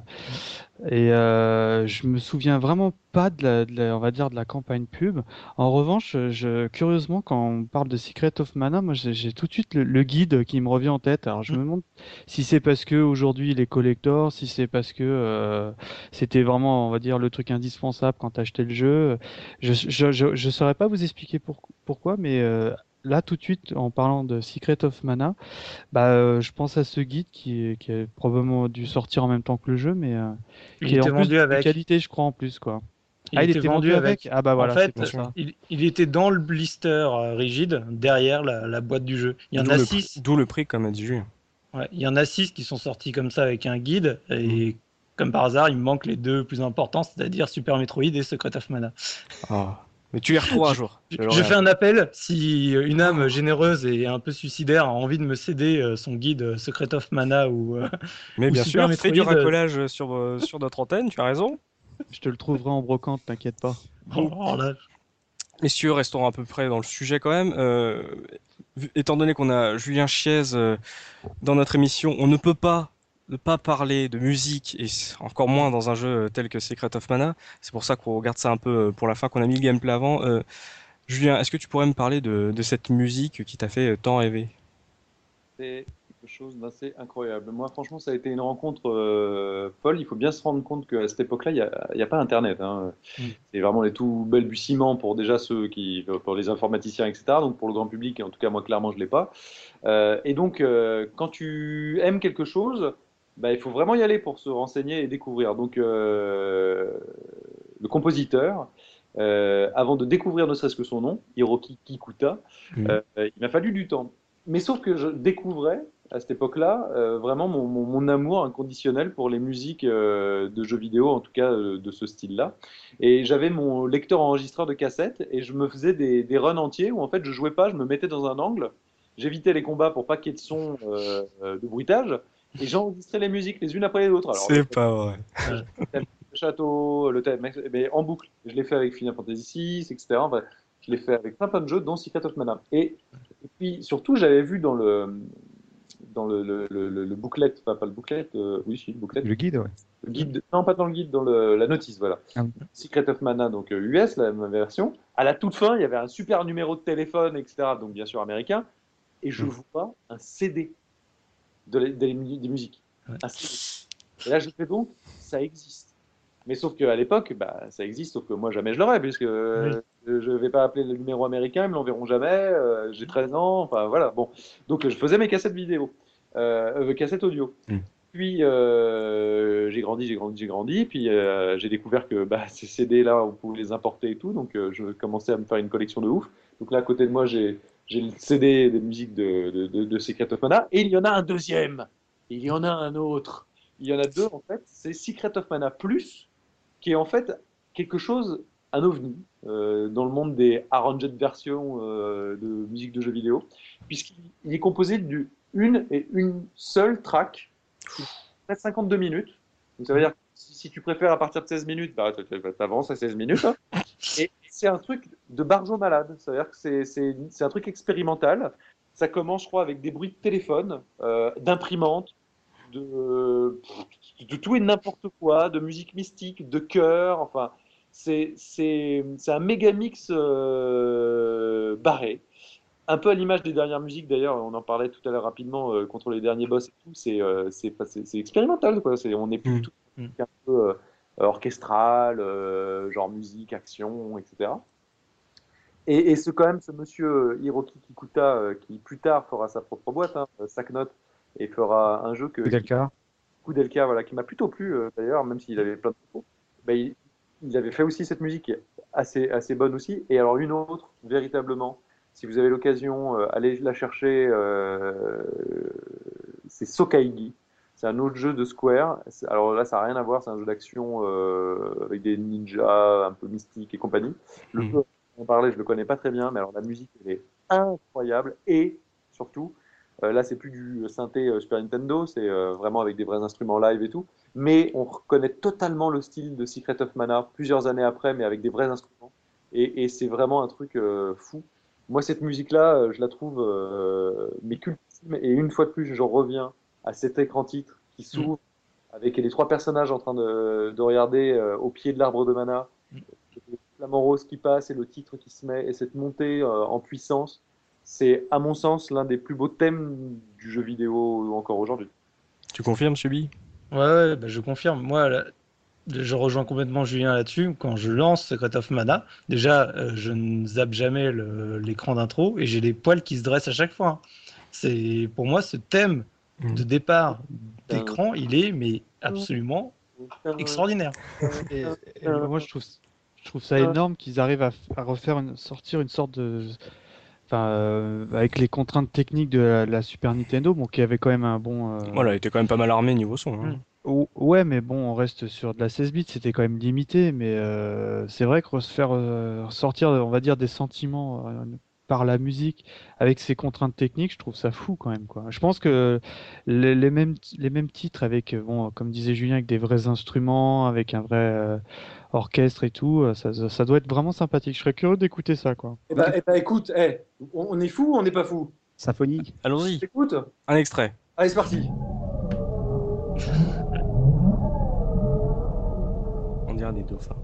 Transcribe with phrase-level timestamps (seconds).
[0.84, 4.30] euh, et euh, je me souviens vraiment pas de la, de la, on va dire,
[4.30, 5.20] de la campagne pub.
[5.56, 9.52] En revanche, je, curieusement, quand on parle de Secret of Mana, moi, j'ai tout de
[9.52, 11.28] suite le, le, guide qui me revient en tête.
[11.28, 11.82] Alors, je me demande
[12.26, 15.70] si c'est parce que aujourd'hui il est collector, si c'est parce que euh,
[16.10, 19.18] c'était vraiment, on va dire, le truc indispensable quand t'achetais le jeu.
[19.60, 22.74] Je, je, je, je saurais pas vous expliquer pour, pourquoi, mais euh,
[23.04, 25.34] là tout de suite en parlant de Secret of Mana,
[25.92, 29.42] bah, euh, je pense à ce guide qui, qui a probablement dû sortir en même
[29.42, 30.30] temps que le jeu, mais euh,
[30.80, 31.58] il qui est était en vendu plus avec.
[31.58, 32.82] de qualité, je crois en plus quoi.
[33.32, 34.26] Il ah, était il était vendu vendu avec.
[34.26, 34.28] avec.
[34.30, 34.72] Ah bah voilà.
[34.72, 35.32] en fait, c'est pour ça.
[35.36, 39.36] il, il était dans le blister euh, rigide derrière la, la boîte du jeu.
[39.52, 40.18] Il y en D'où a le, six.
[40.22, 41.26] D'où le prix, comme a dit Julien.
[41.74, 44.76] Ouais, il y en a six qui sont sortis comme ça avec un guide et
[45.16, 48.56] comme par hasard, il me manque les deux plus importants, c'est-à-dire Super Metroid et Secret
[48.56, 48.92] of Mana.
[49.50, 49.72] Oh.
[50.12, 51.00] Mais tu les retrouves un jour.
[51.10, 55.18] Je, je fais un appel si une âme généreuse et un peu suicidaire a envie
[55.18, 57.76] de me céder euh, son guide Secret of Mana ou.
[57.76, 57.88] euh,
[58.38, 61.20] Mais ou bien Super sûr, fais Metroid, du euh, racolage sur, sur notre antenne, tu
[61.20, 61.58] as raison.
[62.10, 63.76] Je te le trouverai en brocante, t'inquiète pas.
[64.16, 64.72] oh, oh là.
[65.62, 67.52] Messieurs, restons à peu près dans le sujet quand même.
[67.56, 68.02] Euh,
[68.94, 70.42] étant donné qu'on a Julien Chiez
[71.42, 72.92] dans notre émission, on ne peut pas
[73.28, 74.86] ne pas parler de musique et
[75.20, 77.34] encore moins dans un jeu tel que Secret of Mana.
[77.60, 79.54] C'est pour ça qu'on regarde ça un peu euh, pour la fin, qu'on a mis
[79.54, 80.22] le gameplay avant.
[80.22, 80.40] Euh,
[81.06, 83.96] Julien, est-ce que tu pourrais me parler de, de cette musique qui t'a fait euh,
[84.00, 84.48] tant rêver?
[85.58, 85.86] C'est
[86.20, 87.50] quelque chose d'assez incroyable.
[87.50, 90.00] Moi, franchement, ça a été une rencontre euh, folle.
[90.00, 92.60] Il faut bien se rendre compte qu'à cette époque-là, il n'y a, pas Internet.
[92.60, 92.92] hein.
[93.18, 93.22] Mm.
[93.52, 97.24] C'est vraiment les tout balbutiements pour déjà ceux qui, pour les informaticiens, etc.
[97.40, 99.32] Donc pour le grand public, et en tout cas moi, clairement, je l'ai pas.
[99.84, 102.94] Euh, et donc, euh, quand tu aimes quelque chose,
[103.38, 105.54] bah, il faut vraiment y aller pour se renseigner et découvrir.
[105.54, 106.92] Donc, euh,
[107.80, 108.68] le compositeur,
[109.18, 112.38] euh, avant de découvrir ne serait-ce que son nom, Hiroki Kikuta,
[112.88, 114.12] euh, il m'a fallu du temps.
[114.46, 115.80] Mais sauf que je découvrais
[116.10, 120.64] à cette époque-là euh, vraiment mon, mon- mon amour inconditionnel pour les musiques euh, de
[120.64, 122.56] jeux vidéo, en tout cas de ce style-là.
[123.00, 126.90] Et j'avais mon lecteur enregistreur de cassettes et je me faisais des, des runs entiers
[126.90, 128.70] où en fait je jouais pas, je me mettais dans un angle,
[129.18, 132.18] j'évitais les combats pour pas qu'il y ait de son euh, de bruitage
[132.60, 134.34] et j'enregistrais les musiques les unes après les autres.
[134.34, 135.18] C'est pas vrai.
[136.32, 138.28] je château, le thème, mais en boucle.
[138.44, 140.20] Je l'ai fait avec Final Fantasy VI, etc.
[140.80, 142.60] je l'ai fait avec plein, plein de jeux, dont Secret of Mana.
[142.72, 142.96] Et,
[143.58, 145.20] puis surtout, j'avais vu dans le
[146.14, 149.20] dans le, le, le, booklet, enfin pas le booklet, euh, oui, si, le booklet.
[149.20, 149.68] Le guide, ouais.
[150.02, 152.18] Le guide, non, pas dans le guide, dans la notice, voilà.
[152.34, 154.94] Ah Secret of Mana, donc US, la même version.
[155.16, 157.74] À la toute fin, il y avait un super numéro de téléphone, etc.
[157.80, 158.64] Donc bien sûr américain.
[159.22, 159.50] Et je mm.
[159.72, 160.72] vois un CD
[161.70, 162.82] de, des musiques.
[164.26, 164.88] Et là, je fais donc,
[165.20, 165.94] ça existe.
[166.46, 170.30] Mais sauf qu'à l'époque, bah, ça existe, sauf que moi, jamais je l'aurais, puisque je
[170.30, 173.60] ne vais pas appeler le numéro américain, ils me l'enverront jamais, euh, j'ai 13 ans,
[173.60, 174.10] enfin voilà.
[174.10, 174.30] Bon.
[174.66, 175.92] Donc, je faisais mes cassettes vidéo,
[176.36, 177.54] euh, euh cassettes audio.
[177.68, 177.76] Mm.
[178.12, 181.10] Puis, euh, j'ai grandi, j'ai grandi, j'ai grandi, puis
[181.58, 185.32] j'ai découvert que bah, ces CD-là, on pouvait les importer et tout, donc je commençais
[185.32, 186.24] à me faire une collection de ouf.
[186.60, 187.58] Donc là, à côté de moi, j'ai
[187.90, 191.04] le CD des musiques de, de, de, de Secret of Mana, et il y en
[191.04, 191.86] a un deuxième,
[192.30, 193.48] il y en a un autre
[193.80, 194.62] il y en a deux en fait.
[194.66, 196.28] C'est Secret of Mana Plus,
[196.80, 197.32] qui est en fait
[197.74, 199.16] quelque chose, un ovni,
[199.46, 203.48] euh, dans le monde des arranged versions euh, de musique de jeux vidéo,
[203.86, 207.50] puisqu'il est composé d'une et une seule track,
[208.46, 209.38] peut-être 52 minutes.
[209.78, 212.24] Donc ça veut dire que si, tu préfères à partir de 16 minutes, bah, tu
[212.58, 213.44] avances à 16 minutes.
[213.44, 213.54] Hein.
[214.18, 216.16] Et c'est un truc de barjo malade.
[216.18, 218.52] Ça veut dire que c'est un truc expérimental.
[218.92, 222.16] Ça commence, je crois, avec des bruits de téléphone, euh, d'imprimante,
[222.72, 223.60] de,
[224.28, 227.52] de tout et n'importe quoi, de musique mystique, de chœur, enfin,
[227.92, 228.34] c'est
[229.28, 232.20] un méga mix euh, barré.
[232.88, 235.72] Un peu à l'image des dernières musiques d'ailleurs, on en parlait tout à l'heure rapidement
[235.72, 237.48] euh, contre les derniers boss et tout, c'est euh,
[238.14, 238.94] expérimental quoi.
[239.14, 239.62] on est plus mm.
[239.62, 240.06] tout mm.
[240.18, 240.74] un peu
[241.18, 242.18] orchestral,
[242.90, 244.50] genre musique, action, etc.
[245.86, 249.90] Et, et ce, quand même, ce monsieur Hiroki Kikuta, qui plus tard fera sa propre
[249.92, 250.92] boîte, hein, Sacknote,
[251.38, 252.42] et fera un jeu que.
[252.42, 252.90] Kudelka.
[253.44, 256.24] Kudelka, voilà, qui m'a plutôt plu euh, d'ailleurs, même s'il avait plein de défauts.
[256.64, 256.94] Bah, il,
[257.56, 258.52] avait fait aussi cette musique
[258.92, 260.04] assez, assez bonne aussi.
[260.10, 261.80] Et alors, une autre, véritablement,
[262.12, 265.22] si vous avez l'occasion, euh, allez la chercher, euh,
[266.48, 267.34] c'est Sokaigi.
[267.78, 268.98] C'est un autre jeu de Square.
[269.28, 271.04] Alors là, ça n'a rien à voir, c'est un jeu d'action
[271.84, 274.14] avec des ninjas un peu mystiques et compagnie.
[274.52, 274.72] Le hmm.
[274.72, 274.84] jeu,
[275.16, 278.36] on parlait, je le connais pas très bien, mais alors la musique, elle est incroyable.
[278.48, 278.80] Et
[279.12, 279.54] surtout,
[280.04, 283.18] euh, là, c'est plus du synthé euh, Super Nintendo, c'est euh, vraiment avec des vrais
[283.18, 284.06] instruments live et tout.
[284.34, 288.40] Mais on reconnaît totament le style de Secret of Mana plusieurs années après, mais avec
[288.40, 289.12] des vrais instruments.
[289.52, 290.78] Et, c'est vraiment un truc
[291.16, 291.42] fou.
[291.88, 293.42] Moi, cette musique-là, je la trouve
[294.42, 295.14] mais cultime.
[295.22, 296.52] Et une fois de plus, je reviens
[296.84, 298.04] à cet écran titre qui mm.
[298.04, 298.38] s'ouvre
[298.92, 302.68] avec les trois personnages en train de, regarder au pied de l'arbre de mana.
[302.92, 302.98] Mm.
[303.50, 306.80] Le flamant rose qui passe et le titre qui se met et cette montée en
[306.80, 307.42] puissance
[307.90, 311.88] c'est à mon sens l'un des plus beaux thèmes du jeu vidéo encore aujourd'hui.
[312.52, 313.30] Tu confirmes, Subi?
[313.72, 314.82] Ouais, bah, je confirme.
[314.82, 315.24] Moi,
[315.88, 317.56] je rejoins complètement Julien là-dessus.
[317.58, 321.10] Quand je lance Secret of Mana, déjà, euh, je ne zappe jamais
[321.62, 323.88] l'écran d'intro et j'ai les poils qui se dressent à chaque fois.
[323.88, 323.98] Hein.
[324.50, 326.04] C'est pour moi ce thème.
[326.42, 327.20] De départ
[327.68, 329.72] d'écran, il est mais absolument
[330.38, 330.92] extraordinaire.
[331.50, 331.64] Et,
[332.06, 332.62] moi, je trouve,
[333.16, 336.46] je trouve ça énorme qu'ils arrivent à, à refaire une, sortir une sorte de
[337.28, 341.24] Enfin, euh, avec les contraintes techniques de la, Super Nintendo, bon, qui avait quand même
[341.24, 341.74] un bon.
[341.74, 343.34] Euh, voilà, il était quand même pas mal armé niveau son.
[343.34, 343.58] Hein.
[343.84, 344.04] Mm.
[344.14, 347.36] Ouais, mais bon, on reste sur de la 16 bits, c'était quand même limité, mais
[347.36, 348.90] euh, c'est vrai que se faire
[349.50, 351.26] sortir, on va dire, des sentiments
[351.88, 352.64] par la musique
[352.98, 355.06] avec ces contraintes techniques, je trouve ça fou quand même.
[355.06, 355.24] Quoi.
[355.30, 356.00] Je pense que
[356.46, 360.68] les, les mêmes, les mêmes titres avec, bon, comme disait Julien, avec des vrais instruments,
[360.68, 361.60] avec un vrai
[362.12, 364.54] orchestre et tout, euh, ça, ça, doit être vraiment sympathique.
[364.54, 365.78] Je serais curieux d'écouter ça, quoi.
[365.90, 366.98] Eh bah, eh bah écoute, eh,
[367.32, 368.52] on, est fou ou on n'est pas fou?
[368.76, 369.32] Symphonie.
[369.42, 369.78] Allons-y.
[369.82, 370.14] Écoute.
[370.46, 370.94] Un extrait.
[371.16, 371.68] Allez, c'est parti.
[376.46, 377.16] on dirait des dauphins.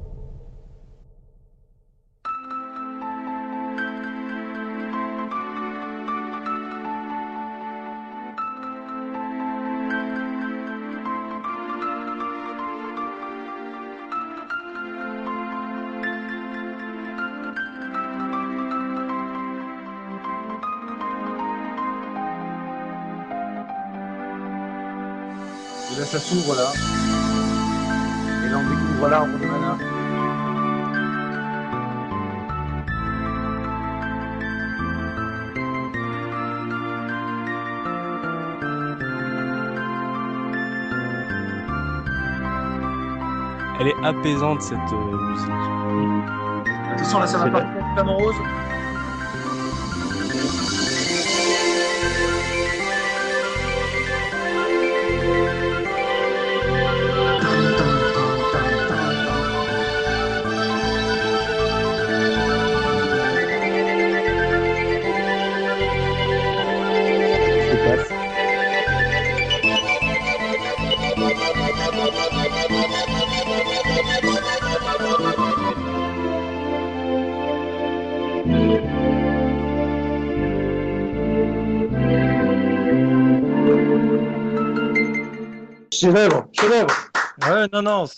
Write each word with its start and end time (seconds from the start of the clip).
Ça 26.14 26.20
s'ouvre 26.20 26.54
là. 26.54 26.72
Et 28.46 28.48
là 28.48 28.58
on 28.58 28.70
découvre 28.70 29.08
l'arbre 29.08 29.36
de 29.36 29.46
mana. 29.46 29.76
Elle 43.80 43.88
est 43.88 44.04
apaisante 44.04 44.62
cette 44.62 44.78
euh, 44.92 45.16
musique. 45.30 45.50
Attention 46.92 47.18
là 47.18 47.26
ça 47.26 47.38
va 47.38 47.50
pas 47.50 47.66
flamant 47.94 48.18
rose. 48.18 48.36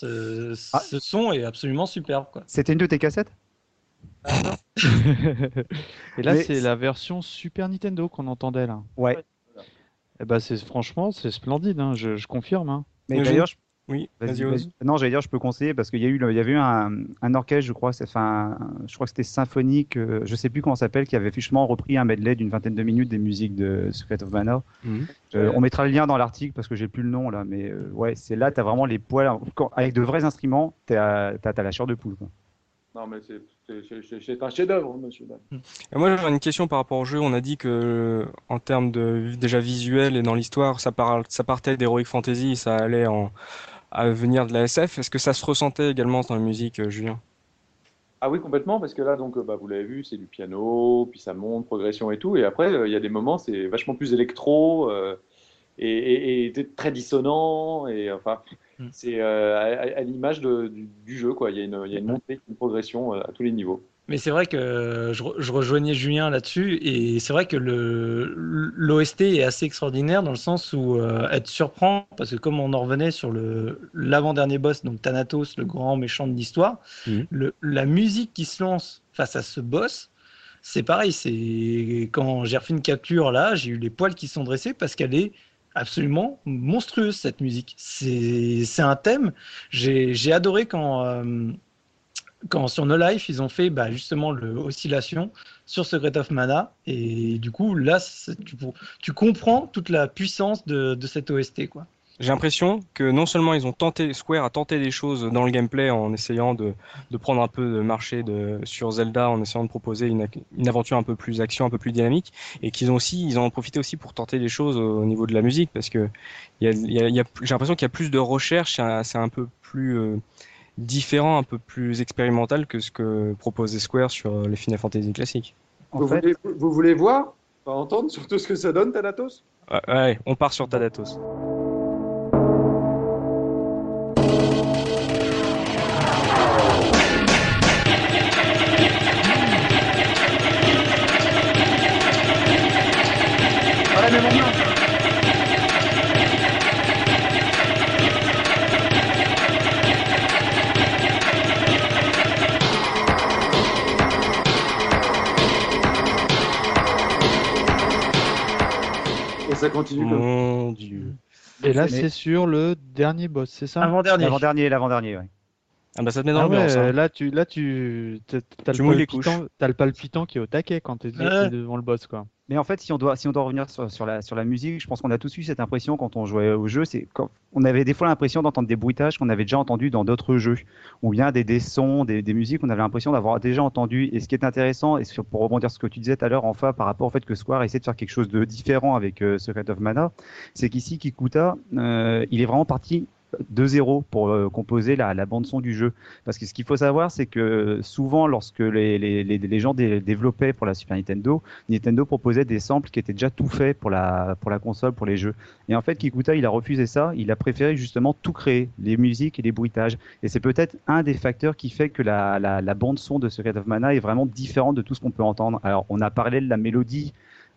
Non, 0.01 0.09
non, 0.09 0.55
ce, 0.55 0.69
ah. 0.73 0.79
ce 0.79 0.99
son 0.99 1.31
est 1.31 1.43
absolument 1.43 1.85
superbe. 1.85 2.27
C'était 2.47 2.73
une 2.73 2.79
de 2.79 2.85
tes 2.85 2.99
cassettes? 2.99 3.31
Et 6.17 6.21
là, 6.21 6.35
c'est 6.41 6.59
la 6.59 6.75
version 6.75 7.21
Super 7.21 7.69
Nintendo 7.69 8.09
qu'on 8.09 8.27
entendait 8.27 8.67
là. 8.67 8.83
Ouais. 8.97 9.13
Et 9.13 10.23
eh 10.23 10.25
bah, 10.25 10.35
ben, 10.35 10.39
c'est 10.39 10.57
franchement, 10.57 11.11
c'est 11.11 11.29
splendide, 11.29 11.79
hein, 11.79 11.93
je, 11.93 12.15
je, 12.15 12.27
confirme. 12.27 12.69
Hein. 12.69 12.85
Mais 13.07 13.21
d'ailleurs, 13.21 13.45
je, 13.45 13.55
oui, 13.89 14.09
vas-y. 14.19 14.43
non, 14.83 14.97
j'allais 14.97 15.11
dire, 15.11 15.21
je 15.21 15.29
peux 15.29 15.39
conseiller 15.39 15.73
parce 15.73 15.89
qu'il 15.89 16.01
y 16.01 16.05
a 16.05 16.09
eu, 16.09 16.19
il 16.21 16.35
y 16.35 16.39
avait 16.39 16.51
eu 16.51 16.57
un, 16.57 16.91
un 17.21 17.35
orchestre, 17.35 17.65
je 17.65 17.71
crois, 17.71 17.91
enfin, 18.03 18.57
je 18.85 18.93
crois 18.95 19.05
que 19.05 19.11
c'était 19.11 19.23
symphonique, 19.23 19.95
euh, 19.95 20.21
je 20.25 20.35
sais 20.35 20.49
plus 20.49 20.61
comment 20.61 20.75
ça 20.75 20.87
s'appelle, 20.87 21.07
qui 21.07 21.15
avait 21.15 21.31
justement 21.33 21.65
repris 21.65 21.97
un 21.97 22.03
medley 22.03 22.35
d'une 22.35 22.49
vingtaine 22.49 22.75
de 22.75 22.83
minutes 22.83 23.07
des 23.07 23.17
musiques 23.17 23.55
de 23.55 23.89
Secret 23.91 24.21
of 24.23 24.29
Mana. 24.29 24.61
Mhm. 24.83 25.07
Euh, 25.35 25.51
on 25.55 25.61
mettra 25.61 25.85
le 25.85 25.91
lien 25.91 26.05
dans 26.05 26.17
l'article 26.17 26.53
parce 26.53 26.67
que 26.67 26.75
j'ai 26.75 26.89
plus 26.89 27.03
le 27.03 27.09
nom 27.09 27.29
là, 27.29 27.45
mais 27.45 27.69
euh, 27.69 27.89
ouais, 27.93 28.15
c'est 28.15 28.35
là, 28.35 28.51
tu 28.51 28.59
as 28.59 28.63
vraiment 28.63 28.85
les 28.85 28.99
poils, 28.99 29.39
avec 29.77 29.93
de 29.93 30.01
vrais 30.01 30.25
instruments, 30.25 30.73
tu 30.85 30.95
as, 30.95 31.37
la 31.43 31.71
chair 31.71 31.87
de 31.87 31.95
poule. 31.95 32.17
Non, 32.93 33.07
mais 33.07 33.17
c'est 33.21 34.41
un 34.41 34.49
chef-d'œuvre, 34.49 34.97
monsieur. 34.97 35.27
moi, 35.95 36.15
j'avais 36.15 36.31
une 36.31 36.39
question 36.39 36.67
par 36.67 36.79
rapport 36.79 36.97
au 36.97 37.05
jeu. 37.05 37.19
On 37.19 37.31
a 37.31 37.41
dit 37.41 37.55
que, 37.55 38.25
en 38.49 38.57
termes 38.57 38.91
de 38.91 39.33
déjà 39.39 39.59
visuel 39.59 40.15
et 40.17 40.23
dans 40.23 40.33
l'histoire, 40.33 40.79
ça, 40.79 40.91
ça 41.29 41.43
partait 41.43 41.77
d'Heroic 41.77 42.05
Fantasy, 42.05 42.55
ça 42.55 42.75
allait 42.75 43.05
en 43.05 43.31
à 43.97 44.09
venir 44.11 44.45
de 44.45 44.53
la 44.53 44.63
SF. 44.63 44.99
Est-ce 44.99 45.09
que 45.09 45.17
ça 45.17 45.33
se 45.33 45.43
ressentait 45.43 45.89
également 45.89 46.21
dans 46.21 46.35
la 46.35 46.41
musique, 46.41 46.79
euh, 46.79 46.89
Julien? 46.89 47.19
Ah 48.21 48.29
oui, 48.29 48.39
complètement, 48.39 48.79
parce 48.79 48.93
que 48.93 49.01
là, 49.01 49.15
donc, 49.15 49.37
bah, 49.39 49.55
vous 49.55 49.67
l'avez 49.67 49.83
vu, 49.83 50.03
c'est 50.03 50.17
du 50.17 50.27
piano, 50.27 51.07
puis 51.09 51.19
ça 51.19 51.33
monte, 51.33 51.65
progression 51.65 52.11
et 52.11 52.19
tout. 52.19 52.37
Et 52.37 52.45
après, 52.45 52.71
euh, 52.71 52.87
il 52.87 52.93
y 52.93 52.95
a 52.95 52.99
des 52.99 53.09
moments, 53.09 53.39
c'est 53.39 53.67
vachement 53.67 53.95
plus 53.95 54.13
électro 54.13 54.91
euh, 54.91 55.15
et, 55.79 56.53
très 56.75 56.91
dissonant. 56.91 57.87
Et 57.87 58.11
enfin, 58.11 58.41
hmm. 58.77 58.87
c'est 58.91 59.19
à, 59.19 60.01
l'image 60.01 60.41
du, 60.41 61.17
jeu, 61.17 61.33
quoi. 61.33 61.49
Il 61.49 61.57
y, 61.57 61.61
a 61.61 61.63
une, 61.63 61.81
il 61.87 61.91
y 61.91 61.95
a 61.95 61.99
une 61.99 62.05
montée, 62.05 62.39
une 62.47 62.55
progression 62.55 63.13
à 63.13 63.31
tous 63.33 63.43
les 63.43 63.51
niveaux. 63.51 63.83
Mais 64.07 64.17
c'est 64.17 64.29
vrai 64.29 64.45
que 64.45 65.11
je, 65.13 65.51
rejoignais 65.51 65.93
Julien 65.93 66.29
là-dessus, 66.29 66.77
et 66.81 67.19
c'est 67.19 67.33
vrai 67.33 67.45
que 67.45 67.57
l'OST 67.57 69.21
est 69.21 69.43
assez 69.43 69.65
extraordinaire 69.65 70.23
dans 70.23 70.31
le 70.31 70.37
sens 70.37 70.71
où 70.71 70.95
euh, 70.95 71.27
elle 71.29 71.43
te 71.43 71.49
surprend, 71.49 72.07
parce 72.15 72.31
que 72.31 72.37
comme 72.37 72.59
on 72.59 72.71
en 72.71 72.81
revenait 72.81 73.11
sur 73.11 73.33
l'avant-dernier 73.93 74.59
boss, 74.59 74.83
donc 74.83 75.01
Thanatos, 75.01 75.57
le 75.57 75.65
grand 75.65 75.97
méchant 75.97 76.25
de 76.25 76.33
l'histoire, 76.33 76.77
mhm. 77.05 77.51
la 77.61 77.85
musique 77.85 78.33
qui 78.33 78.45
se 78.45 78.63
lance 78.63 79.03
face 79.11 79.35
à 79.35 79.41
ce 79.41 79.59
boss, 79.59 80.09
c'est 80.61 80.83
pareil, 80.83 81.11
c'est 81.11 82.09
quand 82.11 82.45
j'ai 82.45 82.57
refait 82.57 82.73
une 82.73 82.81
capture 82.81 83.31
là, 83.31 83.55
j'ai 83.55 83.71
eu 83.71 83.77
les 83.77 83.89
poils 83.89 84.15
qui 84.15 84.27
sont 84.27 84.43
dressés 84.43 84.73
parce 84.73 84.95
qu'elle 84.95 85.15
est 85.15 85.31
absolument 85.75 86.39
monstrueuse 86.45 87.15
cette 87.15 87.39
musique. 87.39 87.75
C'est 87.77 88.81
un 88.81 88.95
thème. 88.95 89.31
J'ai 89.69 90.33
adoré 90.33 90.65
quand 90.65 91.05
euh, 91.05 91.51
quand 92.49 92.67
sur 92.67 92.85
No 92.85 92.97
Life, 92.97 93.29
ils 93.29 93.41
ont 93.41 93.49
fait 93.49 93.69
bah, 93.69 93.91
justement 93.91 94.31
l'oscillation 94.31 95.31
sur 95.65 95.85
Secret 95.85 96.17
of 96.17 96.31
Mana. 96.31 96.73
Et 96.85 97.39
du 97.39 97.51
coup, 97.51 97.75
là, 97.75 97.99
tu, 98.45 98.55
tu, 99.01 99.13
comprends 99.13 99.67
toute 99.67 99.89
la 99.89 100.07
puissance 100.07 100.65
de, 100.65 100.97
cette 101.07 101.31
OST. 101.31 101.67
quoi. 101.67 101.87
J'ai 102.19 102.29
l'impression 102.29 102.79
que 102.95 103.11
non 103.11 103.27
seulement 103.27 103.53
ils 103.53 103.67
ont 103.67 103.73
tenté, 103.73 104.11
Square 104.13 104.43
a 104.43 104.49
tenté 104.49 104.79
des 104.79 104.89
choses 104.89 105.29
dans 105.31 105.45
le 105.45 105.51
gameplay 105.51 105.91
en 105.91 106.13
essayant 106.13 106.55
de, 106.55 106.73
prendre 107.19 107.43
un 107.43 107.47
peu 107.47 107.75
de 107.75 107.81
marché 107.81 108.23
sur 108.63 108.89
Zelda, 108.89 109.29
en 109.29 109.39
essayant 109.41 109.63
de 109.63 109.69
proposer 109.69 110.07
une, 110.07 110.27
aventure 110.67 110.97
un 110.97 111.03
peu 111.03 111.15
plus 111.15 111.41
action, 111.41 111.65
un 111.65 111.69
peu 111.69 111.77
plus 111.77 111.91
dynamique, 111.91 112.33
et 112.63 112.71
qu'ils 112.71 112.89
ont 112.89 112.95
aussi, 112.95 113.23
ils 113.23 113.37
ont 113.37 113.47
profité 113.51 113.77
aussi 113.77 113.97
pour 113.97 114.13
tenter 114.13 114.39
des 114.39 114.49
choses 114.49 114.77
au 114.77 115.05
niveau 115.05 115.27
de 115.27 115.33
la 115.35 115.43
musique, 115.43 115.69
parce 115.71 115.89
que 115.89 116.09
y 116.59 116.67
a, 116.67 116.71
j'ai 116.71 117.23
l'impression 117.51 117.75
qu'il 117.75 117.85
y 117.85 117.85
a 117.85 117.89
plus 117.89 118.09
de 118.09 118.19
recherche, 118.19 118.81
c'est 119.03 119.17
un 119.17 119.29
peu 119.29 119.47
plus 119.61 119.99
euh, 119.99 120.17
différent, 120.77 121.37
un 121.37 121.43
peu 121.43 121.57
plus 121.57 122.01
expérimental 122.01 122.67
que 122.67 122.79
ce 122.79 122.91
que 122.91 123.33
proposait 123.39 123.79
Square 123.79 124.11
sur 124.11 124.33
euh, 124.33 124.47
les 124.47 124.55
Final 124.55 124.79
Fantasy 124.79 125.13
classiques. 125.13 125.55
Vous, 125.91 126.07
voulez, 126.07 126.35
vous 126.43 126.71
voulez 126.71 126.93
voir, 126.93 127.33
entendre 127.65 128.11
surtout 128.11 128.37
ce 128.37 128.47
que 128.47 128.55
ça 128.55 128.71
donne, 128.71 128.91
Thanatos? 128.91 129.43
Ouais, 129.87 130.19
on 130.25 130.35
part 130.35 130.53
sur 130.53 130.69
Thanatos. 130.69 131.19
Ça 159.67 159.73
continue 159.73 160.05
Mon 160.05 160.71
Dieu. 160.71 161.15
Et 161.63 161.73
là, 161.73 161.87
c'est 161.87 162.09
sur 162.09 162.45
le 162.45 162.75
dernier 162.75 163.27
boss, 163.27 163.49
c'est 163.49 163.67
ça? 163.67 163.81
Avant-dernier. 163.81 164.25
L'avant-dernier, 164.25 164.69
l'avant-dernier, 164.69 165.17
ouais. 165.17 165.29
Ah 165.97 166.03
bah 166.03 166.11
ça 166.11 166.21
te 166.21 166.27
met 166.27 166.33
dans 166.33 166.39
ah 166.39 166.43
l'ambiance. 166.43 166.75
Hein. 166.75 166.91
Là, 166.91 167.09
tu, 167.09 167.31
là, 167.31 167.45
tu, 167.45 168.21
as 168.31 168.71
le 168.71 168.83
palpitant, 168.83 169.45
as 169.59 169.67
le 169.67 169.73
palpitant 169.73 170.25
qui 170.25 170.37
est 170.37 170.41
au 170.41 170.45
taquet 170.45 170.79
quand 170.79 170.97
tu 170.97 171.07
es 171.07 171.11
devant 171.49 171.75
le 171.75 171.81
boss, 171.81 172.05
quoi. 172.07 172.27
Mais 172.49 172.57
en 172.57 172.63
fait, 172.63 172.79
si 172.79 172.93
on 172.93 172.97
doit, 172.97 173.17
si 173.17 173.27
on 173.27 173.33
doit 173.33 173.43
revenir 173.43 173.69
sur, 173.69 173.91
sur, 173.91 174.05
la, 174.05 174.21
sur 174.21 174.35
la 174.35 174.45
musique, 174.45 174.79
je 174.79 174.87
pense 174.87 175.01
qu'on 175.01 175.11
a 175.11 175.17
tous 175.17 175.37
eu 175.37 175.43
cette 175.43 175.59
impression 175.59 175.97
quand 175.97 176.15
on 176.15 176.25
jouait 176.25 176.53
au 176.53 176.67
jeu. 176.67 176.85
C'est 176.85 177.07
on 177.51 177.65
avait 177.65 177.83
des 177.83 177.93
fois 177.93 178.07
l'impression 178.07 178.41
d'entendre 178.41 178.69
des 178.69 178.77
bruitages 178.77 179.17
qu'on 179.17 179.27
avait 179.27 179.43
déjà 179.43 179.59
entendus 179.59 179.89
dans 179.89 180.05
d'autres 180.05 180.37
jeux, 180.37 180.57
ou 181.01 181.09
bien 181.09 181.33
des, 181.33 181.43
des 181.43 181.59
sons, 181.59 182.05
des, 182.05 182.21
des 182.21 182.33
musiques 182.33 182.61
qu'on 182.61 182.69
avait 182.69 182.81
l'impression 182.81 183.11
d'avoir 183.11 183.41
déjà 183.41 183.63
entendu. 183.63 184.09
Et 184.13 184.21
ce 184.21 184.29
qui 184.29 184.35
est 184.35 184.45
intéressant, 184.45 184.97
et 184.97 185.03
pour 185.29 185.41
rebondir 185.41 185.69
sur 185.69 185.75
ce 185.75 185.79
que 185.79 185.87
tu 185.87 185.99
disais 185.99 186.15
tout 186.15 186.23
à 186.23 186.29
l'heure, 186.29 186.45
enfin, 186.45 186.71
par 186.71 186.85
rapport 186.85 187.07
au 187.07 187.09
fait 187.09 187.25
que 187.25 187.35
Square 187.35 187.63
essaie 187.63 187.79
de 187.79 187.83
faire 187.83 187.97
quelque 187.97 188.11
chose 188.11 188.29
de 188.29 188.45
différent 188.45 188.95
avec 188.95 189.21
euh, 189.21 189.37
Secret 189.39 189.69
of 189.69 189.79
Mana, 189.79 190.11
c'est 190.53 190.69
qu'ici, 190.69 190.99
Kikuta, 190.99 191.57
euh, 191.75 192.25
il 192.31 192.39
est 192.41 192.45
vraiment 192.45 192.65
parti 192.65 193.07
de 193.49 193.65
zéro 193.65 194.03
pour 194.09 194.29
euh, 194.29 194.49
composer 194.49 194.95
la, 194.95 195.13
bande 195.25 195.45
son 195.45 195.59
du 195.59 195.73
jeu. 195.73 195.93
Parce 196.25 196.37
que 196.37 196.45
ce 196.45 196.53
qu'il 196.53 196.65
faut 196.65 196.77
savoir, 196.77 197.11
c'est 197.11 197.25
que 197.25 197.79
souvent, 197.81 198.27
lorsque 198.27 198.59
les, 198.59 198.97
les, 198.97 199.23
les, 199.23 199.59
gens 199.59 199.73
développaient 199.73 200.53
pour 200.53 200.65
la 200.65 200.73
Super 200.73 200.97
Nintendo, 200.97 201.41
Nintendo 201.69 202.05
proposait 202.05 202.45
des 202.45 202.59
samples 202.59 202.89
qui 202.89 202.99
étaient 202.99 203.13
déjà 203.13 203.29
tout 203.29 203.47
faits 203.47 203.77
pour 203.77 203.89
la, 203.89 204.37
pour 204.39 204.51
la 204.51 204.59
console, 204.59 204.93
pour 204.93 205.05
les 205.05 205.17
jeux. 205.17 205.35
Et 205.69 205.75
en 205.75 205.81
fait, 205.81 205.95
Kikuta, 205.95 206.35
il 206.35 206.45
a 206.45 206.49
refusé 206.49 206.85
ça. 206.85 207.11
Il 207.15 207.31
a 207.31 207.35
préféré 207.35 207.75
justement 207.75 208.13
tout 208.13 208.33
créer, 208.33 208.69
les 208.79 208.97
musiques 208.97 209.39
et 209.39 209.41
les 209.41 209.51
bruitages. 209.51 209.97
Et 210.23 210.29
c'est 210.29 210.39
peut-être 210.39 210.77
un 210.87 211.03
des 211.03 211.13
facteurs 211.13 211.55
qui 211.55 211.69
fait 211.69 211.89
que 211.89 212.01
la, 212.01 212.39
la, 212.39 212.61
la 212.61 212.73
bande 212.73 212.99
son 212.99 213.19
de 213.19 213.29
Secret 213.29 213.57
of 213.57 213.65
Mana 213.65 213.93
est 213.93 213.99
vraiment 213.99 214.25
différente 214.25 214.75
de 214.75 214.81
tout 214.81 214.95
ce 214.95 215.01
qu'on 215.01 215.11
peut 215.11 215.23
entendre. 215.23 215.59
Alors, 215.63 215.85
on 215.89 216.01
a 216.01 216.09
parlé 216.09 216.39
de 216.41 216.47
la 216.47 216.57
mélodie 216.57 217.13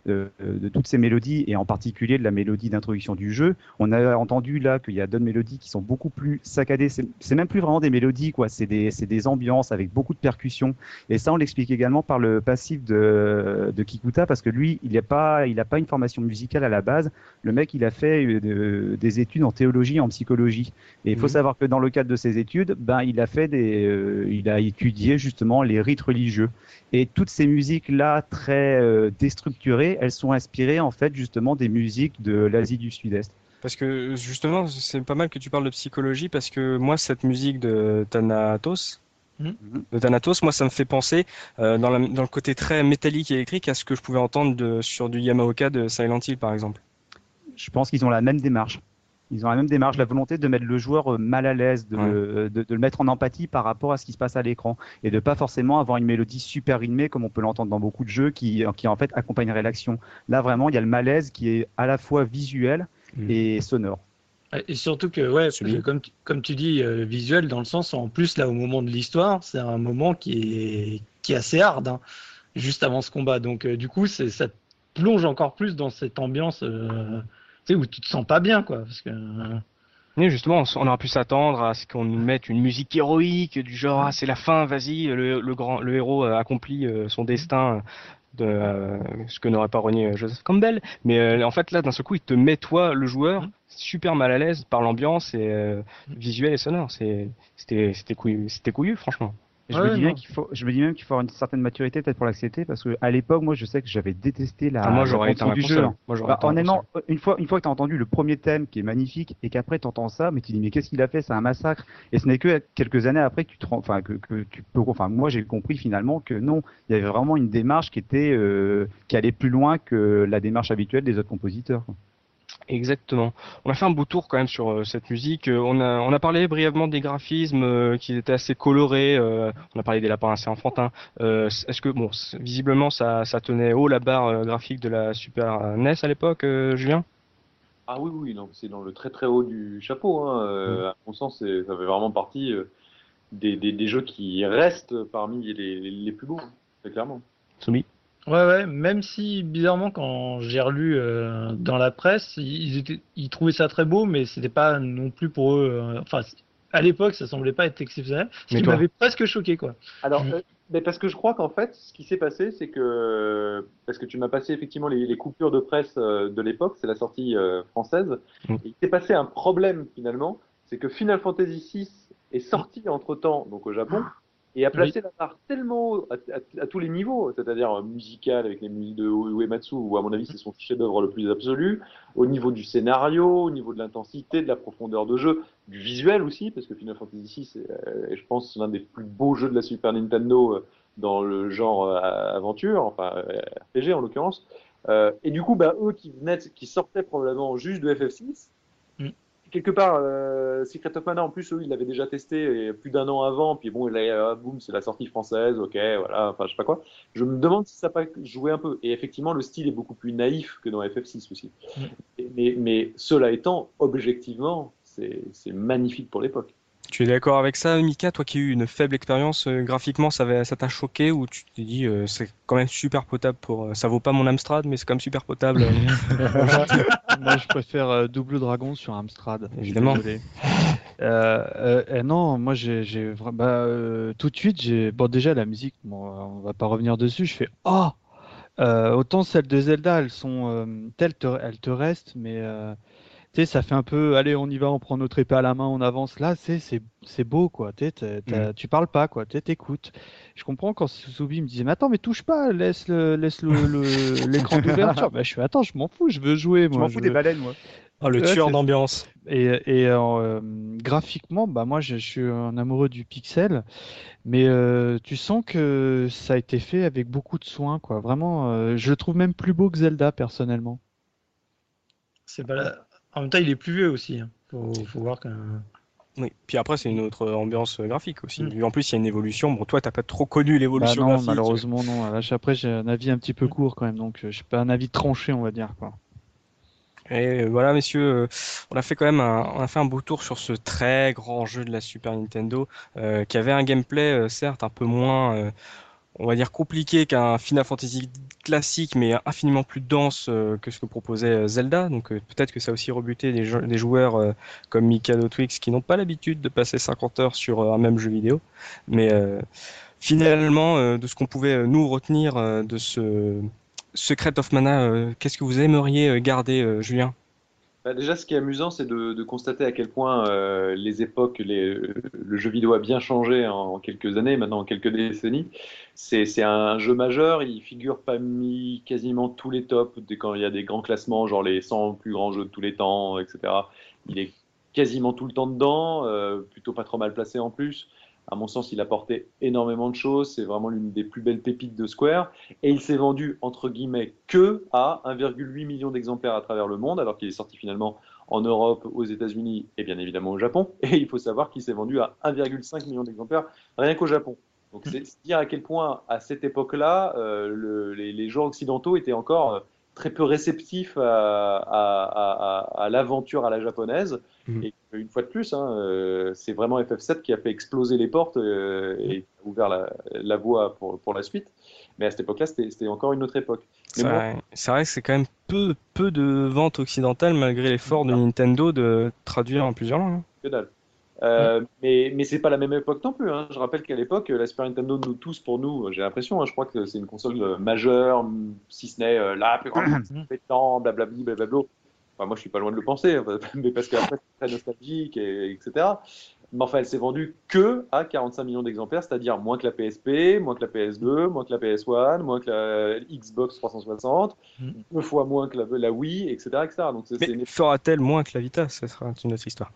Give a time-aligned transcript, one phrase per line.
[0.07, 3.55] de toutes ces mélodies et en particulier de la mélodie d'introduction du jeu.
[3.79, 6.89] On a entendu là qu'il y a d'autres mélodies qui sont beaucoup plus saccadées.
[6.89, 8.49] C'est même plus vraiment des mélodies, quoi.
[8.49, 10.75] C'est des, des, ambiances avec beaucoup de percussions.
[11.09, 14.93] Et ça, on l'explique également par le passif de, de Kikuta parce que lui, il
[14.93, 17.11] n'a pas, il a pas une formation musicale à la base.
[17.43, 20.73] Le mec, il a fait euh, des études en théologie, en psychologie.
[21.05, 21.33] Et il faut mhm.
[21.33, 24.49] savoir que dans le cadre de ses études, ben, il a fait des, euh, il
[24.49, 26.51] a étudié justement les rites religieux.
[26.93, 32.21] Et toutes ces musiques-là, très euh, déstructurées, elles sont inspirées en fait justement des musiques
[32.23, 33.33] de l'Asie du Sud-Est.
[33.61, 37.25] Parce que justement, c'est pas mal que tu parles de psychologie, parce que moi, cette
[37.25, 39.03] musique de Thanatos,
[39.39, 39.55] mhm.
[39.93, 41.27] de Thanatos, moi, ça me fait penser
[41.59, 44.57] euh, dans, dans, le côté très métallique et électrique à ce que je pouvais entendre
[44.57, 46.81] de, sur du Yamaoka de Silent Hill, par exemple.
[47.55, 48.81] Je pense qu'ils ont la même démarche.
[49.31, 51.89] Ils ont la même démarche, la volonté de mettre le joueur euh, mal à l'aise,
[51.89, 54.77] de, de, le mettre en empathie par rapport à ce qui se passe à l'écran
[55.03, 58.05] et de pas forcément avoir une mélodie super rythmée comme on peut l'entendre dans beaucoup
[58.05, 59.99] de jeux qui, qui en fait accompagnerait l'action.
[60.29, 62.87] Là vraiment, il y a le malaise qui est à la fois visuel
[63.17, 63.31] mm.
[63.31, 63.99] et sonore.
[64.67, 65.49] Et surtout que, ouais,
[65.83, 68.83] comme, tu, comme tu dis, euh, visuel dans le sens, en plus, là, au moment
[68.83, 72.01] de l'histoire, c'est un moment qui est, qui est assez hard, hein,
[72.57, 73.39] juste avant ce combat.
[73.39, 74.47] Donc, euh, du coup, ça
[74.95, 76.65] plonge encore plus dans cette ambiance
[77.71, 78.79] où tu te sens pas bien, quoi.
[78.79, 79.11] Parce que
[80.17, 83.75] Oui, justement, on aurait pu s'attendre à ce qu'on nous mette une musique héroïque du
[83.75, 87.83] genre ah, c'est la fin, vas-y, le, grand le héros accomplit son destin
[88.35, 90.81] de ce que n'aurait pas renié Joseph Campbell.
[91.05, 93.51] Mais en fait là, d'un seul coup, il te met toi, le joueur, mm.
[93.69, 95.77] super mal à l'aise par l'ambiance et
[96.09, 96.91] visuel et sonore.
[96.91, 99.35] C'était couillu, c'était couillu, franchement.
[99.71, 101.61] Je, me dis bien qu'il faut, je me dis même qu'il faut avoir une certaine
[101.61, 104.83] maturité peut-être pour l'accepter parce que à l'époque, moi, je sais que j'avais détesté la.
[104.83, 105.87] Ah, moi, j'aurais été du jeu.
[106.09, 108.81] Moi, bah, honnêtement, une fois, une fois que tu as entendu le premier thème qui
[108.81, 111.23] est magnifique et qu'après tu entends ça, mais tu dis mais qu'est-ce qu'il a fait?
[111.23, 111.87] C'est un massacre.
[112.13, 114.81] Et ce n'est que quelques années après que tu te enfin que, que tu peux,
[114.87, 118.33] enfin moi j'ai compris finalement que non, il y avait vraiment une démarche qui était
[118.33, 121.85] euh, qui allait plus loin que la démarche habituelle des autres compositeurs.
[122.69, 123.33] Exactement.
[123.65, 125.49] On a fait un beau tour quand même sur euh, cette musique.
[125.49, 129.19] Euh, on a, on a parlé brièvement des graphismes euh, qui étaient assez colorés.
[129.19, 130.91] on a parlé des lapins assez enfantins.
[131.19, 135.95] Est-ce que, bon, visiblement, ça, ça tenait haut la barre graphique de la Super NES
[136.03, 137.05] à l'époque, Julien?
[137.87, 140.21] Ah oui, oui, donc c'est dans le très très haut du chapeau.
[140.21, 140.45] Hein.
[140.45, 140.85] Mm.
[140.85, 142.55] À mon sens, ça fait vraiment partie
[143.33, 147.21] des, des, des, jeux qui restent parmi les, les plus beaux, hein, clairement.
[147.59, 147.85] Soumis
[148.27, 153.31] Ouais, ouais, même si bizarrement, quand j'ai relu euh, dans la presse, ils, étaient, ils
[153.31, 155.71] trouvaient ça très beau, mais c'était pas non plus pour eux.
[155.83, 156.21] Euh, enfin,
[156.73, 158.29] à l'époque, ça semblait pas être exceptionnel.
[158.49, 159.75] Ce qui m'avait presque choqué, quoi.
[160.03, 163.67] Alors, euh, mais parce que je crois qu'en fait, ce qui s'est passé, c'est que.
[163.87, 166.97] Parce que tu m'as passé effectivement les, les, coupures de presse de l'époque, c'est la
[166.97, 167.35] sortie
[167.71, 168.19] française.
[168.49, 168.57] Mm.
[168.65, 171.89] il s'est passé un problème finalement, c'est que Final Fantasy VI
[172.33, 174.05] est sorti entre temps, donc au Japon
[174.57, 178.69] et a placé la barre tellement à, tous les niveaux, c'est-à-dire euh, musical avec les
[178.69, 181.81] musiques de Uematsu, où à mon avis c'est son chef-d'œuvre le plus absolu,
[182.17, 186.23] au niveau du scénario, au niveau de l'intensité, de la profondeur de jeu, du visuel
[186.23, 189.49] aussi, parce que Final Fantasy VI c'est, euh, je pense, l'un des plus beaux jeux
[189.49, 190.67] de la Super Nintendo euh,
[190.97, 193.23] dans le genre aventure, enfin
[193.75, 194.47] RPG en l'occurrence.
[195.23, 198.51] et du coup, bah, eux qui venaient, qui sortaient probablement juste de FF6,
[199.51, 203.09] quelque part, euh, Secret of Mana, en plus, eux, ils l'avaient déjà testé plus d'un
[203.09, 203.57] an avant.
[203.57, 206.83] Puis bon, là, boum, c'est la sortie française, ok, voilà, enfin, je sais pas quoi.
[207.15, 208.79] Je me demande si ça n'a pas joué un peu.
[208.83, 211.51] Et effectivement, le style est beaucoup plus naïf que dans FF6 aussi.
[211.77, 211.83] Mm.
[212.35, 216.55] Mais, mais cela étant, objectivement, c'est magnifique pour l'époque.
[216.91, 220.11] Tu es d'accord avec ça, Mika Toi qui as eu une faible expérience euh, graphiquement,
[220.11, 223.67] ça t'a choqué ou tu t'es dit euh, c'est quand même super potable pour.
[223.67, 225.61] Euh, ça vaut pas mon Amstrad, mais c'est quand même super potable.
[227.21, 229.51] Moi, je préfère Double Dragon sur Amstrad.
[229.59, 229.97] Évidemment.
[232.05, 233.67] non, moi j'ai bah,
[234.19, 237.27] tout de suite j'ai bon déjà la musique, bon, on va pas revenir dessus.
[237.27, 237.91] Je fais oh
[238.59, 242.43] autant celles de Zelda, elles sont telles, elles te restent, mais
[243.33, 245.43] tu sais, ça fait un peu, allez, on y va, on prend notre épée à
[245.43, 246.19] la main, on avance.
[246.19, 247.73] Là, c'est c'est beau, quoi.
[247.73, 248.55] Tu mm.
[248.57, 249.25] tu parles pas, quoi.
[249.25, 249.93] Tu t'écoutes.
[250.35, 254.27] Je comprends quand Soubi me disait, mais attends, mais touche pas, laisse le, laisse le,
[254.27, 255.13] l'écran d'ouverture.
[255.13, 256.79] bah, je fais, attends, je m'en fous, je veux jouer, moi.
[256.79, 257.55] Je m'en fous des baleines, moi.
[258.03, 259.07] Oh, le tueur d'ambiance.
[259.27, 260.41] Et, et euh,
[260.79, 263.63] graphiquement, bah moi, je, suis un amoureux du pixel,
[264.25, 268.01] mais euh, tu sens que ça a été fait avec beaucoup de soin, quoi.
[268.01, 270.81] Vraiment, euh, je le trouve même plus beau que Zelda, personnellement.
[272.25, 272.75] C'est pas
[273.15, 274.21] en même temps, il est plus vieux aussi.
[274.21, 274.29] Hein.
[274.51, 275.29] Faut, voir que.
[276.19, 278.43] Oui, puis après, c'est une autre ambiance graphique aussi.
[278.43, 278.65] Mm.
[278.65, 279.53] En plus, il y a une évolution.
[279.53, 282.21] Bon, toi, t'as pas trop connu l'évolution bah non, malheureusement, non.
[282.31, 284.69] Après, j'ai un avis un petit peu court quand même, donc euh, je pas un
[284.69, 285.75] avis tranché, on va dire.
[285.79, 285.93] Quoi.
[287.11, 288.29] Et voilà, messieurs, euh,
[288.71, 291.13] on a fait quand même un, on a fait un beau tour sur ce très
[291.13, 295.53] grand jeu de la Super Nintendo, euh, qui avait un gameplay, certes, un peu moins
[296.21, 298.11] on va dire compliqué qu'un Final Fantasy
[298.45, 301.89] classique, mais infiniment plus dense euh, que ce que proposait euh, Zelda.
[301.89, 303.45] Donc euh, peut-être que ça a aussi rebuté des,
[303.79, 304.35] joueurs
[304.69, 308.11] comme Mikado Twix qui n'ont pas l'habitude de passer 50 heures sur un même jeu
[308.11, 308.41] vidéo.
[308.89, 309.11] Mais
[310.01, 312.35] finalement, de ce qu'on pouvait nous retenir
[312.65, 313.41] de ce
[313.95, 317.15] Secret of Mana, qu'est-ce que vous aimeriez garder, Julien?
[317.85, 321.39] Bah, déjà, ce qui est amusant, c'est de, constater à quel point euh, les époques,
[321.39, 325.49] le jeu vidéo a bien changé en, quelques années, maintenant en quelques décennies.
[325.95, 330.51] C'est un jeu majeur, il figure parmi quasiment tous les tops quand il y a
[330.51, 333.39] des grands classements, genre les 100 plus grands jeux de tous les temps, etc.
[334.09, 334.33] Il est
[334.73, 337.89] quasiment tout le temps dedans, euh, plutôt pas trop mal placé en plus.
[338.31, 340.35] À mon sens, il a porté énormément de choses.
[340.35, 342.31] C'est vraiment l'une des plus belles pépites de Square.
[342.63, 347.01] Et il s'est vendu, entre guillemets, que à 1,8 million d'exemplaires à travers le monde,
[347.01, 347.99] alors qu'il est sorti finalement
[348.29, 350.71] en Europe, aux États-Unis et bien évidemment au Japon.
[350.83, 353.45] Et il faut savoir qu'il s'est vendu à 1,5 million d'exemplaires
[353.77, 354.37] rien qu'au Japon.
[354.73, 359.55] Donc c'est dire à quel point, à cette époque-là, euh, les, joueurs occidentaux étaient encore
[359.55, 359.61] euh,
[359.95, 364.21] très peu réceptif à, à, à, l'aventure à la japonaise.
[364.49, 364.65] Mhm.
[364.65, 368.09] Et une fois de plus, hein, euh, c'est vraiment FF7 qui a fait exploser les
[368.09, 371.47] portes euh, et a ouvert la, la voie pour, pour, la suite.
[371.99, 373.63] Mais à cette époque-là, c'était encore une autre époque.
[373.93, 378.73] C'est vrai, que c'est quand même peu, peu de ventes occidentales malgré l'effort de Nintendo
[378.73, 380.15] de traduire en plusieurs langues.
[380.15, 380.25] Hein.
[380.43, 380.69] Que dalle.
[381.23, 383.31] Euh, mais mais c'est pas la même époque non plus.
[383.31, 383.47] Hein.
[383.51, 386.53] Je rappelle qu'à l'époque, la Super Nintendo, nous tous, pour nous, j'ai l'impression, hein, je
[386.53, 388.25] crois que c'est une console euh, majeure,
[388.69, 391.61] si ce n'est euh, la plus grande compétente, blablabla, blablabla.
[392.17, 393.19] Enfin, moi, je suis pas loin de le penser,
[393.55, 395.87] mais parce qu'après, c'est très nostalgique, et, etc.
[396.53, 400.41] Mais enfin, elle s'est vendue que à 45 millions d'exemplaires, c'est-à-dire moins que la PSP,
[400.41, 404.71] moins que la PS2, moins que la PS1, moins que la Xbox 360, mm.
[404.91, 406.51] deux fois moins que la, Wii, etc.
[406.65, 406.89] etc.
[406.93, 408.69] Donc, Mais fera-t-elle moins que la Vita?
[408.69, 409.73] Ce sera une autre histoire.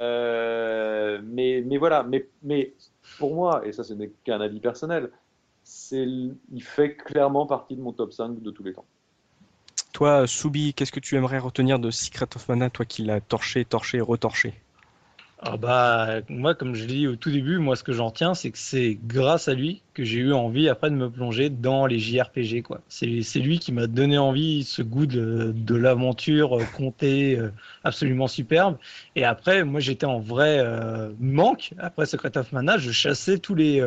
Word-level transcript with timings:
euh, 0.00 1.20
mais, 1.24 1.62
mais 1.66 1.76
voilà, 1.76 2.04
mais, 2.04 2.28
mais 2.42 2.74
pour 3.18 3.34
moi, 3.34 3.66
et 3.66 3.72
ça 3.72 3.82
ce 3.82 3.94
n'est 3.94 4.10
qu'un 4.24 4.40
avis 4.40 4.60
personnel, 4.60 5.10
il 5.92 6.62
fait 6.62 6.96
clairement 6.96 7.46
partie 7.46 7.76
de 7.76 7.82
mon 7.82 7.92
top 7.92 8.12
5 8.12 8.40
de 8.40 8.50
tous 8.50 8.62
les 8.62 8.72
temps. 8.72 8.84
Toi, 9.92 10.26
Soubi, 10.26 10.74
qu'est-ce 10.74 10.92
que 10.92 11.00
tu 11.00 11.16
aimerais 11.16 11.38
retenir 11.38 11.78
de 11.78 11.90
Secret 11.90 12.28
of 12.34 12.48
Mana, 12.48 12.70
toi 12.70 12.84
qui 12.84 13.02
l'as 13.02 13.20
torché, 13.20 13.64
torché, 13.64 14.00
retorché? 14.00 14.54
Ah 15.42 15.56
bah, 15.56 16.20
moi, 16.28 16.54
comme 16.54 16.74
je 16.74 16.82
l'ai 16.84 16.94
dit 16.94 17.06
au 17.06 17.16
tout 17.16 17.30
début, 17.30 17.56
moi, 17.56 17.74
ce 17.74 17.82
que 17.82 17.92
j'en 17.92 18.10
tiens, 18.10 18.34
c'est 18.34 18.50
que 18.50 18.58
c'est 18.58 18.98
grâce 19.02 19.48
à 19.48 19.54
lui 19.54 19.80
que 19.94 20.04
j'ai 20.04 20.18
eu 20.18 20.34
envie 20.34 20.68
après 20.68 20.90
de 20.90 20.94
me 20.96 21.08
plonger 21.08 21.48
dans 21.48 21.86
les 21.86 21.98
JRPG, 21.98 22.60
quoi. 22.62 22.82
C'est 22.88 23.38
lui 23.38 23.58
qui 23.58 23.72
m'a 23.72 23.86
donné 23.86 24.18
envie, 24.18 24.64
ce 24.64 24.82
goût 24.82 25.06
de, 25.06 25.52
de 25.56 25.74
l'aventure 25.74 26.58
euh, 26.58 26.64
comptée 26.76 27.38
euh, 27.38 27.50
absolument 27.84 28.28
superbe. 28.28 28.76
Et 29.16 29.24
après, 29.24 29.64
moi, 29.64 29.80
j'étais 29.80 30.04
en 30.04 30.20
vrai 30.20 30.58
euh, 30.58 31.10
manque. 31.20 31.72
Après 31.78 32.04
Secret 32.04 32.36
of 32.36 32.52
Mana, 32.52 32.76
je 32.76 32.90
chassais 32.90 33.38
tous 33.38 33.54
les, 33.54 33.82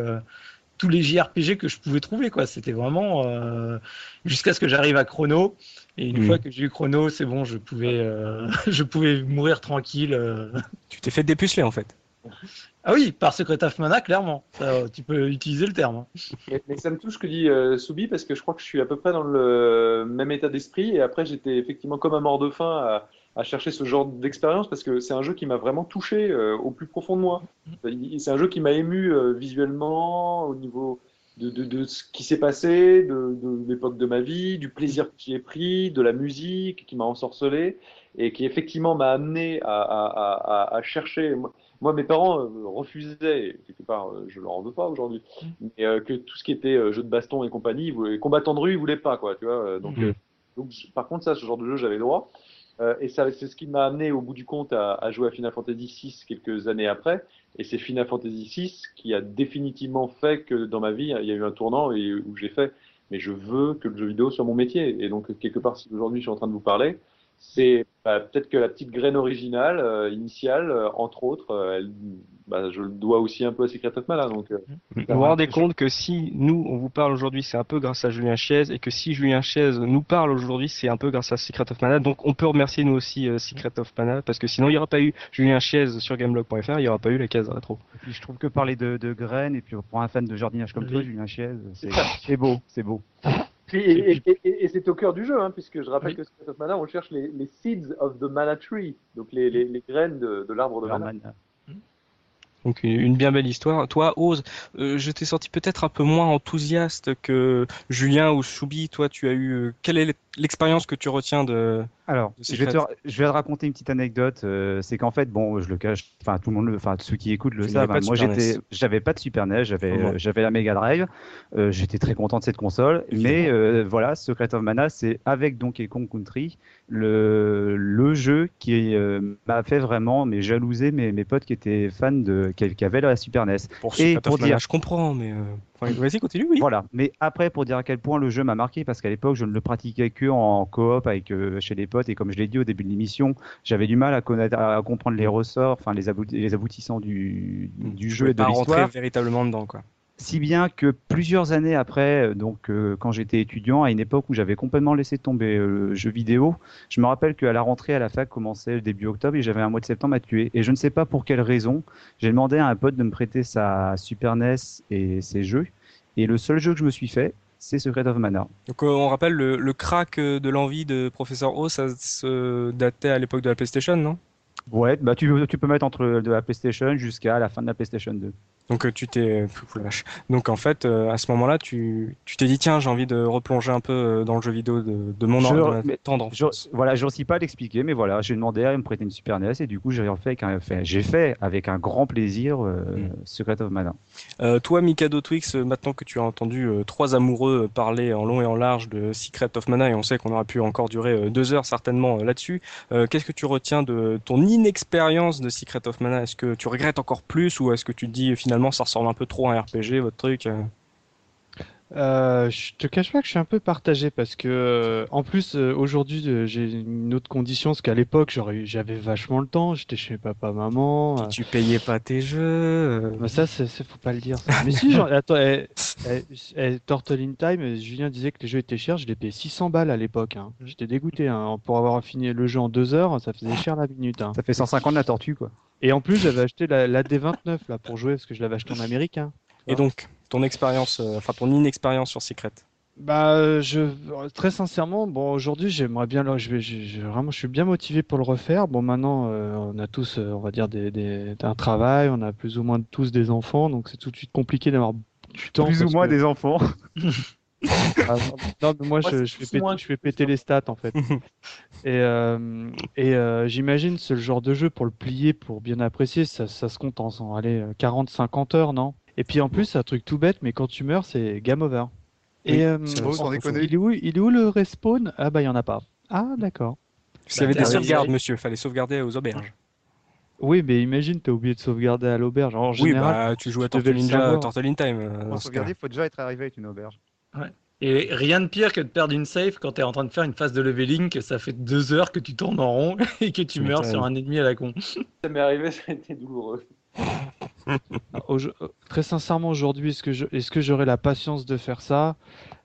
tous 0.80 0.90
les 0.90 1.04
JRPG 1.04 1.58
que 1.58 1.68
je 1.68 1.78
pouvais 1.80 2.00
trouver, 2.00 2.32
quoi. 2.32 2.48
C'était 2.48 2.72
vraiment 2.72 3.80
jusqu'à 4.26 4.56
ce 4.56 4.60
que 4.60 4.68
j'arrive 4.68 4.98
à 4.98 5.06
Chrono. 5.06 5.56
Et 5.98 6.08
une 6.08 6.24
mm. 6.24 6.26
fois 6.26 6.40
que 6.40 6.50
j'ai 6.50 6.64
eu 6.64 6.70
Chrono, 6.70 7.10
c'est 7.10 7.26
bon, 7.26 7.44
je 7.44 7.58
pouvais, 7.58 8.00
euh, 8.00 8.48
je 8.68 8.84
pouvais 8.84 9.22
mourir 9.22 9.62
tranquille. 9.62 10.14
Euh. 10.14 10.52
Tu 10.90 11.02
t'es 11.02 11.12
fait 11.12 11.24
dépuceler 11.24 11.64
en 11.64 11.72
fait. 11.72 11.96
Ah 12.86 12.94
oui, 12.94 13.12
par 13.12 13.34
Secret 13.34 13.62
of 13.64 13.80
Mana, 13.80 14.00
clairement. 14.00 14.44
tu 14.94 15.04
peux 15.04 15.30
utiliser 15.30 15.66
le 15.66 15.74
terme. 15.74 15.98
Hein. 15.98 16.58
Mais, 16.68 16.78
ça 16.78 16.90
me 16.90 16.98
touche 16.98 17.16
ce 17.16 17.18
que 17.18 17.28
dit 17.28 17.50
euh, 17.50 17.78
Soubi 17.78 18.08
parce 18.08 18.24
que 18.24 18.34
je 18.34 18.42
crois 18.42 18.54
que 18.54 18.62
je 18.62 18.66
suis 18.66 18.80
à 18.80 18.86
peu 18.86 18.96
près 18.96 19.12
dans 19.12 19.24
le 19.24 20.06
même 20.08 20.32
état 20.32 20.48
d'esprit. 20.48 20.96
Et 20.96 21.02
après, 21.02 21.26
j'étais 21.26 21.58
effectivement 21.58 21.98
comme 21.98 22.14
un 22.14 22.22
mort 22.22 22.40
de 22.40 22.50
faim 22.50 23.02
à, 23.36 23.44
chercher 23.44 23.72
ce 23.72 23.84
genre 23.84 24.06
d'expérience 24.06 24.70
parce 24.70 24.84
que 24.84 25.02
c'est 25.02 25.14
un 25.14 25.22
jeu 25.22 25.34
qui 25.34 25.46
m'a 25.46 25.58
vraiment 25.58 25.84
touché 25.84 26.34
au 26.34 26.72
plus 26.72 26.88
profond 26.88 27.18
de 27.18 27.22
moi. 27.22 27.44
C'est 28.18 28.32
un 28.32 28.38
jeu 28.38 28.48
qui 28.48 28.62
m'a 28.62 28.72
ému 28.72 29.14
visuellement, 29.36 30.46
au 30.46 30.56
niveau 30.56 31.02
de, 31.38 31.50
de, 31.50 31.64
de, 31.64 31.86
ce 31.86 32.04
qui 32.12 32.24
s'est 32.24 32.40
passé, 32.40 33.04
de, 33.04 33.38
de 33.42 33.66
l'époque 33.68 33.98
de 33.98 34.06
ma 34.06 34.22
vie, 34.22 34.58
du 34.58 34.70
plaisir 34.70 35.06
que 35.06 35.14
j'y 35.18 35.34
ai 35.34 35.40
pris, 35.40 35.92
de 35.92 36.02
la 36.02 36.14
musique 36.14 36.86
qui 36.86 36.96
m'a 36.96 37.06
ensorcelé 37.06 37.80
et 38.18 38.32
qui 38.32 38.46
effectivement 38.46 38.96
m'a 38.96 39.12
amené 39.12 39.62
à, 39.64 39.82
à, 39.82 40.66
à, 40.68 40.76
à, 40.76 40.82
chercher. 40.84 41.36
Moi, 41.82 41.94
mes 41.94 42.04
parents 42.04 42.40
euh, 42.40 42.50
refusaient, 42.66 43.58
quelque 43.66 43.84
part, 43.84 44.10
euh, 44.10 44.26
je 44.28 44.40
leur 44.40 44.52
en 44.52 44.62
veux 44.62 44.72
pas 44.72 44.88
aujourd'hui, 44.88 45.22
mm. 45.42 45.68
mais 45.78 45.86
euh, 45.86 46.00
que 46.00 46.14
tout 46.14 46.38
ce 46.38 46.44
qui 46.44 46.52
était 46.52 46.76
jeu 46.94 47.04
de 47.04 47.10
baston 47.10 47.44
et 47.44 47.50
compagnie, 47.50 47.94
combattants 48.20 48.54
de 48.54 48.60
rue, 48.60 48.74
ils 48.74 48.78
voulaient 48.78 48.98
pas, 48.98 49.18
quoi, 49.18 49.36
tu 49.36 49.46
vois. 49.46 49.80
Donc, 49.80 49.98
mm. 49.98 50.14
donc, 50.56 50.72
par 50.94 51.08
contre, 51.08 51.24
ça, 51.24 51.36
ce 51.36 51.46
genre 51.46 51.58
de 51.58 51.66
jeu, 51.66 51.76
j'avais 51.78 51.96
le 51.96 52.02
droit. 52.02 52.32
Euh, 52.80 52.96
et 53.00 53.08
c'est 53.08 53.32
ce 53.32 53.56
qui 53.56 53.68
m'a 53.68 53.86
amené 53.86 54.12
au 54.12 54.22
bout 54.22 54.34
du 54.34 54.46
compte 54.46 54.74
à, 54.74 54.96
à, 54.96 55.12
jouer 55.12 55.28
à 55.28 55.32
Final 55.32 55.52
Fantasy 55.52 55.86
VI 55.86 56.24
quelques 56.28 56.68
années 56.68 56.88
après. 56.88 57.24
Et 57.58 57.64
c'est 57.64 57.78
Final 57.78 58.08
Fantasy 58.08 58.52
VI 58.56 58.82
qui 58.96 59.14
a 59.14 59.22
définitivement 59.22 60.08
fait 60.08 60.44
que 60.44 60.66
dans 60.66 60.80
ma 60.80 60.92
vie, 60.92 61.16
il 61.20 61.26
y 61.26 61.32
a 61.32 61.36
eu 61.36 61.44
un 61.44 61.52
tournant 61.52 61.92
et 61.92 62.14
où 62.14 62.36
j'ai 62.36 62.50
fait, 62.50 62.74
mais 63.12 63.20
je 63.20 63.32
veux 63.32 63.76
que 63.76 63.88
le 63.88 63.98
jeu 63.98 64.08
vidéo 64.08 64.32
soit 64.32 64.46
mon 64.46 64.56
métier. 64.56 65.04
Et 65.04 65.10
donc, 65.10 65.38
quelque 65.40 65.60
part, 65.60 65.78
si 65.78 65.88
aujourd'hui 65.94 66.20
je 66.20 66.26
suis 66.26 66.32
en 66.32 66.36
train 66.36 66.48
de 66.48 66.54
vous 66.54 66.60
parler, 66.60 66.98
c'est 67.44 67.86
bah, 68.06 68.20
peut-être 68.20 68.50
que 68.50 68.58
la 68.58 68.70
petite 68.70 68.90
graine 68.90 69.16
originale, 69.16 69.80
euh, 69.80 70.10
initiale, 70.10 70.72
euh, 70.72 70.90
entre 70.96 71.24
autres, 71.24 71.52
euh, 71.52 71.78
elle, 71.78 71.92
bah, 72.48 72.70
je 72.72 72.82
le 72.82 72.90
dois 72.90 73.20
aussi 73.20 73.46
un 73.46 73.54
peu 73.54 73.64
à 73.64 73.68
Secret 73.68 73.92
of 73.96 74.08
Mana. 74.08 74.28
Donc, 74.28 74.52
vous 74.52 75.04
vous 75.08 75.20
rendez 75.22 75.48
compte 75.48 75.74
que 75.74 75.88
si 75.88 76.32
nous, 76.36 76.66
on 76.68 76.78
vous 76.78 76.90
parle 76.90 77.12
aujourd'hui, 77.12 77.44
c'est 77.44 77.58
un 77.58 77.64
peu 77.64 77.80
grâce 77.80 78.06
à 78.06 78.10
Julien 78.10 78.36
Chiez, 78.36 78.72
et 78.72 78.80
que 78.80 78.90
si 78.90 79.14
Julien 79.14 79.42
Chiez 79.42 79.72
nous 79.72 80.02
parle 80.02 80.32
aujourd'hui, 80.32 80.70
c'est 80.70 80.90
un 80.90 80.98
peu 80.98 81.12
grâce 81.12 81.32
à 81.32 81.38
Secret 81.38 81.66
of 81.70 81.82
Mana. 81.82 82.00
Donc 82.00 82.26
on 82.26 82.34
peut 82.34 82.48
remercier 82.48 82.84
nous 82.84 82.94
aussi 82.94 83.30
Secret 83.40 83.78
of 83.78 83.94
Mana, 83.98 84.22
parce 84.22 84.40
que 84.40 84.48
sinon 84.48 84.68
il 84.68 84.72
n'y 84.72 84.78
aurait 84.78 84.88
pas 84.88 85.02
eu 85.02 85.14
Julien 85.32 85.60
Chiez 85.60 85.88
sur 86.00 86.18
gameblog.fr, 86.18 86.80
il 86.80 86.82
n'y 86.82 86.88
aurait 86.88 87.00
pas 87.00 87.12
eu 87.12 87.18
la 87.18 87.28
case 87.28 87.50
rétro. 87.50 87.78
Et 87.96 87.98
puis 88.00 88.14
je 88.14 88.22
trouve 88.22 88.38
que 88.38 88.48
parler 88.48 88.76
de, 88.76 88.98
de 88.98 89.14
graines, 89.14 89.56
et 89.56 89.62
puis 89.62 89.78
pour 89.90 90.02
un 90.02 90.08
fan 90.08 90.26
de 90.26 90.36
jardinage 90.36 90.74
comme 90.74 90.88
toi, 90.88 91.02
Julien 91.02 91.26
Chiez, 91.26 91.52
c'est 92.26 92.38
beau, 92.38 92.58
c'est 92.68 92.84
beau. 92.84 93.02
Et, 93.74 94.68
c'est 94.68 94.88
au 94.88 94.96
cœur 94.96 95.14
du 95.14 95.26
jeu, 95.26 95.42
hein, 95.42 95.52
puisque 95.52 95.82
je 95.82 95.90
rappelle 95.90 96.16
que 96.16 96.24
Secret 96.24 96.50
of 96.50 96.58
Mana, 96.58 96.78
on 96.78 96.86
cherche 96.86 97.12
les, 97.12 97.48
seeds 97.48 97.94
of 98.00 98.20
the 98.20 98.24
mana 98.24 98.56
tree, 98.56 98.96
donc 99.16 99.28
les, 99.32 99.50
les, 99.50 99.84
graines 99.88 100.20
de, 100.20 100.46
de 100.48 100.54
l'arbre 100.54 100.82
de 100.82 100.88
mana. 100.88 101.12
Donc 102.66 102.84
une 102.84 103.18
bien 103.18 103.32
belle 103.32 103.48
histoire. 103.48 103.88
Toi, 103.88 104.14
Ose, 104.18 104.44
euh, 104.78 104.98
je 104.98 105.12
t'ai 105.12 105.26
senti 105.26 105.50
peut-être 105.50 105.84
un 105.84 105.90
peu 105.90 106.04
moins 106.04 106.28
enthousiaste 106.28 107.12
que 107.22 107.68
Julien 107.90 108.32
ou 108.32 108.42
Soubi. 108.42 108.88
Toi, 108.88 109.10
tu 109.10 109.28
as 109.28 109.34
eu 109.34 109.52
euh, 109.52 109.74
quelle 109.82 109.98
est 109.98 110.16
l'expérience 110.38 110.86
que 110.86 110.96
tu 110.96 111.10
retiens 111.10 111.44
de 111.44 111.84
Alors, 112.08 112.34
je, 112.40 112.56
vais 112.56 112.66
te, 112.66 112.78
je 113.06 113.18
vais 113.18 113.26
te 113.26 113.32
raconter 113.32 113.68
une 113.68 113.74
petite 113.74 113.90
anecdote. 113.90 114.42
Euh, 114.44 114.82
c'est 114.82 114.98
qu'en 114.98 115.12
fait, 115.12 115.32
bon, 115.32 115.60
je 115.62 115.70
le 115.70 115.78
cache. 115.78 116.14
Enfin, 116.22 116.38
tout 116.40 116.50
le 116.50 116.56
monde, 116.56 116.74
enfin 116.76 116.96
ceux 117.00 117.16
qui 117.16 117.32
écoutent 117.32 117.56
le 117.56 117.68
savent. 117.68 117.92
Hein. 117.92 118.00
moi, 118.04 118.16
j'étais, 118.16 118.58
j'avais 118.72 119.00
pas 119.00 119.14
de 119.14 119.20
Super 119.20 119.46
NES. 119.46 119.64
J'avais, 119.64 120.18
j'avais 120.18 120.42
la 120.42 120.52
Mega 120.52 120.74
Drive. 120.74 121.08
j'étais 121.70 121.98
très 121.98 122.16
content 122.16 122.40
de 122.40 122.44
cette 122.44 122.58
console. 122.58 123.06
Mais 123.12 123.84
voilà, 123.84 124.16
Secret 124.16 124.54
of 124.54 124.62
Mana, 124.62 124.90
c'est 124.90 125.20
avec 125.26 125.58
Donkey 125.58 125.88
Kong 125.88 126.10
Country 126.10 126.58
le, 126.90 127.78
le 127.78 128.14
jeu 128.14 128.50
qui 128.60 128.96
m'a 129.48 129.64
fait 129.64 129.80
vraiment 129.80 130.26
mais 130.26 130.42
jalouser 130.42 130.92
mes, 130.92 131.12
mes 131.12 131.24
potes 131.24 131.46
qui 131.46 131.54
étaient 131.54 131.90
fans 131.90 132.12
de 132.12 132.54
qui 132.56 132.86
avait 132.86 133.02
la 133.02 133.16
Super 133.16 133.46
NES. 133.46 133.58
Pour 133.82 134.00
et 134.00 134.20
pour 134.20 134.38
dire, 134.38 134.60
je 134.60 134.68
comprends, 134.68 135.14
mais 135.14 135.32
euh, 135.32 135.36
vas-y, 135.92 136.20
continue. 136.20 136.48
Oui. 136.50 136.60
Voilà. 136.60 136.86
Mais 136.94 137.12
après, 137.20 137.50
pour 137.50 137.66
dire 137.66 137.78
à 137.78 137.84
quel 137.84 137.98
point 137.98 138.20
le 138.20 138.30
jeu 138.30 138.44
m'a 138.44 138.56
marqué, 138.56 138.84
parce 138.84 139.02
qu'à 139.02 139.10
l'époque, 139.10 139.36
je 139.36 139.46
ne 139.46 139.52
le 139.52 139.62
pratiquais 139.62 140.10
que 140.10 140.28
en 140.28 140.66
coop 140.66 141.08
avec 141.08 141.32
euh, 141.32 141.60
chez 141.60 141.76
les 141.76 141.88
potes, 141.88 142.10
et 142.10 142.16
comme 142.16 142.32
je 142.32 142.38
l'ai 142.38 142.48
dit 142.48 142.60
au 142.60 142.64
début 142.64 142.84
de 142.84 142.90
l'émission, 142.90 143.36
j'avais 143.64 143.88
du 143.88 143.96
mal 143.96 144.14
à, 144.14 144.22
connaître, 144.22 144.58
à 144.58 144.82
comprendre 144.82 145.18
les 145.18 145.28
ressorts, 145.28 145.78
enfin 145.80 145.94
les, 145.94 146.12
les 146.32 146.54
aboutissants 146.54 147.00
du, 147.00 147.72
du 147.78 148.10
jeu 148.10 148.30
et 148.30 148.34
de 148.34 148.44
l'histoire. 148.44 148.88
véritablement 148.88 149.46
dedans, 149.46 149.66
quoi. 149.66 149.84
Si 150.24 150.40
bien 150.40 150.70
que 150.70 150.96
plusieurs 151.10 151.52
années 151.52 151.76
après, 151.76 152.30
euh, 152.30 152.34
donc 152.34 152.70
euh, 152.70 152.96
quand 152.98 153.12
j'étais 153.12 153.42
étudiant, 153.42 153.84
à 153.84 153.92
une 153.92 154.00
époque 154.00 154.24
où 154.30 154.34
j'avais 154.34 154.56
complètement 154.56 154.94
laissé 154.94 155.18
tomber 155.18 155.58
euh, 155.58 155.90
le 155.90 155.96
jeu 155.96 156.12
vidéo, 156.12 156.56
je 156.88 157.02
me 157.02 157.08
rappelle 157.08 157.36
qu'à 157.36 157.52
la 157.52 157.62
rentrée 157.62 157.94
à 157.94 158.00
la 158.00 158.08
fac 158.08 158.30
commençait 158.30 158.76
le 158.76 158.80
début 158.80 159.06
octobre 159.08 159.36
et 159.36 159.42
j'avais 159.42 159.60
un 159.60 159.70
mois 159.70 159.82
de 159.82 159.86
septembre 159.86 160.16
à 160.16 160.22
tuer. 160.22 160.50
Et 160.54 160.64
je 160.64 160.72
ne 160.72 160.78
sais 160.78 160.92
pas 160.92 161.06
pour 161.06 161.26
quelle 161.26 161.42
raison, 161.42 161.84
j'ai 162.20 162.30
demandé 162.30 162.58
à 162.58 162.68
un 162.68 162.76
pote 162.78 162.96
de 162.96 163.04
me 163.04 163.12
prêter 163.12 163.44
sa 163.44 163.98
Super 163.98 164.38
NES 164.38 164.56
et 164.92 165.20
ses 165.20 165.44
jeux. 165.44 165.68
Et 166.16 166.26
le 166.26 166.38
seul 166.38 166.58
jeu 166.58 166.72
que 166.72 166.80
je 166.80 166.86
me 166.86 166.90
suis 166.90 167.10
fait, 167.10 167.34
c'est 167.60 167.78
Secret 167.78 168.08
of 168.08 168.16
Mana. 168.16 168.48
Donc 168.70 168.82
on 168.82 169.10
rappelle 169.10 169.34
le, 169.34 169.58
le 169.58 169.74
crack 169.74 170.22
de 170.22 170.50
l'envie 170.50 170.86
de 170.86 171.10
Professeur 171.10 171.58
O, 171.58 171.68
ça 171.68 171.90
se 171.98 172.72
datait 172.72 173.10
à 173.10 173.20
l'époque 173.20 173.42
de 173.42 173.50
la 173.50 173.56
PlayStation, 173.56 173.98
non? 173.98 174.18
Ouais, 174.72 174.96
bah 174.96 175.16
tu, 175.16 175.30
tu 175.50 175.58
peux 175.58 175.68
mettre 175.68 175.86
entre 175.86 176.22
de 176.22 176.32
la 176.32 176.42
PlayStation 176.42 176.96
jusqu'à 176.96 177.40
la 177.40 177.50
fin 177.50 177.62
de 177.62 177.68
la 177.68 177.74
PlayStation 177.74 178.14
2. 178.14 178.32
Donc 178.70 178.86
euh, 178.86 178.92
tu 178.94 179.08
t'es 179.08 179.46
donc 180.30 180.48
en 180.48 180.56
fait 180.56 180.86
euh, 180.86 181.12
à 181.12 181.18
ce 181.18 181.30
moment-là 181.32 181.58
tu 181.58 182.16
tu 182.24 182.38
t'es 182.38 182.46
dit 182.46 182.58
tiens 182.58 182.80
j'ai 182.80 182.90
envie 182.90 183.06
de 183.06 183.22
replonger 183.22 183.72
un 183.72 183.82
peu 183.82 183.92
euh, 183.92 184.24
dans 184.24 184.38
le 184.38 184.42
jeu 184.42 184.52
vidéo 184.52 184.82
de, 184.82 185.14
de 185.20 185.26
mon 185.26 185.42
je, 185.42 185.96
tendre 185.98 186.30
je, 186.32 186.46
voilà 186.72 186.96
je 186.96 187.06
sais 187.10 187.26
pas 187.26 187.40
l'expliquer 187.40 187.84
mais 187.84 187.92
voilà 187.92 188.22
j'ai 188.22 188.36
demandé 188.36 188.64
à 188.64 188.76
me 188.78 188.82
prêter 188.82 189.04
une 189.04 189.12
Super 189.12 189.38
NES 189.40 189.52
et 189.60 189.68
du 189.68 189.82
coup 189.82 189.92
j'ai 189.92 190.08
fait 190.22 190.40
j'ai 190.84 191.04
fait 191.04 191.36
avec 191.42 191.68
un 191.68 191.78
grand 191.78 192.08
plaisir 192.08 192.60
mm. 192.60 193.10
Secret 193.26 193.62
of 193.62 193.70
Mana. 193.70 193.96
toi 194.64 194.82
Mikado 194.82 195.20
Twix 195.20 195.56
maintenant 195.56 195.92
que 195.92 196.06
tu 196.06 196.20
as 196.20 196.24
entendu 196.24 196.70
trois 196.88 197.16
amoureux 197.16 197.70
parler 197.74 198.14
en 198.14 198.24
long 198.24 198.42
et 198.42 198.46
en 198.46 198.56
large 198.56 198.88
de 198.88 199.12
Secret 199.12 199.50
of 199.58 199.68
Mana 199.68 199.90
et 199.90 199.94
on 199.94 200.04
sait 200.04 200.18
qu'on 200.18 200.32
aurait 200.32 200.46
pu 200.46 200.62
encore 200.62 200.88
durer 200.88 201.30
deux 201.30 201.54
heures 201.54 201.66
certainement 201.66 202.16
là-dessus 202.16 202.62
qu'est-ce 202.90 203.26
que 203.26 203.34
tu 203.34 203.46
retiens 203.46 203.84
de 203.84 204.22
ton 204.24 204.42
inexpérience 204.42 205.42
de 205.42 205.50
Secret 205.50 205.86
of 205.86 206.00
Mana? 206.00 206.24
Est-ce 206.24 206.38
que 206.38 206.56
tu 206.56 206.70
regrettes 206.70 207.00
encore 207.00 207.24
plus 207.24 207.60
ou 207.60 207.74
est-ce 207.74 207.84
que 207.84 207.92
tu 207.92 208.08
te 208.08 208.12
dis 208.12 208.36
finalement 208.36 208.53
ça 208.72 208.84
ressemble 208.84 209.08
un 209.08 209.14
peu 209.14 209.26
trop 209.26 209.50
à 209.50 209.54
un 209.54 209.62
RPG 209.62 210.00
votre 210.02 210.18
truc 210.18 210.46
euh 210.46 210.62
euh, 211.96 212.50
je 212.50 212.74
te 212.76 212.88
cache 212.88 213.12
pas 213.12 213.20
que 213.20 213.26
je 213.26 213.32
suis 213.32 213.40
un 213.40 213.46
peu 213.46 213.60
partagé 213.60 214.10
parce 214.10 214.36
que 214.36 214.48
euh, 214.48 215.06
en 215.12 215.22
plus 215.22 215.56
euh, 215.56 215.76
aujourd'hui 215.76 216.24
j'ai 216.48 216.72
une 216.72 217.14
autre 217.14 217.30
condition 217.30 217.70
parce 217.70 217.84
qu'à 217.84 217.94
l'époque 217.94 218.36
j'avais 218.64 218.96
vachement 218.96 219.40
le 219.40 219.46
temps, 219.46 219.76
j'étais 219.76 219.96
chez 219.96 220.18
papa 220.18 220.52
maman. 220.52 221.28
Tu 221.28 221.44
payais 221.44 221.78
pas 221.78 222.00
tes 222.00 222.22
jeux. 222.22 223.14
Bah 223.20 223.28
ça 223.28 223.46
c'est 223.46 223.68
faut 223.84 224.00
pas 224.00 224.12
le 224.12 224.20
dire. 224.20 224.40
Ça. 224.40 224.54
Mais 224.66 224.72
si 224.72 224.92
genre, 224.92 225.12
attends, 225.12 225.36
eh, 225.36 225.68
eh, 226.10 226.24
eh, 226.56 226.80
Turtle 226.80 227.22
in 227.22 227.34
Time, 227.38 227.76
Julien 227.76 228.10
disait 228.10 228.32
que 228.32 228.40
les 228.42 228.48
jeux 228.48 228.60
étaient 228.60 228.78
chers, 228.78 228.98
je 228.98 229.06
les 229.06 229.16
payé 229.16 229.32
600 229.32 229.70
balles 229.70 229.92
à 229.92 229.98
l'époque. 229.98 230.36
Hein. 230.36 230.52
J'étais 230.66 230.88
dégoûté 230.88 231.28
hein. 231.28 231.58
pour 231.64 231.78
avoir 231.78 232.04
fini 232.04 232.34
le 232.34 232.48
jeu 232.48 232.60
en 232.60 232.70
deux 232.70 232.96
heures, 232.96 233.22
ça 233.22 233.34
faisait 233.34 233.56
cher 233.56 233.76
la 233.76 233.86
minute. 233.86 234.22
Hein. 234.24 234.32
Ça 234.36 234.42
fait 234.42 234.54
150 234.54 234.96
la 234.96 235.04
tortue 235.04 235.36
quoi. 235.36 235.52
Et 235.84 235.92
en 235.92 236.02
plus 236.02 236.18
j'avais 236.18 236.42
acheté 236.42 236.66
la, 236.66 236.88
la, 236.88 237.04
D29 237.04 237.60
là 237.68 237.78
pour 237.78 237.98
jouer 237.98 238.14
parce 238.14 238.26
que 238.26 238.34
je 238.34 238.42
l'avais 238.42 238.56
acheté 238.56 238.74
en 238.74 238.80
américain. 238.80 239.32
Et 239.68 239.76
donc 239.76 240.08
ton 240.30 240.42
expérience, 240.42 241.00
euh, 241.00 241.18
enfin 241.18 241.34
ton 241.34 241.52
inexpérience 241.52 242.10
sur 242.10 242.22
Secret 242.22 242.52
bah, 242.96 243.60
je 243.60 243.88
très 244.36 244.52
sincèrement, 244.52 245.08
bon 245.08 245.34
aujourd'hui 245.34 245.72
j'aimerais 245.72 246.06
bien, 246.06 246.38
je 246.38 246.52
vais, 246.52 246.62
je, 246.62 247.02
vraiment, 247.02 247.32
je 247.32 247.40
suis 247.40 247.48
bien 247.48 247.66
motivé 247.66 248.04
pour 248.04 248.20
le 248.20 248.24
refaire. 248.24 248.68
Bon 248.68 248.84
maintenant, 248.84 249.30
euh, 249.32 249.56
on 249.56 249.80
a 249.80 249.88
tous, 249.88 250.20
euh, 250.20 250.32
on 250.32 250.40
va 250.40 250.52
dire 250.52 250.68
des, 250.68 250.92
des, 250.92 251.36
un 251.42 251.56
travail, 251.56 252.10
on 252.10 252.22
a 252.22 252.32
plus 252.34 252.60
ou 252.60 252.64
moins 252.64 252.80
tous 252.92 253.12
des 253.12 253.32
enfants, 253.32 253.72
donc 253.72 253.90
c'est 253.90 253.98
tout 253.98 254.12
de 254.12 254.16
suite 254.16 254.32
compliqué 254.32 254.70
d'avoir 254.70 254.94
du 254.94 255.52
temps. 255.52 255.66
Plus 255.66 255.82
ou 255.82 255.90
moins 255.90 256.08
des 256.08 256.24
enfants. 256.24 256.60
ah, 258.10 258.16
non, 258.62 258.74
mais 258.80 258.88
moi, 258.88 259.02
je, 259.02 259.26
je, 259.26 259.36
fais 259.36 259.60
péter, 259.60 259.78
je 259.78 259.86
fais 259.86 259.98
péter 259.98 260.26
les 260.26 260.38
stats 260.38 260.64
en 260.68 260.76
fait. 260.76 260.94
et 261.86 262.00
euh, 262.00 262.70
et 262.98 263.16
j'imagine 263.48 263.98
ce 263.98 264.16
genre 264.16 264.42
de 264.42 264.54
jeu 264.54 264.70
pour 264.70 264.86
le 264.86 264.92
plier, 264.92 265.34
pour 265.34 265.62
bien 265.62 265.80
apprécier, 265.80 266.26
ça, 266.26 266.48
ça 266.48 266.70
se 266.70 266.78
compte 266.78 267.00
en, 267.00 267.08
en 267.08 267.36
allez, 267.36 267.64
40-50 267.80 268.56
heures, 268.56 268.74
non? 268.74 268.94
Et 269.18 269.24
puis 269.24 269.42
en 269.42 269.50
plus, 269.50 269.66
c'est 269.66 269.78
un 269.78 269.84
truc 269.84 270.04
tout 270.04 270.18
bête, 270.18 270.38
mais 270.42 270.54
quand 270.54 270.68
tu 270.68 270.84
meurs, 270.84 271.06
c'est 271.06 271.40
game 271.42 271.62
over. 271.62 271.86
Et 272.46 272.66
euh, 272.66 272.78
il, 272.84 273.74
est 273.74 273.78
où, 273.78 273.92
il 273.92 274.18
est 274.18 274.20
où 274.20 274.30
le 274.30 274.50
respawn? 274.50 275.14
Ah 275.18 275.30
bah 275.30 275.42
il 275.42 275.46
y 275.46 275.48
en 275.48 275.56
a 275.56 275.64
pas. 275.64 275.82
Ah 276.10 276.34
d'accord. 276.38 276.78
Il 277.36 277.42
y 277.42 277.44
avait 277.44 277.54
des 277.54 277.66
sauvegardes, 277.66 278.10
monsieur. 278.10 278.36
Fallait 278.36 278.58
sauvegarder 278.58 279.02
aux 279.02 279.16
auberges. 279.16 279.54
Oui, 280.40 280.62
mais 280.62 280.82
imagine, 280.82 281.22
t'as 281.22 281.32
oublié 281.32 281.56
de 281.56 281.60
sauvegarder 281.60 282.08
à 282.08 282.18
l'auberge. 282.18 282.56
Oui, 282.82 282.94
bah 282.94 283.34
tu 283.38 283.50
joues 283.50 283.64
à 283.64 283.70
Turtle 283.70 283.94
Ninja, 283.94 284.38
Turtle 284.42 284.66
in 284.66 284.74
Time. 284.74 285.00
Euh, 285.00 285.30
Pour 285.30 285.42
sauvegarder, 285.42 285.72
il 285.72 285.78
faut 285.78 285.88
déjà 285.88 286.06
être 286.06 286.20
arrivé 286.20 286.44
avec 286.44 286.58
une 286.58 286.66
auberge. 286.66 287.00
Ouais. 287.36 287.52
Et 287.82 288.08
rien 288.16 288.40
de 288.40 288.48
pire 288.48 288.72
que 288.72 288.80
de 288.80 288.88
perdre 288.88 289.14
une 289.14 289.26
save 289.26 289.60
quand 289.60 289.74
tu 289.74 289.82
es 289.82 289.84
en 289.84 289.92
train 289.92 290.06
de 290.06 290.10
faire 290.10 290.24
une 290.24 290.34
phase 290.34 290.54
de 290.54 290.62
leveling, 290.62 291.10
que 291.10 291.20
ça 291.20 291.38
fait 291.38 291.52
deux 291.52 291.92
heures 291.92 292.14
que 292.14 292.20
tu 292.20 292.34
tournes 292.34 292.62
en 292.62 292.72
rond 292.72 292.98
et 293.22 293.34
que 293.34 293.42
tu 293.42 293.60
meurs 293.60 293.84
sur 293.84 294.04
un 294.04 294.16
ennemi 294.16 294.40
à 294.40 294.44
la 294.44 294.56
con. 294.56 294.74
Ça 295.24 295.30
m'est 295.30 295.40
arrivé, 295.42 295.72
ça 295.72 295.82
a 295.90 295.92
été 295.92 296.16
douloureux. 296.16 296.66
Très 298.90 299.04
sincèrement, 299.04 299.50
aujourd'hui, 299.50 299.90
est-ce 299.90 300.04
que 300.04 300.36
est-ce 300.36 300.52
que 300.52 300.62
j'aurai 300.62 300.86
la 300.86 300.98
patience 300.98 301.46
de 301.46 301.58
faire 301.58 301.82
ça? 301.82 302.16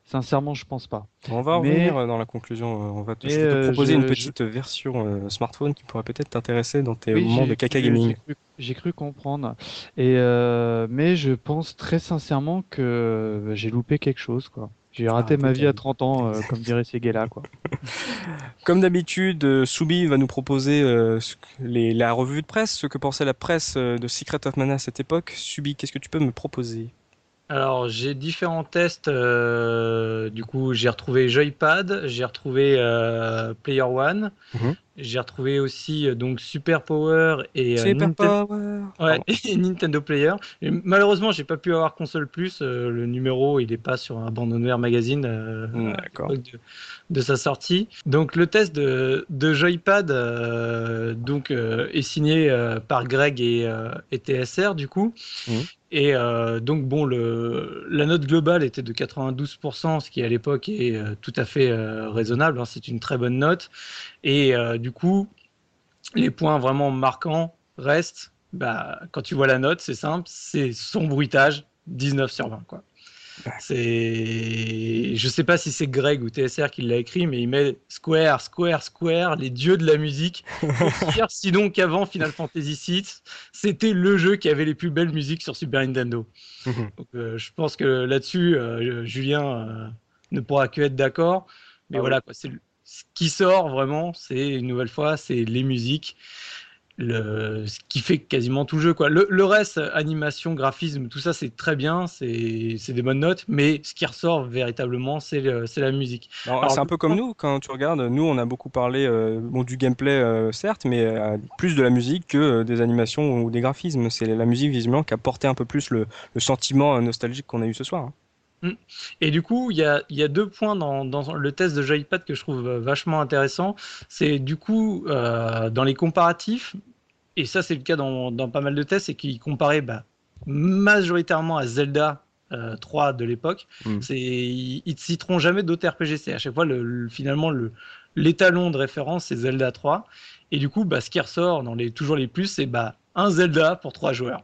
Sincèrement, 0.09 0.55
je 0.55 0.65
pense 0.65 0.87
pas. 0.87 1.07
On 1.31 1.43
va 1.43 1.57
revenir 1.57 1.97
euh, 1.97 2.07
dans 2.07 2.19
la 2.19 2.25
conclusion. 2.25 2.83
Euh, 2.83 2.99
on 2.99 3.03
va 3.03 3.15
te, 3.15 3.27
te 3.27 3.67
proposer 3.67 3.95
une 3.95 4.07
petite 4.07 4.41
version 4.41 5.07
euh, 5.07 5.29
smartphone 5.29 5.75
qui 5.75 5.85
pourrait 5.85 6.03
peut-être 6.03 6.31
t'intéresser 6.31 6.83
dans 6.83 6.95
tes 6.95 7.15
moments 7.15 7.47
de 7.47 7.55
caca 7.55 7.81
gaming. 7.81 8.17
J'ai 8.59 8.75
cru, 8.75 8.93
comprendre. 8.93 9.55
Et 9.97 10.15
mais 10.89 11.17
je 11.17 11.33
pense 11.33 11.77
très 11.77 11.99
sincèrement 11.99 12.63
que 12.71 13.53
j'ai 13.55 13.71
loupé 13.71 13.99
quelque 13.99 14.21
chose, 14.21 14.49
quoi. 14.49 14.71
J'ai 14.99 15.07
ah, 15.07 15.13
raté 15.13 15.37
ma 15.37 15.53
vie 15.53 15.67
à 15.67 15.73
30 15.73 16.03
ans, 16.03 16.29
euh, 16.29 16.41
comme 16.49 16.59
dirait 16.59 16.83
Seguela, 16.83 17.29
quoi. 17.29 17.45
Comme 18.65 18.81
d'habitude, 18.81 19.45
euh, 19.45 19.65
Soubi 19.65 20.07
va 20.07 20.17
nous 20.17 20.27
proposer 20.27 20.83
euh, 20.83 21.21
les, 21.61 21.95
la 21.95 22.13
revue 22.13 22.43
de 22.43 22.47
presse, 22.47 22.73
ce 22.73 22.89
que 22.89 22.99
pensait 22.99 23.25
la 23.25 23.33
presse 23.33 23.77
de 23.77 24.09
Secret 24.09 24.45
of 24.47 24.57
Mana 24.57 24.75
à 24.75 24.79
cette 24.79 24.99
époque. 24.99 25.33
Subi, 25.37 25.77
qu'est-ce 25.77 25.93
que 25.93 26.01
tu 26.01 26.09
peux 26.09 26.19
me 26.19 26.33
proposer? 26.33 26.91
Alors 27.49 27.89
j'ai 27.89 28.15
différents 28.15 28.65
tests. 28.65 29.09
du 29.09 30.45
coup, 30.45 30.75
j'ai 30.75 30.89
retrouvé 30.89 31.29
Joypad, 31.29 32.07
j'ai 32.07 32.25
retrouvé 32.25 32.77
Player 33.63 33.83
One, 33.83 34.31
mhm. 34.55 34.77
J'ai 35.01 35.21
retrouvé 35.21 35.61
aussi 35.61 36.09
euh, 36.09 36.15
donc 36.17 36.41
Super 36.41 36.83
Power 36.83 37.45
et, 37.55 37.79
euh, 37.79 37.95
Ouais, 38.99 39.21
et 39.45 39.57
Nintendo 39.57 40.01
Player. 40.01 40.33
Et 40.61 40.71
malheureusement, 40.71 41.31
j'ai 41.31 41.45
pas 41.45 41.57
pu 41.57 41.73
avoir 41.73 41.95
console 41.95 42.27
plus. 42.27 42.61
Euh, 42.63 42.91
le 42.91 43.07
numéro, 43.07 43.61
il 43.61 43.73
est 43.73 43.79
pas 43.79 43.97
sur 43.97 44.19
un 44.19 44.27
Abandonware 44.27 44.79
Magazine 44.79 45.21
de, 45.21 45.95
de, 47.11 47.21
sa 47.21 47.37
sortie. 47.37 47.89
Donc 48.07 48.35
le 48.35 48.49
test 48.49 48.75
de, 48.75 49.25
de 49.31 49.55
Joypad 49.55 50.09
donc 51.15 51.51
est 51.51 52.03
signé 52.03 52.53
par 52.89 53.05
Greg 53.05 53.41
et, 53.41 53.71
et, 54.11 54.19
TSR 54.19 54.75
du 54.75 54.89
coup. 54.89 55.15
Mmh. 55.47 55.53
Et 55.91 56.13
donc 56.61 56.85
bon, 56.85 57.05
le, 57.05 57.87
la 57.91 58.05
note 58.05 58.27
globale 58.27 58.63
était 58.63 58.83
de 58.83 58.93
92%, 58.93 60.01
ce 60.01 60.11
qui 60.11 60.23
à 60.23 60.29
l'époque 60.29 60.69
est 60.69 61.01
tout 61.21 61.33
à 61.37 61.45
fait 61.45 61.73
raisonnable. 61.73 62.61
Hein, 62.61 62.65
c'est 62.65 62.89
une 62.89 63.01
très 63.01 63.17
bonne 63.17 63.39
note. 63.39 63.71
Et 64.25 64.55
euh, 64.55 64.79
du 64.89 64.93
coup, 64.93 65.29
les 66.15 66.31
points 66.31 66.59
vraiment 66.59 66.91
marquants 66.91 67.55
restent, 67.77 68.33
bah, 68.55 69.03
quand 69.13 69.21
tu 69.21 69.35
vois 69.35 69.47
la 69.47 69.59
note, 69.59 69.83
c'est 69.83 69.95
simple, 69.95 70.25
c'est 70.27 70.73
son 70.73 71.07
bruitage, 71.07 71.67
19 71.89 72.33
sur 72.33 72.49
20. 72.49 72.63
Quoi. 72.67 72.83
C'est, 73.61 75.15
je 75.15 75.29
sais 75.29 75.45
pas 75.45 75.59
si 75.59 75.73
c'est 75.73 75.89
Greg 75.89 76.23
ou 76.23 76.31
TSR 76.31 76.71
qui 76.71 76.81
l'a 76.81 76.97
écrit, 76.97 77.27
mais 77.27 77.43
il 77.43 77.49
met 77.49 77.77
Square, 77.89 78.41
Square, 78.41 78.83
Square, 78.83 79.37
les 79.37 79.51
dieux 79.51 79.77
de 79.77 79.85
la 79.85 79.99
musique. 79.99 80.43
sinon 81.29 81.69
qu'avant 81.69 82.07
Final 82.07 82.33
Fantasy 82.33 82.81
VI, 82.83 83.21
c'était 83.53 83.93
le 83.93 84.17
jeu 84.17 84.37
qui 84.37 84.49
avait 84.49 84.65
les 84.65 84.75
plus 84.75 84.91
belles 84.91 85.13
musiques 85.13 85.43
sur 85.43 85.55
Super 85.55 85.83
Nintendo. 85.83 86.27
Euh, 87.15 87.37
je 87.37 87.51
pense 87.55 87.77
que 87.77 87.85
là-dessus, 87.85 88.57
euh, 88.57 89.05
Julien 89.05 89.93
ne 90.31 90.41
pourra 90.41 90.69
que 90.69 90.81
être 90.81 90.97
d'accord. 90.97 91.47
Mais 91.91 91.99
ah 91.99 92.01
voilà, 92.01 92.21
quoi, 92.23 92.33
c'est 92.33 92.51
ce 92.89 93.05
qui 93.13 93.29
sort 93.29 93.69
vraiment, 93.69 94.15
c'est 94.15 94.49
une 94.49 94.67
nouvelle 94.67 94.89
fois, 94.89 95.19
c'est 95.19 95.45
les 95.45 95.63
musiques, 95.63 96.17
le, 96.97 97.67
ce 97.67 97.81
qui 97.91 98.01
fait 98.01 98.17
quasiment 98.17 98.65
tout 98.65 98.77
le 98.77 98.83
jeu. 98.83 98.95
Quoi. 98.95 99.11
Le, 99.11 99.45
reste, 99.45 99.79
animation, 99.93 100.55
graphisme, 100.55 101.09
tout 101.09 101.19
ça, 101.19 101.35
c'est 101.35 101.55
très 101.55 101.77
bien, 101.77 102.07
c'est 102.07 102.79
des 102.89 103.03
bonnes 103.03 103.21
notes, 103.21 103.45
mais 103.47 103.83
ce 103.85 103.93
qui 103.93 104.07
ressort 104.07 104.45
véritablement, 104.45 105.21
c'est 105.21 105.43
la 105.43 105.93
musique. 105.93 106.31
C'est 106.45 106.79
un 106.79 106.87
peu 106.87 106.97
comme 106.97 107.15
nous, 107.15 107.35
quand 107.35 107.61
tu 107.61 107.71
regardes, 107.71 108.01
nous, 108.01 108.25
on 108.25 108.39
a 108.39 108.47
beaucoup 108.47 108.71
parlé 108.71 109.05
euh, 109.05 109.39
bon, 109.39 109.65
du 109.65 109.77
gameplay, 109.77 110.13
euh, 110.13 110.51
certes, 110.51 110.87
mais 110.87 111.05
euh, 111.05 111.37
plus 111.59 111.77
de 111.77 111.83
la 111.83 111.91
musique 111.91 112.27
que 112.27 112.63
des 112.63 112.81
animations 112.81 113.43
ou 113.43 113.51
des 113.51 113.61
graphismes. 113.61 114.09
C'est 114.09 114.25
la 114.25 114.47
musique, 114.47 114.71
visiblement, 114.71 115.03
qui 115.03 115.13
a 115.13 115.19
porté 115.19 115.47
un 115.47 115.55
peu 115.55 115.67
plus 115.67 115.91
le, 115.91 116.07
sentiment 116.39 116.99
nostalgique 117.03 117.47
qu'on 117.47 117.61
a 117.61 117.67
eu 117.67 117.75
ce 117.75 117.85
soir. 117.85 118.05
Hein. 118.05 118.13
Mm. 118.63 118.71
Et 119.21 119.31
du 119.31 119.43
coup, 119.43 119.71
il 119.71 119.77
y 119.77 119.85
a, 119.85 120.03
y 120.11 120.23
a, 120.23 120.29
deux 120.29 120.49
points 120.49 120.77
dans, 120.77 121.05
dans, 121.05 121.35
le 121.35 121.53
test 121.53 121.77
de 121.77 121.83
Joypad 121.83 122.25
que 122.25 122.35
je 122.35 122.41
trouve 122.41 122.67
euh, 122.67 122.81
vachement 122.81 123.21
intéressant. 123.21 123.77
C'est 124.09 124.39
du 124.39 124.57
coup, 124.57 125.05
euh, 125.09 125.71
dans 125.71 125.85
les 125.85 125.95
comparatifs, 125.95 126.77
et 127.37 127.45
ça 127.45 127.63
c'est 127.63 127.75
le 127.75 127.83
cas 127.83 127.97
dans, 127.97 128.31
dans, 128.33 128.49
pas 128.49 128.61
mal 128.61 128.75
de 128.75 128.83
tests, 128.83 129.07
c'est 129.07 129.15
qu'ils 129.15 129.39
comparaient 129.39 129.81
bah, 129.81 130.05
majoritairement 130.47 131.57
à 131.57 131.67
Zelda 131.67 132.25
3 132.81 133.09
euh, 133.09 133.13
de 133.13 133.25
l'époque. 133.25 133.67
Mm. 133.85 134.01
C'est 134.01 134.19
Ils 134.19 134.83
ne 134.87 134.97
citeront 134.97 135.39
jamais 135.39 135.63
d'autres 135.63 135.89
RPG. 135.89 136.17
C'est 136.17 136.33
à 136.33 136.39
chaque 136.39 136.55
fois, 136.55 136.65
le, 136.65 137.09
finalement, 137.09 137.53
l'étalon 138.17 138.71
de 138.71 138.77
référence, 138.77 139.27
c'est 139.27 139.37
Zelda 139.37 139.73
3. 139.73 140.07
Et 140.51 140.59
du 140.59 140.69
coup, 140.69 140.85
bah, 140.85 141.01
ce 141.01 141.11
qui 141.11 141.21
ressort 141.21 141.63
dans 141.63 141.75
les, 141.75 141.91
toujours 141.91 142.17
les 142.17 142.27
plus, 142.27 142.47
c'est 142.47 142.67
bah, 142.67 142.97
un 143.15 143.31
Zelda 143.31 143.77
pour 143.77 143.93
trois 143.93 144.13
joueurs. 144.13 144.43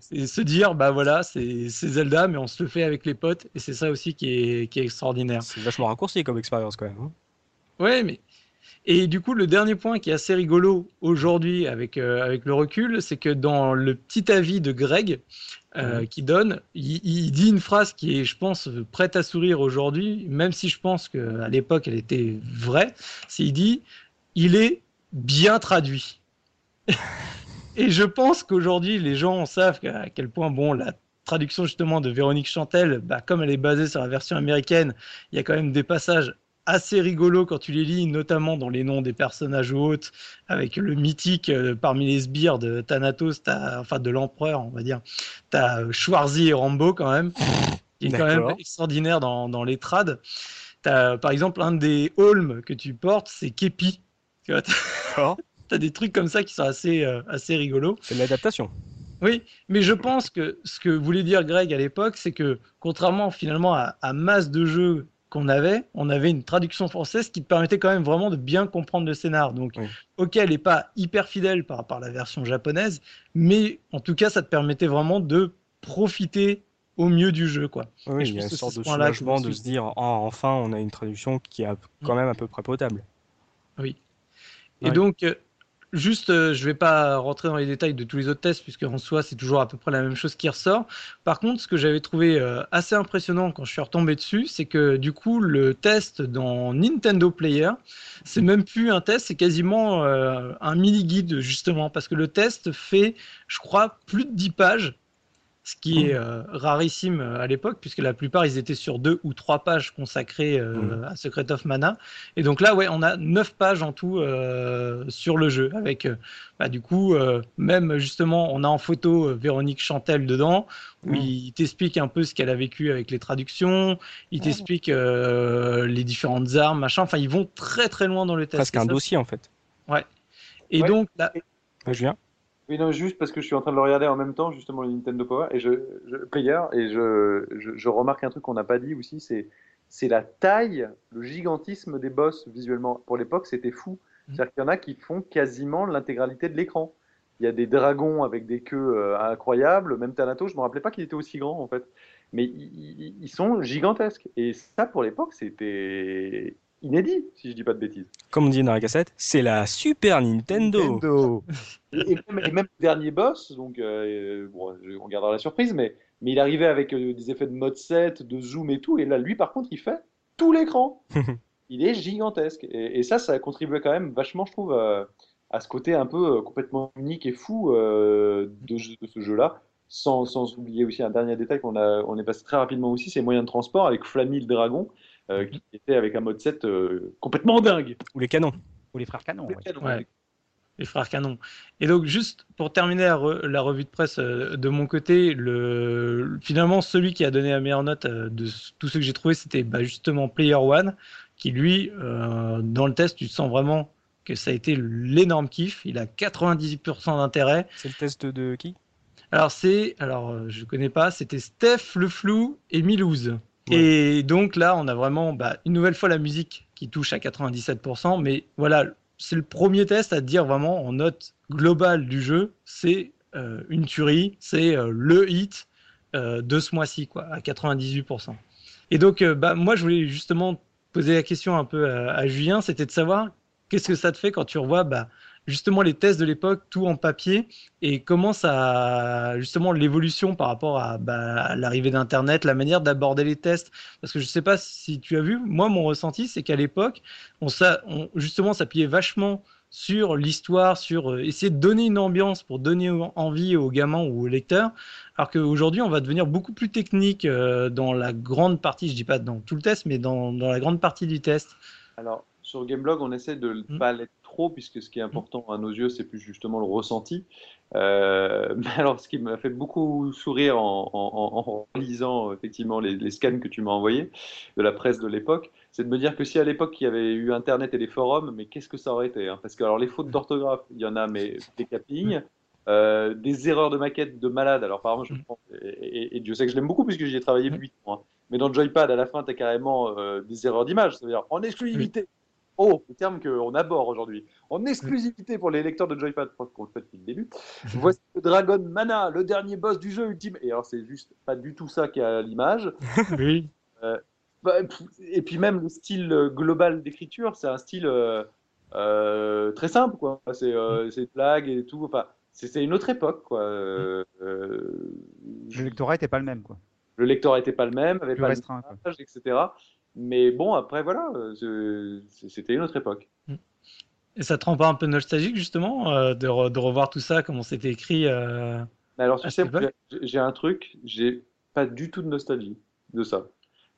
C'est 0.00 0.26
se 0.26 0.40
dire, 0.40 0.74
bah 0.74 0.90
voilà, 0.90 1.22
c'est 1.22 1.68
Zelda, 1.68 2.28
mais 2.28 2.38
on 2.38 2.46
se 2.46 2.62
le 2.62 2.68
fait 2.68 2.82
avec 2.82 3.04
les 3.04 3.14
potes, 3.14 3.46
et 3.54 3.58
c'est 3.58 3.74
ça 3.74 3.90
aussi 3.90 4.14
qui 4.14 4.28
est, 4.30 4.68
qui 4.68 4.80
est 4.80 4.84
extraordinaire. 4.84 5.42
C'est 5.42 5.60
vachement 5.60 5.86
raccourci 5.86 6.24
comme 6.24 6.38
expérience 6.38 6.76
quand 6.76 6.86
même. 6.86 6.98
Hein. 7.00 7.12
ouais, 7.80 8.02
mais. 8.02 8.20
Et 8.88 9.08
du 9.08 9.20
coup, 9.20 9.34
le 9.34 9.48
dernier 9.48 9.74
point 9.74 9.98
qui 9.98 10.10
est 10.10 10.12
assez 10.12 10.34
rigolo 10.34 10.88
aujourd'hui 11.00 11.66
avec, 11.66 11.96
euh, 11.96 12.24
avec 12.24 12.44
le 12.44 12.54
recul, 12.54 13.02
c'est 13.02 13.16
que 13.16 13.28
dans 13.28 13.74
le 13.74 13.96
petit 13.96 14.30
avis 14.30 14.60
de 14.60 14.70
Greg 14.70 15.20
euh, 15.76 16.06
qui 16.06 16.22
donne, 16.22 16.60
il, 16.74 17.00
il, 17.04 17.32
dit 17.32 17.48
une 17.48 17.60
phrase 17.60 17.92
qui 17.92 18.20
est, 18.20 18.24
je 18.24 18.36
pense, 18.38 18.68
prête 18.92 19.16
à 19.16 19.22
sourire 19.22 19.60
aujourd'hui, 19.60 20.26
même 20.28 20.52
si 20.52 20.68
je 20.68 20.78
pense 20.80 21.08
qu'à 21.08 21.48
l'époque 21.48 21.88
elle 21.88 21.96
était 21.96 22.36
vraie. 22.44 22.94
C'est 23.28 23.42
il 23.42 23.52
dit, 23.52 23.82
il 24.36 24.54
est 24.54 24.80
bien 25.12 25.58
traduit. 25.58 26.20
Et 27.76 27.90
je 27.90 28.04
pense 28.04 28.42
qu'aujourd'hui, 28.42 28.98
les 28.98 29.16
gens 29.16 29.44
savent 29.46 29.80
à 29.84 30.08
quel 30.08 30.30
point, 30.30 30.50
bon, 30.50 30.72
la 30.72 30.94
traduction 31.26 31.64
justement 31.64 32.00
de 32.00 32.08
Véronique 32.08 32.48
Chantel, 32.48 32.98
bah, 32.98 33.20
comme 33.20 33.42
elle 33.42 33.50
est 33.50 33.58
basée 33.58 33.86
sur 33.86 34.00
la 34.00 34.08
version 34.08 34.36
américaine, 34.36 34.94
il 35.30 35.36
y 35.36 35.38
a 35.38 35.42
quand 35.42 35.54
même 35.54 35.72
des 35.72 35.82
passages 35.82 36.34
assez 36.64 37.00
rigolos 37.00 37.46
quand 37.46 37.58
tu 37.58 37.72
les 37.72 37.84
lis, 37.84 38.06
notamment 38.06 38.56
dans 38.56 38.68
les 38.68 38.82
noms 38.82 39.02
des 39.02 39.12
personnages 39.12 39.72
hôtes, 39.72 40.10
avec 40.48 40.76
le 40.76 40.94
mythique 40.94 41.48
euh, 41.48 41.74
parmi 41.76 42.06
les 42.06 42.20
sbires 42.20 42.58
de 42.58 42.80
Thanatos, 42.80 43.42
enfin 43.46 43.98
de 43.98 44.10
l'empereur, 44.10 44.64
on 44.64 44.70
va 44.70 44.82
dire. 44.82 45.00
Tu 45.50 45.56
as 45.56 45.84
Schwarzy 45.92 46.48
et 46.48 46.52
Rambo 46.54 46.94
quand 46.94 47.10
même, 47.10 47.32
qui 48.00 48.06
est 48.06 48.10
quand 48.10 48.26
même 48.26 48.50
extraordinaire 48.58 49.20
dans, 49.20 49.48
dans 49.48 49.64
les 49.64 49.76
trades. 49.76 50.20
As, 50.86 51.18
par 51.18 51.30
exemple, 51.30 51.62
un 51.62 51.72
des 51.72 52.12
Holmes 52.16 52.62
que 52.62 52.72
tu 52.72 52.94
portes, 52.94 53.28
c'est 53.30 53.50
Kepi. 53.50 54.00
T'as 55.68 55.78
des 55.78 55.90
trucs 55.90 56.12
comme 56.12 56.28
ça 56.28 56.42
qui 56.42 56.54
sont 56.54 56.62
assez, 56.62 57.04
euh, 57.04 57.22
assez 57.28 57.56
rigolos. 57.56 57.96
C'est 58.02 58.14
de 58.14 58.20
l'adaptation. 58.20 58.70
Oui, 59.22 59.42
mais 59.68 59.82
je 59.82 59.92
pense 59.92 60.30
que 60.30 60.58
ce 60.64 60.78
que 60.78 60.90
voulait 60.90 61.22
dire 61.22 61.44
Greg 61.44 61.72
à 61.72 61.78
l'époque, 61.78 62.16
c'est 62.16 62.32
que 62.32 62.58
contrairement 62.80 63.30
finalement 63.30 63.74
à, 63.74 64.12
masse 64.12 64.50
de 64.50 64.66
jeux 64.66 65.08
qu'on 65.30 65.48
avait, 65.48 65.84
on 65.94 66.10
avait 66.10 66.30
une 66.30 66.44
traduction 66.44 66.86
française 66.86 67.30
qui 67.30 67.42
te 67.42 67.48
permettait 67.48 67.78
quand 67.78 67.88
même 67.88 68.04
vraiment 68.04 68.30
de 68.30 68.36
bien 68.36 68.66
comprendre 68.66 69.06
le 69.06 69.14
scénar. 69.14 69.54
Donc, 69.54 69.72
ok, 70.18 70.36
elle 70.36 70.50
n'est 70.50 70.58
pas 70.58 70.90
hyper 70.96 71.28
fidèle 71.28 71.64
par 71.64 71.78
rapport 71.78 71.96
à 71.96 72.00
la 72.00 72.10
version 72.10 72.44
japonaise, 72.44 73.00
mais 73.34 73.80
en 73.92 74.00
tout 74.00 74.14
cas, 74.14 74.30
ça 74.30 74.42
te 74.42 74.48
permettait 74.48 74.86
vraiment 74.86 75.20
de 75.20 75.54
profiter 75.80 76.62
au 76.96 77.08
mieux 77.08 77.32
du 77.32 77.48
jeu. 77.48 77.68
Quoi. 77.68 77.86
Oui, 78.06 78.28
il 78.28 78.34
y 78.34 78.40
a 78.40 78.42
une 78.42 78.48
sorte 78.48 78.78
de 78.78 78.82
soulagement 78.82 79.40
de 79.40 79.50
se 79.50 79.62
dire 79.62 79.92
oh, 79.96 80.00
enfin, 80.26 80.50
on 80.50 80.72
a 80.72 80.80
une 80.80 80.90
traduction 80.90 81.38
qui 81.38 81.62
est 81.62 81.68
quand 82.04 82.14
mm. 82.14 82.18
même 82.18 82.28
à 82.28 82.34
peu 82.34 82.46
près 82.46 82.62
potable. 82.62 83.02
Oui. 83.78 83.96
Et 84.82 84.90
donc, 84.90 85.22
euh, 85.22 85.34
Juste, 85.92 86.30
euh, 86.30 86.52
je 86.52 86.60
ne 86.62 86.66
vais 86.66 86.74
pas 86.74 87.16
rentrer 87.16 87.48
dans 87.48 87.56
les 87.56 87.64
détails 87.66 87.94
de 87.94 88.02
tous 88.04 88.16
les 88.16 88.28
autres 88.28 88.40
tests, 88.40 88.62
puisque 88.62 88.82
en 88.82 88.98
soi, 88.98 89.22
c'est 89.22 89.36
toujours 89.36 89.60
à 89.60 89.68
peu 89.68 89.76
près 89.76 89.92
la 89.92 90.02
même 90.02 90.16
chose 90.16 90.34
qui 90.34 90.48
ressort. 90.48 90.86
Par 91.24 91.38
contre, 91.38 91.60
ce 91.60 91.68
que 91.68 91.76
j'avais 91.76 92.00
trouvé 92.00 92.38
euh, 92.40 92.62
assez 92.72 92.94
impressionnant 92.96 93.52
quand 93.52 93.64
je 93.64 93.72
suis 93.72 93.80
retombé 93.80 94.16
dessus, 94.16 94.46
c'est 94.46 94.66
que 94.66 94.96
du 94.96 95.12
coup, 95.12 95.40
le 95.40 95.74
test 95.74 96.22
dans 96.22 96.74
Nintendo 96.74 97.30
Player, 97.30 97.70
c'est 98.24 98.42
même 98.42 98.64
plus 98.64 98.90
un 98.90 99.00
test, 99.00 99.26
c'est 99.26 99.36
quasiment 99.36 100.04
euh, 100.04 100.52
un 100.60 100.74
mini-guide, 100.74 101.38
justement, 101.38 101.88
parce 101.88 102.08
que 102.08 102.16
le 102.16 102.28
test 102.28 102.72
fait, 102.72 103.14
je 103.46 103.58
crois, 103.58 103.98
plus 104.06 104.24
de 104.24 104.32
10 104.32 104.50
pages 104.50 104.98
ce 105.66 105.74
qui 105.74 106.06
est 106.06 106.14
euh, 106.14 106.44
rarissime 106.46 107.20
euh, 107.20 107.40
à 107.40 107.48
l'époque, 107.48 107.78
puisque 107.80 107.98
la 107.98 108.14
plupart, 108.14 108.46
ils 108.46 108.56
étaient 108.56 108.76
sur 108.76 109.00
deux 109.00 109.18
ou 109.24 109.34
trois 109.34 109.64
pages 109.64 109.90
consacrées 109.90 110.60
euh, 110.60 110.76
mmh. 110.76 111.04
à 111.04 111.16
Secret 111.16 111.50
of 111.50 111.64
Mana. 111.64 111.98
Et 112.36 112.44
donc 112.44 112.60
là, 112.60 112.76
ouais, 112.76 112.86
on 112.88 113.02
a 113.02 113.16
neuf 113.16 113.52
pages 113.52 113.82
en 113.82 113.92
tout 113.92 114.22
sur 115.08 115.36
le 115.36 115.48
jeu, 115.48 115.72
avec, 115.74 116.06
bah, 116.60 116.68
du 116.68 116.80
coup, 116.80 117.16
même 117.56 117.98
justement, 117.98 118.54
on 118.54 118.62
a 118.62 118.68
en 118.68 118.78
photo 118.78 119.34
Véronique 119.34 119.82
Chantel 119.82 120.26
dedans, 120.26 120.68
où 121.04 121.12
mmh. 121.12 121.16
il 121.16 121.52
t'explique 121.52 121.96
un 121.96 122.06
peu 122.06 122.22
ce 122.22 122.34
qu'elle 122.34 122.50
a 122.50 122.54
vécu 122.54 122.92
avec 122.92 123.10
les 123.10 123.18
traductions, 123.18 123.98
il 124.30 124.40
t'explique 124.40 124.86
les 124.86 126.04
différentes 126.04 126.54
armes, 126.54 126.78
machin. 126.78 127.02
Enfin, 127.02 127.18
ils 127.18 127.28
vont 127.28 127.48
très 127.56 127.88
très 127.88 128.06
loin 128.06 128.24
dans 128.24 128.36
le 128.36 128.46
test. 128.46 128.58
Presque 128.58 128.76
un 128.76 128.86
dossier, 128.86 129.16
en 129.16 129.24
fait. 129.24 129.50
Ouais. 129.88 130.04
Et 130.70 130.82
donc, 130.82 131.08
là... 131.18 131.32
je 131.86 131.98
viens. 131.98 132.16
Oui, 132.68 132.78
non, 132.78 132.90
juste 132.90 133.16
parce 133.18 133.30
que 133.30 133.40
je 133.40 133.46
suis 133.46 133.54
en 133.54 133.60
train 133.60 133.70
de 133.70 133.76
le 133.76 133.82
regarder 133.82 134.06
en 134.06 134.16
même 134.16 134.34
temps, 134.34 134.50
justement, 134.50 134.82
le 134.82 134.90
Nintendo 134.90 135.24
Power, 135.24 135.46
et 135.52 135.60
je, 135.60 135.70
Player, 136.30 136.60
et 136.72 136.88
je, 136.88 137.46
je, 137.58 137.88
remarque 137.88 138.24
un 138.24 138.30
truc 138.30 138.42
qu'on 138.42 138.54
n'a 138.54 138.64
pas 138.64 138.80
dit 138.80 138.94
aussi, 138.94 139.20
c'est, 139.20 139.48
c'est 139.88 140.08
la 140.08 140.22
taille, 140.22 140.88
le 141.10 141.22
gigantisme 141.22 142.00
des 142.00 142.10
boss 142.10 142.48
visuellement. 142.48 143.02
Pour 143.06 143.16
l'époque, 143.16 143.46
c'était 143.46 143.70
fou. 143.70 143.98
Mmh. 144.28 144.34
C'est-à-dire 144.34 144.52
qu'il 144.52 144.62
y 144.62 144.64
en 144.64 144.68
a 144.68 144.76
qui 144.76 144.94
font 144.96 145.22
quasiment 145.22 145.86
l'intégralité 145.86 146.48
de 146.48 146.56
l'écran. 146.56 146.92
Il 147.38 147.44
y 147.44 147.46
a 147.46 147.52
des 147.52 147.66
dragons 147.66 148.24
avec 148.24 148.46
des 148.46 148.62
queues 148.62 148.96
euh, 148.96 149.20
incroyables, 149.20 149.96
même 149.98 150.14
Thanato, 150.14 150.48
je 150.48 150.54
ne 150.54 150.56
me 150.56 150.62
rappelais 150.62 150.80
pas 150.80 150.90
qu'il 150.90 151.04
était 151.04 151.14
aussi 151.14 151.38
grand 151.38 151.60
en 151.60 151.68
fait. 151.68 151.84
Mais 152.32 152.44
ils 152.44 153.28
sont 153.28 153.62
gigantesques. 153.62 154.28
Et 154.36 154.52
ça, 154.52 154.86
pour 154.86 155.04
l'époque, 155.04 155.32
c'était 155.34 156.56
inédit, 156.82 157.24
si 157.34 157.50
je 157.50 157.54
dis 157.54 157.64
pas 157.64 157.74
de 157.74 157.78
bêtises. 157.78 158.06
Comme 158.30 158.46
on 158.46 158.50
dit 158.50 158.62
dans 158.62 158.72
la 158.72 158.80
cassette, 158.80 159.12
c'est 159.16 159.42
la 159.42 159.66
Super 159.66 160.20
Nintendo. 160.20 161.42
et, 161.92 162.16
même, 162.30 162.66
le 162.78 162.80
dernier 162.82 163.10
boss, 163.10 163.52
donc 163.52 163.78
euh, 163.78 164.48
bon, 164.52 164.76
on 165.00 165.04
regardera 165.04 165.32
la 165.32 165.38
surprise, 165.38 165.72
mais, 165.72 165.96
mais 166.20 166.32
il 166.32 166.38
arrivait 166.38 166.66
avec 166.66 166.92
euh, 166.92 167.14
des 167.14 167.30
effets 167.30 167.46
de 167.46 167.52
mode 167.52 167.76
7, 167.76 168.22
de 168.22 168.40
zoom 168.40 168.70
et 168.70 168.80
tout, 168.80 168.98
et 168.98 169.04
là, 169.04 169.18
lui, 169.18 169.34
par 169.34 169.52
contre, 169.52 169.68
il 169.70 169.78
fait 169.78 169.98
tout 170.36 170.52
l'écran. 170.52 171.02
il 171.68 171.84
est 171.84 171.94
gigantesque. 171.94 172.66
Et, 172.70 173.02
ça, 173.02 173.18
ça 173.18 173.32
a 173.32 173.38
contribué 173.38 173.80
quand 173.80 173.92
même 173.92 174.12
vachement, 174.12 174.44
je 174.44 174.52
trouve, 174.52 174.72
euh, 174.72 175.04
à 175.50 175.60
ce 175.60 175.68
côté 175.68 175.94
un 175.94 176.06
peu 176.06 176.42
complètement 176.42 176.92
unique 176.96 177.26
et 177.26 177.32
fou 177.32 177.72
de, 177.72 178.50
de, 178.62 179.06
ce 179.06 179.20
jeu-là. 179.20 179.62
Sans, 179.88 180.24
sans, 180.24 180.58
oublier 180.58 180.84
aussi 180.84 181.04
un 181.04 181.10
dernier 181.10 181.36
détail 181.36 181.60
qu'on 181.60 181.76
on 181.76 182.18
est 182.18 182.24
passé 182.24 182.42
très 182.42 182.56
rapidement 182.56 182.90
aussi, 182.90 183.08
c'est 183.08 183.20
les 183.20 183.24
moyens 183.24 183.44
de 183.44 183.48
transport 183.48 183.86
avec 183.86 184.04
Flammy 184.04 184.40
le 184.40 184.46
dragon. 184.46 184.88
Euh, 185.28 185.44
qui 185.44 185.60
était 185.72 185.96
avec 185.96 186.14
un 186.14 186.20
mode 186.20 186.40
7 186.40 186.64
euh, 186.64 187.16
complètement 187.18 187.60
dingue. 187.60 187.96
Ou 188.14 188.20
les 188.20 188.28
canons. 188.28 188.52
Ou 188.94 188.98
les 188.98 189.06
frères 189.06 189.24
canons. 189.24 189.48
Les, 190.78 190.84
frères 190.84 191.08
canons. 191.08 191.36
Et 191.80 191.88
donc, 191.88 192.04
juste 192.04 192.46
pour 192.56 192.72
terminer 192.72 193.06
la, 193.06 193.60
revue 193.60 193.82
de 193.82 193.88
presse 193.88 194.20
euh, 194.20 194.56
de 194.56 194.68
mon 194.68 194.86
côté, 194.86 195.34
le, 195.34 196.38
finalement, 196.42 196.80
celui 196.80 197.12
qui 197.12 197.24
a 197.24 197.32
donné 197.32 197.50
la 197.50 197.58
meilleure 197.58 197.82
note 197.82 198.06
de 198.06 198.46
tous 198.78 198.88
ceux 198.88 199.00
que 199.00 199.04
j'ai 199.04 199.14
trouvé, 199.14 199.34
c'était 199.34 199.64
bah, 199.64 199.82
justement 199.82 200.28
Player 200.28 200.54
One, 200.54 200.94
qui 201.36 201.50
lui, 201.50 201.90
dans 201.98 202.86
le 202.86 202.94
test, 202.94 203.16
tu 203.16 203.26
sens 203.26 203.50
vraiment 203.50 203.92
que 204.24 204.36
ça 204.36 204.52
a 204.52 204.54
été 204.54 204.76
l'énorme 204.76 205.48
kiff. 205.48 205.80
Il 205.84 205.98
a 205.98 206.06
98% 206.06 207.16
d'intérêt. 207.16 207.66
C'est 207.76 207.88
le 207.88 207.94
test 207.94 208.26
de, 208.26 208.54
qui? 208.54 208.74
Alors 209.32 209.50
c'est, 209.50 209.96
alors 209.98 210.48
je 210.48 210.64
connais 210.64 210.88
pas, 210.88 211.10
c'était 211.10 211.40
Steph 211.40 211.96
Le 211.96 212.08
Flou 212.08 212.58
et 212.70 212.82
Milouz. 212.82 213.38
Et 213.70 214.22
donc 214.22 214.54
là, 214.54 214.76
on 214.76 214.86
a 214.86 214.94
vraiment 214.94 215.32
bah, 215.32 215.56
une 215.64 215.72
nouvelle 215.72 215.94
fois 215.94 216.08
la 216.08 216.18
musique 216.18 216.68
qui 216.74 216.88
touche 216.88 217.12
à 217.12 217.18
97%, 217.18 218.22
mais 218.22 218.44
voilà, 218.56 218.86
c'est 219.18 219.34
le 219.36 219.42
premier 219.42 219.86
test 219.86 220.12
à 220.12 220.20
dire 220.20 220.44
vraiment 220.44 220.84
en 220.84 220.92
note 220.92 221.34
globale 221.50 222.06
du 222.06 222.22
jeu, 222.22 222.54
c'est 222.64 223.12
euh, 223.34 223.62
une 223.68 223.86
tuerie, 223.86 224.36
c'est 224.38 224.76
euh, 224.76 224.88
le 224.92 225.28
hit 225.30 225.66
euh, 226.14 226.42
de 226.42 226.60
ce 226.60 226.74
mois-ci, 226.74 227.08
quoi, 227.08 227.24
à 227.32 227.40
98%. 227.40 228.34
Et 228.92 228.98
donc, 228.98 229.24
bah, 229.24 229.54
moi, 229.54 229.74
je 229.74 229.82
voulais 229.82 230.06
justement 230.06 230.62
poser 230.92 231.14
la 231.14 231.22
question 231.24 231.56
un 231.56 231.64
peu 231.64 231.90
à, 231.90 232.12
à 232.14 232.26
Julien, 232.28 232.60
c'était 232.60 232.86
de 232.86 232.90
savoir 232.92 233.30
qu'est-ce 233.68 233.88
que 233.88 233.96
ça 233.96 234.12
te 234.12 234.18
fait 234.18 234.30
quand 234.30 234.44
tu 234.44 234.58
revois 234.58 234.84
bah, 234.84 235.08
justement 235.46 235.82
les 235.82 235.94
tests 235.94 236.18
de 236.18 236.24
l'époque, 236.24 236.64
tout 236.70 236.86
en 236.86 236.96
papier, 236.96 237.48
et 237.82 238.02
comment 238.02 238.32
ça, 238.32 239.38
justement, 239.38 239.72
l'évolution 239.72 240.34
par 240.34 240.48
rapport 240.48 240.78
à, 240.80 240.98
bah, 240.98 241.54
l'arrivée 241.56 241.90
d'Internet, 241.90 242.44
la 242.44 242.54
manière 242.54 242.80
d'aborder 242.80 243.24
les 243.24 243.36
tests. 243.36 243.70
Parce 244.00 244.12
que 244.12 244.18
je 244.18 244.24
ne 244.24 244.28
sais 244.28 244.42
pas 244.42 244.56
si 244.56 245.00
tu 245.00 245.16
as 245.16 245.22
vu, 245.22 245.38
moi, 245.38 245.68
mon 245.68 245.84
ressenti, 245.84 246.28
c'est 246.28 246.42
qu'à 246.42 246.56
l'époque, 246.56 247.02
on, 247.40 247.48
on, 247.86 248.08
justement 248.16 248.52
s'appuyait 248.52 248.86
vachement 248.86 249.42
sur 249.70 250.16
l'histoire, 250.16 250.78
sur 250.78 251.10
euh, 251.10 251.24
essayer 251.24 251.50
de 251.50 251.58
donner 251.58 251.86
une 251.86 251.98
ambiance 251.98 252.42
pour 252.42 252.58
donner 252.58 252.88
envie 252.90 253.56
aux 253.56 253.70
gamins 253.70 254.04
ou 254.04 254.22
aux 254.22 254.28
lecteurs, 254.28 254.70
alors 255.16 255.30
qu'aujourd'hui, 255.30 255.82
on 255.82 255.88
va 255.88 256.00
devenir 256.00 256.26
beaucoup 256.26 256.52
plus 256.52 256.70
technique 256.70 257.24
euh, 257.24 257.68
dans 257.68 257.92
la 257.92 258.12
grande 258.12 258.62
partie, 258.62 258.88
je 258.88 258.94
dis 258.94 259.04
pas 259.04 259.18
dans 259.18 259.40
tout 259.40 259.56
le 259.56 259.62
test, 259.62 259.84
mais 259.84 259.98
dans, 259.98 260.32
dans 260.32 260.48
la 260.48 260.60
grande 260.60 260.80
partie 260.80 261.06
du 261.06 261.20
test. 261.20 261.56
Alors, 261.96 262.24
sur 262.46 262.64
Gameblog, 262.64 263.00
on 263.02 263.10
essaie 263.10 263.34
de 263.34 263.52
ne 263.52 263.62
hmm. 263.68 263.78
pas 263.78 263.92
l'être 263.92 264.12
trop, 264.22 264.50
puisque 264.50 264.80
ce 264.80 264.88
qui 264.88 265.00
est 265.00 265.02
hmm. 265.02 265.06
important 265.06 265.44
à 265.48 265.58
nos 265.58 265.70
yeux, 265.70 265.88
c'est 265.88 266.04
plus 266.04 266.20
justement 266.20 266.60
le 266.60 266.64
ressenti. 266.64 267.24
Euh, 267.74 268.54
mais 268.56 268.70
alors, 268.76 269.00
ce 269.00 269.08
qui 269.08 269.18
m'a 269.18 269.36
fait 269.36 269.50
beaucoup 269.50 270.12
sourire 270.12 270.56
en, 270.56 271.66
lisant 271.74 272.32
effectivement 272.32 272.78
les, 272.78 273.10
scans 273.10 273.40
que 273.40 273.48
tu 273.48 273.62
m'as 273.62 273.72
envoyés 273.72 274.12
de 274.56 274.62
la 274.62 274.70
presse 274.70 275.00
de 275.00 275.08
l'époque, 275.08 275.50
c'est 275.72 275.82
de 275.82 275.88
me 275.88 275.98
dire 275.98 276.14
que 276.14 276.22
si 276.22 276.38
à 276.38 276.44
l'époque 276.44 276.80
il 276.80 276.84
y 276.84 276.86
avait 276.86 277.14
eu 277.14 277.32
Internet 277.32 277.74
et 277.74 277.78
les 277.78 277.88
forums, 277.88 278.32
mais 278.32 278.46
qu'est-ce 278.46 278.68
que 278.68 278.76
ça 278.76 278.92
aurait 278.92 279.08
été 279.08 279.28
hein? 279.28 279.40
Parce 279.42 279.56
que 279.56 279.64
alors 279.64 279.78
les 279.78 279.88
fautes 279.88 280.10
d'orthographe, 280.10 280.62
il 280.70 280.78
y 280.78 280.86
en 280.86 280.94
a, 280.94 281.08
mais 281.08 281.38
des 281.56 281.66
capilles. 281.66 282.22
Euh, 282.68 283.14
des 283.14 283.48
erreurs 283.48 283.70
de 283.70 283.76
maquette 283.76 284.18
de 284.18 284.26
malade. 284.26 284.64
Alors, 284.64 284.80
par 284.80 285.00
exemple, 285.00 285.22
je 285.52 285.68
et, 285.70 286.18
Dieu 286.18 286.34
sait 286.34 286.46
que 286.46 286.50
je 286.50 286.56
l'aime 286.56 286.66
beaucoup 286.66 286.84
puisque 286.84 287.04
j'y 287.04 287.16
ai 287.16 287.20
travaillé 287.20 287.48
depuis 287.48 287.68
8 287.68 287.72
ans. 287.84 287.94
Hein. 287.94 288.00
Mais 288.30 288.38
dans 288.38 288.48
le 288.48 288.54
Joypad, 288.54 288.90
à 288.90 288.96
la 288.96 289.06
fin, 289.06 289.22
tu 289.22 289.30
as 289.30 289.34
carrément 289.34 289.96
euh, 289.96 290.20
des 290.22 290.48
erreurs 290.48 290.64
d'image. 290.64 290.96
C'est-à-dire 290.96 291.22
en 291.30 291.42
exclusivité, 291.42 292.08
Oh, 292.58 292.84
le 292.88 292.94
terme 292.94 293.20
qu'on 293.20 293.54
aborde 293.54 293.88
aujourd'hui. 293.88 294.24
En 294.48 294.64
exclusivité 294.64 295.38
pour 295.38 295.50
les 295.50 295.62
lecteurs 295.62 295.88
de 295.88 295.98
Joypad, 295.98 296.28
je 296.28 296.34
crois 296.34 296.50
qu'on 296.54 296.64
le 296.64 296.70
fait 296.70 296.80
depuis 296.80 296.98
le 296.98 297.04
début. 297.04 297.28
Voici 297.74 298.00
le 298.14 298.20
Dragon 298.20 298.58
Mana, 298.58 299.10
le 299.10 299.24
dernier 299.24 299.56
boss 299.56 299.78
du 299.78 299.90
jeu 299.90 300.08
ultime. 300.10 300.38
Et 300.40 300.50
alors, 300.50 300.64
c'est 300.64 300.84
juste 300.86 301.12
pas 301.26 301.36
du 301.36 301.54
tout 301.54 301.68
ça 301.68 301.88
qui 301.88 302.00
a 302.00 302.22
l'image. 302.22 302.72
oui. 303.18 303.50
Euh, 303.82 303.98
bah, 304.42 304.60
et 305.00 305.22
puis 305.22 305.38
même 305.38 305.60
le 305.60 305.68
style 305.68 306.30
global 306.34 306.82
d'écriture, 306.82 307.36
c'est 307.36 307.48
un 307.48 307.58
style 307.58 307.86
euh, 307.86 308.24
euh, 308.74 309.52
très 309.52 309.68
simple, 309.68 309.96
quoi. 309.96 310.22
C'est 310.32 310.52
des 310.52 311.10
blagues 311.14 311.48
et 311.48 311.66
tout. 311.66 311.84
Enfin, 311.84 312.06
c'est 312.32 312.62
une 312.62 312.72
autre 312.72 312.88
époque, 312.88 313.22
quoi. 313.24 313.42
le 313.50 314.06
lectorat 315.50 315.94
n'était 315.94 316.08
pas 316.08 316.18
le 316.18 316.24
même, 316.24 316.42
quoi. 316.42 316.56
Le 316.96 317.04
lectorat 317.04 317.38
n'était 317.38 317.52
pas 317.52 317.66
le 317.66 317.72
même, 317.72 317.98
avait 318.00 318.16
pas 318.16 318.28
restreint, 318.28 318.62
etc. 318.98 319.36
Mais 319.96 320.30
bon, 320.30 320.52
après, 320.52 320.82
voilà, 320.82 321.10
euh, 321.14 322.02
c'était 322.10 322.52
une 322.52 322.60
autre 322.60 322.76
époque. 322.76 323.08
Et 324.14 324.22
ça 324.22 324.38
te 324.38 324.44
rend 324.44 324.56
pas 324.56 324.68
un 324.68 324.74
peu 324.74 324.86
nostalgique, 324.86 325.36
justement, 325.36 325.90
euh, 325.90 326.14
de, 326.14 326.28
revoir 326.28 326.90
tout 326.90 327.00
ça, 327.00 327.22
comme 327.22 327.38
on 327.38 327.42
s'était 327.42 327.70
écrit 327.70 328.06
euh, 328.06 328.62
Alors, 328.98 329.20
tu 329.20 329.30
sais, 329.30 329.44
j'ai 330.02 330.18
un 330.18 330.32
truc, 330.32 330.76
j'ai 330.84 331.24
pas 331.54 331.66
du 331.66 331.90
tout 331.90 332.02
de 332.02 332.08
nostalgie 332.08 332.58
de 332.92 333.02
ça. 333.02 333.28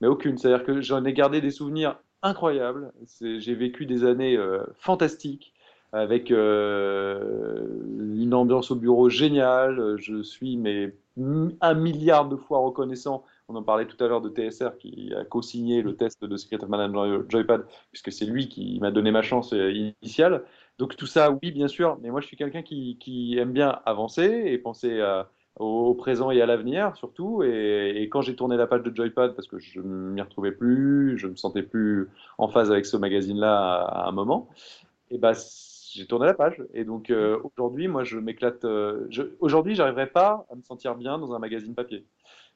Mais 0.01 0.09
aucune. 0.09 0.39
C'est-à-dire 0.39 0.65
que 0.65 0.81
j'en 0.81 1.05
ai 1.05 1.13
gardé 1.13 1.41
des 1.41 1.53
souvenirs 1.53 1.99
incroyables. 2.23 2.93
J'ai 3.21 3.55
vécu 3.55 3.87
des 3.87 4.05
années 4.05 4.39
fantastiques 4.77 5.55
avec 5.93 6.31
une 6.31 8.31
ambiance 8.33 8.71
au 8.71 8.77
bureau 8.77 9.09
géniale. 9.09 9.97
Je 9.99 10.23
suis 10.23 10.57
mais 10.57 10.95
un 11.61 11.75
milliard 11.75 12.29
de 12.29 12.37
fois 12.37 12.61
reconnaissant 12.61 13.25
on 13.49 13.57
en 13.57 13.63
parlait 13.63 13.87
tout 13.87 14.03
à 14.05 14.09
l'heure 14.09 14.21
de 14.21 14.29
TSR 14.29 14.77
qui 14.79 15.13
a 15.15 15.25
co-signé 15.25 15.83
le 15.83 15.97
test 15.97 16.25
de 16.25 16.37
Secret 16.37 16.63
of 16.63 16.69
Mana 16.69 16.89
Joypad, 17.29 17.67
puisque 17.91 18.13
c'est 18.13 18.27
lui 18.27 18.49
qui 18.49 18.79
m'a 18.81 18.91
donné 18.91 19.11
ma 19.11 19.23
chance 19.23 19.53
euh, 19.55 19.73
initiale. 19.73 20.45
Donc 20.79 20.97
tout 20.97 21.07
ça, 21.07 21.31
oui, 21.31 21.51
bien 21.51 21.69
sûr, 21.69 21.99
mais 22.03 22.11
moi 22.11 22.21
je 22.21 22.27
suis 22.27 22.37
quelqu'un 22.37 22.63
qui, 22.63 23.37
aime 23.39 23.53
bien 23.53 23.81
avancer 23.87 24.25
et 24.25 24.59
penser 24.59 25.01
à, 25.01 25.31
au, 25.57 25.95
présent 25.95 26.31
et 26.31 26.41
à 26.43 26.47
l'avenir 26.47 26.95
surtout. 26.97 27.43
Et, 27.43 28.09
quand 28.13 28.21
j'ai 28.21 28.37
tourné 28.37 28.57
la 28.57 28.67
page 28.67 28.83
de 28.83 28.95
Joypad, 28.95 29.35
parce 29.35 29.49
que 29.49 29.59
je 29.59 29.81
ne 29.81 30.11
m'y 30.11 30.21
retrouvais 30.21 30.53
plus, 30.53 31.17
je 31.19 31.27
me 31.27 31.37
sentais 31.37 31.63
plus 31.63 32.09
en 32.37 32.49
phase 32.49 32.71
avec 32.71 32.87
ce 32.87 32.97
magazine-là 32.97 33.81
à, 33.81 34.09
un 34.09 34.13
moment, 34.13 34.49
et 35.11 35.19
bah, 35.19 35.33
j'ai 35.95 36.07
tourné 36.07 36.27
la 36.27 36.35
page. 36.35 36.63
Et 36.75 36.85
donc 36.85 37.11
euh, 37.11 37.41
aujourd'hui, 37.43 37.89
moi, 37.89 38.05
je 38.05 38.19
m'éclate. 38.19 38.65
Euh, 38.65 39.09
aujourd'hui, 39.41 39.75
j'arriverai 39.75 40.09
pas 40.09 40.47
à 40.51 40.55
me 40.55 40.63
sentir 40.63 40.95
bien 40.97 41.19
dans 41.19 41.33
un 41.35 41.39
magazine 41.39 41.75
papier. 41.75 42.05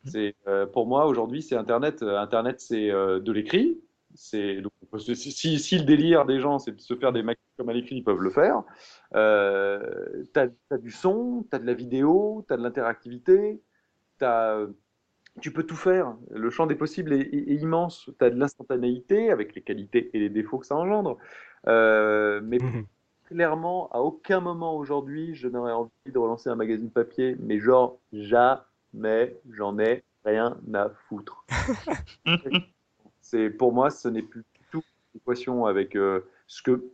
C'est 0.05 0.35
euh, 0.49 0.67
pour 0.67 0.87
moi 0.87 1.07
aujourd'hui, 1.07 1.43
c'est 1.43 1.57
Internet. 1.57 2.03
Internet, 2.03 2.61
c'est 2.61 2.89
de 2.89 3.33
l'écrit. 3.33 3.81
C'est 4.15 4.63
si, 5.15 5.59
si, 5.59 5.79
le 5.79 5.85
délire 5.85 6.27
des 6.27 6.39
gens, 6.39 6.59
c'est 6.59 6.73
de 6.73 6.81
se 6.81 6.95
faire 6.95 7.13
des 7.13 7.23
magazines 7.23 7.43
comme 7.57 7.69
à 7.71 7.73
l'écrit, 7.73 7.97
ils 7.97 8.05
peuvent 8.05 8.21
le 8.21 8.31
faire. 8.31 8.63
Euh, 9.15 10.25
tu 10.35 10.41
as, 10.41 10.79
du 10.79 10.91
son, 10.91 11.47
tu 11.51 11.57
as 11.57 11.59
de 11.59 11.67
la 11.67 11.75
vidéo, 11.75 12.45
tu 12.47 12.53
as 12.53 12.57
de 12.57 12.63
l'interactivité, 12.63 13.61
tu 15.41 15.51
peux 15.53 15.63
tout 15.63 15.77
faire. 15.77 16.15
Le 16.31 16.51
champ 16.51 16.67
des 16.67 16.75
possibles 16.75 17.13
est, 17.13 17.31
immense. 17.33 18.11
Tu 18.19 18.25
as 18.25 18.31
de 18.31 18.39
l'instantanéité 18.39 19.31
avec 19.31 19.55
les 19.55 19.63
qualités 19.63 20.11
et 20.13 20.19
les 20.19 20.29
défauts 20.29 20.59
que 20.59 20.67
ça 20.67 20.77
engendre. 20.77 21.17
Euh, 21.69 22.41
mais 22.45 22.59
mhm. 22.59 22.85
clairement, 23.25 23.91
à 23.93 24.01
aucun 24.01 24.41
moment 24.41 24.77
aujourd'hui, 24.77 25.35
je 25.35 25.49
n'aurais 25.49 25.73
envie 25.73 25.91
de 26.07 26.19
relancer 26.19 26.51
un 26.51 26.57
magazine 26.57 26.91
papier, 26.91 27.37
mais 27.41 27.59
genre 27.59 27.99
jamais, 28.13 28.61
j'en 29.51 29.79
ai 29.79 30.05
rien 30.25 30.57
à 30.75 30.91
foutre. 31.09 31.45
c'est 33.21 33.51
pour 33.51 33.73
moi, 33.73 33.91
ce 33.91 34.09
n'est 34.09 34.23
plus 34.23 34.43
du 34.43 34.67
tout 34.71 34.83
une 35.15 35.21
équation 35.21 35.67
avec 35.67 35.97
euh, 35.97 36.21
ce 36.47 36.63
que 36.63 36.93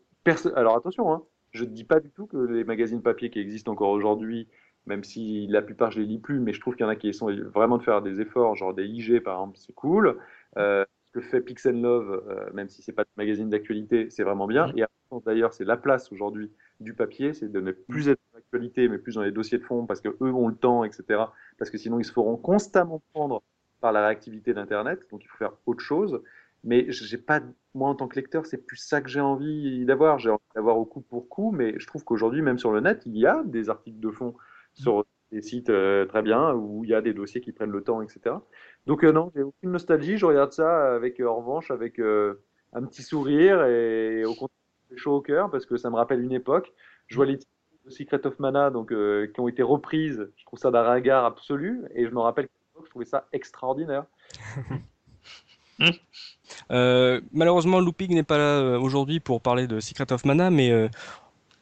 alors 0.54 0.76
attention, 0.76 1.12
hein, 1.12 1.22
je 1.52 1.64
ne 1.64 1.70
dis 1.70 1.84
pas 1.84 2.00
du 2.00 2.10
tout 2.10 2.26
que 2.26 2.36
les 2.36 2.64
magazines 2.64 3.02
papier 3.02 3.30
qui 3.30 3.40
existent 3.40 3.72
encore 3.72 3.90
aujourd'hui, 3.90 4.48
même 4.86 5.04
si 5.04 5.46
la 5.48 5.62
plupart 5.62 5.90
je 5.90 6.00
les 6.00 6.06
lis 6.06 6.18
plus, 6.18 6.40
mais 6.40 6.52
je 6.52 6.60
trouve 6.60 6.74
qu'il 6.76 6.84
y 6.84 6.86
en 6.86 6.90
a 6.90 6.96
qui 6.96 7.12
sont 7.14 7.30
vraiment 7.54 7.78
de 7.78 7.82
faire 7.82 8.02
des 8.02 8.20
efforts, 8.20 8.54
genre 8.54 8.74
des 8.74 8.86
IG 8.86 9.22
par 9.22 9.36
exemple, 9.36 9.58
c'est 9.58 9.74
cool. 9.74 10.18
Euh, 10.56 10.84
ce 11.06 11.20
que 11.20 11.20
fait 11.20 11.40
Pix 11.40 11.64
Love, 11.66 12.22
euh, 12.28 12.52
même 12.52 12.68
si 12.68 12.82
c'est 12.82 12.92
pas 12.92 13.04
de 13.04 13.08
magazine 13.16 13.48
d'actualité, 13.48 14.10
c'est 14.10 14.24
vraiment 14.24 14.46
bien. 14.46 14.70
Et 14.76 14.84
d'ailleurs, 15.24 15.54
c'est 15.54 15.64
la 15.64 15.78
place 15.78 16.12
aujourd'hui 16.12 16.52
du 16.80 16.92
papier, 16.92 17.32
c'est 17.32 17.50
de 17.50 17.60
ne 17.60 17.72
plus 17.72 18.08
être 18.10 18.20
mais 18.52 18.98
plus 18.98 19.14
dans 19.14 19.22
les 19.22 19.32
dossiers 19.32 19.58
de 19.58 19.64
fond, 19.64 19.86
parce 19.86 20.00
que 20.00 20.08
eux 20.08 20.32
ont 20.32 20.48
le 20.48 20.54
temps, 20.54 20.84
etc. 20.84 21.24
Parce 21.58 21.70
que 21.70 21.78
sinon, 21.78 21.98
ils 21.98 22.04
se 22.04 22.12
feront 22.12 22.36
constamment 22.36 23.02
prendre 23.12 23.42
par 23.80 23.92
la 23.92 24.06
réactivité 24.06 24.54
d'Internet. 24.54 25.00
Donc, 25.10 25.22
il 25.24 25.28
faut 25.28 25.36
faire 25.36 25.52
autre 25.66 25.82
chose 25.82 26.22
mais 26.64 26.86
j'ai 26.90 27.18
pas 27.18 27.40
moi 27.74 27.88
en 27.88 27.94
tant 27.94 28.08
que 28.08 28.16
lecteur 28.16 28.46
c'est 28.46 28.58
plus 28.58 28.76
ça 28.76 29.00
que 29.00 29.08
j'ai 29.08 29.20
envie 29.20 29.84
d'avoir 29.84 30.18
j'ai 30.18 30.30
envie 30.30 30.42
d'avoir 30.54 30.78
au 30.78 30.84
coup 30.84 31.00
pour 31.00 31.28
coup 31.28 31.52
mais 31.52 31.78
je 31.78 31.86
trouve 31.86 32.04
qu'aujourd'hui 32.04 32.42
même 32.42 32.58
sur 32.58 32.72
le 32.72 32.80
net 32.80 33.02
il 33.06 33.16
y 33.16 33.26
a 33.26 33.42
des 33.44 33.70
articles 33.70 34.00
de 34.00 34.10
fond 34.10 34.34
sur 34.74 35.04
des 35.30 35.42
sites 35.42 35.70
euh, 35.70 36.06
très 36.06 36.22
bien 36.22 36.54
où 36.54 36.84
il 36.84 36.90
y 36.90 36.94
a 36.94 37.00
des 37.00 37.14
dossiers 37.14 37.40
qui 37.40 37.52
prennent 37.52 37.70
le 37.70 37.82
temps 37.82 38.02
etc 38.02 38.36
donc 38.86 39.04
euh, 39.04 39.12
non 39.12 39.30
j'ai 39.34 39.42
aucune 39.42 39.70
nostalgie 39.70 40.16
je 40.16 40.26
regarde 40.26 40.52
ça 40.52 40.94
avec 40.94 41.20
euh, 41.20 41.28
en 41.28 41.36
revanche 41.36 41.70
avec 41.70 42.00
un 42.00 42.84
petit 42.84 43.02
sourire 43.02 43.64
et, 43.64 44.24
au 44.24 44.34
contraire 44.34 44.54
chaud 44.96 45.16
au 45.16 45.20
cœur 45.20 45.50
parce 45.50 45.66
que 45.66 45.76
ça 45.76 45.90
me 45.90 45.96
rappelle 45.96 46.20
une 46.20 46.32
époque 46.32 46.72
je 47.06 47.16
vois 47.16 47.26
les 47.26 47.38
titres 47.38 47.52
Secret 47.90 48.26
of 48.26 48.38
Mana 48.38 48.70
donc 48.70 48.88
qui 48.88 49.40
ont 49.40 49.48
été 49.48 49.62
reprises 49.62 50.28
je 50.36 50.44
trouve 50.44 50.58
ça 50.58 50.70
d'un 50.70 50.82
ringard 50.82 51.24
absolu 51.24 51.84
et 51.94 52.06
je 52.06 52.10
me 52.10 52.20
rappelle 52.20 52.46
que 52.46 52.84
je 52.84 52.90
trouvais 52.90 53.04
ça 53.04 53.26
extraordinaire 53.32 54.04
Euh, 56.70 57.20
malheureusement, 57.32 57.80
Looping 57.80 58.14
n'est 58.14 58.22
pas 58.22 58.38
là 58.38 58.58
euh, 58.58 58.78
aujourd'hui 58.78 59.20
pour 59.20 59.40
parler 59.40 59.66
de 59.66 59.80
Secret 59.80 60.12
of 60.12 60.24
Mana, 60.24 60.50
mais 60.50 60.70
euh, 60.70 60.88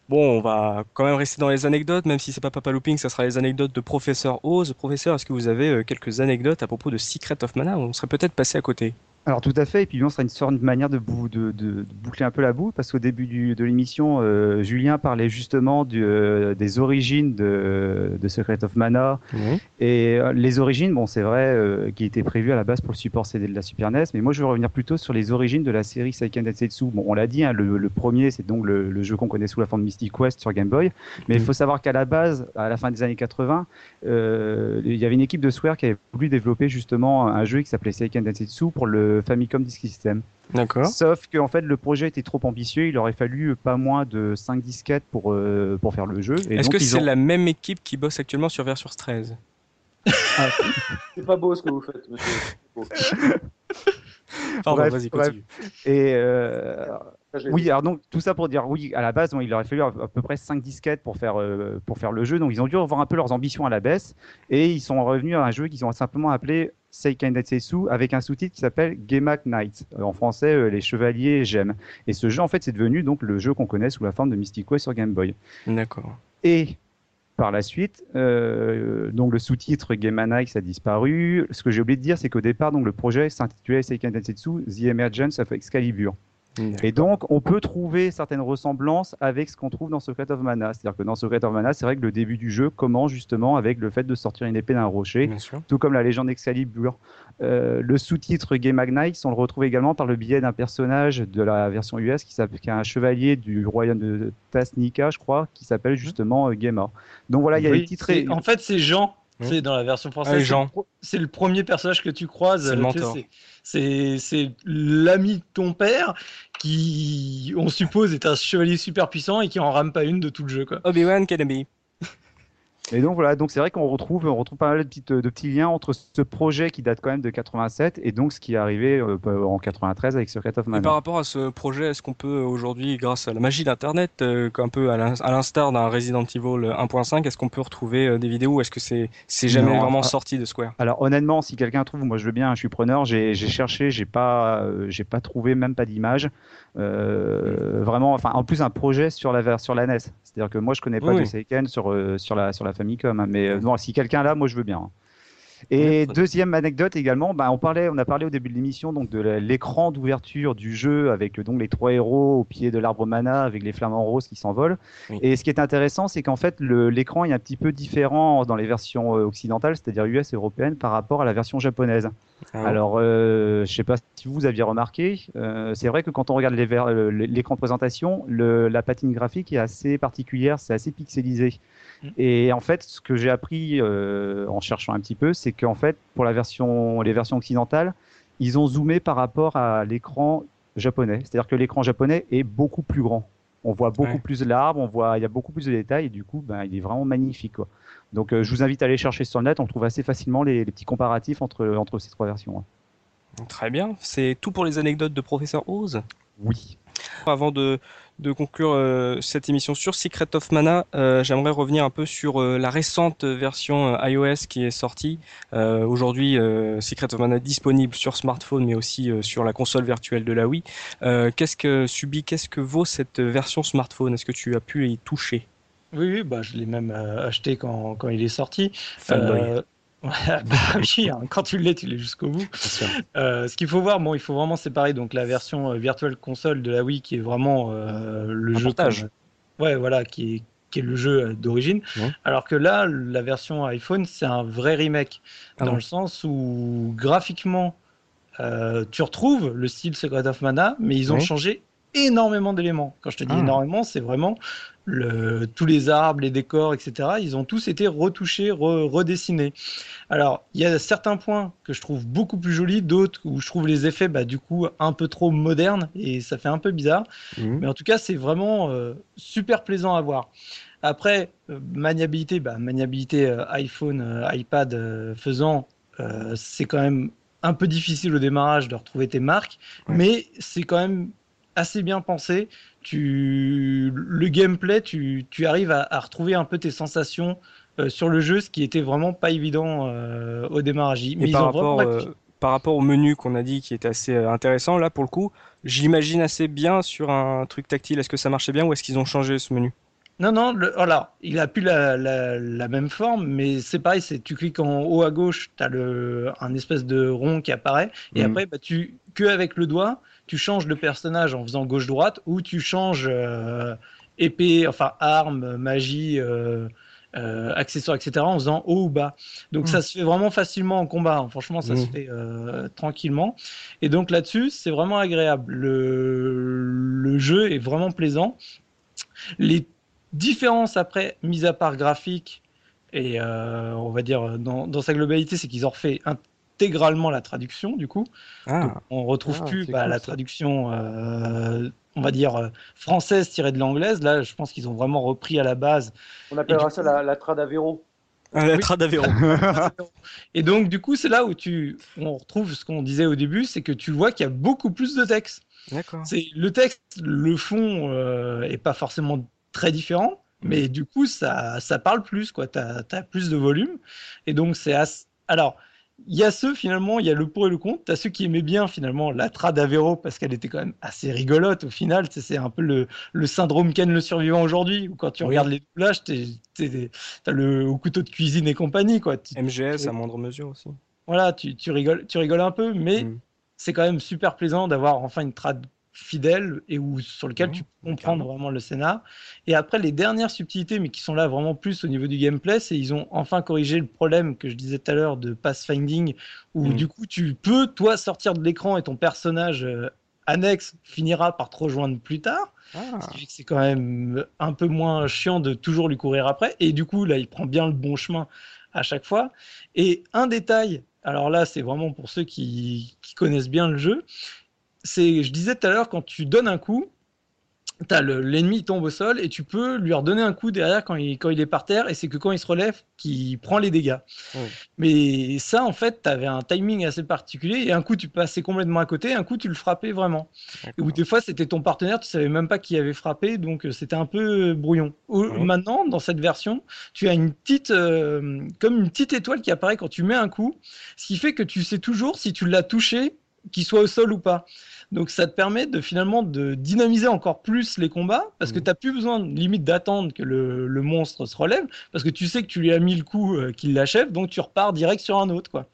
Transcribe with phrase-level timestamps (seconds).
[0.09, 2.97] bon, on va quand même rester dans les anecdotes, même si c'est pas Papa Looping,
[2.97, 4.73] ça sera les anecdotes de Professeur Oz.
[4.73, 7.79] Professeur, est-ce que vous avez quelques anecdotes à propos de Secret of Mana?
[7.79, 8.95] On serait peut-être passé à côté.
[9.29, 12.25] Alors tout à fait, et puis on sera une sorte de manière de, de, boucler
[12.25, 16.79] un peu la boue, parce qu'au début de l'émission, euh, Julien parlait justement euh, des
[16.79, 19.19] origines de, Secret of Mana.
[19.81, 22.97] Et euh, les origines, bon c'est vrai, qui étaient prévues à la base pour le
[22.97, 25.65] support CD de la Super NES, mais moi je veux revenir plutôt sur les origines
[25.65, 26.85] de la série Seiken Densetsu.
[26.85, 29.67] Bon, on l'a dit, hein, le, premier c'est donc le, jeu qu'on connaît sous la
[29.67, 30.93] forme de Mystic Quest sur Game Boy,
[31.29, 33.67] mais il faut savoir qu'à la base, à la fin des années 80,
[34.05, 37.69] il y avait une équipe de Square qui avait voulu développer justement un jeu qui
[37.69, 40.23] s'appelait Seiken Densetsu pour le Famicom Disk System.
[40.55, 40.87] D'accord.
[40.87, 44.35] Sauf que en fait le projet était trop ambitieux, il aurait fallu pas moins de
[44.37, 46.37] 5 disquettes pour, euh, pour faire le jeu.
[46.51, 49.37] Est-ce que c'est la même équipe qui bosse actuellement sur Versus 13
[50.39, 50.49] ah.
[51.15, 53.35] C'est pas beau ce que vous faites, monsieur.
[54.65, 55.45] Pardon, vas-y, continue.
[55.85, 56.87] Et euh,
[57.51, 59.91] oui, alors donc tout ça pour dire oui, à la base, il aurait fallu à,
[59.91, 62.39] peu près 5 disquettes pour faire, euh, pour faire le jeu.
[62.39, 64.15] Donc ils ont dû revoir un peu leurs ambitions à la baisse
[64.51, 67.35] et ils sont revenus à un jeu qu'ils ont simplement appelé Seiken
[67.91, 69.87] avec un sous-titre qui s'appelle Gemak Knights.
[69.99, 71.75] Euh, en français, euh, les chevaliers j'aime.
[72.07, 74.31] Et ce jeu, en fait, c'est devenu donc le jeu qu'on connaît sous la forme
[74.31, 75.35] de Mystic Quest sur Game Boy.
[75.67, 76.17] D'accord.
[76.43, 76.77] Et
[77.37, 81.47] par la suite, donc le sous-titre Game Knights a disparu.
[81.51, 84.83] Ce que j'ai oublié de dire, c'est qu'au départ, donc le projet s'intitulait Seiken The
[84.85, 86.15] Emergence of Excalibur.
[86.83, 90.73] Et donc, on peut trouver certaines ressemblances avec ce qu'on trouve dans Secret of Mana.
[90.73, 93.57] C'est-à-dire que dans Secret of Mana, c'est vrai que le début du jeu commence justement
[93.57, 95.31] avec le fait de sortir une épée d'un rocher,
[95.69, 96.99] tout comme la légende Excalibur.
[97.43, 101.43] Euh, le sous-titre Game Knights, on le retrouve également par le biais d'un personnage de
[101.43, 105.67] la version US qui, qui est un chevalier du royaume de Tasnika, je crois, qui
[105.67, 105.99] s'appelle mhm.
[105.99, 106.91] justement euh, Gema.
[107.29, 108.11] Donc voilà, il y a des titres.
[108.31, 109.15] En fait, c'est Jean.
[109.41, 110.51] C'est dans la version française.
[111.03, 112.75] c'est le premier personnage que tu croises.
[113.63, 116.15] C'est l'ami de ton père
[116.59, 120.29] qui, on suppose, est un chevalier super puissant et qui en rame pas une de
[120.29, 120.67] tout le jeu.
[120.85, 121.67] Obi-Wan Kenobi.
[122.93, 125.29] Et donc voilà, donc c'est vrai qu'on retrouve, on retrouve pas mal de, petites, de
[125.29, 128.55] petits liens entre ce projet qui date quand même de 87 et donc ce qui
[128.55, 130.79] est arrivé euh, en 93 avec Secret of Mana.
[130.79, 134.23] Et par rapport à ce projet, est-ce qu'on peut aujourd'hui, grâce à la magie d'Internet,
[134.23, 138.29] euh, un peu à l'instar d'un Resident Evil 1.5, est-ce qu'on peut retrouver euh, des
[138.29, 140.73] vidéos Est-ce que c'est c'est jamais vraiment ah, sorti de Square?
[140.79, 143.05] Alors honnêtement, si quelqu'un trouve, moi je veux bien, je suis preneur.
[143.05, 146.31] J'ai cherché, j'ai pas, j'ai pas trouvé même pas d'image.
[146.77, 149.99] vraiment, enfin en plus un projet sur la sur la NES.
[150.23, 153.19] C'est-à-dire que moi je connais pas de Seiken sur sur la sur la Famicom.
[153.21, 154.91] Hein, mais euh, non, si quelqu'un là, moi je veux bien.
[155.71, 159.11] Et deuxième anecdote également, bah, on, parlait, on a parlé au début de l'émission donc
[159.11, 163.43] de l'écran d'ouverture du jeu avec donc les trois héros au pied de l'arbre mana
[163.43, 164.79] avec les flamants roses qui s'envolent.
[165.23, 168.57] Et ce qui est intéressant, c'est qu'en fait l'écran est un petit peu différent dans
[168.57, 172.09] les versions euh, occidentales, c'est-à-dire US et européennes, par rapport à la version japonaise.
[172.53, 176.11] Ah Alors, euh, je ne sais pas si vous aviez remarqué, euh, c'est vrai que
[176.11, 180.93] quand on regarde l'écran de présentation, le, la patine graphique est assez particulière, c'est assez
[180.93, 181.61] pixelisé.
[182.03, 182.09] Mm.
[182.19, 185.75] Et en fait, ce que j'ai appris euh, en cherchant un petit peu, c'est qu'en
[185.75, 187.95] fait, pour la version, les versions occidentales,
[188.41, 190.45] ils ont zoomé par rapport à l'écran
[190.77, 191.21] japonais.
[191.21, 193.29] C'est-à-dire que l'écran japonais est beaucoup plus grand.
[193.65, 196.09] On voit beaucoup plus l'arbre, on voit, il y a beaucoup plus de détails et
[196.09, 197.55] du coup, ben, il est vraiment magnifique.
[197.55, 197.67] Quoi.
[198.13, 199.59] Donc, euh, je vous invite à aller chercher sur le net.
[199.59, 202.59] On trouve assez facilement les, petits comparatifs entre, entre ces trois versions.
[202.59, 203.45] Hein.
[203.49, 203.97] Très bien.
[203.99, 206.03] C'est tout pour les anecdotes de professeur Oz?
[206.39, 206.79] Oui.
[207.27, 207.79] Avant de,
[208.19, 212.41] de conclure euh, cette émission sur Secret of Mana, euh, j'aimerais revenir un peu sur
[212.41, 215.19] euh, la récente version iOS qui est sortie.
[215.53, 216.39] Aujourd'hui,
[216.81, 220.47] Secret of Mana est disponible sur smartphone, mais aussi sur la console virtuelle de la
[220.47, 220.63] Wii.
[221.01, 224.15] qu'est-ce que subit, qu'est-ce que vaut cette version smartphone?
[224.15, 225.47] Est-ce que tu as pu y toucher?
[225.93, 228.73] Oui, oui, bah, je l'ai même acheté quand, quand, il est sorti.
[230.03, 232.47] bah oui, hein, quand tu l'es, tu l'es jusqu'au bout.
[233.17, 236.17] Euh, ce qu'il faut voir, bon, il faut vraiment séparer donc la version euh, virtuelle
[236.17, 238.71] console de la Wii qui est vraiment euh, le jeu.
[239.59, 241.81] ouais, voilà, qui est, qui est le jeu d'origine.
[242.25, 245.23] Alors que là, la version iPhone, c'est un vrai remake
[245.59, 247.77] ah dans le sens où graphiquement,
[248.39, 251.63] tu retrouves le style Secret of Mana, mais ils ont changé
[251.97, 252.95] énormément d'éléments.
[253.01, 253.41] Quand je te dis ah.
[253.41, 254.39] énormément, c'est vraiment
[254.87, 257.09] le, tous les arbres, les décors, etc.
[257.21, 259.53] Ils ont tous été retouchés, redessinés.
[260.09, 263.47] Alors, il y a certains points que je trouve beaucoup plus jolis, d'autres où je
[263.47, 266.71] trouve les effets, bah, du coup, un peu trop modernes et ça fait un peu
[266.71, 267.05] bizarre.
[267.37, 267.59] Mhm.
[267.59, 270.31] Mais en tout cas, c'est vraiment euh, super plaisant à voir.
[270.83, 275.67] Après, euh, maniabilité, bah, maniabilité euh, iPhone, iPad faisant,
[276.35, 277.11] c'est quand même
[277.43, 279.59] un peu difficile au démarrage de retrouver tes marques,
[279.89, 281.11] mais c'est quand même
[281.57, 282.49] assez bien pensé.
[282.83, 287.39] Tu, le gameplay, tu, tu arrives à, retrouver un peu tes sensations
[287.81, 291.03] euh, sur le jeu, ce qui était vraiment pas évident euh, au démarrage.
[291.17, 292.03] Mais par, rapport, euh,
[292.39, 295.33] par rapport au menu qu'on a dit qui était assez intéressant, là pour le coup,
[295.65, 297.99] j'imagine assez bien sur un truc tactile.
[297.99, 299.73] Est-ce que ça marchait bien ou est-ce qu'ils ont changé ce menu?
[300.19, 304.35] Non, non, voilà, il a plus la, la, même forme, mais c'est pareil, c'est tu
[304.35, 308.23] cliques en haut à gauche, tu as le, un espèce de rond qui apparaît, et
[308.23, 308.31] mhm.
[308.31, 312.43] après, bah, tu, que avec le doigt, tu changes le personnage en faisant gauche-droite ou
[312.43, 313.75] tu changes euh,
[314.19, 316.69] épée, enfin arme, magie, euh,
[317.17, 318.25] euh, accessoires, etc.
[318.25, 319.15] en faisant haut ou bas.
[319.53, 319.69] Donc hmm.
[319.69, 321.19] ça se fait vraiment facilement en combat.
[321.19, 321.29] Hein.
[321.29, 321.93] Franchement, ça se hmm.
[321.93, 322.09] fait
[322.75, 323.37] tranquillement.
[323.83, 325.55] Et donc là-dessus, c'est vraiment agréable.
[325.55, 328.37] Le, le jeu est vraiment plaisant.
[329.39, 329.67] Les
[330.13, 332.43] différences après, mis à part graphique,
[332.93, 336.17] et on va dire dans, dans sa globalité, c'est qu'ils ont refait un
[336.57, 338.07] intégralement la traduction du coup.
[338.47, 338.75] Ah.
[338.91, 343.59] on retrouve ah, plus bah, la traduction, euh, on va dire euh, française tirée de
[343.59, 344.03] l'anglaise.
[344.03, 345.93] Là, je pense qu'ils ont vraiment repris à la base.
[346.31, 347.85] On appellera ça la, la trad Avero.
[348.33, 349.05] Ah, la trad Avero.
[350.35, 353.45] et donc du coup, c'est là où tu, on retrouve ce qu'on disait au début,
[353.45, 355.43] c'est que tu vois qu'il y a beaucoup plus de texte.
[355.71, 356.03] D'accord.
[356.07, 361.61] C'est le texte, le fond euh, est pas forcément très différent, mais du coup, ça,
[361.61, 362.47] ça parle plus, quoi.
[362.47, 363.79] Tu as, plus de volume.
[364.27, 364.75] Et donc, c'est
[365.29, 365.57] Alors,
[366.05, 367.85] il y a ceux finalement, il y a le pour et le contre.
[367.85, 370.75] Tu as ceux qui aimaient bien finalement la trad Avero parce qu'elle était quand même
[370.83, 372.07] assez rigolote au final.
[372.11, 375.61] C'est un peu le, le, syndrome Ken le survivant aujourd'hui où quand tu regardes les
[375.61, 376.39] doublages, tu
[377.27, 379.01] as le au couteau de cuisine et compagnie.
[379.01, 379.17] Quoi.
[379.37, 380.69] MGS à moindre mesure aussi.
[381.07, 383.19] Voilà, tu, tu, rigoles, tu rigoles un peu, mais mm.
[383.57, 385.67] c'est quand même super plaisant d'avoir enfin une trad
[385.97, 389.03] fidèle et où, sur lequel tu peux comprendre vraiment le scénar.
[389.47, 392.61] Et après, les dernières subtilités, mais qui sont là vraiment plus au niveau du gameplay,
[392.61, 396.15] c'est ils ont enfin corrigé le problème que je disais tout à l'heure de pathfinding,
[396.55, 396.75] où mm.
[396.75, 399.89] du coup, tu peux, toi, sortir de l'écran et ton personnage euh,
[400.27, 402.53] annexe finira par te rejoindre plus tard.
[402.75, 403.01] Ah.
[403.01, 406.27] Ce qui fait que c'est quand même un peu moins chiant de toujours lui courir
[406.27, 406.57] après.
[406.61, 408.29] Et du coup, là, il prend bien le bon chemin
[408.75, 409.33] à chaque fois.
[409.75, 414.05] Et un détail, alors là, c'est vraiment pour ceux qui, qui connaissent bien le jeu,
[414.87, 416.91] c'est, je disais tout à l'heure, quand tu donnes un coup,
[417.89, 421.19] t'as l'ennemi tombe au sol et tu peux lui redonner un coup derrière quand il,
[421.19, 423.71] quand il est par terre et c'est que quand il se relève qu'il prend les
[423.71, 423.99] dégâts.
[424.79, 428.41] Mais ça, en fait, tu avais un timing assez particulier et un coup tu passais
[428.41, 430.31] complètement à côté, un coup tu le frappais vraiment.
[430.79, 433.73] Ou des fois c'était ton partenaire, tu savais même pas qui avait frappé, donc euh,
[433.73, 434.95] c'était un peu euh, brouillon.
[435.09, 436.63] Maintenant, dans cette version,
[436.95, 440.31] tu as une petite, euh, comme une petite étoile qui apparaît quand tu mets un
[440.31, 440.57] coup,
[440.97, 443.17] ce qui fait que tu sais toujours si tu l'as touché
[443.53, 444.47] qu'il soit au sol ou pas.
[444.93, 448.63] Donc ça te permet de finalement de dynamiser encore plus les combats parce que mm.
[448.63, 452.29] tu n'as plus besoin limite d'attendre que le, le, monstre se relève parce que tu
[452.29, 455.03] sais que tu lui as mis le coup euh, qu'il l'achève donc tu repars direct
[455.03, 455.67] sur un autre quoi.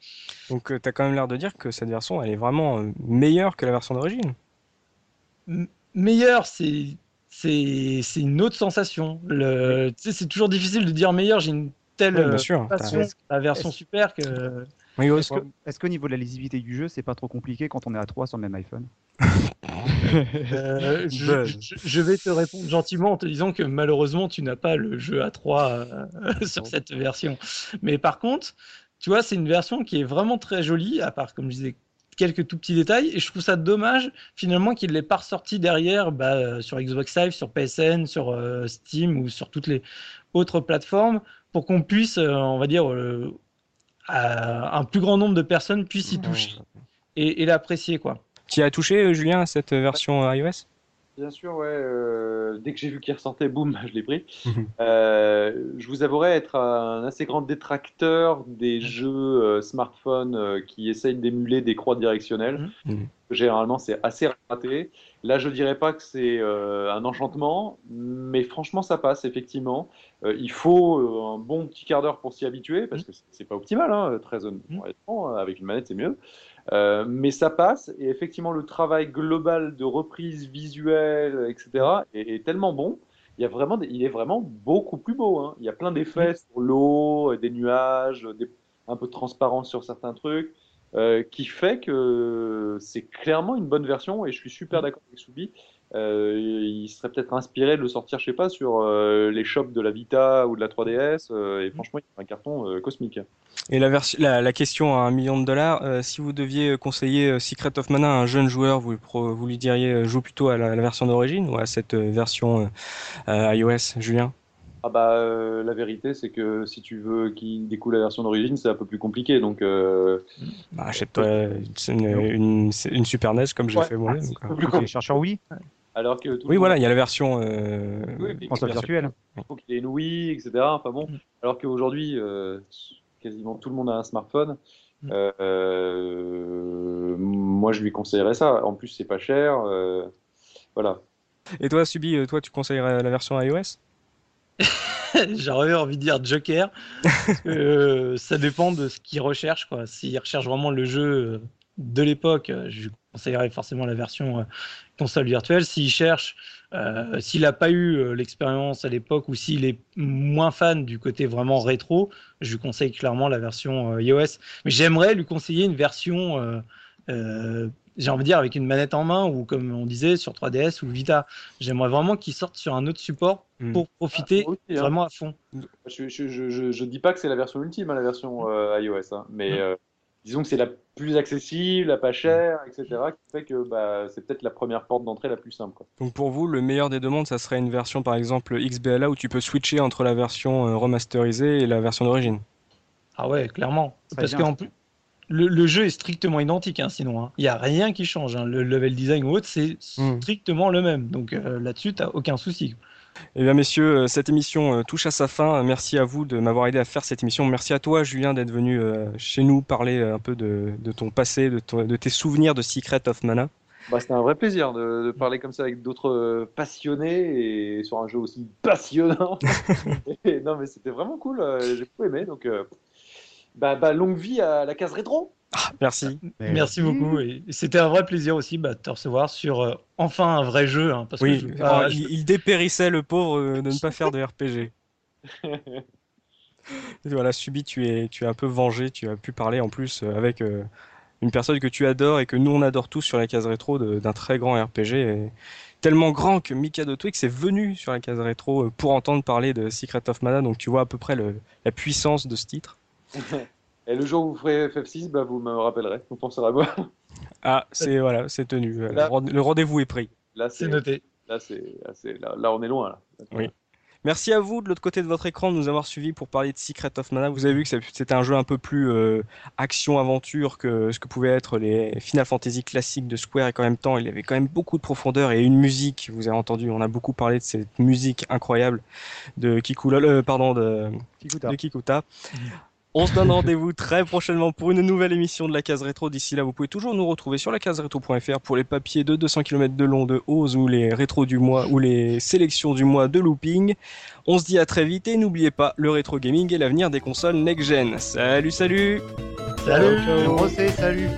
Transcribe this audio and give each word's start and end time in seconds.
Donc 0.49 0.71
euh, 0.71 0.79
tu 0.81 0.89
as 0.89 0.91
quand 0.91 1.03
même 1.03 1.13
l'air 1.13 1.27
de 1.27 1.37
dire 1.37 1.53
que 1.53 1.69
cette 1.69 1.89
version 1.89 2.23
elle 2.23 2.31
est 2.31 2.35
vraiment 2.35 2.79
euh, 2.79 2.91
meilleure 3.07 3.55
que 3.55 3.65
la 3.65 3.71
version 3.71 3.93
d'origine. 3.93 4.33
meilleure 5.93 6.47
c'est 6.47 6.97
c'est 7.29 8.03
une 8.15 8.41
autre 8.41 8.55
sensation. 8.55 9.19
Le... 9.25 9.91
C'est 9.97 10.27
toujours 10.27 10.49
difficile 10.49 10.85
de 10.85 10.91
dire 10.91 11.13
meilleur, 11.13 11.39
j'ai 11.39 11.49
une 11.49 11.71
telle 11.97 12.29
passion 12.69 12.69
la 13.29 13.39
version 13.39 13.71
super 13.71 14.13
que 14.13 14.65
est-ce 14.99 15.79
qu'au 15.79 15.87
niveau 15.87 16.07
de 16.07 16.11
la 16.11 16.17
lisibilité 16.17 16.59
du 16.59 16.75
jeu, 16.75 16.87
c'est 16.87 17.03
pas 17.03 17.15
trop 17.15 17.27
compliqué 17.27 17.67
quand 17.67 17.87
on 17.87 17.95
est 17.95 17.99
à 17.99 18.05
3 18.05 18.27
sur 18.27 18.37
le 18.37 18.41
même 18.41 18.55
iPhone? 18.55 18.87
Euh, 20.13 21.09
je, 21.09 22.01
vais 22.01 22.17
te 22.17 22.29
répondre 22.29 22.69
gentiment 22.69 23.13
en 23.13 23.17
te 23.17 23.25
disant 23.25 23.51
que 23.51 23.63
malheureusement, 23.63 24.27
tu 24.27 24.43
n'as 24.43 24.55
pas 24.55 24.75
le 24.75 24.99
jeu 24.99 25.23
à 25.23 25.31
3 25.31 25.69
euh, 25.71 26.05
sur 26.45 26.67
cette 26.67 26.91
version. 26.91 27.37
Mais 27.81 27.97
par 27.97 28.19
contre, 28.19 28.53
tu 28.99 29.09
vois, 29.09 29.23
c'est 29.23 29.35
une 29.35 29.47
version 29.47 29.83
qui 29.83 30.01
est 30.01 30.03
vraiment 30.03 30.37
très 30.37 30.61
jolie, 30.61 31.01
à 31.01 31.09
part, 31.09 31.33
comme 31.33 31.45
je 31.45 31.55
disais, 31.55 31.75
quelques 32.15 32.47
tout 32.47 32.57
petits 32.57 32.75
détails. 32.75 33.07
Et 33.07 33.19
je 33.19 33.27
trouve 33.27 33.41
ça 33.41 33.55
dommage, 33.55 34.11
finalement, 34.35 34.75
qu'il 34.75 34.89
ne 34.89 34.93
l'ait 34.93 35.01
pas 35.01 35.17
ressorti 35.17 35.59
derrière 35.59 36.11
bah, 36.11 36.61
sur 36.61 36.79
Xbox 36.79 37.15
Live, 37.17 37.31
sur 37.31 37.49
PSN, 37.49 38.05
sur 38.05 38.29
euh, 38.29 38.67
Steam 38.67 39.17
ou 39.17 39.29
sur 39.29 39.49
toutes 39.49 39.67
les 39.67 39.81
autres 40.33 40.59
plateformes 40.59 41.21
pour 41.51 41.65
qu'on 41.65 41.81
puisse, 41.81 42.19
on 42.19 42.59
va 42.59 42.67
dire, 42.67 42.85
un 44.09 44.83
plus 44.83 44.99
grand 44.99 45.17
nombre 45.17 45.35
de 45.35 45.41
personnes 45.41 45.85
puissent 45.85 46.11
y 46.11 46.19
toucher 46.19 46.51
et, 47.15 47.45
l'apprécier. 47.45 47.99
quoi. 47.99 48.19
Tu 48.47 48.61
as 48.61 48.71
touché, 48.71 49.03
euh, 49.03 49.13
Julien, 49.13 49.41
à 49.41 49.45
cette 49.45 49.71
version 49.71 50.23
euh, 50.23 50.35
iOS? 50.35 50.67
Bien 51.17 51.29
sûr, 51.29 51.55
ouais. 51.55 51.67
Euh, 51.69 52.57
dès 52.57 52.73
que 52.73 52.79
j'ai 52.79 52.89
vu 52.89 52.99
qu'il 52.99 53.13
ressortait, 53.13 53.47
boum, 53.47 53.77
je 53.87 53.93
l'ai 53.93 54.03
pris. 54.03 54.25
je 54.79 55.87
vous 55.87 56.03
avouerai 56.03 56.31
être 56.31 56.55
un 56.55 57.03
assez 57.05 57.25
grand 57.25 57.41
détracteur 57.41 58.43
des 58.47 58.81
jeux 58.81 59.61
smartphones 59.61 60.61
qui 60.67 60.89
essayent 60.89 61.15
d'émuler 61.15 61.61
des 61.61 61.75
croix 61.75 61.95
directionnelles. 61.95 62.69
Généralement, 63.29 63.77
c'est 63.77 63.99
assez 64.03 64.29
raté. 64.49 64.91
Là, 65.23 65.37
je 65.37 65.49
dirais 65.49 65.79
pas 65.79 65.93
que 65.93 66.03
c'est 66.03 66.41
un 66.41 67.05
enchantement, 67.05 67.79
mais 67.89 68.43
franchement, 68.43 68.81
ça 68.81 68.97
passe 68.97 69.23
effectivement. 69.25 69.89
Euh, 70.25 70.35
il 70.39 70.51
faut 70.51 70.99
euh, 70.99 71.35
un 71.35 71.37
bon 71.37 71.67
petit 71.67 71.85
quart 71.85 72.01
d'heure 72.01 72.19
pour 72.19 72.33
s'y 72.33 72.45
habituer, 72.45 72.87
parce 72.87 73.03
mmh. 73.03 73.05
que 73.05 73.11
c'est 73.31 73.43
pas 73.43 73.55
optimal, 73.55 73.91
hein, 73.91 74.19
très 74.21 74.45
honnêtement, 74.45 75.29
mmh. 75.29 75.35
avec 75.35 75.59
une 75.59 75.65
manette 75.65 75.87
c'est 75.87 75.95
mieux. 75.95 76.17
Euh, 76.71 77.03
mais 77.07 77.31
ça 77.31 77.49
passe, 77.49 77.91
et 77.99 78.09
effectivement 78.09 78.51
le 78.51 78.65
travail 78.65 79.07
global 79.07 79.75
de 79.75 79.83
reprise 79.83 80.47
visuelle, 80.47 81.47
etc., 81.49 81.85
est, 82.13 82.45
tellement 82.45 82.73
bon. 82.73 82.99
Il, 83.37 83.41
y 83.41 83.45
a 83.45 83.49
vraiment 83.49 83.79
il 83.81 84.03
est 84.03 84.09
vraiment 84.09 84.41
beaucoup 84.41 84.97
plus 84.97 85.15
beau. 85.15 85.39
Hein. 85.39 85.55
Il 85.59 85.65
y 85.65 85.69
a 85.69 85.73
plein 85.73 85.91
d'effets 85.91 86.31
mmh. 86.31 86.35
sur 86.35 86.59
l'eau, 86.59 87.35
des 87.35 87.49
nuages, 87.49 88.27
un 88.87 88.95
peu 88.95 89.07
de 89.07 89.11
transparence 89.11 89.69
sur 89.69 89.83
certains 89.83 90.13
trucs, 90.13 90.53
qui 91.31 91.45
fait 91.45 91.79
que 91.79 92.77
c'est 92.79 93.01
clairement 93.01 93.55
une 93.55 93.65
bonne 93.65 93.85
version, 93.85 94.25
et 94.25 94.31
je 94.31 94.37
suis 94.37 94.49
super 94.49 94.81
d'accord 94.81 95.01
avec 95.09 95.19
Soubi. 95.19 95.51
Euh, 95.95 96.39
il 96.39 96.89
serait 96.89 97.09
peut-être 97.09 97.33
inspiré 97.33 97.77
de 97.77 97.81
le 97.81 97.87
sortir, 97.87 98.17
je 98.17 98.25
sais 98.25 98.33
pas, 98.33 98.49
sur 98.49 98.81
euh, 98.81 99.29
les 99.29 99.43
shops 99.43 99.71
de 99.71 99.81
la 99.81 99.91
Vita 99.91 100.47
ou 100.47 100.55
de 100.55 100.61
la 100.61 100.67
3DS. 100.67 101.27
Euh, 101.31 101.65
et 101.65 101.71
franchement, 101.71 101.99
il 101.99 102.21
un 102.21 102.25
carton 102.25 102.79
cosmique. 102.81 103.19
Et 103.69 103.79
la, 103.79 103.89
la, 104.17 104.41
la, 104.41 104.53
question 104.53 104.95
à 104.95 105.01
un 105.01 105.11
million 105.11 105.39
de 105.39 105.45
dollars, 105.45 106.03
si 106.03 106.21
vous 106.21 106.33
deviez 106.33 106.77
conseiller 106.77 107.39
Secret 107.39 107.77
of 107.77 107.89
Mana 107.89 108.07
à 108.07 108.15
un 108.15 108.25
jeune 108.25 108.47
joueur, 108.47 108.79
vous, 108.79 108.97
vous 109.13 109.47
lui 109.47 109.57
diriez 109.57 110.05
joue 110.05 110.21
plutôt 110.21 110.49
à 110.49 110.57
la, 110.57 110.75
version 110.75 111.05
d'origine 111.05 111.49
ou 111.49 111.57
à 111.57 111.65
cette 111.65 111.93
version 111.93 112.69
iOS, 113.27 113.99
Julien? 113.99 114.33
Ah 114.83 114.89
bah 114.89 115.63
la 115.63 115.73
vérité 115.73 116.13
c'est 116.13 116.29
que 116.29 116.65
si 116.65 116.81
tu 116.81 116.99
veux 116.99 117.29
qu'il 117.29 117.67
découle 117.67 117.93
la 117.93 118.01
version 118.01 118.21
d'origine 118.21 118.57
c'est 118.57 118.67
un 118.67 118.75
peu 118.75 118.85
plus 118.85 118.99
compliqué 118.99 119.39
donc 119.39 119.61
bah, 119.61 120.83
achète-toi 120.83 121.25
une, 121.87 122.71
une, 122.91 123.05
Super 123.05 123.33
NES 123.33 123.45
comme 123.55 123.69
j'ai 123.69 123.81
fait 123.83 123.95
moi-même. 123.95 124.23
Cherche 124.87 125.09
en 125.09 125.19
Wii 125.19 125.39
alors 125.95 126.19
que 126.19 126.39
oui, 126.45 126.57
voilà, 126.57 126.77
il 126.77 126.81
y 126.81 126.85
a 126.85 126.89
la 126.89 126.95
version 126.95 127.39
euh, 127.41 128.01
virtuelle. 128.63 129.11
Il 129.37 129.43
faut 129.43 129.55
qu'il 129.55 129.73
y 129.73 129.77
ait 129.77 129.79
une 129.79 129.85
Wii, 129.85 130.31
etc. 130.31 130.51
Enfin 130.61 130.89
bon, 130.89 131.07
mm. 131.07 131.19
alors 131.43 131.57
qu'aujourd'hui, 131.59 132.19
euh, 132.19 132.59
quasiment 133.19 133.55
tout 133.55 133.69
le 133.69 133.75
monde 133.75 133.89
a 133.89 133.93
un 133.93 134.03
smartphone. 134.03 134.57
Mm. 135.03 135.09
Euh, 135.39 137.15
moi, 137.17 137.73
je 137.73 137.81
lui 137.81 137.91
conseillerais 137.91 138.33
ça. 138.33 138.65
En 138.65 138.73
plus, 138.73 138.87
c'est 138.87 139.05
pas 139.05 139.19
cher. 139.19 139.59
voilà. 140.73 140.99
Et 141.59 141.69
toi, 141.69 141.85
Subi, 141.85 142.25
toi, 142.27 142.41
tu 142.41 142.49
conseillerais 142.49 143.03
la 143.03 143.09
version 143.09 143.39
iOS? 143.39 143.77
J'aurais 145.37 145.73
envie 145.73 145.97
de 145.97 146.01
dire 146.01 146.23
Joker. 146.23 146.69
ça 147.43 148.37
dépend 148.37 148.71
de 148.71 148.87
ce 148.87 148.99
qu'il 148.99 149.21
recherche. 149.21 149.67
S'il 149.85 150.17
recherche 150.17 150.45
vraiment 150.45 150.71
le 150.71 150.85
jeu 150.85 151.41
de 151.77 152.03
l'époque, 152.03 152.51
je 152.69 152.89
conseillerais 153.13 153.49
forcément 153.49 153.85
la 153.85 153.93
version 153.93 154.39
euh, 154.39 154.43
console 154.97 155.25
virtuelle. 155.25 155.65
S'il 155.65 155.89
euh, 156.73 157.19
s'il 157.19 157.41
n'a 157.41 157.53
pas 157.53 157.69
eu 157.69 157.97
euh, 157.97 158.13
l'expérience 158.13 158.83
à 158.83 158.89
l'époque 158.89 159.29
ou 159.29 159.35
s'il 159.35 159.63
est 159.63 159.77
moins 159.95 160.51
fan 160.51 160.85
du 160.85 160.97
côté 160.97 161.25
vraiment 161.27 161.59
rétro, 161.59 162.09
je 162.41 162.51
lui 162.51 162.59
conseille 162.59 162.91
clairement 162.91 163.29
la 163.29 163.37
version 163.37 163.97
iOS. 163.99 164.39
Mais 164.65 164.71
j'aimerais 164.71 165.13
lui 165.13 165.25
conseiller 165.25 165.65
une 165.65 165.75
version, 165.75 166.63
j'ai 167.97 168.09
envie 168.09 168.23
de 168.23 168.27
dire, 168.27 168.37
avec 168.37 168.55
une 168.55 168.65
manette 168.65 168.93
en 168.93 169.03
main 169.03 169.25
ou 169.25 169.45
comme 169.45 169.71
on 169.71 169.85
disait 169.85 170.17
sur 170.17 170.33
3DS 170.33 170.83
ou 170.83 170.89
Vita. 170.89 171.27
J'aimerais 171.59 171.89
vraiment 171.89 172.17
qu'il 172.17 172.33
sorte 172.33 172.55
sur 172.55 172.75
un 172.75 172.87
autre 172.87 172.99
support 172.99 173.45
hmm. 173.59 173.73
pour 173.73 173.87
profiter 173.87 174.45
ah, 174.47 174.51
hein. 174.51 174.75
vraiment 174.75 175.03
à 175.03 175.09
fond. 175.09 175.33
Je 175.85 176.03
ne 176.03 176.85
dis 176.85 176.99
pas 176.99 177.13
que 177.13 177.19
c'est 177.19 177.29
la 177.29 177.35
version 177.35 177.61
ultime, 177.63 177.89
hein, 177.89 177.95
la 177.95 178.01
version 178.01 178.47
iOS, 178.79 179.13
hein, 179.13 179.25
mais 179.29 179.51
hmm 179.51 179.75
disons 180.25 180.41
que 180.41 180.47
c'est 180.47 180.57
la 180.57 180.67
plus 180.95 181.17
accessible, 181.17 181.87
la 181.89 181.97
pas 181.97 182.11
chère, 182.11 182.59
etc., 182.67 182.85
qui 182.87 183.31
fait 183.31 183.43
que 183.43 183.67
bah, 183.67 184.07
c'est 184.09 184.25
peut-être 184.25 184.41
la 184.41 184.49
première 184.49 184.85
porte 184.85 185.03
d'entrée 185.03 185.27
la 185.27 185.37
plus 185.37 185.51
simple. 185.51 185.73
Quoi. 185.73 185.85
Donc 185.99 186.13
pour 186.13 186.29
vous, 186.29 186.47
le 186.47 186.61
meilleur 186.61 186.89
des 186.89 186.99
demandes, 186.99 187.27
ça 187.27 187.37
serait 187.37 187.57
une 187.57 187.69
version 187.69 188.03
par 188.03 188.15
exemple 188.15 188.57
XBLA 188.59 189.09
où 189.09 189.15
tu 189.15 189.29
peux 189.29 189.41
switcher 189.41 189.79
entre 189.79 190.03
la 190.03 190.13
version 190.13 190.67
euh, 190.67 190.75
remasterisée 190.75 191.59
et 191.59 191.67
la 191.67 191.81
version 191.81 192.05
d'origine? 192.05 192.39
Ah 193.17 193.27
ouais, 193.27 193.47
clairement. 193.47 193.97
Parce 194.15 194.33
qu'en 194.33 194.55
plus, 194.55 194.69
le, 195.29 195.67
jeu 195.67 195.85
est 195.85 195.89
strictement 195.89 196.39
identique, 196.39 196.79
hein, 196.79 196.89
sinon. 196.89 197.23
Hein. 197.23 197.31
Il 197.37 197.43
n'y 197.43 197.47
a 197.47 197.57
rien 197.57 197.93
qui 197.93 198.05
change. 198.05 198.35
Hein. 198.35 198.45
Le 198.45 198.63
level 198.63 198.95
design 198.95 199.23
ou 199.23 199.31
autre, 199.31 199.47
c'est 199.47 199.77
hmm. 199.97 200.21
strictement 200.21 200.69
le 200.69 200.81
même. 200.81 201.07
Donc 201.07 201.33
euh, 201.33 201.59
là-dessus, 201.59 201.93
tu 201.93 202.03
n'as 202.03 202.09
aucun 202.09 202.37
souci. 202.37 202.75
Eh 203.35 203.43
bien, 203.43 203.53
messieurs, 203.53 203.99
euh, 203.99 204.07
cette 204.07 204.29
émission 204.29 204.79
euh, 204.79 204.83
touche 204.83 205.05
à 205.05 205.11
sa 205.11 205.27
fin. 205.27 205.63
Merci 205.63 205.97
à 205.97 206.03
vous 206.03 206.25
de 206.25 206.39
m'avoir 206.39 206.67
aidé 206.67 206.79
à 206.79 206.85
faire 206.85 207.03
cette 207.03 207.23
émission. 207.23 207.45
Merci 207.45 207.73
à 207.73 207.79
toi, 207.79 208.03
Julien, 208.03 208.33
d'être 208.33 208.51
venu 208.51 208.79
euh, 208.79 209.07
chez 209.17 209.43
nous 209.43 209.61
parler 209.61 210.01
un 210.01 210.19
peu 210.19 210.35
de, 210.35 210.73
ton 210.95 211.09
passé, 211.09 211.49
de, 211.49 211.95
tes 211.95 212.09
souvenirs 212.09 212.53
de 212.53 212.61
Secret 212.61 213.07
of 213.07 213.23
Mana. 213.23 213.49
Bah, 213.91 213.99
C'était 213.99 214.13
un 214.13 214.21
vrai 214.21 214.35
plaisir 214.35 214.71
de, 214.73 215.11
parler 215.11 215.39
comme 215.39 215.51
ça 215.51 215.63
avec 215.63 215.81
d'autres 215.81 216.47
passionnés 216.55 217.79
et 217.79 217.83
sur 217.83 217.99
un 217.99 218.07
jeu 218.07 218.17
aussi 218.17 218.47
passionnant. 218.61 219.39
non, 220.45 220.57
mais 220.57 220.67
c'était 220.67 220.91
vraiment 220.91 221.17
cool. 221.17 221.43
J'ai 221.61 221.85
beaucoup 221.85 222.05
aimé. 222.05 222.25
Donc, 222.25 222.47
bah, 223.55 223.75
bah, 223.75 223.93
longue 223.93 224.17
vie 224.17 224.41
à 224.41 224.65
la 224.65 224.75
case 224.75 224.93
rétro. 224.93 225.33
Ah, 225.53 225.71
merci. 225.79 226.19
Merci 226.39 226.81
beaucoup. 226.81 227.19
Et 227.19 227.43
c'était 227.49 227.79
un 227.79 227.87
vrai 227.87 228.05
plaisir 228.05 228.35
aussi 228.35 228.57
bah, 228.57 228.73
de 228.73 228.79
te 228.79 228.89
recevoir 228.89 229.29
sur 229.29 229.61
euh, 229.61 229.75
enfin 229.97 230.37
un 230.37 230.43
vrai 230.43 230.67
jeu. 230.67 230.93
Hein, 230.93 231.05
parce 231.09 231.21
oui, 231.21 231.45
que 231.45 231.91
il, 231.91 232.25
dépérissait 232.25 232.89
le 232.89 233.03
pauvre 233.03 233.37
euh, 233.37 233.61
de 233.61 233.69
ne 233.69 233.79
pas 233.79 233.91
faire 233.91 234.09
de 234.11 234.21
RPG. 234.23 234.71
voilà, 237.05 237.31
Subi, 237.31 237.63
tu 237.63 237.87
es, 237.87 238.07
tu 238.07 238.23
es 238.23 238.27
un 238.27 238.33
peu 238.33 238.47
vengé. 238.47 238.89
Tu 238.89 239.07
as 239.09 239.15
pu 239.15 239.31
parler 239.31 239.59
en 239.59 239.69
plus 239.69 240.01
euh, 240.01 240.15
avec 240.15 240.41
une 240.41 241.31
personne 241.31 241.59
que 241.59 241.67
tu 241.67 241.85
adores 241.85 242.19
et 242.19 242.25
que 242.25 242.35
nous 242.35 242.51
on 242.51 242.63
adore 242.63 242.89
tous 242.89 243.01
sur 243.01 243.17
la 243.17 243.27
case 243.27 243.45
rétro 243.45 243.77
d'un 243.77 244.13
très 244.13 244.39
grand 244.39 244.61
RPG. 244.61 245.29
tellement 245.81 246.11
grand 246.11 246.41
que 246.41 246.55
Mikado 246.55 246.95
Twix 246.95 247.23
est 247.23 247.27
venu 247.27 247.75
sur 247.75 247.91
la 247.91 247.99
case 247.99 248.19
rétro 248.19 248.71
pour 248.71 248.93
entendre 248.93 249.23
parler 249.23 249.53
de 249.53 249.69
Secret 249.69 250.09
of 250.09 250.23
Mana. 250.23 250.41
Donc 250.41 250.57
tu 250.57 250.71
vois 250.71 250.81
à 250.81 250.85
peu 250.85 250.97
près 250.97 251.15
la 251.15 251.71
puissance 251.71 252.25
de 252.25 252.35
ce 252.35 252.47
titre. 252.47 252.79
Et 253.87 253.95
le 253.95 254.05
jour 254.05 254.25
où 254.25 254.29
vous 254.29 254.37
ferez 254.37 254.67
FF6, 254.67 255.09
bah, 255.09 255.23
vous 255.23 255.39
me 255.39 255.51
rappellerez, 255.51 256.01
vous 256.09 256.15
penserez 256.15 256.47
à 256.47 256.51
moi. 256.51 256.67
Ah, 257.45 257.67
c'est 257.73 257.99
voilà, 257.99 258.29
c'est 258.29 258.47
tenu. 258.47 258.87
le 258.87 259.39
rendez-vous 259.41 259.81
est 259.81 259.85
pris. 259.85 260.09
Là, 260.35 260.49
c'est 260.49 260.69
noté. 260.69 261.03
Là, 261.27 261.39
c'est 261.39 261.61
là, 262.19 262.53
on 262.53 262.63
est 262.63 262.67
loin. 262.69 262.89
Là. 262.89 262.99
Oui. 263.33 263.49
Merci 264.05 264.33
à 264.33 264.39
vous 264.41 264.61
de 264.61 264.67
l'autre 264.67 264.81
côté 264.81 265.01
de 265.01 265.07
votre 265.07 265.25
écran 265.27 265.51
de 265.51 265.55
nous 265.55 265.69
avoir 265.69 265.85
suivis 265.85 266.11
pour 266.11 266.27
parler 266.27 266.51
de 266.51 266.57
Secret 266.57 266.91
of 266.97 267.13
Mana. 267.13 267.29
Vous 267.29 267.45
avez 267.45 267.53
vu 267.53 267.63
que 267.63 267.69
c'était 267.69 268.13
un 268.13 268.23
jeu 268.23 268.35
un 268.35 268.43
peu 268.43 268.57
plus 268.57 268.91
euh, 268.91 269.23
action-aventure 269.57 270.57
que 270.57 270.91
ce 270.91 270.99
que 270.99 271.07
pouvaient 271.07 271.29
être 271.29 271.57
les 271.57 271.97
Final 272.01 272.25
Fantasy 272.25 272.65
classiques 272.65 273.07
de 273.07 273.15
Square 273.15 273.47
et 273.47 273.53
qu'en 273.53 273.63
même 273.63 273.77
temps 273.77 273.97
il 273.97 274.05
y 274.05 274.09
avait 274.09 274.21
quand 274.21 274.35
même 274.35 274.49
beaucoup 274.49 274.75
de 274.75 274.81
profondeur 274.81 275.31
et 275.31 275.41
une 275.41 275.57
musique. 275.57 276.11
Vous 276.13 276.27
avez 276.27 276.35
entendu, 276.35 276.69
on 276.69 276.81
a 276.81 276.89
beaucoup 276.89 277.13
parlé 277.13 277.39
de 277.39 277.43
cette 277.43 277.79
musique 277.79 278.25
incroyable 278.27 278.81
de 279.37 279.61
Kikula, 279.61 279.99
euh, 279.99 280.21
pardon 280.21 280.53
de 280.53 280.91
Kikuta. 281.19 281.47
De 281.47 281.55
Kikuta. 281.55 282.03
On 282.95 283.07
se 283.07 283.13
donne 283.15 283.31
rendez-vous 283.31 283.73
très 283.73 284.05
prochainement 284.05 284.51
pour 284.51 284.69
une 284.69 284.81
nouvelle 284.81 285.13
émission 285.13 285.47
de 285.47 285.53
la 285.53 285.63
case 285.63 285.81
rétro. 285.81 286.11
D'ici 286.11 286.35
là, 286.35 286.43
vous 286.43 286.53
pouvez 286.53 286.67
toujours 286.67 286.93
nous 286.93 287.07
retrouver 287.07 287.39
sur 287.39 287.51
la 287.51 287.57
case 287.57 287.79
rétro.fr 287.79 288.39
pour 288.39 288.55
les 288.55 288.63
papiers 288.63 289.03
de 289.03 289.15
200 289.15 289.41
km 289.41 289.73
de 289.73 289.83
long 289.83 290.05
de 290.05 290.21
hausse 290.27 290.53
ou 290.53 290.67
les 290.67 290.93
rétros 290.93 291.25
du 291.25 291.39
mois 291.39 291.65
ou 291.71 291.79
les 291.79 292.19
sélections 292.19 292.75
du 292.75 292.83
mois 292.83 293.07
de 293.07 293.19
looping. 293.19 293.73
On 294.27 294.37
se 294.37 294.45
dit 294.45 294.59
à 294.59 294.67
très 294.67 294.85
vite 294.85 295.07
et 295.07 295.17
n'oubliez 295.17 295.49
pas, 295.49 295.73
le 295.75 295.89
rétro 295.89 296.19
gaming 296.19 296.53
est 296.53 296.59
l'avenir 296.59 296.91
des 296.91 296.99
consoles 296.99 297.37
next-gen. 297.37 297.97
Salut, 297.97 298.51
salut 298.51 299.01
Salut, 299.65 299.97
salut 300.77 301.09